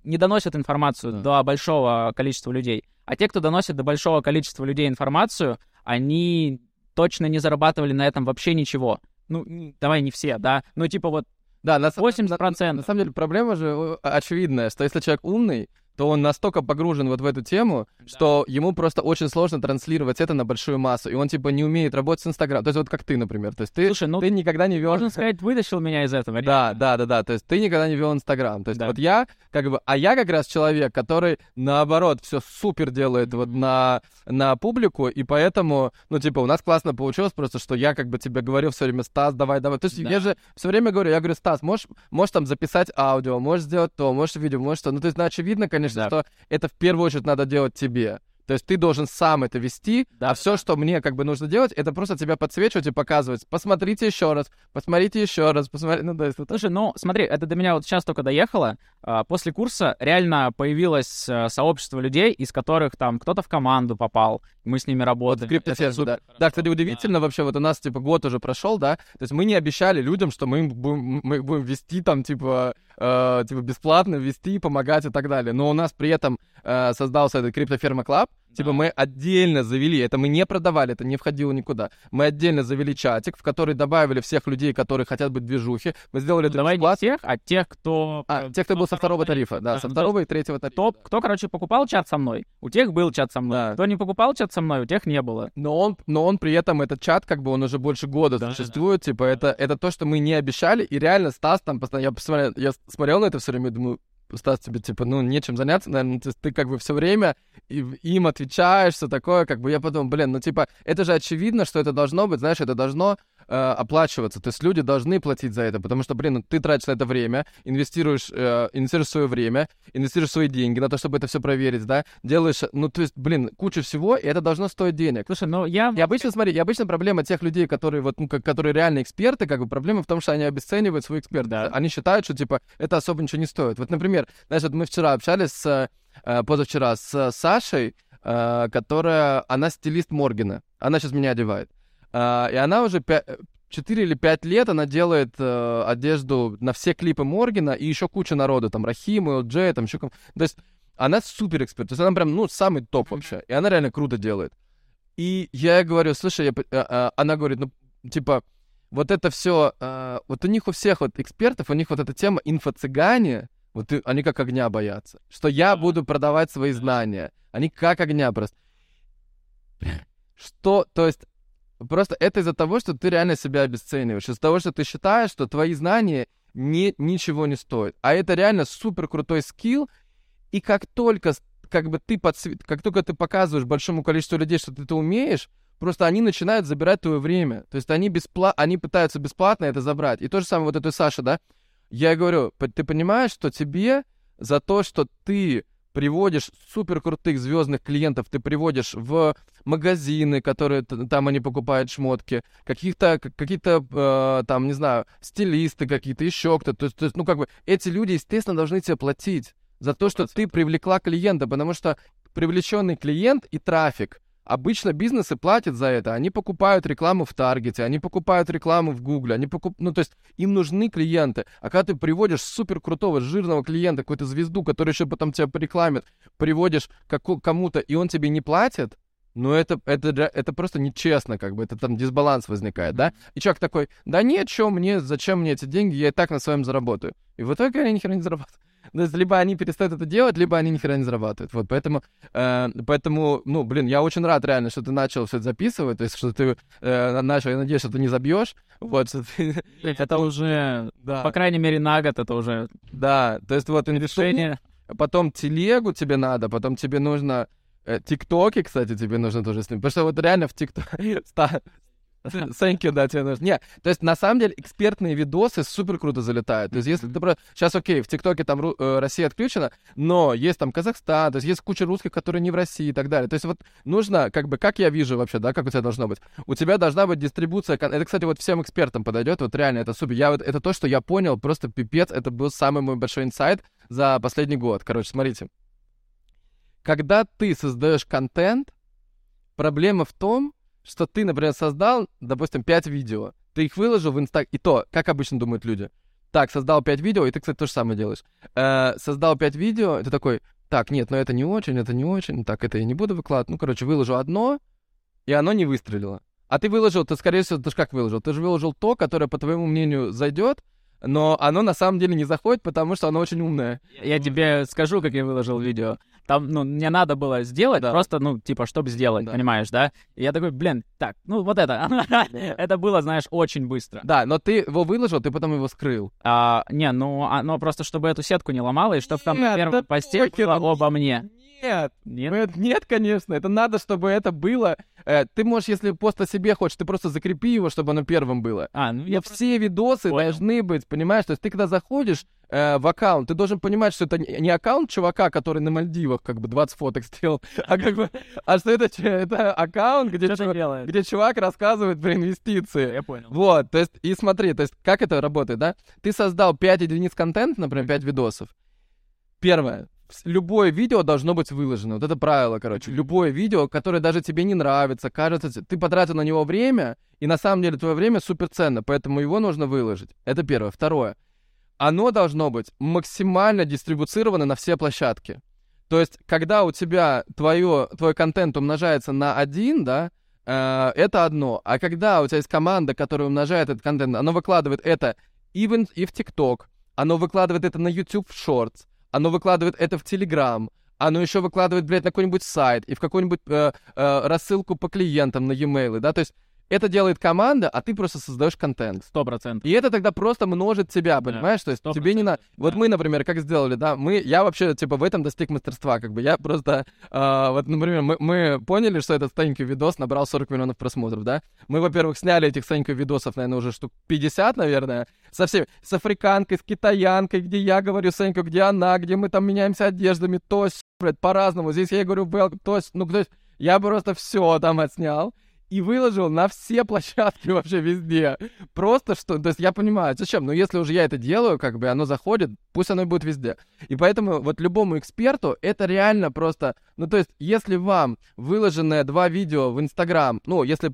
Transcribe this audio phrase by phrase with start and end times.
[0.03, 1.19] не доносят информацию Да.
[1.19, 2.85] до большого количества людей.
[3.05, 6.61] А те, кто доносит до большого количества людей информацию, они
[6.93, 8.99] точно не зарабатывали на этом вообще ничего.
[9.27, 10.63] Ну, давай не все, да.
[10.75, 11.25] Ну, типа вот
[11.63, 12.59] Да, на, самом- 80%.
[12.59, 15.69] На, на самом деле проблема же очевидная, что если человек умный,
[15.99, 20.33] то он настолько погружен вот в эту тему, что ему просто очень сложно транслировать это
[20.33, 22.63] на большую массу, и он типа не умеет работать с Инстаграм.
[22.63, 24.91] То есть вот как ты, например, то есть ты, Слушай, ну, ты никогда не вел...
[24.91, 26.41] можно сказать, вытащил меня из этого.
[26.41, 27.23] Да, да, да, да.
[27.25, 28.63] То есть ты никогда не вел Инстаграм.
[28.63, 28.87] То есть Да.
[28.87, 33.49] вот я, как бы, а я как раз человек, который наоборот все супер делает вот
[33.49, 38.07] на, на публику, и поэтому, ну, типа, у нас классно получилось просто, что я как
[38.07, 39.79] бы тебе говорил все время, Стас, давай, давай.
[39.79, 40.09] То есть Да.
[40.09, 43.93] я же все время говорю, я говорю, Стас, можешь, можешь там записать аудио, можешь сделать
[43.97, 44.93] то, можешь видео, можешь что.
[44.93, 46.07] Ну, то есть, ну, очевидно, конечно, Да.
[46.07, 48.19] что это в первую очередь надо делать тебе.
[48.49, 51.45] То есть ты должен сам это вести, Да, а все, что мне как бы нужно
[51.45, 53.45] делать, это просто тебя подсвечивать и показывать.
[53.47, 56.03] Посмотрите еще раз, посмотрите еще раз, посмотрите.
[56.03, 58.77] Ну, то есть, вот Слушай, ну смотри, это до меня вот сейчас только доехало.
[59.03, 64.41] А, После курса реально появилось э, сообщество людей, из которых там кто-то в команду попал,
[64.63, 65.45] мы с ними Вот работаем.
[65.45, 66.19] в криптосервисе, да.
[66.39, 69.45] Да, кстати, удивительно вообще, вот у нас, типа, год уже прошел, да, то есть мы
[69.45, 73.61] не обещали людям, что мы им будем, мы их будем вести там, типа, э, типа,
[73.61, 75.53] бесплатно вести, помогать и так далее.
[75.53, 78.73] Но у нас при этом э, создался этот криптоферма клаб, типа, Да.
[78.73, 81.89] мы отдельно завели, это мы не продавали, это не входило никуда.
[82.11, 85.95] Мы отдельно завели чатик, в который добавили всех людей, которые хотят быть в движухе.
[86.11, 88.23] Мы сделали Ну, давай не всех, а тех, кто...
[88.27, 90.73] А, э, те, кто был со второго тарифа, да, Да, со второго и третьего тарифа.
[90.73, 90.97] Кто, да.
[91.03, 93.57] кто, короче, покупал чат со мной, у тех был чат со мной.
[93.57, 93.73] Да.
[93.73, 95.51] Кто не покупал чат со мной, у тех не было.
[95.55, 98.51] Но он, но он при этом, этот чат, как бы, он уже больше года Да,
[98.51, 102.11] существует, типа, это, это то, что мы не обещали, и реально Стас там постоянно, я
[102.11, 103.99] посмотрел, я смотрел на это все время и думаю,
[104.37, 107.35] Стас, тебе, типа, ну, нечем заняться, наверное, есть ты, как бы, все время
[107.67, 111.79] им отвечаешь, все такое, как бы, я подумал, блин, ну, типа, это же очевидно, что
[111.79, 113.17] это должно быть, знаешь, это должно
[113.49, 116.87] э, оплачиваться, то есть люди должны платить за это, потому что, блин, ну, ты тратишь
[116.87, 121.27] на это время, инвестируешь, э, инвестируешь свое время, инвестируешь свои деньги на то, чтобы это
[121.27, 125.25] все проверить, да, делаешь, ну, то есть, блин, кучу всего, и это должно стоить денег.
[125.25, 125.93] Слушай, ну я...
[125.95, 129.47] И обычно, смотри, и обычно проблема тех людей, которые вот, ну, как, которые реально эксперты,
[129.47, 131.47] как бы проблема в том, что они обесценивают свой эксперт.
[131.47, 131.67] Да.
[131.67, 133.79] Они считают, что, типа, это особо ничего не стоит.
[133.79, 135.89] Вот, например, знаешь, вот мы вчера общались с,
[136.23, 140.61] э, позавчера с Сашей, э, которая, она стилист Моргена.
[140.79, 141.69] Она сейчас меня одевает.
[142.11, 143.03] А, и она уже
[143.69, 148.35] 4 или 5 лет она делает э, одежду на все клипы Моргена и еще куча
[148.35, 149.99] народу, там, Рахим, LJ, там еще...
[149.99, 150.57] То есть
[150.95, 153.43] она супер эксперт, то есть она прям, ну, самый топ вообще.
[153.47, 154.53] И она реально круто делает.
[155.17, 157.71] И я ей говорю, слушай, я, а, а, она говорит, ну,
[158.09, 158.43] типа,
[158.91, 159.73] вот это все,
[160.27, 164.01] вот у них у всех вот экспертов, у них вот эта тема инфо-цыгане, вот и-
[164.03, 167.31] они как огня боятся, что я буду продавать свои знания.
[167.51, 168.57] Они как огня просто.
[170.35, 171.25] Что, то есть,
[171.87, 175.47] просто это из-за того, что ты реально себя обесцениваешь, из-за того, что ты считаешь, что
[175.47, 177.95] твои знания не, ничего не стоят.
[178.01, 179.89] А это реально супер крутой скилл,
[180.51, 181.33] и как только
[181.69, 185.49] как бы ты подсве- как только ты показываешь большому количеству людей, что ты это умеешь,
[185.77, 187.63] просто они начинают забирать твое время.
[187.69, 188.51] То есть они беспла...
[188.57, 190.21] они пытаются бесплатно это забрать.
[190.21, 191.39] И то же самое вот этой Саша, да?
[191.89, 194.03] Я говорю, «П- ты понимаешь, что тебе
[194.37, 199.35] за то, что ты приводишь супер крутых звездных клиентов, ты приводишь в
[199.65, 206.57] магазины, которые там они покупают шмотки, каких-то какие-то э, там не знаю стилисты какие-то еще
[206.59, 209.93] кто-то, то есть, то есть, ну как бы эти люди естественно должны тебе платить за
[209.93, 211.97] то, что ты привлекла клиента, потому что
[212.33, 216.15] привлеченный клиент и трафик Обычно бизнесы платят за это.
[216.15, 219.75] Они покупают рекламу в Таргете, они покупают рекламу в Гугле, они покуп...
[219.77, 221.45] ну, то есть им нужны клиенты.
[221.61, 226.05] А когда ты приводишь супер крутого, жирного клиента, какую-то звезду, который еще потом тебя порекламит,
[226.37, 226.89] приводишь
[227.43, 228.97] кому-то, и он тебе не платит,
[229.35, 233.13] ну, это, это, это просто нечестно, как бы, это там дисбаланс возникает, да?
[233.35, 236.39] И человек такой, да нет, что мне, зачем мне эти деньги, я и так на
[236.39, 237.13] своем заработаю.
[237.37, 238.68] И в итоге они ни хера не зарабатывают.
[238.93, 241.53] То есть либо они перестают это делать, либо они ни хера не зарабатывают.
[241.53, 245.43] Вот, поэтому, э, поэтому, ну, блин, я очень рад реально, что ты начал все это
[245.45, 249.23] записывать, то есть, что ты э, начал, я надеюсь, что ты не забьешь, вот, что
[249.35, 253.87] ты, Это уже, да, по крайней мере, на год это уже да, то есть вот
[253.89, 254.59] решение.
[254.97, 257.47] потом телегу тебе надо, потом тебе нужно
[257.85, 261.21] э, тиктоки, кстати, тебе нужно тоже снимать, потому что вот реально в тиктоке
[262.25, 263.43] Thank you, да, тебе нужно.
[263.43, 266.71] Не, то есть, на самом деле, экспертные видосы супер круто залетают.
[266.71, 267.19] То есть, если ты...
[267.53, 271.61] Сейчас, окей, в ТикТоке там э, Россия отключена, но есть там Казахстан, то есть, есть
[271.61, 273.29] куча русских, которые не в России и так далее.
[273.29, 276.07] То есть, вот нужно, как бы, как я вижу вообще, да, как у тебя должно
[276.07, 276.19] быть?
[276.45, 277.77] У тебя должна быть дистрибуция...
[277.77, 280.13] Это, кстати, вот всем экспертам подойдет, вот реально, это супер.
[280.13, 283.63] Я вот, это то, что я понял, просто пипец, это был самый мой большой инсайт
[283.87, 284.83] за последний год.
[284.83, 285.47] Короче, смотрите.
[286.83, 288.73] Когда ты создаешь контент,
[289.55, 290.53] проблема в том,
[290.89, 295.09] что ты, например, создал, допустим, 5 видео, ты их выложил в Инстаграм, и то, как
[295.09, 295.89] обычно думают люди.
[296.31, 298.23] Так, создал 5 видео, и ты, кстати, то же самое делаешь.
[298.55, 302.05] Э, создал 5 видео, и ты такой, так, нет, ну это не очень, это не
[302.05, 303.49] очень, так, это я не буду выкладывать.
[303.49, 304.59] Ну, короче, выложу одно,
[305.25, 306.21] и оно не выстрелило.
[306.47, 308.21] А ты выложил, ты, скорее всего, ты же как выложил?
[308.21, 310.63] Ты же выложил то, которое, по твоему мнению, зайдет,
[311.01, 313.81] но оно на самом деле не заходит, потому что оно очень умное.
[314.01, 315.97] Я тебе скажу, как я выложил видео.
[316.29, 317.89] Там, ну, мне надо было сделать, да.
[317.89, 319.31] просто, ну, типа, чтобы сделать, да.
[319.31, 319.91] понимаешь, да?
[320.15, 321.89] И я такой, блин, так, ну, вот это.
[322.31, 324.01] это было, знаешь, очень быстро.
[324.03, 326.13] Да, но ты его выложил, ты потом его скрыл.
[326.23, 329.83] А, не, ну, ну, просто чтобы эту сетку не ломало, и чтобы там в первом
[329.85, 331.27] посте было обо мне.
[331.61, 333.33] Нет, нет, нет, конечно.
[333.33, 334.77] Это надо, чтобы это было.
[335.05, 338.41] Э, ты можешь, если пост о себе хочешь, ты просто закрепи его, чтобы оно первым
[338.41, 338.69] было.
[338.73, 340.25] А, ну я все видосы Понял.
[340.25, 341.25] должны быть, понимаешь?
[341.25, 344.89] То есть ты когда заходишь э, в аккаунт, ты должен понимать, что это не аккаунт
[344.89, 348.09] чувака, который на Мальдивах как бы 20 фоток сделал, а как бы,
[348.45, 352.93] а что это, это аккаунт, где, чувак, где чувак рассказывает про инвестиции.
[352.93, 353.27] Я понял.
[353.29, 355.75] Вот, то есть, и смотри, то есть, как это работает, да?
[356.01, 358.49] Ты создал 5 единиц контента, например, 5 видосов.
[359.39, 359.87] Первое,
[360.23, 361.95] любое видео должно быть выложено.
[361.95, 362.91] Вот это правило, короче.
[362.91, 367.37] Любое видео, которое даже тебе не нравится, кажется, ты потратил на него время, и на
[367.37, 370.11] самом деле твое время суперценно, поэтому его нужно выложить.
[370.25, 370.71] Это первое.
[370.71, 371.15] Второе.
[371.77, 375.39] Оно должно быть максимально дистрибуцировано на все площадки.
[375.87, 380.11] То есть, когда у тебя твое, твой контент умножается на один, да,
[380.45, 381.61] э, это одно.
[381.65, 385.15] А когда у тебя есть команда, которая умножает этот контент, оно выкладывает это
[385.53, 389.97] и в, и в TikTok, оно выкладывает это на YouTube в Shorts, оно выкладывает это
[389.97, 394.75] в Телеграм, оно еще выкладывает, блядь, на какой-нибудь сайт и в какую-нибудь э, э, рассылку
[394.75, 396.33] по клиентам на e-mail, да, то есть
[396.69, 399.03] это делает команда, а ты просто создаешь контент.
[399.03, 399.69] Сто процентов.
[399.69, 401.61] И это тогда просто множит тебя, понимаешь?
[401.61, 401.93] Да, То есть 100%.
[401.93, 402.41] тебе не надо...
[402.57, 404.21] Вот мы, например, как сделали, да, мы...
[404.23, 406.21] Я вообще, типа, в этом достиг мастерства, как бы.
[406.21, 406.85] Я просто...
[407.11, 411.41] Э, вот, например, мы, мы поняли, что этот старенький видос набрал 40 миллионов просмотров, да?
[411.67, 415.67] Мы, во-первых, сняли этих стареньких видосов, наверное, уже штук 50, наверное, со всеми...
[415.81, 420.39] С африканкой, с китаянкой, где я говорю Саньку, где она, где мы там меняемся одеждами,
[420.47, 421.71] то есть, блядь, по-разному.
[421.71, 422.29] Здесь я говорю,
[422.63, 425.33] то есть, ну, то есть, я просто все там отснял
[425.69, 428.37] и выложил на все площадки вообще везде.
[428.73, 431.87] Просто что, то есть я понимаю, зачем, но если уже я это делаю, как бы
[431.89, 433.57] оно заходит, пусть оно будет везде.
[433.87, 439.29] И поэтому вот любому эксперту это реально просто, ну то есть если вам выложенные два
[439.29, 440.91] видео в Инстаграм, ну если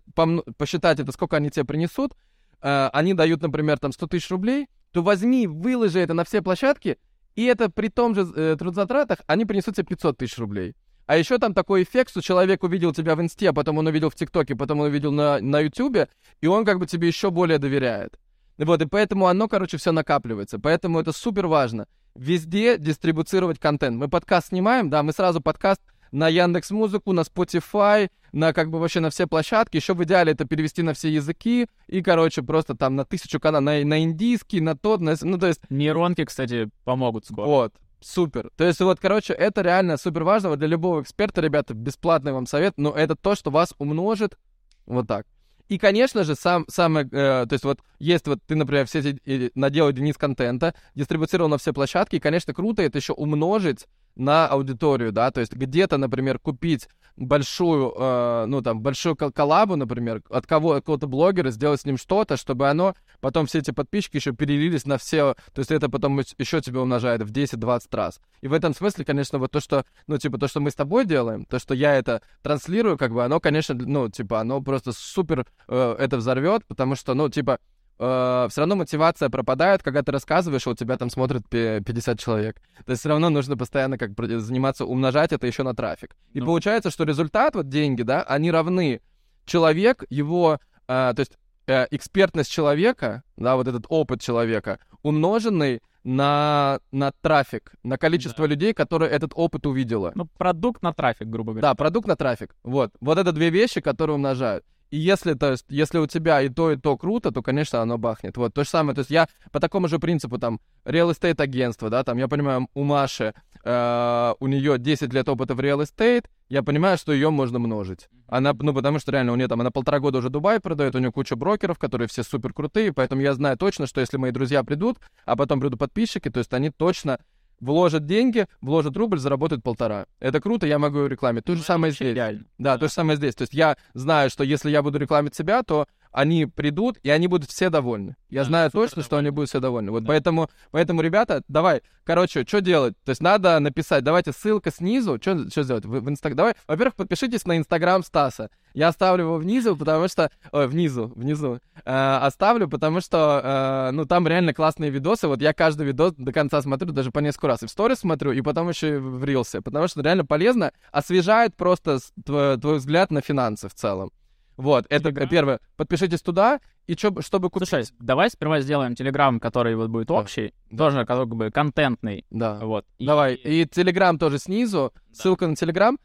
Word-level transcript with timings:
посчитать 0.58 1.00
это, 1.00 1.12
сколько 1.12 1.38
они 1.38 1.50
тебе 1.50 1.66
принесут, 1.66 2.14
э, 2.62 2.90
они 2.94 3.14
дают, 3.14 3.42
например, 3.42 3.80
там 3.80 3.92
100 3.92 4.08
тысяч 4.08 4.30
рублей, 4.30 4.68
то 4.92 5.02
возьми, 5.02 5.48
выложи 5.48 6.00
это 6.00 6.14
на 6.14 6.24
все 6.24 6.42
площадки, 6.42 6.98
и 7.36 7.44
это 7.46 7.70
при 7.70 7.90
том 7.90 8.16
же 8.16 8.26
э, 8.34 8.56
трудзатратах 8.58 9.20
они 9.28 9.46
принесут 9.46 9.76
тебе 9.76 9.86
500 9.88 10.18
тысяч 10.18 10.38
рублей. 10.38 10.76
А 11.06 11.18
еще 11.18 11.38
там 11.38 11.54
такой 11.54 11.84
эффект, 11.84 12.10
что 12.10 12.22
человек 12.22 12.64
увидел 12.64 12.94
тебя 12.94 13.16
в 13.16 13.22
инсте, 13.22 13.50
а 13.50 13.54
потом 13.54 13.78
он 13.78 13.88
увидел 13.88 14.10
в 14.10 14.16
ТикТоке, 14.16 14.56
потом 14.56 14.80
он 14.80 14.88
увидел 14.88 15.12
на, 15.12 15.40
на 15.40 15.60
Ютубе, 15.60 16.10
и 16.42 16.48
он 16.48 16.66
как 16.66 16.80
бы 16.80 16.88
тебе 16.88 17.08
еще 17.08 17.30
более 17.30 17.60
доверяет. 17.60 18.20
Вот, 18.58 18.82
и 18.82 18.86
поэтому 18.86 19.28
оно, 19.28 19.48
короче, 19.48 19.78
все 19.78 19.92
накапливается. 19.92 20.60
Поэтому 20.60 21.00
это 21.00 21.12
супер 21.12 21.48
важно. 21.48 21.88
Везде 22.16 22.78
дистрибуцировать 22.78 23.60
контент. 23.60 23.98
Мы 23.98 24.08
подкаст 24.08 24.48
снимаем, 24.48 24.90
да, 24.90 25.04
мы 25.04 25.12
сразу 25.12 25.42
подкаст 25.42 25.82
на 26.12 26.30
Яндекс 26.30 26.72
Музыку, 26.72 27.12
на 27.12 27.22
Spotify, 27.22 28.10
на 28.32 28.54
как 28.54 28.72
бы 28.72 28.80
вообще 28.80 29.02
на 29.02 29.10
все 29.10 29.28
площадки. 29.28 29.76
Еще 29.76 29.94
в 29.94 30.04
идеале 30.06 30.32
это 30.32 30.46
перевести 30.46 30.82
на 30.82 30.94
все 30.94 31.10
языки 31.10 31.68
и, 31.88 32.02
короче, 32.02 32.42
просто 32.42 32.76
там 32.76 32.96
на 32.96 33.04
тысячу 33.04 33.40
каналов, 33.40 33.66
на, 33.66 33.84
на 33.84 34.02
индийский, 34.02 34.62
на 34.62 34.78
тот, 34.78 35.02
на, 35.02 35.16
ну 35.22 35.38
то 35.38 35.48
есть... 35.48 35.62
Нейронки, 35.70 36.24
кстати, 36.24 36.70
помогут 36.86 37.26
скоро. 37.26 37.46
Вот, 37.46 37.74
Супер. 38.02 38.52
То 38.56 38.66
есть 38.66 38.80
вот, 38.82 39.00
короче, 39.00 39.34
это 39.34 39.62
реально 39.62 39.98
супер 39.98 40.24
важно 40.24 40.50
вот 40.50 40.60
для 40.60 40.68
любого 40.68 41.02
эксперта, 41.02 41.42
ребята, 41.42 41.74
бесплатный 41.74 42.34
вам 42.34 42.46
совет, 42.46 42.74
но 42.78 42.92
это 42.92 43.16
то, 43.16 43.36
что 43.36 43.52
вас 43.52 43.74
умножит 43.78 44.38
вот 44.86 45.08
так. 45.08 45.26
И, 45.68 45.80
конечно 45.80 46.24
же, 46.24 46.36
сам, 46.36 46.66
самое, 46.68 47.08
э, 47.08 47.46
то 47.48 47.54
есть 47.54 47.64
вот 47.64 47.80
есть 47.98 48.28
вот 48.28 48.40
ты, 48.46 48.56
например, 48.56 48.86
все 48.86 49.00
эти, 49.00 49.52
наделал 49.56 49.90
единиц 49.90 50.16
контента, 50.16 50.76
дистрибуцировал 50.94 51.50
на 51.50 51.58
все 51.58 51.74
площадки, 51.74 52.18
и, 52.18 52.20
конечно, 52.20 52.54
круто 52.54 52.84
это 52.84 53.00
еще 53.00 53.14
умножить 53.14 53.88
на 54.16 54.48
аудиторию, 54.48 55.12
да, 55.12 55.32
то 55.32 55.42
есть 55.42 55.54
где-то, 55.54 55.98
например, 55.98 56.40
купить 56.40 56.88
большую, 57.18 57.94
э, 57.98 58.46
ну, 58.48 58.62
там, 58.62 58.82
большую 58.82 59.16
коллабу, 59.16 59.76
например, 59.76 60.22
от 60.30 60.46
кого, 60.46 60.74
от 60.74 60.84
какого-то 60.84 61.08
блогера, 61.08 61.50
сделать 61.50 61.82
с 61.82 61.86
ним 61.86 61.98
что-то, 61.98 62.38
чтобы 62.38 62.70
оно, 62.70 62.96
потом 63.22 63.46
все 63.46 63.60
эти 63.60 63.72
подписчики 63.72 64.18
еще 64.18 64.34
перелились 64.34 64.86
на 64.86 64.98
все, 64.98 65.36
то 65.54 65.60
есть 65.60 65.72
это 65.72 65.90
потом 65.90 66.20
еще 66.20 66.62
тебя 66.62 66.82
умножает 66.82 67.22
в 67.22 67.32
10-20 67.32 67.84
раз. 67.92 68.20
И 68.42 68.48
в 68.48 68.54
этом 68.54 68.74
смысле, 68.74 69.06
конечно, 69.06 69.40
вот 69.40 69.52
то, 69.52 69.60
что, 69.60 69.86
ну, 70.08 70.18
типа, 70.18 70.38
то, 70.38 70.48
что 70.48 70.60
мы 70.60 70.72
с 70.72 70.76
тобой 70.76 71.06
делаем, 71.06 71.46
то, 71.46 71.60
что 71.60 71.74
я 71.74 71.96
это 71.96 72.22
транслирую, 72.42 72.98
как 72.98 73.14
бы, 73.14 73.24
оно, 73.24 73.40
конечно, 73.40 73.76
ну, 73.76 74.10
типа, 74.10 74.42
оно 74.42 74.62
просто 74.62 74.92
супер 74.92 75.46
э, 75.68 75.96
это 75.98 76.18
взорвет, 76.18 76.66
потому 76.66 76.96
что, 76.96 77.14
ну, 77.14 77.30
типа, 77.30 77.60
э, 78.00 78.48
все 78.50 78.62
равно 78.62 78.76
мотивация 78.76 79.30
пропадает, 79.30 79.84
когда 79.84 80.04
ты 80.04 80.12
рассказываешь, 80.12 80.66
а 80.68 80.72
у 80.72 80.76
тебя 80.76 80.98
там 80.98 81.10
смотрит 81.10 81.48
50 81.50 82.20
человек. 82.20 82.62
То 82.86 82.92
есть 82.92 83.02
все 83.02 83.10
равно 83.10 83.30
нужно 83.30 83.58
постоянно 83.58 83.98
как 83.98 84.12
заниматься, 84.40 84.86
умножать 84.86 85.32
это 85.32 85.48
еще 85.48 85.64
на 85.64 85.76
трафик. 85.76 86.16
И 86.34 86.40
ну. 86.40 86.46
получается, 86.46 86.90
что 86.90 87.04
результат, 87.04 87.56
вот 87.56 87.70
деньги, 87.70 88.02
да, 88.02 88.24
они 88.24 88.52
равны 88.52 89.02
человек, 89.46 90.04
его, 90.10 90.60
э, 90.88 91.14
то 91.16 91.20
есть 91.20 91.38
э, 91.68 91.88
экспертность 91.92 92.52
человека, 92.52 93.24
да, 93.38 93.56
вот 93.56 93.68
этот 93.68 93.86
опыт 93.90 94.22
человека, 94.22 94.80
умноженный 95.04 95.82
на, 96.06 96.80
на 96.92 97.12
трафик, 97.22 97.74
на 97.84 97.98
количество 97.98 98.46
да. 98.48 98.52
людей, 98.52 98.74
которые 98.74 99.10
этот 99.10 99.32
опыт 99.34 99.66
увидела. 99.66 100.12
Ну, 100.16 100.26
продукт 100.38 100.84
на 100.84 100.94
трафик, 100.94 101.28
грубо 101.28 101.54
говоря. 101.54 101.70
Да, 101.70 101.76
продукт 101.76 102.08
на 102.08 102.16
трафик. 102.16 102.56
Вот. 102.64 102.92
Вот 103.02 103.18
это 103.18 103.32
две 103.32 103.50
вещи, 103.50 103.82
которые 103.82 104.16
умножают. 104.16 104.64
И 104.96 104.98
если, 104.98 105.34
то 105.34 105.52
есть, 105.52 105.66
если 105.68 105.98
у 105.98 106.08
тебя 106.08 106.42
и 106.42 106.48
то, 106.48 106.72
и 106.72 106.78
то 106.78 106.96
круто, 106.98 107.32
то, 107.32 107.44
конечно, 107.44 107.82
оно 107.82 107.98
бахнет. 107.98 108.38
Вот, 108.38 108.54
то 108.54 108.64
же 108.64 108.70
самое. 108.70 108.96
То 108.96 109.00
есть 109.00 109.12
я 109.12 109.28
по 109.52 109.60
такому 109.60 109.90
же 109.90 110.00
принципу, 110.00 110.38
там, 110.38 110.62
real 110.86 111.12
estate 111.12 111.42
агентство, 111.42 111.90
да, 111.90 112.06
там, 112.06 112.18
я 112.18 112.30
понимаю, 112.30 112.70
у 112.74 112.84
Маши, 112.86 113.34
э, 113.66 114.34
у 114.40 114.48
нее 114.48 114.78
10 114.80 115.14
лет 115.14 115.28
опыта 115.28 115.54
в 115.54 115.60
real 115.60 115.82
estate, 115.82 116.24
я 116.48 116.64
понимаю, 116.64 116.98
что 116.98 117.12
ее 117.12 117.30
можно 117.30 117.60
множить. 117.60 118.08
Она, 118.28 118.54
ну, 118.58 118.74
потому 118.74 119.00
что 119.00 119.12
реально 119.12 119.34
у 119.34 119.36
нее 119.36 119.50
там, 119.50 119.60
она 119.60 119.70
полтора 119.70 120.00
года 120.00 120.20
уже 120.20 120.30
Дубай 120.30 120.62
продает, 120.62 120.96
у 120.96 121.00
нее 121.00 121.12
куча 121.12 121.36
брокеров, 121.36 121.78
которые 121.78 122.08
все 122.08 122.24
супер 122.24 122.54
крутые, 122.54 122.94
поэтому 122.94 123.22
я 123.22 123.34
знаю 123.34 123.58
точно, 123.58 123.88
что 123.88 124.00
если 124.00 124.16
мои 124.16 124.32
друзья 124.32 124.64
придут, 124.64 125.00
а 125.26 125.36
потом 125.36 125.60
придут 125.60 125.78
подписчики, 125.78 126.30
то 126.30 126.40
есть 126.40 126.54
они 126.54 126.70
точно 126.70 127.20
вложат 127.66 128.06
деньги, 128.06 128.46
вложат 128.62 128.96
рубль, 128.96 129.18
заработают 129.20 129.64
полтора. 129.64 130.06
Это 130.20 130.40
круто, 130.40 130.66
я 130.68 130.80
могу 130.80 131.06
рекламить. 131.08 131.44
То 131.44 131.54
же 131.54 131.60
Ну, 131.60 131.64
самое 131.66 131.92
здесь. 131.92 132.14
идеально. 132.14 132.46
Да, 132.58 132.74
Да. 132.74 132.78
то 132.80 132.88
же 132.88 132.94
самое 132.94 133.18
здесь. 133.18 133.36
То 133.36 133.42
есть 133.44 133.54
я 133.54 133.76
знаю, 133.94 134.30
что 134.30 134.44
если 134.44 134.70
я 134.70 134.82
буду 134.82 134.98
рекламить 135.00 135.36
себя, 135.36 135.64
то 135.64 135.88
они 136.16 136.46
придут, 136.46 136.98
и 137.04 137.10
они 137.10 137.28
будут 137.28 137.50
все 137.50 137.70
довольны. 137.70 138.16
Я 138.30 138.42
Да, 138.44 138.50
знаю 138.50 138.72
точно, 138.72 139.04
что 139.04 139.18
они 139.18 139.30
будут 139.30 139.50
все 139.50 139.60
довольны. 139.60 139.92
Вот 139.92 140.04
Да. 140.04 140.08
поэтому, 140.08 140.50
поэтому, 140.72 141.02
ребята, 141.02 141.44
давай, 141.48 141.82
короче, 142.04 142.44
что 142.48 142.62
делать? 142.62 142.96
То 143.04 143.10
есть 143.12 143.22
надо 143.22 143.60
написать, 143.60 144.04
давайте 144.04 144.32
ссылка 144.32 144.72
снизу, 144.72 145.18
что 145.22 145.64
сделать? 145.64 145.86
В, 145.86 145.90
в 146.00 146.10
Инстаг- 146.10 146.34
Давай, 146.36 146.56
во-первых, 146.68 146.96
подпишитесь 146.96 147.46
на 147.46 147.58
Инстаграм 147.58 148.04
Стаса. 148.04 148.50
Я 148.74 148.90
оставлю 148.90 149.24
его 149.26 149.38
внизу, 149.38 149.76
потому 149.78 150.08
что... 150.10 150.30
Ой, 150.52 150.68
внизу, 150.68 151.14
внизу. 151.16 151.60
Э, 151.86 152.18
оставлю, 152.22 152.68
потому 152.68 153.00
что, 153.00 153.88
э, 153.90 153.92
ну, 153.92 154.06
там 154.06 154.28
реально 154.28 154.54
классные 154.54 154.92
видосы. 154.92 155.28
Вот 155.30 155.42
я 155.42 155.54
каждый 155.54 155.86
видос 155.88 156.14
до 156.18 156.34
конца 156.34 156.62
смотрю, 156.62 156.92
даже 156.92 157.12
по 157.12 157.20
несколько 157.20 157.48
раз. 157.48 157.64
И 157.64 157.68
в 157.68 157.70
сторис 157.70 158.00
смотрю, 158.00 158.34
и 158.34 158.42
потом 158.42 158.68
еще 158.68 158.96
и 158.96 158.98
в 158.98 159.24
рилсе. 159.24 159.62
Потому 159.62 159.88
что 159.88 160.02
реально 160.02 160.26
полезно, 160.26 160.74
освежает 160.92 161.56
просто 161.56 162.00
твой, 162.26 162.58
твой 162.58 162.78
взгляд 162.80 163.12
на 163.12 163.22
финансы 163.22 163.70
в 163.70 163.74
целом. 163.74 164.12
Вот, 164.58 164.86
это 164.90 165.06
Телеграм? 165.10 165.30
первое. 165.30 165.60
Подпишитесь 165.76 166.22
туда, 166.22 166.60
и 166.88 166.96
чё, 166.96 167.12
чтобы 167.22 167.50
купить... 167.50 167.68
Слушай, 167.68 167.86
давай 168.00 168.30
сперва 168.30 168.62
сделаем 168.62 168.96
Телеграм, 168.96 169.40
который 169.40 169.76
вот 169.76 169.90
будет 169.90 170.08
Да. 170.08 170.14
общий, 170.16 170.54
тоже 170.76 171.06
как 171.06 171.28
бы 171.28 171.52
контентный, 171.52 172.26
Да. 172.30 172.60
вот. 172.62 172.86
И- 172.98 173.06
Давай. 173.06 173.36
И 173.36 173.66
Телеграм 173.66 174.18
тоже 174.18 174.38
снизу. 174.40 174.94
Да. 174.96 175.14
Ссылка 175.14 175.48
на 175.48 175.56
Телеграм. 175.56 175.98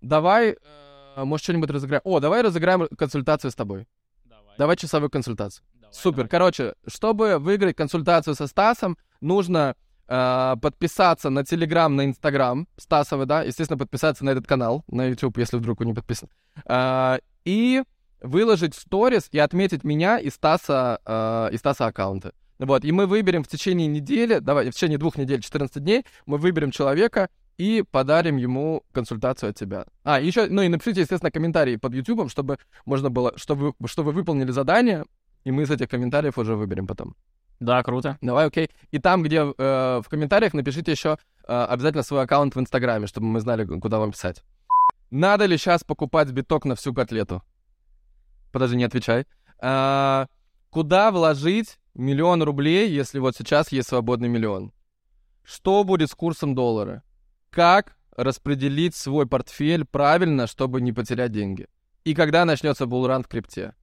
Давай, 0.00 0.56
э, 1.16 1.24
может, 1.24 1.44
что-нибудь 1.44 1.70
разыграем. 1.70 2.02
О, 2.04 2.20
давай 2.20 2.42
разыграем 2.42 2.86
консультацию 2.98 3.50
с 3.50 3.54
тобой. 3.54 3.86
Давай, 4.24 4.54
Давай 4.58 4.76
часовую 4.76 5.10
консультацию. 5.10 5.64
давай, 5.74 5.94
Супер. 5.94 6.16
давай. 6.18 6.28
Короче, 6.28 6.74
чтобы 6.86 7.38
выиграть 7.38 7.76
консультацию 7.76 8.34
со 8.34 8.46
Стасом, 8.46 8.96
нужно 9.20 9.74
э, 10.06 10.56
подписаться 10.60 11.30
на 11.30 11.44
Телеграм, 11.46 11.96
на 11.96 12.04
Инстаграм 12.04 12.68
Стасова, 12.76 13.24
да, 13.24 13.42
естественно, 13.42 13.78
подписаться 13.78 14.22
на 14.22 14.30
этот 14.30 14.46
канал, 14.46 14.84
на 14.88 15.06
YouTube, 15.06 15.38
если 15.38 15.56
вдруг 15.56 15.80
вы 15.80 15.86
не 15.86 15.94
подписан. 15.94 16.28
Э, 16.66 17.20
и 17.44 17.82
выложить 18.20 18.74
в 18.74 18.80
сторис 18.80 19.28
и 19.30 19.38
отметить 19.38 19.84
меня 19.84 20.18
и 20.18 20.30
Стаса, 20.30 21.00
э, 21.04 21.50
и 21.52 21.56
Стаса 21.58 21.86
аккаунты. 21.86 22.32
Вот, 22.58 22.84
и 22.84 22.92
мы 22.92 23.06
выберем 23.06 23.42
в 23.42 23.48
течение 23.48 23.86
недели, 23.86 24.38
давай, 24.38 24.70
в 24.70 24.74
течение 24.74 24.96
двух 24.96 25.16
недель, 25.16 25.42
14 25.42 25.82
дней, 25.82 26.04
мы 26.24 26.38
выберем 26.38 26.70
человека 26.70 27.28
и 27.58 27.84
подарим 27.88 28.36
ему 28.36 28.82
консультацию 28.92 29.50
от 29.50 29.56
тебя. 29.56 29.86
А, 30.02 30.20
еще, 30.20 30.46
ну 30.48 30.62
и 30.62 30.68
напишите, 30.68 31.02
естественно, 31.02 31.30
комментарии 31.30 31.76
под 31.76 31.94
YouTube, 31.94 32.30
чтобы 32.30 32.58
можно 32.84 33.10
было, 33.10 33.32
чтобы, 33.36 33.74
чтобы 33.86 34.12
вы 34.12 34.20
выполнили 34.20 34.50
задание, 34.50 35.04
и 35.44 35.50
мы 35.50 35.62
из 35.64 35.70
этих 35.70 35.88
комментариев 35.88 36.38
уже 36.38 36.56
выберем 36.56 36.86
потом. 36.86 37.14
Да, 37.60 37.82
круто. 37.82 38.18
Давай, 38.20 38.46
окей. 38.46 38.70
И 38.90 38.98
там, 38.98 39.22
где 39.22 39.38
э, 39.38 40.00
в 40.04 40.08
комментариях 40.08 40.54
напишите 40.54 40.90
еще 40.90 41.18
э, 41.46 41.64
обязательно 41.64 42.02
свой 42.02 42.22
аккаунт 42.22 42.54
в 42.54 42.60
Инстаграме, 42.60 43.06
чтобы 43.06 43.26
мы 43.26 43.40
знали, 43.40 43.64
куда 43.64 43.98
вам 43.98 44.12
писать. 44.12 44.42
Надо 45.14 45.46
ли 45.46 45.56
сейчас 45.56 45.84
покупать 45.84 46.32
биток 46.32 46.64
на 46.64 46.74
всю 46.74 46.92
котлету? 46.92 47.40
Подожди, 48.50 48.74
не 48.74 48.82
отвечай. 48.82 49.26
А, 49.60 50.26
куда 50.70 51.12
вложить 51.12 51.78
миллион 51.94 52.42
рублей, 52.42 52.90
если 52.90 53.20
вот 53.20 53.36
сейчас 53.36 53.70
есть 53.70 53.90
свободный 53.90 54.28
миллион? 54.28 54.72
Что 55.44 55.84
будет 55.84 56.10
с 56.10 56.16
курсом 56.16 56.56
доллара? 56.56 57.04
Как 57.50 57.96
распределить 58.16 58.96
свой 58.96 59.28
портфель 59.28 59.84
правильно, 59.84 60.48
чтобы 60.48 60.80
не 60.80 60.92
потерять 60.92 61.30
деньги? 61.30 61.68
И 62.02 62.12
когда 62.12 62.44
начнется 62.44 62.86
булран 62.86 63.22
в 63.22 63.28
крипте? 63.28 63.76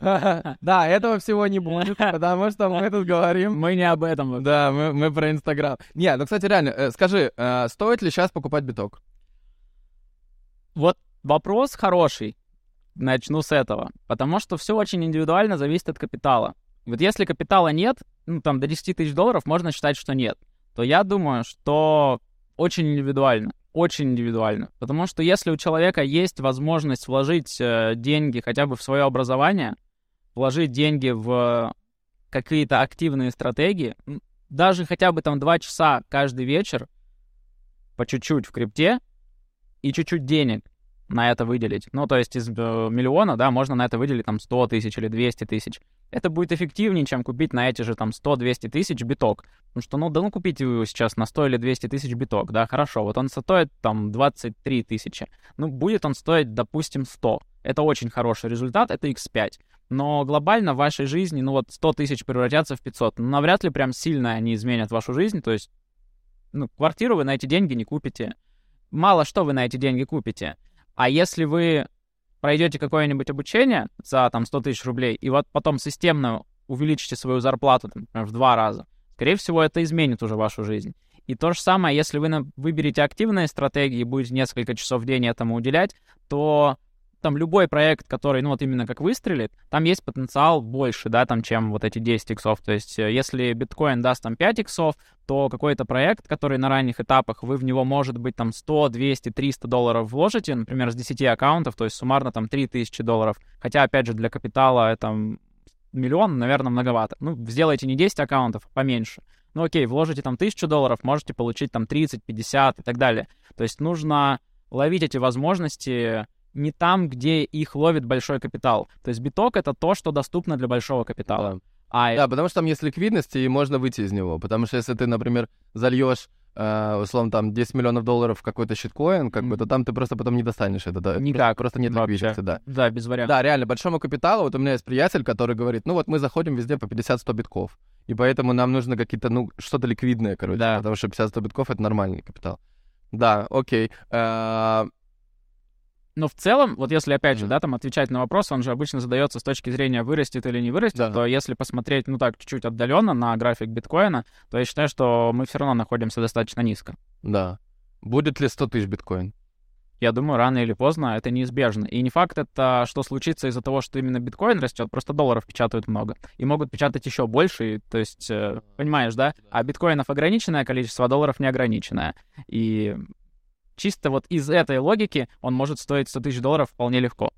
Да, 0.60 0.88
этого 0.88 1.18
всего 1.18 1.46
не 1.46 1.58
будет, 1.58 1.96
потому 1.98 2.50
что 2.50 2.68
мы 2.68 2.90
тут 2.90 3.06
говорим 3.06 3.58
Мы 3.58 3.76
не 3.76 3.90
об 3.90 4.02
этом. 4.02 4.42
да, 4.42 4.70
мы, 4.72 4.92
мы 4.92 5.12
про 5.12 5.30
Инстаграм. 5.30 5.76
Не, 5.94 6.16
ну, 6.16 6.24
кстати, 6.24 6.46
реально, 6.46 6.70
э, 6.70 6.90
скажи, 6.90 7.32
э, 7.36 7.68
стоит 7.68 8.02
ли 8.02 8.10
сейчас 8.10 8.30
покупать 8.30 8.64
биток? 8.64 9.02
Вот 10.74 10.96
вопрос 11.22 11.74
хороший. 11.74 12.36
Начну 12.94 13.42
с 13.42 13.52
этого. 13.52 13.90
Потому 14.06 14.40
что 14.40 14.56
все 14.56 14.74
очень 14.76 15.04
индивидуально 15.04 15.56
зависит 15.58 15.88
от 15.88 15.98
капитала. 15.98 16.54
Вот 16.86 17.00
если 17.00 17.24
капитала 17.24 17.68
нет, 17.68 17.98
ну 18.26 18.40
там 18.40 18.58
до 18.60 18.66
10 18.66 18.96
тысяч 18.96 19.14
долларов 19.14 19.46
можно 19.46 19.70
считать, 19.72 19.96
что 19.96 20.14
нет, 20.14 20.38
то 20.74 20.82
я 20.82 21.04
думаю, 21.04 21.44
что 21.44 22.20
очень 22.56 22.92
индивидуально. 22.92 23.52
Очень 23.72 24.10
индивидуально. 24.10 24.70
Потому 24.78 25.06
что 25.06 25.22
если 25.22 25.50
у 25.50 25.56
человека 25.56 26.02
есть 26.02 26.40
возможность 26.40 27.06
вложить 27.06 27.60
э, 27.60 27.92
деньги 27.94 28.40
хотя 28.44 28.66
бы 28.66 28.74
в 28.74 28.82
свое 28.82 29.04
образование, 29.04 29.76
вложить 30.34 30.72
деньги 30.72 31.10
в 31.10 31.74
какие-то 32.30 32.80
активные 32.80 33.30
стратегии, 33.30 33.96
даже 34.48 34.84
хотя 34.84 35.12
бы 35.12 35.22
там 35.22 35.38
2 35.38 35.58
часа 35.58 36.02
каждый 36.08 36.44
вечер, 36.44 36.88
по 37.96 38.06
чуть-чуть 38.06 38.46
в 38.46 38.52
крипте, 38.52 39.00
и 39.82 39.92
чуть-чуть 39.92 40.24
денег 40.24 40.64
на 41.08 41.30
это 41.30 41.44
выделить. 41.44 41.88
Ну, 41.92 42.06
то 42.06 42.16
есть 42.16 42.36
из 42.36 42.48
э, 42.48 42.52
миллиона, 42.52 43.36
да, 43.36 43.50
можно 43.50 43.74
на 43.74 43.84
это 43.84 43.98
выделить 43.98 44.26
там 44.26 44.38
100 44.38 44.68
тысяч 44.68 44.96
или 44.96 45.08
200 45.08 45.44
тысяч. 45.44 45.80
Это 46.10 46.30
будет 46.30 46.52
эффективнее, 46.52 47.04
чем 47.04 47.24
купить 47.24 47.52
на 47.52 47.68
эти 47.68 47.82
же 47.82 47.94
там 47.94 48.10
100-200 48.10 48.70
тысяч 48.70 49.02
биток. 49.02 49.44
Потому 49.68 49.82
что, 49.82 49.96
ну, 49.98 50.10
да 50.10 50.22
ну 50.22 50.30
купите 50.30 50.64
его 50.64 50.84
сейчас 50.84 51.16
на 51.16 51.26
100 51.26 51.46
или 51.46 51.56
200 51.56 51.88
тысяч 51.88 52.14
биток, 52.14 52.52
да, 52.52 52.66
хорошо. 52.66 53.02
Вот 53.02 53.18
он 53.18 53.28
стоит 53.28 53.72
там 53.80 54.12
23 54.12 54.84
тысячи. 54.84 55.26
Ну, 55.56 55.68
будет 55.68 56.04
он 56.04 56.14
стоить, 56.14 56.54
допустим, 56.54 57.04
100. 57.04 57.40
Это 57.62 57.82
очень 57.82 58.10
хороший 58.10 58.48
результат, 58.48 58.90
это 58.90 59.08
x5. 59.08 59.50
Но 59.90 60.24
глобально 60.24 60.72
в 60.72 60.78
вашей 60.78 61.06
жизни, 61.06 61.40
ну 61.40 61.52
вот 61.52 61.66
100 61.68 61.92
тысяч 61.94 62.24
превратятся 62.24 62.76
в 62.76 62.80
500. 62.80 63.18
Ну, 63.18 63.28
навряд 63.28 63.64
ли 63.64 63.70
прям 63.70 63.92
сильно 63.92 64.32
они 64.32 64.54
изменят 64.54 64.92
вашу 64.92 65.12
жизнь. 65.12 65.42
То 65.42 65.50
есть, 65.50 65.70
ну, 66.52 66.68
квартиру 66.68 67.16
вы 67.16 67.24
на 67.24 67.34
эти 67.34 67.46
деньги 67.46 67.74
не 67.74 67.84
купите. 67.84 68.34
Мало 68.92 69.24
что 69.24 69.44
вы 69.44 69.52
на 69.52 69.66
эти 69.66 69.76
деньги 69.76 70.04
купите. 70.04 70.56
А 70.94 71.08
если 71.08 71.44
вы 71.44 71.86
пройдете 72.40 72.78
какое-нибудь 72.78 73.30
обучение 73.30 73.88
за 74.02 74.30
там 74.30 74.46
100 74.46 74.60
тысяч 74.60 74.84
рублей, 74.84 75.16
и 75.16 75.28
вот 75.28 75.46
потом 75.52 75.78
системно 75.78 76.44
увеличите 76.68 77.16
свою 77.16 77.40
зарплату 77.40 77.88
там, 77.88 78.02
например, 78.02 78.26
в 78.26 78.32
два 78.32 78.54
раза, 78.54 78.86
скорее 79.14 79.36
всего, 79.36 79.62
это 79.62 79.82
изменит 79.82 80.22
уже 80.22 80.36
вашу 80.36 80.62
жизнь. 80.64 80.94
И 81.26 81.34
то 81.34 81.52
же 81.52 81.60
самое, 81.60 81.96
если 81.96 82.18
вы 82.18 82.46
выберете 82.56 83.02
активные 83.02 83.46
стратегии 83.48 83.98
и 83.98 84.04
будете 84.04 84.34
несколько 84.34 84.74
часов 84.74 85.02
в 85.02 85.04
день 85.04 85.26
этому 85.26 85.54
уделять, 85.54 85.94
то 86.28 86.76
там 87.20 87.36
любой 87.36 87.68
проект, 87.68 88.08
который, 88.08 88.42
ну 88.42 88.50
вот 88.50 88.62
именно 88.62 88.86
как 88.86 89.00
выстрелит, 89.00 89.52
там 89.68 89.84
есть 89.84 90.04
потенциал 90.04 90.60
больше, 90.60 91.08
да, 91.08 91.26
там, 91.26 91.42
чем 91.42 91.70
вот 91.70 91.84
эти 91.84 91.98
10 91.98 92.32
иксов. 92.32 92.60
То 92.60 92.72
есть, 92.72 92.98
э, 92.98 93.12
если 93.12 93.52
биткоин 93.52 94.02
даст 94.02 94.22
там 94.22 94.36
5 94.36 94.60
иксов, 94.60 94.94
то 95.26 95.48
какой-то 95.48 95.84
проект, 95.84 96.26
который 96.26 96.58
на 96.58 96.68
ранних 96.68 97.00
этапах, 97.00 97.42
вы 97.42 97.56
в 97.56 97.64
него, 97.64 97.84
может 97.84 98.18
быть, 98.18 98.36
там 98.36 98.52
100, 98.52 98.88
200, 98.88 99.30
300 99.30 99.68
долларов 99.68 100.10
вложите, 100.10 100.54
например, 100.54 100.90
с 100.90 100.94
10 100.94 101.22
аккаунтов, 101.22 101.76
то 101.76 101.84
есть 101.84 101.96
суммарно 101.96 102.32
там 102.32 102.48
3000 102.48 103.02
долларов. 103.02 103.36
Хотя, 103.60 103.82
опять 103.82 104.06
же, 104.06 104.14
для 104.14 104.30
капитала 104.30 104.90
это 104.90 105.14
миллион, 105.92 106.38
наверное, 106.38 106.70
многовато. 106.70 107.16
Ну, 107.20 107.36
сделайте 107.46 107.86
не 107.86 107.96
10 107.96 108.20
аккаунтов, 108.20 108.66
а 108.66 108.74
поменьше. 108.74 109.22
Ну, 109.54 109.64
окей, 109.64 109.86
вложите 109.86 110.22
там 110.22 110.34
1000 110.34 110.66
долларов, 110.66 111.02
можете 111.02 111.34
получить 111.34 111.72
там 111.72 111.86
30, 111.86 112.22
50 112.24 112.78
и 112.78 112.82
так 112.82 112.98
далее. 112.98 113.28
То 113.56 113.64
есть 113.64 113.80
нужно 113.80 114.40
ловить 114.70 115.02
эти 115.02 115.16
возможности 115.16 116.26
не 116.54 116.72
там, 116.72 117.08
где 117.08 117.44
их 117.44 117.74
ловит 117.74 118.04
большой 118.04 118.40
капитал. 118.40 118.88
То 119.02 119.08
есть 119.10 119.20
биток— 119.20 119.56
это 119.58 119.74
то, 119.74 119.94
что 119.94 120.12
доступно 120.12 120.56
для 120.56 120.68
большого 120.68 121.04
капитала. 121.04 121.54
Да. 121.54 121.60
А 121.90 122.16
Да, 122.16 122.28
потому 122.28 122.48
что 122.48 122.56
там 122.56 122.66
есть 122.66 122.82
ликвидность, 122.82 123.34
и 123.36 123.48
можно 123.48 123.78
выйти 123.78 124.02
из 124.02 124.12
него. 124.12 124.38
Потому 124.38 124.66
что 124.66 124.76
если 124.76 124.94
ты, 124.94 125.06
например, 125.06 125.48
зальешь, 125.74 126.28
э, 126.54 126.94
условно, 127.02 127.30
там 127.32 127.52
10 127.52 127.74
миллионов 127.74 128.04
долларов 128.04 128.38
в 128.38 128.42
какой-то 128.42 128.74
щиткоин, 128.76 129.30
как 129.30 129.44
бы, 129.44 129.56
то 129.56 129.66
там 129.66 129.84
ты 129.84 129.92
просто 129.92 130.16
потом 130.16 130.36
не 130.36 130.42
достанешь 130.44 130.86
это. 130.86 131.00
Да, 131.00 131.16
Никак. 131.16 131.56
Просто, 131.56 131.78
просто 131.78 131.80
нет 131.80 131.92
ликвидности, 131.92 132.40
да. 132.40 132.60
да, 132.66 132.90
без 132.90 133.06
вариантов. 133.06 133.36
Да, 133.36 133.42
реально, 133.42 133.66
большому 133.66 133.98
капиталу, 133.98 134.44
вот 134.44 134.54
у 134.54 134.58
меня 134.58 134.72
есть 134.72 134.84
приятель, 134.84 135.24
который 135.24 135.56
говорит, 135.56 135.82
ну 135.84 135.94
вот 135.94 136.06
мы 136.06 136.18
заходим 136.20 136.54
везде 136.54 136.78
по 136.78 136.84
50-100 136.86 137.32
битков, 137.32 137.78
и 138.06 138.14
поэтому 138.14 138.52
нам 138.52 138.70
нужно 138.72 138.96
какие-то, 138.96 139.28
ну, 139.30 139.50
что-то 139.58 139.86
ликвидное, 139.88 140.36
короче, 140.36 140.58
Да. 140.58 140.76
потому 140.78 140.94
что 140.96 141.08
50-100 141.08 141.40
битков— 141.40 141.70
это 141.72 141.82
нормальный 141.82 142.22
капитал. 142.22 142.60
Да, 143.12 143.46
окей. 143.50 143.90
Э, 144.10 144.86
Но 146.16 146.28
в 146.28 146.34
целом, 146.34 146.74
вот 146.76 146.90
если 146.90 147.12
опять 147.14 147.38
же, 147.38 147.46
да, 147.46 147.60
там 147.60 147.74
отвечать 147.74 148.10
на 148.10 148.20
вопрос, 148.20 148.50
он 148.52 148.62
же 148.62 148.72
обычно 148.72 149.00
задается 149.00 149.38
с 149.38 149.42
точки 149.42 149.70
зрения 149.70 150.02
вырастет 150.02 150.44
или 150.46 150.60
не 150.60 150.70
вырастет, 150.70 150.98
Да. 150.98 151.12
то 151.12 151.26
если 151.26 151.54
посмотреть, 151.54 152.08
ну 152.08 152.18
так, 152.18 152.36
чуть-чуть 152.36 152.64
отдаленно 152.64 153.14
на 153.14 153.36
график 153.36 153.68
биткоина, 153.68 154.24
то 154.50 154.58
я 154.58 154.64
считаю, 154.64 154.88
что 154.88 155.30
мы 155.32 155.46
все 155.46 155.58
равно 155.58 155.74
находимся 155.74 156.20
достаточно 156.20 156.60
низко. 156.62 156.96
Да. 157.22 157.58
Будет 158.02 158.40
ли 158.40 158.48
100 158.48 158.66
тысяч 158.68 158.86
биткоин? 158.86 159.32
Я 160.00 160.12
думаю, 160.12 160.38
рано 160.38 160.56
или 160.58 160.72
поздно 160.72 161.16
это 161.18 161.30
неизбежно. 161.30 161.84
И 161.84 162.00
не 162.00 162.08
факт 162.08 162.38
это, 162.38 162.86
что 162.88 163.02
случится 163.02 163.48
из-за 163.48 163.60
того, 163.60 163.82
что 163.82 163.98
именно 163.98 164.18
биткоин 164.18 164.58
растет, 164.58 164.90
просто 164.90 165.12
долларов 165.12 165.44
печатают 165.44 165.88
много. 165.88 166.16
И 166.38 166.46
могут 166.46 166.70
печатать 166.70 167.04
еще 167.04 167.26
больше, 167.26 167.74
и, 167.74 167.78
то 167.80 167.98
есть, 167.98 168.30
э, 168.30 168.62
понимаешь, 168.78 169.14
да? 169.14 169.34
А 169.50 169.62
биткоинов 169.62 170.08
ограниченное 170.08 170.64
количество, 170.64 171.04
а 171.04 171.08
долларов 171.08 171.38
неограниченное. 171.38 172.14
И 172.48 172.96
чисто 173.80 174.10
вот 174.10 174.26
из 174.28 174.50
этой 174.50 174.78
логики 174.78 175.28
он 175.40 175.54
может 175.54 175.78
стоить 175.78 176.08
100 176.08 176.20
тысяч 176.20 176.40
долларов 176.40 176.70
вполне 176.70 177.00
легко. 177.00 177.32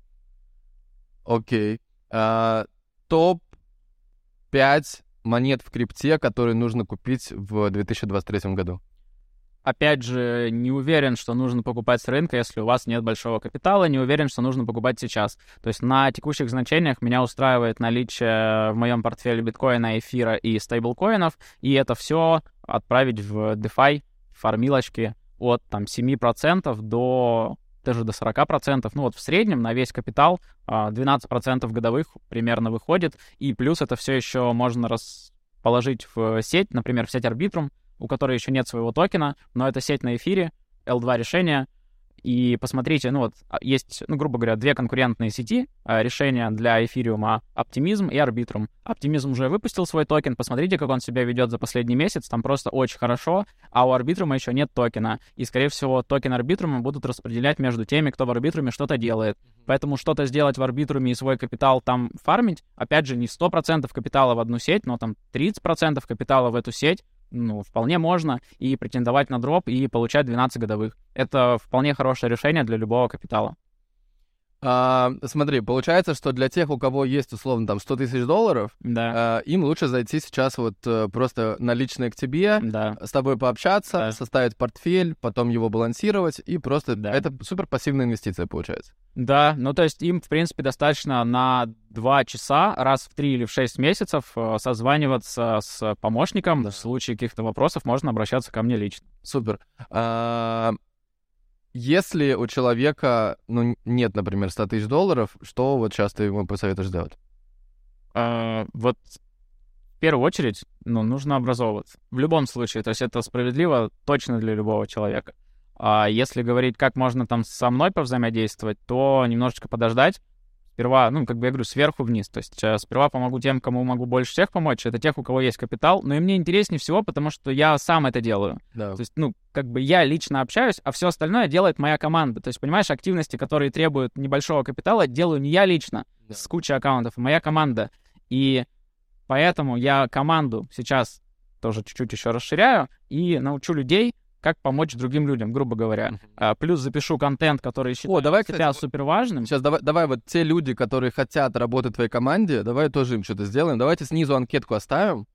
Окей. 1.25 1.79
А, 2.11 2.65
Топ-5 3.07 4.83
монет 5.23 5.61
в 5.61 5.71
крипте, 5.71 6.19
которые 6.19 6.55
нужно 6.55 6.85
купить 6.85 7.31
в 7.31 7.69
2023 7.69 8.53
году? 8.53 8.81
Опять 9.63 10.03
же, 10.03 10.49
не 10.51 10.71
уверен, 10.71 11.15
что 11.15 11.33
нужно 11.33 11.63
покупать 11.63 12.01
с 12.01 12.09
рынка, 12.09 12.35
если 12.35 12.59
у 12.59 12.65
вас 12.65 12.85
нет 12.85 13.01
большого 13.01 13.39
капитала, 13.39 13.85
не 13.85 13.97
уверен, 13.97 14.27
что 14.27 14.41
нужно 14.41 14.65
покупать 14.65 14.99
сейчас. 14.99 15.37
То 15.61 15.69
есть 15.69 15.81
на 15.81 16.11
текущих 16.11 16.49
значениях 16.49 17.01
меня 17.01 17.23
устраивает 17.23 17.79
наличие 17.79 18.73
в 18.73 18.75
моем 18.75 19.01
портфеле 19.01 19.41
биткоина, 19.41 19.97
эфира 19.97 20.35
и 20.35 20.59
стейблкоинов, 20.59 21.37
и 21.61 21.71
это 21.71 21.95
все 21.95 22.41
отправить 22.67 23.21
в 23.21 23.53
DeFi, 23.55 24.03
фармилочки 24.33 25.15
от 25.39 25.61
там 25.69 25.83
7% 25.83 26.81
до 26.81 27.57
даже 27.83 28.03
до 28.03 28.13
40%, 28.13 28.89
ну 28.93 29.01
вот 29.01 29.15
в 29.15 29.19
среднем 29.19 29.61
на 29.61 29.73
весь 29.73 29.91
капитал 29.91 30.39
12% 30.67 31.65
а, 31.65 31.67
годовых 31.67 32.15
примерно 32.29 32.71
выходит, 32.71 33.17
и 33.39 33.53
плюс 33.53 33.81
это 33.81 33.95
все 33.95 34.13
еще 34.13 34.53
можно 34.53 34.87
расположить 34.87 36.07
в 36.15 36.41
сеть, 36.41 36.73
например, 36.73 37.07
в 37.07 37.11
сеть 37.11 37.25
Arbitrum, 37.25 37.71
у 37.99 38.07
которой 38.07 38.35
еще 38.35 38.51
нет 38.51 38.67
своего 38.67 38.91
токена, 38.91 39.35
но 39.53 39.67
это 39.67 39.81
сеть 39.81 40.03
на 40.03 40.15
эфире, 40.15 40.51
L2 40.85 41.17
решение, 41.17 41.67
и 42.23 42.57
посмотрите, 42.57 43.11
ну 43.11 43.19
вот, 43.19 43.33
а, 43.49 43.57
есть, 43.61 44.03
ну, 44.07 44.15
грубо 44.15 44.39
говоря, 44.39 44.55
две 44.55 44.73
конкурентные 44.73 45.29
сети 45.29 45.67
а, 45.83 46.01
решения 46.01 46.49
для 46.51 46.83
эфириума 46.83 47.41
Optimism 47.55 48.09
и 48.11 48.17
Arbitrum. 48.17 48.67
Optimism 48.85 49.31
уже 49.31 49.49
выпустил 49.49 49.85
свой 49.85 50.05
токен, 50.05 50.35
посмотрите, 50.35 50.77
как 50.77 50.89
он 50.89 51.01
себя 51.01 51.23
ведет 51.23 51.51
за 51.51 51.59
последний 51.59 51.95
месяц, 51.95 52.29
там 52.29 52.41
просто 52.41 52.69
очень 52.69 52.97
хорошо, 52.97 53.45
а 53.71 53.87
у 53.87 53.93
Arbitrum 53.93 54.33
еще 54.33 54.53
нет 54.53 54.69
токена. 54.73 55.19
И, 55.35 55.43
скорее 55.43 55.69
всего, 55.69 56.01
токен 56.01 56.33
Arbitrum 56.33 56.79
будут 56.79 57.05
распределять 57.05 57.59
между 57.59 57.85
теми, 57.85 58.09
кто 58.09 58.25
в 58.25 58.31
Arbitrum 58.31 58.71
что-то 58.71 58.97
делает. 58.97 59.37
Поэтому 59.65 59.97
что-то 59.97 60.25
сделать 60.25 60.57
в 60.57 60.61
Arbitrum 60.61 61.09
и 61.09 61.13
свой 61.13 61.37
капитал 61.37 61.81
там 61.81 62.11
фармить, 62.21 62.63
опять 62.75 63.05
же, 63.05 63.15
не 63.15 63.27
100% 63.27 63.87
капитала 63.93 64.33
в 64.33 64.39
одну 64.39 64.59
сеть, 64.59 64.85
но 64.85 64.97
там 64.97 65.15
30% 65.33 66.01
капитала 66.05 66.49
в 66.49 66.55
эту 66.55 66.71
сеть, 66.71 67.03
ну, 67.33 67.63
вполне 67.63 67.97
можно 67.97 68.39
и 68.59 68.75
претендовать 68.75 69.29
на 69.29 69.39
дроп, 69.39 69.67
и 69.67 69.87
получать 69.87 70.25
12 70.25 70.61
годовых. 70.61 70.97
Это 71.13 71.57
вполне 71.61 71.93
хорошее 71.93 72.29
решение 72.29 72.63
для 72.63 72.77
любого 72.77 73.07
капитала. 73.07 73.55
А, 74.63 75.11
смотри, 75.25 75.61
получается, 75.61 76.13
что 76.13 76.31
для 76.31 76.49
тех, 76.49 76.69
у 76.69 76.77
кого 76.77 77.05
есть, 77.05 77.33
условно, 77.33 77.67
там, 77.67 77.79
100 77.79 77.95
тысяч 77.97 78.25
долларов, 78.25 78.71
да. 78.79 79.11
а, 79.15 79.39
им 79.39 79.63
лучше 79.63 79.87
зайти 79.87 80.19
сейчас 80.19 80.57
вот 80.57 80.75
а, 80.85 81.09
просто 81.09 81.55
наличные 81.59 82.11
к 82.11 82.15
тебе, 82.15 82.59
да. 82.61 82.97
с 83.01 83.11
тобой 83.11 83.37
пообщаться, 83.37 83.97
да. 83.97 84.11
составить 84.11 84.57
портфель, 84.57 85.15
потом 85.19 85.49
его 85.49 85.69
балансировать, 85.69 86.39
и 86.45 86.57
просто... 86.57 86.95
Да. 86.95 87.11
Это 87.11 87.33
супер 87.41 87.67
пассивная 87.67 88.05
инвестиция, 88.05 88.47
получается. 88.47 88.93
Да, 89.15 89.53
ну 89.57 89.73
то 89.73 89.83
есть 89.83 90.01
им, 90.01 90.21
в 90.21 90.27
принципе, 90.27 90.63
достаточно 90.63 91.23
на 91.23 91.67
2 91.89 92.25
часа 92.25 92.73
раз 92.75 93.03
в 93.03 93.13
3 93.15 93.33
или 93.33 93.45
в 93.45 93.51
6 93.51 93.77
месяцев 93.77 94.31
э, 94.35 94.57
созваниваться 94.59 95.59
с 95.61 95.95
помощником. 96.01 96.63
Да. 96.63 96.71
В 96.71 96.75
случае 96.75 97.15
каких-то 97.15 97.43
вопросов 97.43 97.85
можно 97.85 98.09
обращаться 98.09 98.51
ко 98.51 98.63
мне 98.63 98.75
лично. 98.75 99.07
Супер. 99.21 99.59
А, 99.89 100.73
если 101.73 102.33
у 102.33 102.47
человека, 102.47 103.37
ну, 103.47 103.75
нет, 103.85 104.15
например, 104.15 104.49
100 104.51 104.67
тысяч 104.67 104.87
долларов, 104.87 105.35
что 105.41 105.77
вот 105.77 105.93
сейчас 105.93 106.13
ты 106.13 106.23
ему 106.23 106.45
посоветуешь 106.45 106.89
сделать? 106.89 107.17
А, 108.13 108.65
вот 108.73 108.97
в 109.95 109.99
первую 109.99 110.25
очередь, 110.25 110.65
ну, 110.85 111.01
нужно 111.03 111.35
образовываться. 111.35 111.97
В 112.11 112.19
любом 112.19 112.45
случае, 112.45 112.83
то 112.83 112.89
есть 112.89 113.01
это 113.01 113.21
справедливо 113.21 113.89
точно 114.05 114.39
для 114.39 114.53
любого 114.53 114.87
человека. 114.87 115.33
А 115.75 116.07
если 116.07 116.43
говорить, 116.43 116.77
как 116.77 116.95
можно 116.95 117.25
там 117.25 117.43
со 117.43 117.69
мной 117.69 117.91
повзаимодействовать, 117.91 118.77
то 118.85 119.25
немножечко 119.27 119.67
подождать, 119.67 120.21
сперва, 120.73 121.09
ну, 121.11 121.25
как 121.25 121.37
бы 121.37 121.45
я 121.45 121.51
говорю, 121.51 121.63
сверху 121.63 122.03
вниз. 122.03 122.27
То 122.29 122.39
есть 122.39 122.61
э, 122.63 122.77
сперва 122.79 123.09
помогу 123.09 123.39
тем, 123.39 123.61
кому 123.61 123.83
могу 123.83 124.05
больше 124.05 124.31
всех 124.31 124.51
помочь. 124.51 124.85
Это 124.85 124.97
тех, 124.97 125.17
у 125.17 125.23
кого 125.23 125.41
есть 125.41 125.57
капитал. 125.57 126.01
Но 126.03 126.15
и 126.15 126.19
мне 126.19 126.35
интереснее 126.35 126.79
всего, 126.79 127.03
потому 127.03 127.29
что 127.29 127.51
я 127.51 127.77
сам 127.77 128.07
это 128.07 128.21
делаю. 128.21 128.59
Да. 128.73 128.95
То 128.95 129.01
есть, 129.01 129.13
ну, 129.15 129.33
как 129.51 129.65
бы 129.65 129.79
я 129.79 130.03
лично 130.03 130.41
общаюсь, 130.41 130.81
а 130.83 130.91
все 130.91 131.07
остальное 131.07 131.47
делает 131.47 131.77
моя 131.77 131.97
команда. 131.97 132.41
То 132.41 132.47
есть, 132.47 132.59
понимаешь, 132.59 132.89
активности, 132.89 133.37
которые 133.37 133.71
требуют 133.71 134.17
небольшого 134.17 134.63
капитала, 134.63 135.05
делаю 135.05 135.39
не 135.39 135.51
я 135.51 135.65
лично, 135.65 136.05
да. 136.27 136.33
с 136.33 136.47
кучей 136.47 136.73
аккаунтов, 136.73 137.13
а 137.17 137.21
моя 137.21 137.39
команда. 137.39 137.91
И 138.29 138.65
поэтому 139.27 139.77
я 139.77 140.07
команду 140.07 140.67
сейчас 140.71 141.21
тоже 141.61 141.83
чуть-чуть 141.83 142.11
еще 142.11 142.31
расширяю 142.31 142.89
и 143.09 143.39
научу 143.39 143.73
людей 143.73 144.15
как 144.43 144.59
помочь 144.59 144.93
другим 144.93 145.25
людям, 145.25 145.53
грубо 145.53 145.77
говоря. 145.77 146.19
А, 146.35 146.53
плюс 146.53 146.81
запишу 146.81 147.17
контент, 147.17 147.61
который 147.61 147.95
считаю 147.95 148.17
О, 148.17 148.21
давай, 148.21 148.41
кстати, 148.41 148.57
себя 148.57 148.73
супер 148.73 149.03
важным. 149.03 149.45
Сейчас 149.45 149.61
давай, 149.61 149.81
давай 149.81 150.05
вот 150.05 150.19
те 150.25 150.43
люди, 150.43 150.73
которые 150.73 151.11
хотят 151.11 151.55
работать 151.55 151.93
в 151.93 151.95
твоей 151.95 152.09
команде, 152.09 152.61
давай 152.61 152.89
тоже 152.89 153.15
им 153.15 153.23
что-то 153.23 153.45
сделаем. 153.45 153.79
Давайте 153.79 154.03
снизу 154.03 154.35
анкетку 154.35 154.73
оставим. 154.73 155.27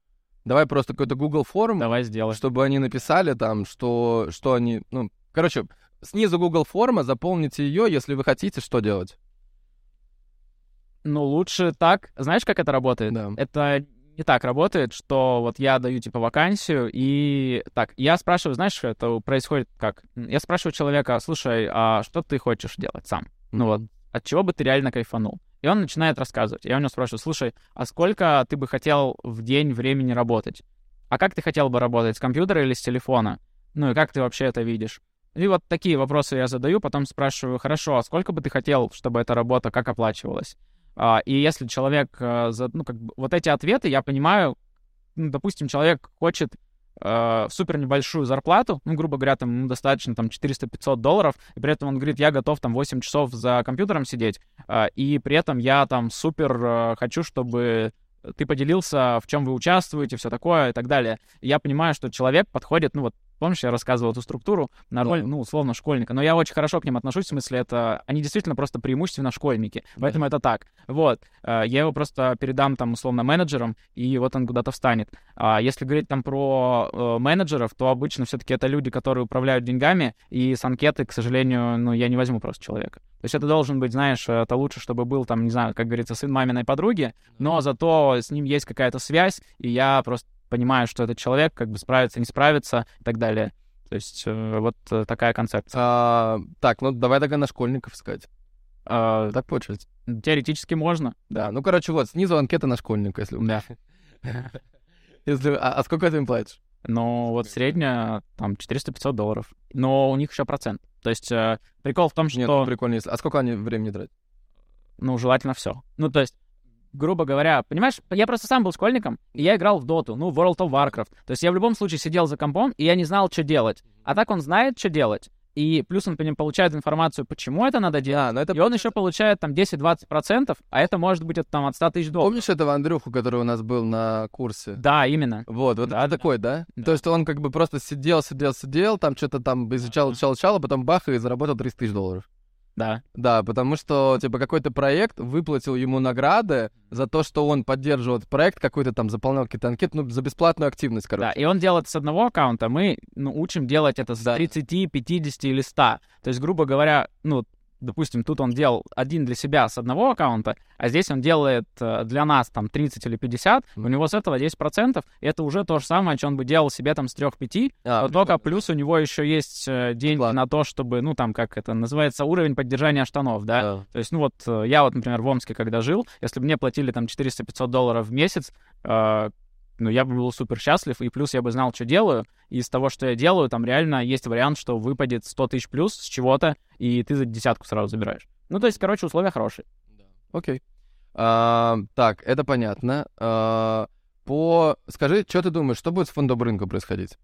Давай 0.45 0.67
просто 0.67 0.93
какой-то 0.93 1.15
Google 1.15 1.45
форм. 1.45 1.79
Давай 1.79 2.03
сделаем. 2.03 2.37
Чтобы 2.37 2.63
они 2.63 2.79
написали 2.79 3.33
там, 3.33 3.65
что, 3.65 4.29
что 4.31 4.53
они... 4.53 4.83
Ну, 4.91 5.11
короче, 5.33 5.65
снизу 6.03 6.39
Google 6.39 6.65
форма, 6.65 7.03
заполните 7.03 7.67
ее, 7.67 7.87
если 7.89 8.13
вы 8.13 8.25
хотите, 8.25 8.61
что 8.61 8.81
делать? 8.81 9.19
Ну, 11.05 11.25
лучше 11.25 11.73
так. 11.73 12.11
Знаешь, 12.15 12.45
как 12.45 12.59
это 12.59 12.73
работает? 12.73 13.15
Да. 13.15 13.31
Это 13.39 13.87
не 14.19 14.25
так 14.25 14.43
работает, 14.45 14.93
что 14.93 15.41
вот 15.41 15.61
я 15.61 15.79
даю, 15.79 16.01
типа, 16.01 16.19
вакансию, 16.19 16.91
и 16.93 17.63
так, 17.73 17.95
я 17.97 18.17
спрашиваю, 18.17 18.57
знаешь, 18.57 18.83
это 18.83 19.21
происходит 19.21 19.69
как? 19.79 20.03
Я 20.17 20.41
спрашиваю 20.41 20.73
человека, 20.73 21.19
слушай, 21.21 21.69
а 21.73 22.03
что 22.03 22.23
ты 22.23 22.39
хочешь 22.39 22.75
делать 22.77 23.07
сам? 23.07 23.29
Ну 23.53 23.67
вот, 23.67 23.83
от 24.11 24.25
чего 24.25 24.43
бы 24.43 24.53
ты 24.53 24.65
реально 24.65 24.91
кайфанул? 24.91 25.41
И 25.63 25.69
он 25.69 25.81
начинает 25.81 26.19
рассказывать. 26.19 26.65
Я 26.65 26.77
у 26.77 26.79
него 26.81 26.89
спрашиваю, 26.89 27.21
слушай, 27.21 27.55
а 27.75 27.87
сколько 27.87 28.45
ты 28.49 28.57
бы 28.57 28.67
хотел 28.67 29.17
в 29.23 29.43
день 29.43 29.73
времени 29.73 30.13
работать? 30.13 30.63
А 31.09 31.17
как 31.17 31.35
ты 31.35 31.41
хотел 31.41 31.71
бы 31.71 31.79
работать, 31.79 32.17
с 32.17 32.21
компьютера 32.21 32.63
или 32.63 32.75
с 32.75 32.81
телефона? 32.81 33.39
Ну 33.75 33.93
и 33.93 33.95
как 33.95 34.13
ты 34.13 34.21
вообще 34.21 34.47
это 34.47 34.63
видишь? 34.63 35.01
И 35.35 35.47
вот 35.47 35.63
такие 35.69 35.97
вопросы 35.97 36.37
я 36.37 36.49
задаю, 36.49 36.81
потом 36.81 37.07
спрашиваю, 37.07 37.59
хорошо, 37.59 37.97
а 37.97 38.03
сколько 38.03 38.33
бы 38.33 38.41
ты 38.41 38.51
хотел, 38.51 38.91
чтобы 38.93 39.21
эта 39.21 39.35
работа 39.35 39.71
как 39.71 39.89
оплачивалась? 39.89 40.57
А, 41.01 41.21
и 41.25 41.33
если 41.33 41.69
человек, 41.69 42.17
э, 42.19 42.51
ну, 42.73 42.85
как 42.85 42.97
бы, 42.97 43.15
вот 43.17 43.33
эти 43.33 43.49
ответы, 43.49 43.89
я 43.89 44.03
понимаю, 44.03 44.59
ну, 45.15 45.31
допустим, 45.31 45.69
человек 45.69 46.11
хочет 46.19 46.57
э, 47.01 47.47
супер 47.51 47.79
небольшую 47.79 48.25
зарплату, 48.25 48.81
ну, 48.85 48.95
грубо 48.95 49.17
говоря, 49.17 49.37
там, 49.37 49.57
ему 49.59 49.69
достаточно 49.69 50.17
там 50.17 50.27
400-500 50.27 50.97
долларов, 50.97 51.37
и 51.55 51.61
при 51.61 51.73
этом 51.73 51.91
он 51.91 51.99
говорит, 51.99 52.19
я 52.19 52.33
готов 52.33 52.59
там 52.59 52.75
8 52.75 53.01
часов 53.01 53.31
за 53.31 53.63
компьютером 53.65 54.05
сидеть, 54.05 54.41
э, 54.67 54.89
и 54.97 55.21
при 55.21 55.37
этом 55.37 55.59
я 55.59 55.87
там 55.87 56.11
супер 56.11 56.59
э, 56.61 56.97
хочу, 56.99 57.23
чтобы 57.23 57.93
ты 58.37 58.45
поделился, 58.45 59.21
в 59.23 59.29
чем 59.29 59.45
вы 59.45 59.53
участвуете, 59.53 60.17
все 60.17 60.31
такое 60.31 60.71
и 60.71 60.73
так 60.73 60.89
далее. 60.89 61.21
И 61.41 61.47
я 61.47 61.61
понимаю, 61.61 61.95
что 61.95 62.11
человек 62.11 62.49
подходит, 62.49 62.95
ну 62.95 63.03
вот 63.03 63.15
Помнишь, 63.39 63.63
я 63.63 63.71
рассказывал 63.71 64.13
эту 64.13 64.23
структуру 64.23 64.71
на 64.91 65.05
роль, 65.05 65.25
ну, 65.25 65.41
условно, 65.41 65.75
школьника. 65.75 66.15
Но 66.15 66.23
я 66.23 66.37
очень 66.37 66.55
хорошо 66.55 66.81
к 66.81 66.85
ним 66.85 66.97
отношусь, 66.97 67.27
в 67.27 67.29
смысле, 67.29 67.61
это... 67.61 68.03
Они 68.07 68.21
действительно 68.21 68.57
просто 68.57 68.81
преимущественно 68.81 69.31
школьники. 69.31 69.85
Поэтому 69.99 70.25
это 70.25 70.41
так. 70.41 70.67
Вот. 70.87 71.21
Э, 71.43 71.63
я 71.67 71.81
его 71.81 71.93
просто 71.93 72.37
передам, 72.39 72.77
там, 72.77 72.93
условно, 72.93 73.23
менеджерам, 73.23 73.77
и 73.95 74.19
вот 74.19 74.35
он 74.35 74.47
куда-то 74.47 74.71
встанет. 74.71 75.11
А 75.37 75.61
если 75.61 75.85
говорить 75.85 76.09
там 76.09 76.23
про 76.23 76.91
э, 76.93 77.19
менеджеров, 77.19 77.71
то 77.77 77.89
обычно 77.89 78.25
все-таки 78.25 78.55
это 78.55 78.67
люди, 78.67 78.91
которые 78.91 79.25
управляют 79.25 79.65
деньгами, 79.65 80.15
и 80.31 80.55
с 80.55 80.65
анкеты, 80.65 81.05
к 81.05 81.13
сожалению, 81.13 81.79
ну, 81.79 81.93
я 81.93 82.09
не 82.09 82.17
возьму 82.17 82.41
просто 82.41 82.65
человека. 82.65 83.01
То 83.21 83.25
есть 83.25 83.35
это 83.35 83.47
должен 83.47 83.81
быть, 83.81 83.93
знаешь, 83.93 84.29
это 84.29 84.55
лучше, 84.55 84.81
чтобы 84.81 85.05
был 85.05 85.25
там, 85.25 85.45
не 85.45 85.51
знаю, 85.51 85.75
как 85.75 85.87
говорится, 85.87 86.15
сын 86.15 86.31
маминой 86.31 86.65
подруги, 86.65 87.15
но 87.39 87.61
зато 87.61 88.17
с 88.17 88.31
ним 88.31 88.45
есть 88.45 88.65
какая-то 88.65 88.99
связь, 88.99 89.41
и 89.59 89.69
я 89.69 90.03
просто 90.05 90.29
понимаю, 90.49 90.87
что 90.87 91.05
этот 91.05 91.19
человек 91.19 91.55
как 91.55 91.71
бы 91.71 91.79
справится, 91.79 92.19
не 92.19 92.27
справится 92.27 92.87
и 93.01 93.05
так 93.05 93.19
далее. 93.19 93.53
То 93.89 93.95
есть 93.95 94.25
э, 94.27 94.59
вот 94.59 94.77
э, 94.91 95.05
такая 95.07 95.33
концепция. 95.33 95.81
А, 95.83 96.39
так, 96.61 96.83
ну 96.83 96.93
давай 96.93 97.21
тогда 97.21 97.37
на 97.37 97.47
школьников 97.47 97.97
сказать. 97.97 98.29
А, 98.85 99.31
так 99.33 99.47
получается. 99.47 99.89
Теоретически 100.07 100.75
можно. 100.75 101.15
Да, 101.29 101.51
ну 101.53 101.63
короче, 101.63 101.93
вот, 101.93 102.09
снизу 102.09 102.37
анкета 102.37 102.67
на 102.67 102.77
школьника, 102.77 103.23
если... 103.23 103.39
Да. 103.39 103.63
если... 105.27 105.53
А, 105.53 105.75
а 105.75 105.85
сколько 105.85 106.11
ты 106.11 106.19
им 106.19 106.27
платишь? 106.27 106.61
Ну, 106.87 107.31
вот 107.31 107.49
средняя, 107.49 108.23
там, 108.37 108.53
400-500 108.53 109.13
долларов. 109.13 109.53
Но 109.73 110.11
у 110.11 110.17
них 110.17 110.31
еще 110.31 110.45
процент. 110.45 110.81
То 111.03 111.11
есть 111.11 111.31
э, 111.33 111.59
прикол 111.83 112.09
в 112.09 112.15
том, 112.15 112.29
что... 112.29 112.39
Нет, 112.39 112.67
прикольно, 112.67 112.95
если... 112.95 113.11
А 113.11 113.17
сколько 113.17 113.39
они 113.39 113.53
времени 113.53 113.91
тратят? 113.91 114.13
Ну, 114.99 115.19
желательно 115.19 115.55
все. 115.55 115.83
Ну, 115.97 116.11
то 116.11 116.21
есть 116.21 116.35
грубо 116.93 117.25
говоря, 117.25 117.63
понимаешь, 117.63 118.01
я 118.11 118.27
просто 118.27 118.47
сам 118.47 118.65
был 118.65 118.73
школьником, 118.73 119.19
и 119.33 119.43
я 119.43 119.57
играл 119.57 119.79
в 119.79 119.85
доту, 119.85 120.17
ну, 120.17 120.31
World 120.31 120.59
of 120.59 120.71
Warcraft. 120.71 121.11
То 121.27 121.31
есть 121.31 121.43
я 121.43 121.51
в 121.51 121.55
любом 121.55 121.75
случае 121.75 121.99
сидел 121.99 122.27
за 122.27 122.37
компом, 122.37 122.73
и 122.77 122.85
я 122.85 122.95
не 122.95 123.05
знал, 123.05 123.29
что 123.31 123.43
делать. 123.43 123.83
А 124.05 124.15
так 124.15 124.31
он 124.31 124.41
знает, 124.41 124.79
что 124.79 124.89
делать. 124.89 125.31
И 125.59 125.83
плюс 125.83 126.07
он 126.07 126.17
получает 126.17 126.73
информацию, 126.73 127.25
почему 127.27 127.67
это 127.67 127.81
надо 127.81 128.01
делать. 128.01 128.29
А, 128.29 128.33
ну 128.33 128.41
это... 128.41 128.53
И 128.53 128.61
он 128.61 128.73
еще 128.73 128.93
получает 128.93 129.41
там 129.41 129.55
10-20%, 129.55 130.57
а 130.71 130.81
это 130.81 130.99
может 130.99 131.25
быть 131.25 131.37
от, 131.37 131.49
там, 131.49 131.67
от 131.67 131.75
100 131.75 131.91
тысяч 131.91 132.11
долларов. 132.11 132.31
Помнишь 132.31 132.49
этого 132.49 132.75
Андрюху, 132.75 133.11
который 133.11 133.41
у 133.41 133.45
нас 133.45 133.61
был 133.63 133.85
на 133.85 134.29
курсе? 134.31 134.75
Да, 134.75 135.05
именно. 135.05 135.43
Вот, 135.49 135.81
вот 135.81 135.89
Да, 135.89 136.03
это 136.03 136.11
да. 136.11 136.17
такой, 136.17 136.39
да? 136.39 136.65
Да. 136.77 136.85
То 136.85 136.93
есть 136.93 137.05
он 137.09 137.25
как 137.25 137.41
бы 137.41 137.51
просто 137.51 137.81
сидел, 137.81 138.23
сидел, 138.23 138.53
сидел, 138.53 138.99
там 138.99 139.17
что-то 139.17 139.41
там 139.41 139.75
изучал, 139.75 140.13
изучал, 140.13 140.35
изучал, 140.35 140.57
а 140.57 140.61
потом 140.61 140.85
бах, 140.85 141.09
и 141.09 141.19
заработал 141.19 141.57
30 141.57 141.77
тысяч 141.77 141.93
долларов. 141.93 142.31
Да. 142.79 143.03
Да, 143.15 143.43
потому 143.43 143.77
что, 143.77 144.19
типа, 144.21 144.39
какой-то 144.39 144.71
проект 144.71 145.19
выплатил 145.19 145.75
ему 145.75 145.99
награды 146.01 146.71
за 146.91 147.07
то, 147.07 147.23
что 147.23 147.47
он 147.47 147.65
поддерживал 147.65 148.19
этот 148.19 148.29
проект, 148.31 148.61
какой-то 148.61 148.93
там 148.93 149.11
заполнял 149.11 149.45
какие-то 149.45 149.69
анкеты, 149.69 149.97
ну, 149.99 150.09
за 150.09 150.23
бесплатную 150.23 150.69
активность, 150.69 151.09
Да, 151.11 151.17
короче. 151.17 151.41
и 151.41 151.45
он 151.45 151.59
делает 151.59 151.89
с 151.89 151.97
одного 151.97 152.27
аккаунта, 152.27 152.69
мы 152.69 152.99
ну, 153.15 153.39
учим 153.39 153.67
делать 153.67 153.99
это 153.99 154.15
с 154.15 154.23
Да. 154.23 154.37
30, 154.37 154.87
50 154.87 155.45
или 155.45 155.61
100. 155.61 155.99
То 156.23 156.29
есть, 156.29 156.41
грубо 156.41 156.65
говоря, 156.65 157.09
ну, 157.23 157.45
допустим, 157.81 158.25
тут 158.25 158.41
он 158.41 158.51
делал 158.51 158.85
один 158.95 159.25
для 159.25 159.35
себя 159.35 159.69
с 159.69 159.79
одного 159.79 160.11
аккаунта, 160.11 160.57
а 160.77 160.89
здесь 160.89 161.11
он 161.11 161.21
делает 161.21 161.67
э, 161.81 162.05
для 162.05 162.25
нас 162.25 162.49
там 162.51 162.69
30 162.69 163.05
или 163.07 163.17
50, 163.17 163.65
у 163.77 163.89
него 163.89 164.07
с 164.07 164.15
этого 164.15 164.39
10%, 164.39 165.05
и 165.21 165.27
это 165.27 165.43
уже 165.43 165.65
то 165.65 165.79
же 165.79 165.87
самое, 165.87 166.17
что 166.19 166.29
он 166.29 166.37
бы 166.37 166.45
делал 166.45 166.71
себе 166.71 166.95
там 166.95 167.09
с 167.09 167.17
3-5, 167.17 167.73
А, 167.85 168.03
но 168.03 168.09
только 168.09 168.39
плюс 168.39 168.71
у 168.71 168.75
него 168.75 168.99
еще 168.99 169.27
есть 169.29 169.67
э, 169.69 169.93
деньги 169.95 170.21
Ладно. 170.21 170.43
на 170.43 170.49
то, 170.49 170.65
чтобы, 170.65 171.01
ну, 171.01 171.15
там, 171.15 171.33
как 171.33 171.57
это 171.57 171.75
называется, 171.75 172.25
уровень 172.25 172.55
поддержания 172.55 173.05
штанов, 173.05 173.45
да, 173.45 173.63
да. 173.63 173.85
То 173.93 173.99
есть, 173.99 174.13
ну 174.13 174.21
вот, 174.21 174.35
э, 174.47 174.65
я 174.67 174.83
вот, 174.83 174.95
например, 174.95 175.23
в 175.23 175.27
Омске, 175.27 175.55
когда 175.55 175.81
жил, 175.81 176.07
если 176.21 176.41
бы 176.41 176.47
мне 176.47 176.57
платили 176.57 176.93
там 176.93 177.05
400-500 177.05 177.67
долларов 177.69 178.07
в 178.07 178.13
месяц, 178.13 178.53
ну, 179.79 179.91
я 179.91 180.05
бы 180.05 180.15
был 180.15 180.33
супер 180.33 180.59
счастлив, 180.59 181.01
и 181.01 181.09
плюс 181.09 181.35
я 181.35 181.43
бы 181.43 181.51
знал, 181.51 181.73
что 181.75 181.85
делаю, 181.85 182.25
и 182.49 182.59
из 182.59 182.69
того, 182.69 182.89
что 182.89 183.07
я 183.07 183.15
делаю, 183.15 183.49
там 183.49 183.65
реально 183.65 184.05
есть 184.05 184.27
вариант, 184.27 184.59
что 184.59 184.79
выпадет 184.79 185.25
100 185.25 185.49
тысяч 185.49 185.69
плюс 185.69 185.95
с 185.95 186.05
чего-то, 186.05 186.57
и 186.79 187.03
ты 187.03 187.15
за 187.17 187.25
десятку 187.25 187.67
сразу 187.67 187.89
забираешь. 187.89 188.29
Ну, 188.49 188.61
то 188.61 188.67
есть, 188.67 188.79
короче, 188.79 189.07
условия 189.07 189.31
хорошие. 189.31 189.67
Окей. 190.33 190.63
А, 191.15 191.79
так, 191.95 192.23
это 192.25 192.45
понятно. 192.45 193.07
А, 193.17 193.89
по... 194.25 194.77
Скажи, 194.89 195.25
что 195.29 195.43
ты 195.43 195.51
думаешь, 195.51 195.79
что 195.79 195.91
будет 195.91 196.09
с 196.09 196.13
фондом 196.13 196.43
рынка 196.43 196.67
происходить? 196.67 197.19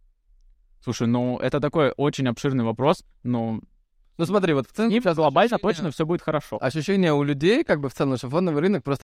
Слушай, 0.83 1.07
ну, 1.07 1.39
это 1.39 1.61
такой 1.61 1.93
очень 1.97 2.27
обширный 2.29 2.65
вопрос, 2.65 3.05
ну, 3.23 3.63
Ну 4.17 4.27
смотри, 4.27 4.53
вот 4.53 4.69
в 4.69 4.73
целом 4.73 4.91
и 4.91 5.01
сейчас 5.01 5.17
глобально 5.17 5.57
ощущение- 5.57 5.75
точно 5.75 5.91
все 5.91 6.07
будет 6.07 6.23
хорошо. 6.23 6.59
Ощущение 6.61 7.13
у 7.13 7.23
людей, 7.23 7.65
как 7.65 7.81
бы 7.81 7.89
в 7.89 7.95
целом, 7.95 8.17
что 8.17 8.29
фондовый 8.29 8.61
рынок 8.61 8.85
просто 8.85 9.03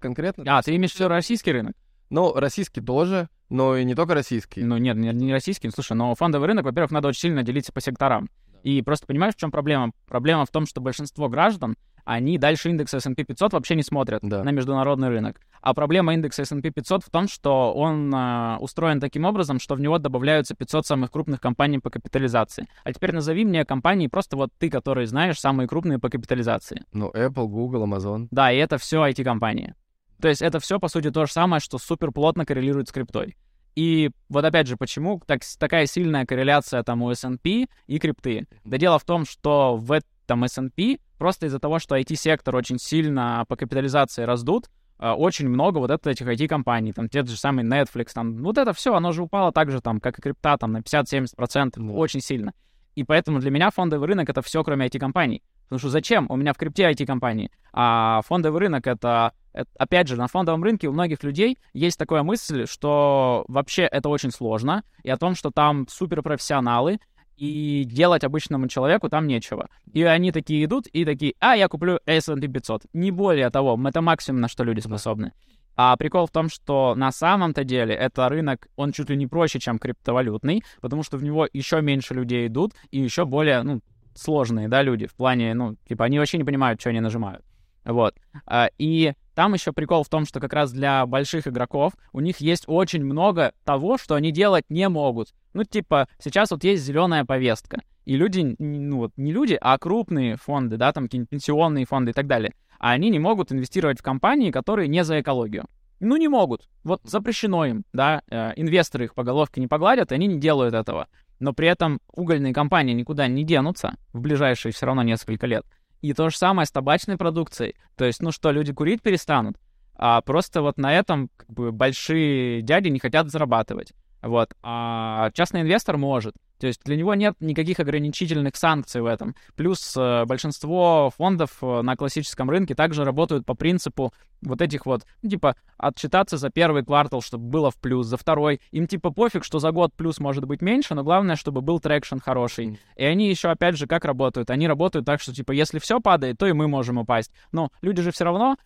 конкретно... 0.00 0.44
А, 0.46 0.62
ты 0.62 0.74
имеешь 0.74 0.92
в 0.92 0.96
виду 0.96 1.08
российский 1.08 1.52
рынок? 1.52 1.74
Ну, 2.10 2.32
российский 2.34 2.80
тоже, 2.80 3.28
но 3.48 3.76
и 3.76 3.84
не 3.84 3.94
только 3.94 4.14
российский. 4.14 4.62
Ну, 4.62 4.76
нет, 4.78 4.96
не, 4.96 5.12
не 5.12 5.32
российский. 5.32 5.70
Слушай, 5.70 5.94
но 5.96 6.14
фондовый 6.14 6.48
рынок, 6.48 6.64
во-первых, 6.64 6.90
надо 6.90 7.08
очень 7.08 7.20
сильно 7.20 7.42
делиться 7.42 7.72
по 7.72 7.80
секторам. 7.80 8.28
И 8.62 8.82
просто 8.82 9.06
понимаешь, 9.06 9.34
в 9.34 9.38
чем 9.38 9.50
проблема? 9.50 9.92
Проблема 10.06 10.44
в 10.44 10.50
том, 10.50 10.66
что 10.66 10.80
большинство 10.80 11.28
граждан, 11.28 11.76
они 12.04 12.38
дальше 12.38 12.68
индекса 12.70 12.96
S&P 12.98 13.24
500 13.24 13.52
вообще 13.52 13.74
не 13.76 13.82
смотрят 13.82 14.20
Да. 14.22 14.42
на 14.42 14.50
международный 14.50 15.08
рынок. 15.08 15.40
А 15.62 15.74
проблема 15.74 16.14
индекса 16.14 16.42
S&P 16.42 16.70
500 16.70 17.04
в 17.04 17.10
том, 17.10 17.28
что 17.28 17.72
он 17.72 18.12
а, 18.14 18.58
устроен 18.60 19.00
таким 19.00 19.24
образом, 19.24 19.60
что 19.60 19.74
в 19.74 19.80
него 19.80 19.98
добавляются 19.98 20.54
500 20.54 20.86
самых 20.86 21.10
крупных 21.10 21.40
компаний 21.40 21.78
по 21.78 21.90
капитализации. 21.90 22.66
А 22.84 22.92
теперь 22.92 23.12
назови 23.12 23.44
мне 23.44 23.64
компании, 23.64 24.08
просто 24.08 24.36
вот 24.36 24.50
ты, 24.58 24.70
которые 24.70 25.06
знаешь, 25.06 25.38
самые 25.38 25.68
крупные 25.68 25.98
по 25.98 26.08
капитализации. 26.08 26.82
Ну, 26.92 27.10
Apple, 27.10 27.46
Google, 27.46 27.84
Amazon. 27.86 28.28
Да, 28.30 28.50
и 28.50 28.56
это 28.56 28.78
все 28.78 29.06
IT-компании. 29.06 29.74
То 30.20 30.28
есть 30.28 30.42
это 30.42 30.60
все, 30.60 30.78
по 30.78 30.88
сути, 30.88 31.10
то 31.10 31.26
же 31.26 31.32
самое, 31.32 31.60
что 31.60 31.78
супер 31.78 32.12
плотно 32.12 32.44
коррелирует 32.44 32.88
с 32.88 32.92
криптой. 32.92 33.36
И 33.76 34.10
вот 34.28 34.44
опять 34.44 34.66
же, 34.66 34.76
почему 34.76 35.20
так, 35.26 35.40
такая 35.58 35.86
сильная 35.86 36.26
корреляция 36.26 36.82
там 36.82 37.02
у 37.02 37.10
S&P 37.10 37.66
и 37.86 37.98
крипты? 37.98 38.46
Да 38.64 38.78
дело 38.78 38.98
в 38.98 39.04
том, 39.04 39.24
что 39.24 39.76
в 39.76 39.92
этом 39.92 40.44
S&P 40.44 40.98
просто 41.18 41.46
из-за 41.46 41.60
того, 41.60 41.78
что 41.78 41.96
IT-сектор 41.96 42.54
очень 42.56 42.78
сильно 42.78 43.44
по 43.48 43.56
капитализации 43.56 44.24
раздут, 44.24 44.68
э, 44.98 45.08
очень 45.10 45.48
много 45.48 45.78
вот 45.78 45.90
этих 46.06 46.26
IT-компаний, 46.26 46.92
там 46.92 47.08
те 47.08 47.24
же 47.24 47.36
самые 47.36 47.66
Netflix, 47.66 48.08
там, 48.12 48.42
вот 48.42 48.58
это 48.58 48.72
все, 48.72 48.94
оно 48.94 49.12
же 49.12 49.22
упало 49.22 49.52
так 49.52 49.70
же, 49.70 49.80
там, 49.80 50.00
как 50.00 50.18
и 50.18 50.22
крипта, 50.22 50.56
там, 50.58 50.72
на 50.72 50.82
50-70%, 50.82 51.72
Да. 51.76 51.92
очень 51.92 52.20
сильно. 52.20 52.52
И 52.96 53.04
поэтому 53.04 53.38
для 53.38 53.50
меня 53.50 53.70
фондовый 53.70 54.08
рынок— 54.08 54.28
это 54.30 54.42
все, 54.42 54.64
кроме 54.64 54.86
IT-компаний. 54.86 55.42
Потому 55.64 55.78
что 55.78 55.88
зачем? 55.90 56.26
У 56.28 56.36
меня 56.36 56.52
в 56.52 56.56
крипте 56.58 56.90
IT-компании. 56.90 57.50
А 57.72 58.20
фондовый 58.22 58.60
рынок— 58.60 58.86
это- 58.88 59.32
Опять 59.78 60.08
же, 60.08 60.16
на 60.16 60.28
фондовом 60.28 60.62
рынке 60.62 60.88
у 60.88 60.92
многих 60.92 61.22
людей 61.22 61.58
есть 61.72 61.98
такая 61.98 62.22
мысль, 62.22 62.66
что 62.66 63.44
вообще 63.48 63.82
это 63.82 64.08
очень 64.08 64.30
сложно, 64.30 64.84
и 65.02 65.10
о 65.10 65.16
том, 65.16 65.34
что 65.34 65.50
там 65.50 65.86
суперпрофессионалы, 65.88 66.98
и 67.40 67.84
делать 67.86 68.22
обычному 68.22 68.68
человеку 68.68 69.08
там 69.08 69.26
нечего. 69.26 69.68
И 69.92 70.02
они 70.02 70.30
такие 70.30 70.62
идут 70.66 70.86
и 70.88 71.06
такие, 71.06 71.34
а, 71.40 71.56
я 71.56 71.68
куплю 71.68 71.98
S&P 72.04 72.48
500. 72.48 72.82
Не 72.92 73.10
более 73.10 73.48
того, 73.48 73.80
это 73.88 74.02
максимум, 74.02 74.42
на 74.42 74.48
что 74.48 74.62
люди 74.62 74.80
способны. 74.80 75.32
А 75.74 75.96
прикол 75.96 76.26
в 76.26 76.30
том, 76.30 76.50
что 76.50 76.94
на 76.94 77.10
самом-то 77.10 77.64
деле 77.64 77.94
это 77.94 78.28
рынок, 78.28 78.68
он 78.76 78.92
чуть 78.92 79.08
ли 79.08 79.16
не 79.16 79.26
проще, 79.26 79.58
чем 79.58 79.78
криптовалютный, 79.78 80.62
потому 80.82 81.02
что 81.02 81.16
в 81.16 81.24
него 81.24 81.48
еще 81.50 81.80
меньше 81.80 82.12
людей 82.12 82.46
идут 82.46 82.74
и 82.90 83.00
еще 83.00 83.24
более, 83.24 83.62
ну, 83.62 83.80
сложные, 84.14 84.68
да, 84.68 84.82
люди 84.82 85.06
в 85.06 85.14
плане, 85.14 85.54
ну, 85.54 85.76
типа, 85.88 86.04
они 86.04 86.18
вообще 86.18 86.36
не 86.36 86.44
понимают, 86.44 86.78
что 86.78 86.90
они 86.90 87.00
нажимают. 87.00 87.42
Вот. 87.86 88.14
А, 88.44 88.68
И 88.76 89.14
там 89.40 89.54
еще 89.54 89.72
прикол 89.72 90.04
в 90.04 90.10
том, 90.10 90.26
что 90.26 90.38
как 90.38 90.52
раз 90.52 90.70
для 90.70 91.06
больших 91.06 91.46
игроков 91.48 91.94
у 92.12 92.20
них 92.20 92.42
есть 92.42 92.64
очень 92.66 93.02
много 93.02 93.54
того, 93.64 93.96
что 93.96 94.14
они 94.14 94.32
делать 94.32 94.66
не 94.68 94.86
могут. 94.90 95.28
Ну, 95.54 95.64
типа, 95.64 96.08
сейчас 96.18 96.50
вот 96.50 96.62
есть 96.62 96.84
зеленая 96.84 97.24
повестка. 97.24 97.80
И 98.04 98.18
люди, 98.18 98.54
ну 98.58 98.98
вот 98.98 99.12
не 99.16 99.32
люди, 99.32 99.56
а 99.58 99.78
крупные 99.78 100.36
фонды, 100.36 100.76
да, 100.76 100.92
там 100.92 101.04
какие-нибудь 101.04 101.30
пенсионные 101.30 101.86
фонды 101.86 102.10
и 102.10 102.12
так 102.12 102.26
далее, 102.26 102.52
а 102.78 102.90
они 102.90 103.08
не 103.08 103.18
могут 103.18 103.50
инвестировать 103.50 104.00
в 104.00 104.02
компании, 104.02 104.50
которые 104.50 104.88
не 104.88 105.04
за 105.04 105.22
экологию. 105.22 105.64
Ну, 106.00 106.18
не 106.18 106.28
могут. 106.28 106.68
Вот 106.84 107.00
запрещено 107.04 107.64
им, 107.64 107.84
да, 107.94 108.20
э, 108.28 108.52
инвесторы 108.56 109.06
их 109.06 109.14
по 109.14 109.22
головке 109.22 109.62
не 109.62 109.68
погладят, 109.68 110.12
и 110.12 110.16
они 110.16 110.26
не 110.26 110.38
делают 110.38 110.74
этого. 110.74 111.08
Но 111.38 111.54
при 111.54 111.66
этом 111.66 112.02
угольные 112.12 112.52
компании 112.52 112.92
никуда 112.92 113.26
не 113.26 113.44
денутся 113.44 113.94
в 114.12 114.20
ближайшие 114.20 114.72
все 114.72 114.84
равно 114.84 115.02
несколько 115.02 115.46
лет. 115.46 115.64
И 116.00 116.12
то 116.14 116.30
же 116.30 116.36
самое 116.36 116.66
с 116.66 116.70
табачной 116.70 117.16
продукцией. 117.16 117.76
То 117.96 118.04
есть, 118.04 118.22
ну 118.22 118.32
что, 118.32 118.50
люди 118.50 118.72
курить 118.72 119.02
перестанут, 119.02 119.58
а 119.94 120.20
просто 120.22 120.62
вот 120.62 120.78
на 120.78 120.94
этом 120.94 121.30
как 121.36 121.50
бы 121.50 121.72
большие 121.72 122.62
дяди 122.62 122.88
не 122.88 122.98
хотят 122.98 123.30
зарабатывать. 123.30 123.92
Вот. 124.22 124.54
А 124.62 125.30
частный 125.32 125.62
инвестор 125.62 125.96
может. 125.96 126.34
То 126.60 126.66
есть 126.66 126.84
для 126.84 126.96
него 126.96 127.14
нет 127.14 127.34
никаких 127.40 127.80
ограничительных 127.80 128.54
санкций 128.54 129.00
в 129.00 129.06
этом. 129.06 129.34
Плюс 129.56 129.96
э, 129.96 130.26
большинство 130.26 131.10
фондов 131.16 131.56
э, 131.62 131.80
на 131.80 131.96
классическом 131.96 132.50
рынке 132.50 132.74
также 132.74 133.02
работают 133.02 133.46
по 133.46 133.54
принципу 133.54 134.12
вот 134.42 134.60
этих 134.60 134.84
вот, 134.84 135.06
ну, 135.22 135.30
типа, 135.30 135.56
отчитаться 135.78 136.36
за 136.36 136.50
первый 136.50 136.84
квартал, 136.84 137.22
чтобы 137.22 137.44
было 137.44 137.70
в 137.70 137.76
плюс, 137.76 138.06
за 138.06 138.18
второй. 138.18 138.60
Им 138.72 138.86
типа 138.86 139.10
пофиг, 139.10 139.42
что 139.42 139.58
за 139.58 139.70
год 139.72 139.94
плюс 139.96 140.20
может 140.20 140.44
быть 140.44 140.60
меньше, 140.60 140.94
но 140.94 141.02
главное, 141.02 141.36
чтобы 141.36 141.62
был 141.62 141.80
traction 141.80 142.18
хороший. 142.18 142.78
И 142.94 143.04
они 143.04 143.30
еще, 143.30 143.48
опять 143.48 143.78
же, 143.78 143.86
как 143.86 144.04
работают? 144.04 144.50
Они 144.50 144.68
работают 144.68 145.06
так, 145.06 145.22
что, 145.22 145.32
типа, 145.32 145.52
если 145.52 145.78
все 145.78 145.98
падает, 145.98 146.36
то 146.36 146.46
и 146.46 146.52
мы 146.52 146.68
можем 146.68 146.98
упасть. 146.98 147.32
Но 147.52 147.70
люди 147.80 148.02
же 148.02 148.12
все 148.12 148.24
равно 148.24 148.56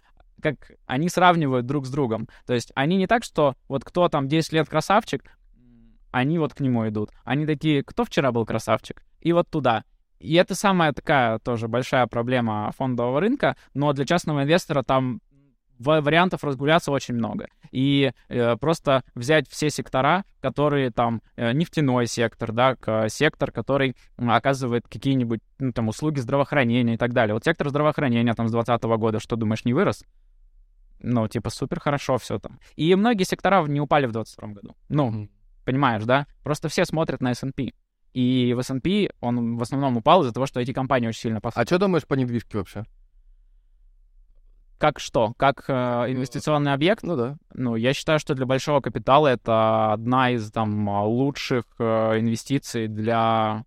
как 0.42 0.72
они 0.86 1.08
сравнивают 1.08 1.64
друг 1.64 1.86
с 1.86 1.90
другом. 1.90 2.28
То 2.44 2.52
есть 2.54 2.72
они 2.74 2.96
не 2.96 3.06
так, 3.06 3.24
что 3.24 3.54
вот 3.68 3.84
кто 3.84 4.08
там 4.08 4.28
10 4.28 4.52
лет 4.52 4.68
красавчик, 4.68 5.22
они 6.14 6.38
вот 6.38 6.54
к 6.54 6.60
нему 6.60 6.88
идут. 6.88 7.10
Они 7.24 7.44
такие, 7.44 7.82
кто 7.82 8.04
вчера 8.04 8.30
был 8.30 8.46
красавчик? 8.46 9.02
И 9.20 9.32
вот 9.32 9.50
туда. 9.50 9.82
И 10.20 10.34
это 10.34 10.54
самая 10.54 10.92
такая 10.92 11.40
тоже 11.40 11.66
большая 11.66 12.06
проблема 12.06 12.70
фондового 12.78 13.20
рынка, 13.20 13.56
но 13.74 13.92
для 13.92 14.04
частного 14.04 14.44
инвестора 14.44 14.84
там 14.84 15.20
ва- 15.80 16.00
вариантов 16.00 16.44
разгуляться 16.44 16.92
очень 16.92 17.14
много. 17.14 17.48
И 17.72 18.12
э, 18.28 18.56
просто 18.58 19.02
взять 19.16 19.48
все 19.48 19.70
сектора, 19.70 20.24
которые 20.40 20.92
там 20.92 21.20
э, 21.34 21.52
нефтяной 21.52 22.06
сектор, 22.06 22.52
да, 22.52 22.76
к- 22.76 23.08
сектор, 23.08 23.50
который 23.50 23.96
оказывает 24.16 24.86
какие-нибудь 24.86 25.40
ну, 25.58 25.72
там 25.72 25.88
услуги 25.88 26.20
здравоохранения 26.20 26.94
и 26.94 26.98
так 26.98 27.12
далее. 27.12 27.34
Вот 27.34 27.42
сектор 27.44 27.68
здравоохранения 27.70 28.34
там 28.34 28.46
с 28.46 28.52
2020 28.52 28.84
года, 29.00 29.18
что 29.18 29.34
думаешь, 29.34 29.64
не 29.64 29.74
вырос? 29.74 30.04
Ну, 31.00 31.26
типа, 31.26 31.50
супер 31.50 31.80
хорошо 31.80 32.18
все 32.18 32.38
там. 32.38 32.60
И 32.76 32.94
многие 32.94 33.24
сектора 33.24 33.66
не 33.66 33.80
упали 33.80 34.06
в 34.06 34.12
2022 34.12 34.54
году. 34.54 34.76
Ну. 34.88 35.28
Понимаешь, 35.64 36.04
да? 36.04 36.26
Просто 36.42 36.68
все 36.68 36.84
смотрят 36.84 37.20
на 37.20 37.32
S&P. 37.32 37.72
И 38.12 38.54
в 38.54 38.60
S&P 38.60 39.10
он 39.20 39.56
в 39.56 39.62
основном 39.62 39.96
упал 39.96 40.22
из-за 40.22 40.32
того, 40.32 40.46
что 40.46 40.60
эти 40.60 40.72
компании 40.72 41.08
очень 41.08 41.20
сильно 41.20 41.40
пос... 41.40 41.54
А 41.56 41.64
что 41.64 41.78
думаешь 41.78 42.06
по 42.06 42.14
недвижке 42.14 42.58
вообще? 42.58 42.84
Как 44.78 45.00
что? 45.00 45.34
Как 45.36 45.64
э, 45.68 45.72
инвестиционный 45.72 46.72
объект? 46.72 47.02
Ну 47.02 47.16
да. 47.16 47.36
Ну, 47.54 47.74
я 47.74 47.92
считаю, 47.94 48.18
что 48.18 48.34
для 48.34 48.46
большого 48.46 48.80
капитала 48.80 49.28
это 49.28 49.92
одна 49.92 50.30
из 50.30 50.50
там 50.50 50.88
лучших 50.88 51.64
э, 51.78 52.20
инвестиций 52.20 52.86
для, 52.86 53.64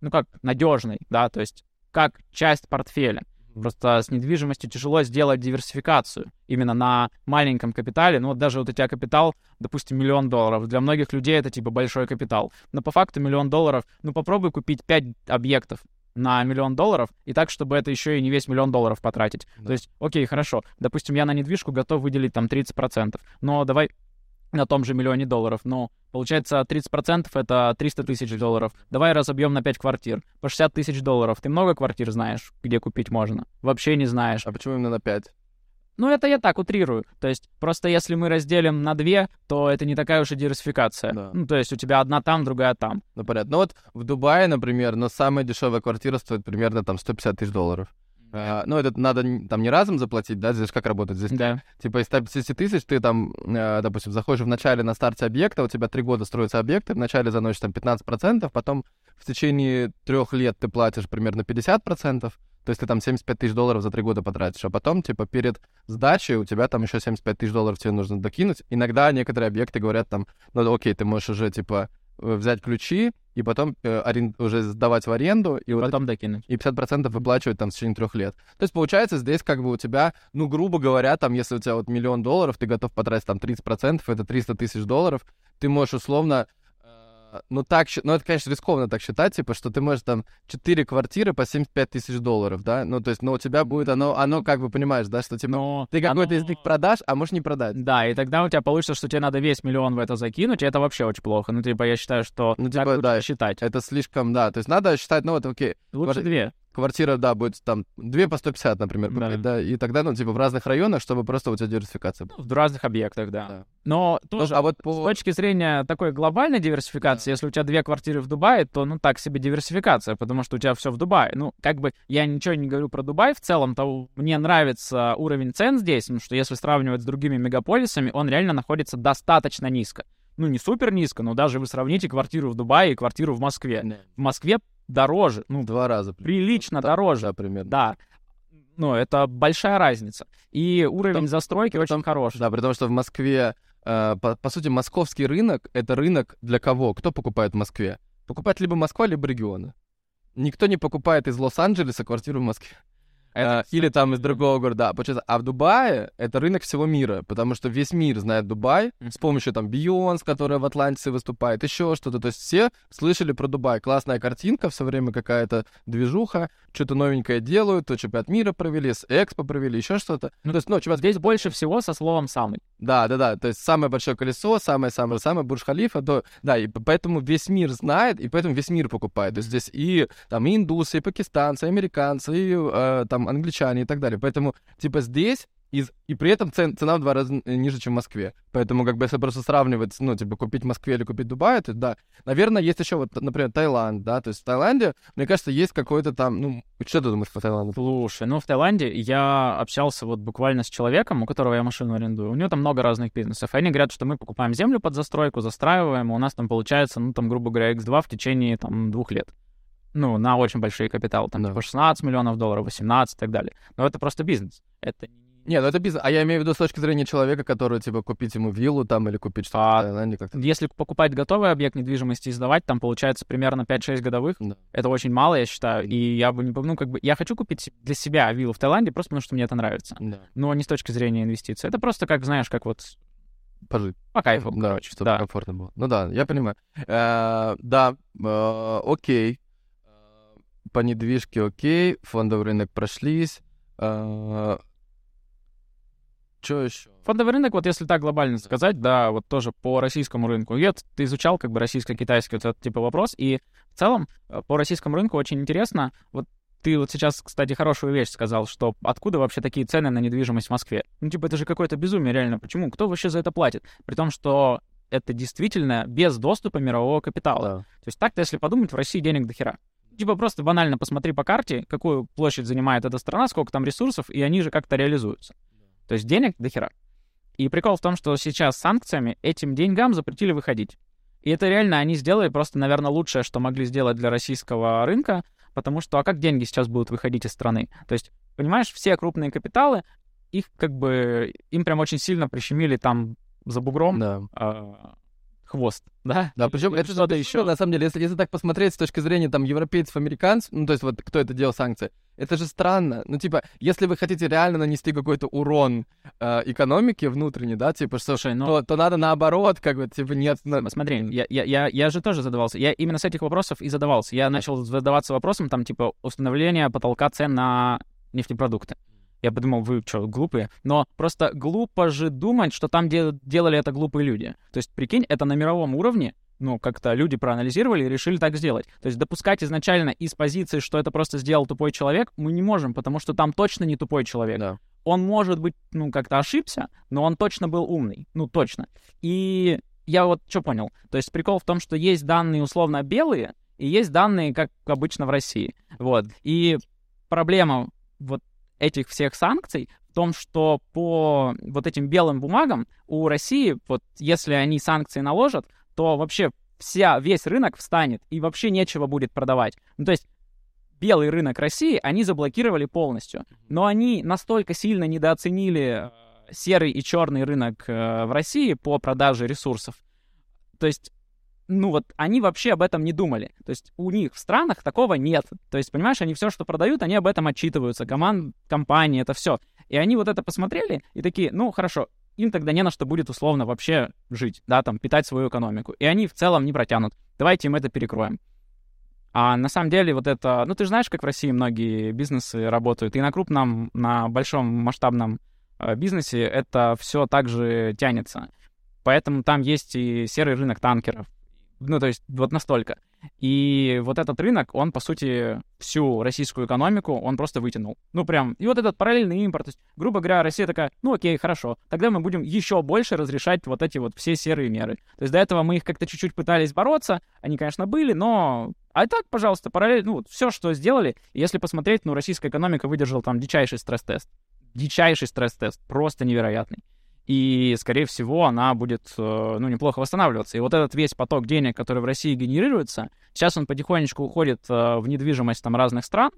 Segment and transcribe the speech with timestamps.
[0.00, 3.22] ну как, надежной, да, то есть как часть портфеля.
[3.54, 8.20] Просто с недвижимостью тяжело сделать диверсификацию именно на маленьком капитале.
[8.20, 10.66] Ну вот даже вот у тебя капитал, допустим, миллион долларов.
[10.68, 12.52] Для многих людей это типа большой капитал.
[12.72, 15.80] Но по факту миллион долларов, ну попробуй купить 5 объектов
[16.14, 19.46] на миллион долларов, и так, чтобы это еще и не весь миллион долларов потратить.
[19.58, 19.66] Да.
[19.66, 23.90] То есть, окей, хорошо, допустим, я на недвижку готов выделить там 30%, но давай
[24.52, 25.60] на том же миллионе долларов.
[25.64, 28.72] Но получается 30% это 300 тысяч долларов.
[28.90, 30.22] Давай разобьем на 5 квартир.
[30.40, 31.40] По 60 тысяч долларов.
[31.40, 33.46] Ты много квартир знаешь, где купить можно?
[33.62, 34.46] Вообще не знаешь.
[34.46, 35.32] А почему именно на 5?
[35.98, 37.04] Ну, это я так утрирую.
[37.18, 41.12] То есть, просто если мы разделим на две, то это не такая уж и диверсификация.
[41.12, 41.30] Да.
[41.34, 43.02] Ну, то есть, у тебя одна там, другая там.
[43.16, 43.50] Ну, понятно.
[43.50, 47.88] Ну, вот в Дубае, например, но самая дешевая квартира стоит примерно там 150 тысяч долларов.
[48.30, 51.18] Uh, ну, это надо там не разом заплатить, да, здесь как работает?
[51.18, 51.62] Здесь, да.
[51.82, 55.68] типа, из 150 тысяч ты там, uh, допустим, заходишь в начале на старте объекта, у
[55.68, 58.84] тебя три года строится объект, ты вначале заносишь там 15%, потом
[59.16, 62.30] в течение трех лет ты платишь примерно 50%, то
[62.66, 66.36] есть ты там 75 тысяч долларов за три года потратишь, а потом, типа, перед сдачей
[66.36, 68.62] у тебя там еще 75 тысяч долларов тебе нужно докинуть.
[68.68, 71.88] Иногда некоторые объекты говорят там, ну, окей, ты можешь уже, типа,
[72.20, 74.34] Э, взять ключи и потом э, арен...
[74.38, 75.58] уже сдавать в аренду.
[75.58, 76.06] И потом вот...
[76.06, 76.44] докинуть.
[76.48, 78.34] И 50% выплачивать там в течение трех лет.
[78.58, 81.76] То есть получается здесь как бы у тебя, ну, грубо говоря, там, если у тебя
[81.76, 85.24] вот миллион долларов, ты готов потратить там 30%, это 300 тысяч долларов,
[85.60, 86.48] ты можешь условно
[87.50, 91.32] ну, так, ну, это, конечно, рискованно так считать, типа, что ты можешь там 4 квартиры
[91.32, 92.84] по 75 тысяч долларов, да?
[92.84, 95.50] Ну, то есть, ну, у тебя будет оно, оно как бы, понимаешь, да, что, типа,
[95.52, 96.44] Но ты какой-то оно...
[96.44, 97.82] из них продашь, а можешь не продать.
[97.82, 100.66] Да, и тогда у тебя получится, что тебе надо весь миллион в это закинуть, и
[100.66, 101.52] это вообще очень плохо.
[101.52, 103.62] Ну, типа, я считаю, что ну, типа, так да, считать.
[103.62, 105.74] Это слишком, да, то есть надо считать, ну, вот, окей.
[105.92, 109.36] Лучше две квартира, да, будет там 2 по 150, например, да.
[109.36, 112.36] да, и тогда, ну, типа, в разных районах, чтобы просто у тебя диверсификация была.
[112.38, 113.48] Ну, в разных объектах, да.
[113.48, 113.64] да.
[113.84, 114.92] Но тоже, а вот по...
[114.92, 117.32] с точки зрения такой глобальной диверсификации, да.
[117.32, 120.58] если у тебя две квартиры в Дубае, то, ну, так себе диверсификация, потому что у
[120.60, 121.32] тебя все в Дубае.
[121.34, 125.52] Ну, как бы я ничего не говорю про Дубай в целом, то мне нравится уровень
[125.52, 130.04] цен здесь, ну, что если сравнивать с другими мегаполисами, он реально находится достаточно низко
[130.38, 133.82] ну, не супер низко, но даже вы сравните квартиру в Дубае и квартиру в Москве.
[133.84, 133.96] Да.
[134.16, 134.58] В Москве
[134.88, 135.44] дороже.
[135.48, 136.12] Ну, два раза.
[136.12, 137.22] Прилично да, дороже.
[137.22, 137.70] Да, примерно.
[137.70, 137.96] Да.
[138.76, 140.26] Ну, это большая разница.
[140.50, 142.38] И уровень Потом, застройки Потом, очень хороший.
[142.38, 143.54] Да, потому что в Москве,
[143.84, 146.94] э, по, по сути, московский рынок— это рынок для кого?
[146.94, 147.98] Кто покупает в Москве?
[148.26, 149.74] Покупает либо Москва, либо регионы.
[150.34, 152.76] Никто не покупает из Лос-Анджелеса квартиру в Москве.
[153.34, 154.92] Это, или там из другого города.
[154.92, 159.18] Получается, а в Дубае это рынок всего мира, потому что весь мир знает Дубай с
[159.18, 162.18] помощью там Бейонсе, которая в Атлантисе выступает, еще что-то.
[162.18, 163.80] То есть все слышали про Дубай.
[163.80, 169.44] Классная картинка, все время какая-то движуха, что-то новенькое делают, то чемпионат мира провели, с Экспо
[169.44, 170.32] провели, еще что-то.
[170.44, 170.98] Ну, то есть, ну, чемпионат...
[170.98, 172.60] Здесь больше всего со словом «самый».
[172.78, 173.36] Да, да, да.
[173.36, 178.28] То есть самое большое колесо, самое-самое-самое Бурж-Халифа, то, да, и поэтому весь мир знает, и
[178.28, 179.34] поэтому весь мир покупает.
[179.34, 183.82] То есть здесь и там и индусы, и пакистанцы, и американцы, и э, там англичане
[183.82, 184.18] и так далее.
[184.18, 187.96] Поэтому, типа, здесь и, и при этом цен, цена в два раза ниже, чем в
[187.96, 188.32] Москве.
[188.52, 191.60] Поэтому, как бы, если просто сравнивать, ну, типа, купить в Москве или купить в Дубае,
[191.60, 191.96] то да.
[192.24, 196.12] Наверное, есть еще вот, например, Таиланд, да, то есть в Таиланде, мне кажется, есть какой-то
[196.12, 197.72] там, ну, что ты думаешь по Таиланду?
[197.74, 202.30] Слушай, ну, в Таиланде я общался вот буквально с человеком, у которого я машину арендую.
[202.30, 203.54] У него там много разных бизнесов.
[203.54, 207.12] Они говорят, что мы покупаем землю под застройку, застраиваем, и у нас там получается, ну,
[207.12, 209.28] там, грубо говоря, X2 в течение, там, двух лет
[209.98, 211.50] ну, на очень большие капиталы, там, да.
[211.50, 213.54] типа 16 миллионов долларов, 18 и так далее.
[213.76, 214.62] Но это просто бизнес.
[214.80, 215.08] Это
[215.48, 216.02] нет, ну это бизнес.
[216.04, 219.08] А я имею в виду с точки зрения человека, который, типа, купить ему виллу там
[219.08, 220.38] или купить что-то а, в Таиланде как-то.
[220.38, 224.36] Если покупать готовый объект недвижимости и сдавать, там получается примерно 5-6 годовых.
[224.40, 224.56] Да.
[224.72, 225.88] Это очень мало, я считаю.
[225.88, 226.50] И я бы не...
[226.50, 226.98] Ну, как бы...
[227.00, 229.96] Я хочу купить для себя виллу в Таиланде просто потому, что мне это нравится.
[229.98, 230.20] Да.
[230.34, 231.68] Но не с точки зрения инвестиций.
[231.68, 232.82] Это просто, как, знаешь, как вот
[233.70, 233.96] пожить.
[234.12, 234.90] По кайфу, да, короче.
[234.90, 235.18] Чтобы да.
[235.18, 235.72] комфортно было.
[235.76, 236.56] Ну да, я понимаю.
[236.86, 239.40] Э, да, э, окей.
[240.72, 243.40] По недвижке окей, фондовый рынок прошлись.
[243.78, 244.58] Э,
[246.40, 246.90] что еще?
[247.04, 250.56] Фондовый рынок, вот если так глобально сказать, да, вот тоже по российскому рынку.
[250.56, 253.40] Я, ты изучал как бы российско-китайский вот этот типа вопрос, и
[253.72, 256.26] в целом э, по российскому рынку очень интересно, вот
[256.62, 260.50] ты вот сейчас, кстати, хорошую вещь сказал, что откуда вообще такие цены на недвижимость в
[260.50, 260.84] Москве?
[261.00, 262.38] Ну, типа, это же какое-то безумие, реально.
[262.38, 262.70] Почему?
[262.70, 263.64] Кто вообще за это платит?
[263.86, 267.42] При том, что это действительно без доступа мирового капитала.
[267.42, 267.58] Да.
[267.58, 269.58] То есть так-то, если подумать, в России денег до хера.
[269.98, 274.22] Типа просто банально посмотри по карте, какую площадь занимает эта страна, сколько там ресурсов, и
[274.22, 275.34] они же как-то реализуются.
[275.88, 276.70] То есть денег до хера.
[277.36, 280.78] И прикол в том, что сейчас с санкциями этим деньгам запретили выходить.
[281.22, 285.80] И это реально они сделали просто, наверное, лучшее, что могли сделать для российского рынка, потому
[285.80, 287.68] что а как деньги сейчас будут выходить из страны?
[287.88, 289.82] То есть, понимаешь, все крупные капиталы,
[290.30, 293.98] их как бы, им прям очень сильно прищемили там за бугром.
[293.98, 294.22] Да.
[294.32, 294.94] А,
[295.48, 296.32] хвост, да?
[296.36, 297.44] Да, причем это что-то еще.
[297.44, 300.72] На самом деле, если, если так посмотреть с точки зрения там европейцев, американцев, ну то
[300.72, 303.02] есть вот кто это делал санкции, это же странно.
[303.06, 305.86] Ну типа, если вы хотите реально нанести какой-то урон
[306.20, 308.46] э, экономике внутренней, да, типа, Слушай, ну...
[308.46, 310.38] то, то надо наоборот, как бы, типа, нет...
[310.68, 312.58] Смотри, я, я, я, я же тоже задавался.
[312.58, 314.16] Я именно с этих вопросов и задавался.
[314.16, 317.80] Я начал задаваться вопросом, там, типа, установления потолка цен на
[318.12, 318.76] нефтепродукты.
[319.22, 320.48] Я подумал, вы что, глупые?
[320.62, 324.34] Но просто глупо же думать, что там де- делали это глупые люди.
[324.52, 328.66] То есть, прикинь, это на мировом уровне, ну, как-то люди проанализировали и решили так сделать.
[328.80, 332.74] То есть допускать изначально из позиции, что это просто сделал тупой человек, мы не можем,
[332.74, 334.38] потому что там точно не тупой человек.
[334.38, 334.58] Да.
[334.84, 338.06] Он может быть, ну, как-то ошибся, но он точно был умный.
[338.14, 338.68] Ну, точно.
[339.02, 340.70] И я вот что понял.
[340.90, 345.06] То есть прикол в том, что есть данные условно белые, и есть данные, как обычно
[345.06, 345.56] в России.
[345.78, 346.06] Вот.
[346.22, 346.58] И
[347.08, 347.68] проблема
[347.98, 348.22] вот
[348.58, 354.34] этих всех санкций в том, что по вот этим белым бумагам у России, вот если
[354.34, 359.56] они санкции наложат, то вообще вся, весь рынок встанет, и вообще нечего будет продавать.
[359.76, 360.06] Ну, то есть
[360.80, 363.24] белый рынок России они заблокировали полностью.
[363.48, 369.26] Но они настолько сильно недооценили э, серый и черный рынок э, в России по продаже
[369.26, 369.74] ресурсов.
[370.58, 370.92] То есть
[371.48, 373.34] ну вот они вообще об этом не думали.
[373.44, 375.24] То есть у них в странах такого нет.
[375.50, 377.86] То есть, понимаешь, они все, что продают, они об этом отчитываются.
[377.86, 379.40] Команд, компании, это все.
[379.68, 383.10] И они вот это посмотрели и такие, ну хорошо, им тогда не на что будет
[383.10, 385.72] условно вообще жить, да, там, питать свою экономику.
[385.72, 386.94] И они в целом не протянут.
[387.18, 388.20] Давайте им это перекроем.
[389.12, 392.50] А на самом деле вот это, ну ты же знаешь, как в России многие бизнесы
[392.50, 395.18] работают, и на крупном, на большом масштабном
[395.58, 398.28] э, бизнесе это все также тянется.
[398.84, 401.06] Поэтому там есть и серый рынок танкеров,
[401.60, 402.78] ну, то есть вот настолько.
[403.20, 407.76] И вот этот рынок, он, по сути, всю российскую экономику, он просто вытянул.
[407.92, 408.34] Ну, прям.
[408.34, 409.46] И вот этот параллельный импорт.
[409.46, 411.58] То есть, грубо говоря, Россия такая, ну, окей, хорошо.
[411.68, 414.76] Тогда мы будем еще больше разрешать вот эти вот все серые меры.
[414.96, 417.00] То есть до этого мы их как-то чуть-чуть пытались бороться.
[417.20, 418.52] Они, конечно, были, но...
[418.72, 423.02] А так, пожалуйста, параллельно, ну, вот все, что сделали, если посмотреть, ну, российская экономика выдержала
[423.02, 424.08] там дичайший стресс-тест.
[424.54, 425.60] Дичайший стресс-тест.
[425.66, 426.58] Просто невероятный
[427.08, 430.36] и, скорее всего, она будет, э, ну, неплохо восстанавливаться.
[430.36, 434.76] И вот этот весь поток денег, который в России генерируется, сейчас он потихонечку уходит э,
[434.76, 436.10] в недвижимость там разных стран,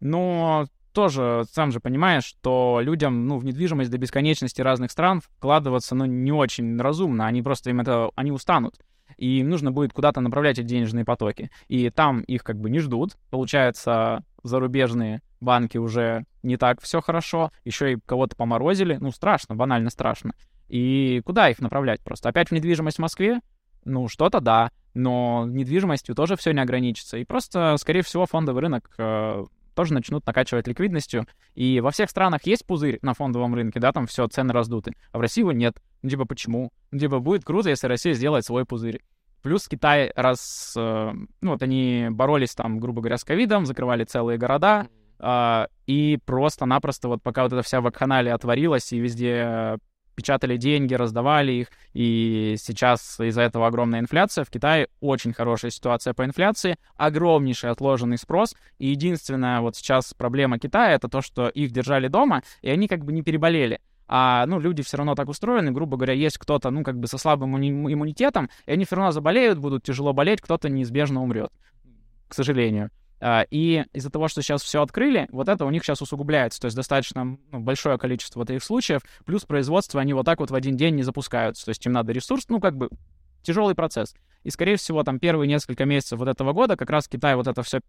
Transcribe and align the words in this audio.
но 0.00 0.66
тоже 0.92 1.46
сам 1.50 1.72
же 1.72 1.80
понимаешь, 1.80 2.24
что 2.24 2.80
людям, 2.82 3.26
ну, 3.26 3.38
в 3.38 3.44
недвижимость 3.46 3.90
до 3.90 3.96
бесконечности 3.96 4.60
разных 4.60 4.90
стран 4.90 5.22
вкладываться, 5.22 5.94
ну, 5.94 6.04
не 6.04 6.30
очень 6.30 6.78
разумно, 6.78 7.26
они 7.26 7.40
просто 7.40 7.70
им 7.70 7.80
это, 7.80 8.10
они 8.14 8.30
устанут 8.30 8.74
и 9.16 9.40
им 9.40 9.48
нужно 9.48 9.72
будет 9.72 9.92
куда-то 9.92 10.20
направлять 10.20 10.58
эти 10.58 10.66
денежные 10.66 11.04
потоки. 11.04 11.50
И 11.68 11.90
там 11.90 12.20
их 12.20 12.44
как 12.44 12.58
бы 12.58 12.70
не 12.70 12.78
ждут. 12.78 13.16
Получается, 13.30 14.24
зарубежные 14.42 15.22
банки 15.40 15.78
уже 15.78 16.24
не 16.42 16.56
так 16.56 16.80
все 16.80 17.00
хорошо, 17.00 17.52
еще 17.64 17.92
и 17.92 17.98
кого-то 18.04 18.36
поморозили. 18.36 18.98
Ну, 19.00 19.10
страшно, 19.10 19.54
банально 19.54 19.90
страшно. 19.90 20.32
И 20.68 21.22
куда 21.24 21.48
их 21.48 21.60
направлять 21.60 22.00
просто? 22.02 22.28
Опять 22.28 22.48
в 22.48 22.52
недвижимость 22.52 22.98
в 22.98 23.02
Москве? 23.02 23.40
Ну, 23.84 24.08
что-то 24.08 24.40
да, 24.40 24.70
но 24.94 25.46
недвижимостью 25.46 26.14
тоже 26.14 26.36
все 26.36 26.52
не 26.52 26.60
ограничится. 26.60 27.16
И 27.18 27.24
просто, 27.24 27.76
скорее 27.78 28.02
всего, 28.02 28.26
фондовый 28.26 28.62
рынок 28.62 28.90
э, 28.98 29.44
тоже 29.78 29.94
начнут 29.94 30.26
накачивать 30.26 30.66
ликвидностью. 30.66 31.28
И 31.54 31.78
во 31.80 31.92
всех 31.92 32.10
странах 32.10 32.46
есть 32.46 32.66
пузырь 32.66 32.98
на 33.00 33.14
фондовом 33.14 33.54
рынке, 33.54 33.78
да, 33.78 33.92
там 33.92 34.08
все, 34.08 34.26
цены 34.26 34.52
раздуты. 34.52 34.96
А 35.12 35.18
в 35.18 35.20
России 35.20 35.42
его 35.42 35.52
нет. 35.52 35.80
Ну, 36.02 36.10
типа, 36.10 36.24
почему? 36.24 36.72
Ну, 36.90 36.98
типа, 36.98 37.20
будет 37.20 37.44
круто, 37.44 37.68
если 37.68 37.86
Россия 37.86 38.12
сделает 38.14 38.44
свой 38.44 38.64
пузырь. 38.64 39.00
Плюс 39.40 39.68
Китай, 39.68 40.12
раз, 40.16 40.74
э, 40.76 41.12
ну, 41.40 41.50
вот 41.52 41.62
они 41.62 42.08
боролись 42.10 42.56
там, 42.56 42.80
грубо 42.80 43.02
говоря, 43.02 43.18
с 43.18 43.22
ковидом, 43.22 43.66
закрывали 43.66 44.02
целые 44.02 44.36
города, 44.36 44.88
э, 45.20 45.66
и 45.86 46.18
просто-напросто 46.26 47.06
вот 47.06 47.22
пока 47.22 47.44
вот 47.44 47.52
эта 47.52 47.62
вся 47.62 47.80
вакханалия 47.80 48.34
отворилась, 48.34 48.92
и 48.92 48.98
везде 48.98 49.78
печатали 50.18 50.56
деньги, 50.56 50.94
раздавали 50.94 51.52
их, 51.52 51.68
и 51.94 52.56
сейчас 52.58 53.20
из-за 53.20 53.42
этого 53.42 53.68
огромная 53.68 54.00
инфляция. 54.00 54.44
В 54.44 54.50
Китае 54.50 54.88
очень 55.00 55.32
хорошая 55.32 55.70
ситуация 55.70 56.12
по 56.12 56.24
инфляции, 56.24 56.76
огромнейший 56.96 57.70
отложенный 57.70 58.18
спрос, 58.18 58.56
и 58.78 58.88
единственная 58.88 59.60
вот 59.60 59.76
сейчас 59.76 60.14
проблема 60.14 60.58
Китая— 60.58 60.94
это 60.96 61.08
то, 61.08 61.22
что 61.22 61.48
их 61.48 61.70
держали 61.70 62.08
дома, 62.08 62.42
и 62.62 62.68
они 62.68 62.88
как 62.88 63.04
бы 63.04 63.12
не 63.12 63.22
переболели 63.22 63.78
а, 64.08 64.46
ну, 64.46 64.58
люди 64.58 64.82
все 64.82 64.96
равно 64.96 65.14
так 65.14 65.28
устроены, 65.28 65.70
грубо 65.70 65.96
говоря, 65.98 66.14
есть 66.14 66.38
кто-то, 66.38 66.70
ну, 66.70 66.82
как 66.82 66.98
бы 66.98 67.06
со 67.06 67.18
слабым 67.18 67.56
иммунитетом, 67.58 68.48
и 68.64 68.72
они 68.72 68.86
все 68.86 68.96
равно 68.96 69.12
заболеют, 69.12 69.58
будут 69.58 69.84
тяжело 69.84 70.14
болеть, 70.14 70.40
кто-то 70.40 70.70
неизбежно 70.70 71.22
умрет, 71.22 71.52
к 72.26 72.34
сожалению. 72.34 72.90
А, 73.20 73.44
и 73.50 73.84
из-за 73.92 74.10
того, 74.10 74.28
что 74.28 74.42
сейчас 74.42 74.62
все 74.62 74.82
открыли, 74.82 75.28
вот 75.32 75.48
это 75.48 75.64
у 75.64 75.70
них 75.70 75.82
сейчас 75.82 76.00
усугубляется, 76.02 76.60
то 76.60 76.66
есть 76.66 76.76
достаточно 76.76 77.24
ну, 77.24 77.38
большое 77.52 77.98
количество 77.98 78.42
этих 78.42 78.62
случаев, 78.62 79.02
плюс 79.24 79.44
производство 79.44 80.00
они 80.00 80.14
вот 80.14 80.24
так 80.24 80.38
вот 80.40 80.50
в 80.50 80.54
один 80.54 80.76
день 80.76 80.94
не 80.94 81.02
запускаются, 81.02 81.64
то 81.64 81.70
есть 81.70 81.84
им 81.84 81.92
надо 81.92 82.12
ресурс, 82.12 82.48
ну, 82.48 82.60
как 82.60 82.76
бы 82.76 82.90
тяжелый 83.42 83.74
процесс. 83.74 84.14
И, 84.44 84.50
скорее 84.50 84.76
всего, 84.76 85.02
там 85.02 85.18
первые 85.18 85.48
несколько 85.48 85.84
месяцев 85.84 86.18
вот 86.18 86.28
этого 86.28 86.52
года 86.52 86.76
как 86.76 86.90
раз 86.90 87.08
Китай 87.08 87.34
вот 87.34 87.48
это 87.48 87.62
все 87.62 87.80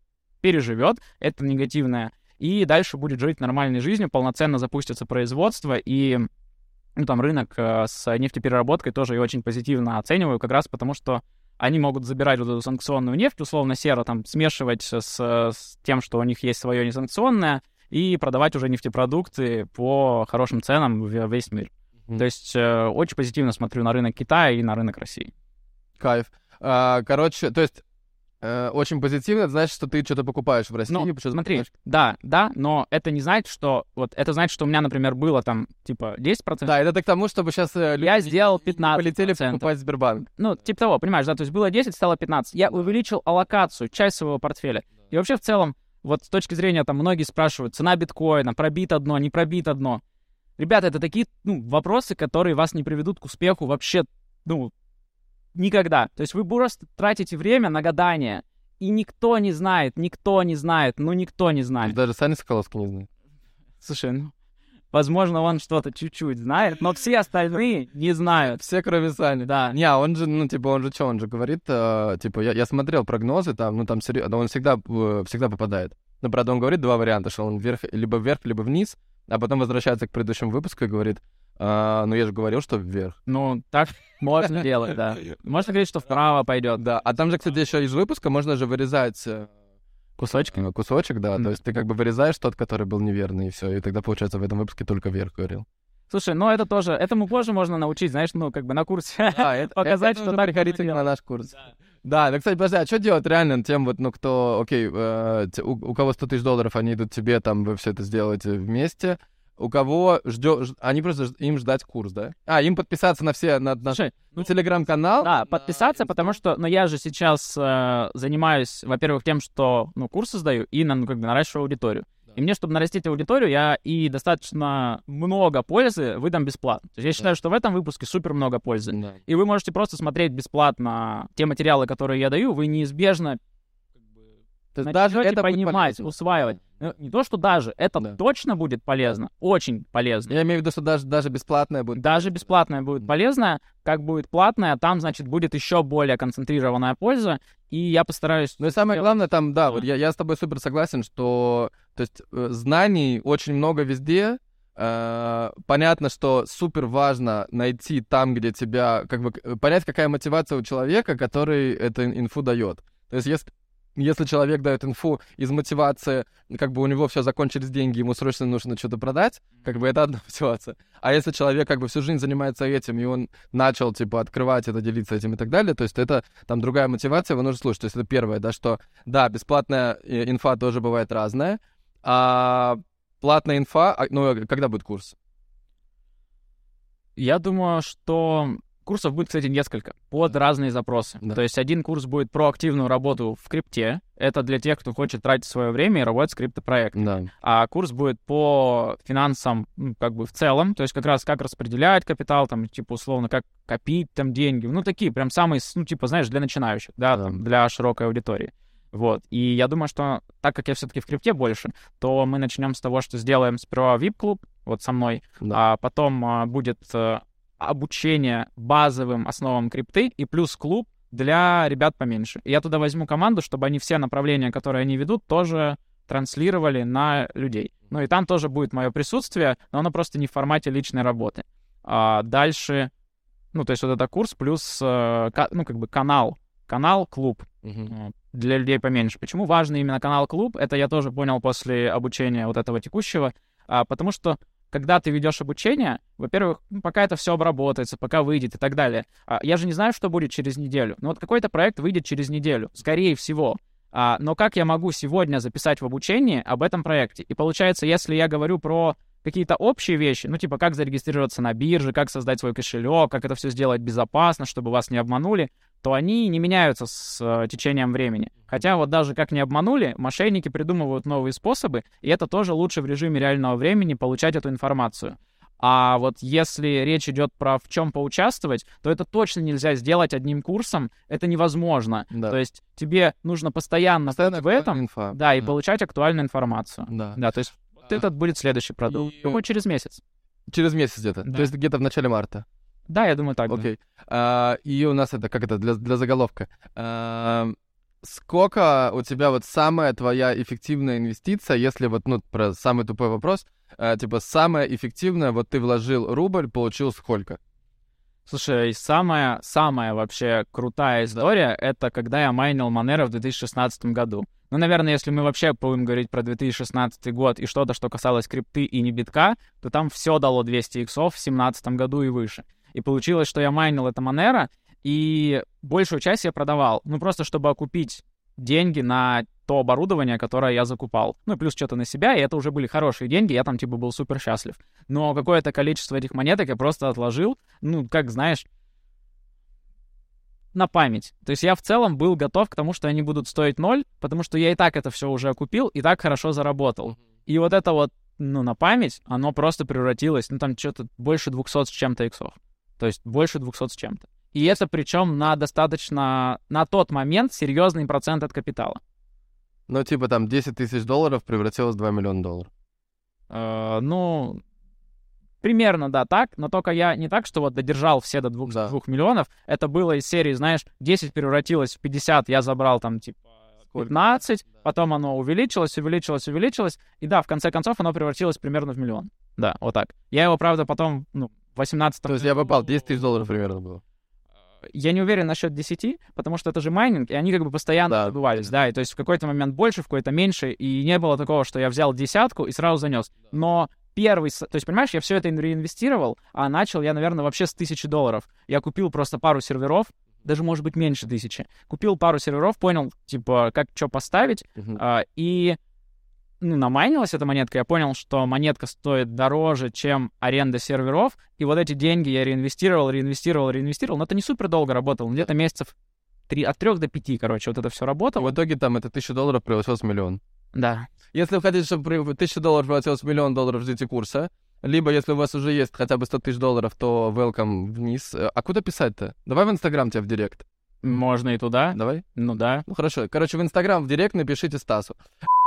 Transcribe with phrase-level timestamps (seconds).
[0.42, 6.18] переживет, это негативное и дальше будет жить нормальной жизнью, полноценно запустится производство, и
[6.96, 11.22] ну, там рынок э, с нефтепереработкой тоже я очень позитивно оцениваю, как раз потому что
[11.60, 16.18] они могут забирать вот эту санкционную нефть, условно серо, там, смешивать с, с тем, что
[16.18, 21.70] у них есть свое несанкционное, и продавать уже нефтепродукты по хорошим ценам в весь мир.
[22.08, 22.18] Mm-hmm.
[22.18, 25.34] То есть э, очень позитивно смотрю на рынок Китая и на рынок России.
[25.98, 26.32] Кайф.
[26.62, 27.84] А, короче, то есть
[28.42, 30.94] э, очень позитивно, это значит, что ты что-то покупаешь в России.
[30.94, 31.72] Ну, смотри, покупаешь.
[31.86, 33.86] да, да, но это не значит, что...
[33.96, 36.66] Вот это значит, что у меня, например, было там, типа, 10%.
[36.66, 38.96] Да, это к тому, чтобы сейчас э, Я сделал 15%.
[38.96, 40.30] Полетели покупать Сбербанк.
[40.38, 42.54] Ну, типа того, понимаешь, да, то есть было 10, стало 15.
[42.54, 44.84] Я увеличил аллокацию, часть своего портфеля.
[45.10, 49.18] И вообще в целом, вот с точки зрения, там, многие спрашивают, цена биткоина, пробито дно,
[49.18, 50.02] не пробито дно.
[50.58, 54.04] Ребята, это такие, ну, вопросы, которые вас не приведут к успеху вообще,
[54.46, 54.72] ну,
[55.60, 56.08] Никогда.
[56.16, 58.44] То есть вы просто тратите время на гадание.
[58.80, 61.94] И никто не знает, никто не знает, ну никто не знает.
[61.94, 63.10] Даже Саня Соколовский не знает.
[63.82, 64.32] Слушай, ну,
[64.92, 68.62] Возможно, он что-то чуть-чуть знает, но все остальные не знают.
[68.62, 69.44] Все, кроме Сани.
[69.44, 69.72] Да.
[69.74, 72.54] Не, а он же, ну, типа, он же что, он же говорит, э, типа, я,
[72.54, 75.94] я смотрел прогнозы, там, ну, там, серьезно, он всегда, э, всегда попадает.
[76.22, 79.60] Но, правда, он говорит два варианта, что он вверх, либо вверх, либо вниз, а потом
[79.60, 81.22] возвращается к предыдущему выпуску и говорит,
[81.60, 83.22] «А, ну, я же говорил, что вверх.
[83.26, 83.90] Ну, так
[84.22, 85.18] можно делать, да.
[85.44, 86.82] Можно говорить, что вправо пойдет.
[86.84, 89.48] Да, а там же, кстати, еще из выпуска можно же вырезать э,
[90.16, 90.60] Кусочки.
[90.60, 93.72] э, кусочек, да, то есть ты как бы вырезаешь тот, который был неверный, и все,
[93.72, 95.66] и тогда, получается, в этом выпуске только вверх говорил.
[96.10, 99.34] Слушай, ну это тоже, этому позже можно научить, знаешь, ну, как бы на курсе.
[99.38, 101.54] Да, это, Показать, это что так приходите на наш курс.
[102.04, 105.72] Да, ну, кстати, подожди, а что делать реально тем вот, ну, кто, окей, э, у,
[105.92, 109.20] у кого 100 тысяч долларов, они идут тебе, там, вы все это сделаете вместе,
[109.60, 112.32] у кого ждет, они просто, им ждать курс, да?
[112.46, 115.24] А, им подписаться на все, на, на, Слушай, ну, телеграм-канал.
[115.24, 120.38] Да, подписаться, потому что, ну, я же сейчас э, занимаюсь, во-первых, тем, что, ну, курсы
[120.38, 122.06] сдаю и, на, ну, как бы наращиваю аудиторию.
[122.26, 122.34] Да.
[122.36, 126.90] И мне, чтобы нарастить аудиторию, я и достаточно много пользы выдам бесплатно.
[126.96, 128.94] То есть я считаю, что в этом выпуске супер много пользы.
[128.94, 129.14] Да.
[129.26, 133.38] И вы можете просто смотреть бесплатно те материалы, которые я даю, вы неизбежно
[134.76, 136.60] даже это понимать, усваивать.
[136.80, 138.16] Ну, не то, что даже, это Да.
[138.16, 140.34] точно будет полезно, очень полезно.
[140.34, 142.02] Я имею в виду, что даже, даже бесплатное будет.
[142.02, 147.40] Даже бесплатное будет полезное, как будет платное, там, значит, будет еще более концентрированная польза,
[147.70, 148.56] и я постараюсь...
[148.60, 152.02] Ну и самое главное там, да, вот я, я с тобой супер согласен, что, то
[152.02, 154.38] есть, э, знаний очень много везде.
[154.82, 160.62] Э, понятно, что супер важно найти там, где тебя, как бы, понять, какая мотивация у
[160.64, 162.82] человека, который эту ин- инфу дает.
[163.10, 163.52] То есть, если
[164.00, 166.26] если человек дает инфу из мотивации,
[166.58, 170.04] как бы у него все закончились деньги, ему срочно нужно что-то продать, как бы это
[170.04, 170.76] одна мотивация.
[171.02, 174.82] А если человек как бы всю жизнь занимается этим, и он начал, типа, открывать это,
[174.82, 177.82] делиться этим и так далее, то есть это там другая мотивация, его нужно слушать.
[177.82, 181.60] То есть это первое, да, что, да, бесплатная э, инфа тоже бывает разная,
[182.02, 182.78] а
[183.20, 185.16] платная инфа, а, ну, э, когда будет курс?
[187.16, 188.56] Я думаю, что
[188.90, 191.20] курсов будет, кстати, несколько под разные запросы.
[191.22, 191.36] Да.
[191.36, 194.02] То есть один курс будет про активную работу в крипте.
[194.16, 197.06] Это для тех, кто хочет тратить свое время и работать с криптопроектом.
[197.06, 197.24] Да.
[197.44, 201.40] А курс будет по финансам, ну, как бы в целом, то есть как раз как
[201.40, 206.08] распределять капитал, там, типа, условно, как копить там деньги, ну, такие прям самые, ну, типа,
[206.08, 207.26] знаешь, для начинающих, да, Да.
[207.26, 208.54] там, для широкой аудитории.
[208.92, 212.74] Вот, и я думаю, что так как я все-таки в крипте больше, то мы начнем
[212.74, 215.74] с того, что сделаем сперва VIP-клуб, вот со мной, Да.
[215.74, 217.20] а потом а, будет э,
[217.60, 222.40] обучение базовым основам крипты и плюс клуб для ребят поменьше.
[222.44, 225.78] И я туда возьму команду, чтобы они все направления, которые они ведут, тоже
[226.08, 227.74] транслировали на людей.
[227.90, 231.44] Ну и там тоже будет мое присутствие, но оно просто не в формате личной работы.
[231.84, 232.92] А дальше,
[233.54, 237.88] ну то есть вот это курс плюс, э, ну как бы канал, канал-клуб Мгм.
[237.92, 239.20] э, для людей поменьше.
[239.20, 240.56] Почему важно именно канал-клуб?
[240.56, 243.34] Это я тоже понял после обучения вот этого текущего,
[243.68, 244.38] а, потому что
[244.70, 249.06] когда ты ведешь обучение, во-первых, ну, пока это все обработается, пока выйдет и так далее.
[249.26, 250.96] а, я же не знаю, что будет через неделю.
[251.02, 253.58] Но вот какой-то проект выйдет через неделю, скорее всего.
[253.92, 257.24] А, но как я могу сегодня записать в обучении об этом проекте?
[257.24, 261.94] И получается, если я говорю про какие-то общие вещи, ну, типа, как зарегистрироваться на бирже,
[261.94, 265.50] как создать свой кошелек, как это все сделать безопасно, чтобы вас не обманули,
[265.82, 268.32] то они не меняются с э, течением времени.
[268.48, 272.86] Хотя вот даже как не обманули, мошенники придумывают новые способы, и это тоже лучше в
[272.86, 275.18] режиме реального времени получать эту информацию.
[275.62, 280.42] А вот если речь идет про в чем поучаствовать, то это точно нельзя сделать одним
[280.42, 282.06] курсом, это невозможно.
[282.10, 282.32] Да.
[282.32, 285.12] То есть тебе нужно постоянно, Постоянно в этом, инфа.
[285.14, 286.88] да, и получать актуальную информацию.
[286.90, 287.14] Да.
[287.18, 287.54] Да, то есть
[287.96, 289.16] вот этот будет следующий продукт.
[289.16, 290.02] И- Думаю, через месяц.
[290.52, 291.24] Через месяц где-то.
[291.24, 291.34] Да.
[291.34, 292.46] То есть где-то в начале марта.
[292.88, 293.50] Да, я думаю так.
[293.50, 293.56] да.
[293.56, 293.80] Окей.
[294.08, 296.48] А, и у нас это, как это, для, для заголовка.
[296.76, 297.52] А,
[298.02, 303.46] сколько у тебя вот самая твоя эффективная инвестиция, если вот, ну, про самый тупой вопрос,
[303.78, 307.40] а, типа, самая эффективная, вот ты вложил рубль, получил сколько?
[308.30, 314.24] Слушай, самая, самая вообще крутая история, это когда я майнил Monero в 2016 году.
[314.52, 318.66] Ну, наверное, если мы вообще будем говорить про 2016 год и что-то, что касалось крипты
[318.66, 322.44] и не битка, то там все дало 200 иксов в 2017 году и выше.
[322.74, 324.48] И получилось, что я майнил это Monero,
[324.84, 328.04] и большую часть я продавал, ну, просто чтобы окупить
[328.38, 331.18] деньги на то оборудование, которое я закупал.
[331.26, 333.78] Ну, и плюс что-то на себя, и это уже были хорошие деньги, я там, типа,
[333.78, 334.54] был супер счастлив.
[334.88, 338.46] Но какое-то количество этих монеток я просто отложил, ну, как знаешь,
[340.54, 341.16] на память.
[341.26, 344.22] То есть я в целом был готов к тому, что они будут стоить ноль, потому
[344.22, 346.96] что я и так это все уже окупил, и так хорошо заработал.
[347.26, 351.66] И вот это вот, ну, на память, оно просто превратилось, ну, там что-то больше 200
[351.66, 352.36] с чем-то иксов.
[352.78, 354.08] То есть больше 200 с чем-то.
[354.32, 358.80] И это причем на достаточно, на тот момент серьезный процент от капитала.
[359.70, 362.52] Ну, типа, там, 10 тысяч долларов превратилось в 2 миллиона долларов.
[363.30, 364.42] Э, ну,
[365.42, 368.68] Примерно, да, так, но только я не так, что вот додержал все до двух, Да.
[368.68, 369.28] двух миллионов.
[369.46, 373.20] Это было из серии, знаешь, 10 превратилось в 50, я забрал там, типа,
[373.70, 373.86] Сколько?
[373.88, 374.60] 15, Да.
[374.64, 379.12] потом оно увеличилось, увеличилось, увеличилось, и да, в конце концов оно превратилось примерно в миллион.
[379.38, 379.96] Да, вот так.
[380.12, 383.62] Я его, правда, потом, ну, в 18 То есть я попал, 10 тысяч долларов примерно
[383.62, 383.82] было.
[384.74, 387.90] Я не уверен насчет 10, потому что это же майнинг, и они как бы постоянно
[387.96, 388.06] Да.
[388.08, 391.18] добывались, да, и то есть в какой-то момент больше, в какой-то меньше, и не было
[391.18, 393.12] такого, что я взял десятку и сразу занес.
[393.32, 397.54] Но первый, то есть, понимаешь, я все это реинвестировал, а начал я, наверное, вообще с
[397.54, 398.24] тысячи долларов.
[398.48, 399.88] Я купил просто пару серверов,
[400.24, 401.46] даже, может быть, меньше тысячи.
[401.68, 404.78] Купил пару серверов, понял, типа, как что поставить, Мгм.
[404.80, 405.56] а, и
[406.42, 411.58] ну, намайнилась эта монетка, я понял, что монетка стоит дороже, чем аренда серверов, и вот
[411.58, 415.76] эти деньги я реинвестировал, реинвестировал, реинвестировал, но это не супер долго работало, где-то месяцев
[416.28, 418.30] три, от трех до пяти, короче, вот это все работало.
[418.30, 420.22] В итоге там это 1000 долларов превратилось в миллион.
[420.54, 420.88] Да.
[421.14, 424.30] Если вы хотите, чтобы при- 1000 долларов превратилось в миллион долларов, ждите курса.
[424.62, 428.14] Либо, если у вас уже есть хотя бы 100 тысяч долларов, то welcome вниз.
[428.14, 429.16] Э, А куда писать-то?
[429.26, 430.46] Давай в Инстаграм тебя в директ.
[430.82, 431.74] Можно и туда.
[431.76, 432.04] Давай.
[432.16, 432.64] Ну да.
[432.68, 433.08] Ну хорошо.
[433.10, 434.96] Короче, в Инстаграм в директ напишите Стасу.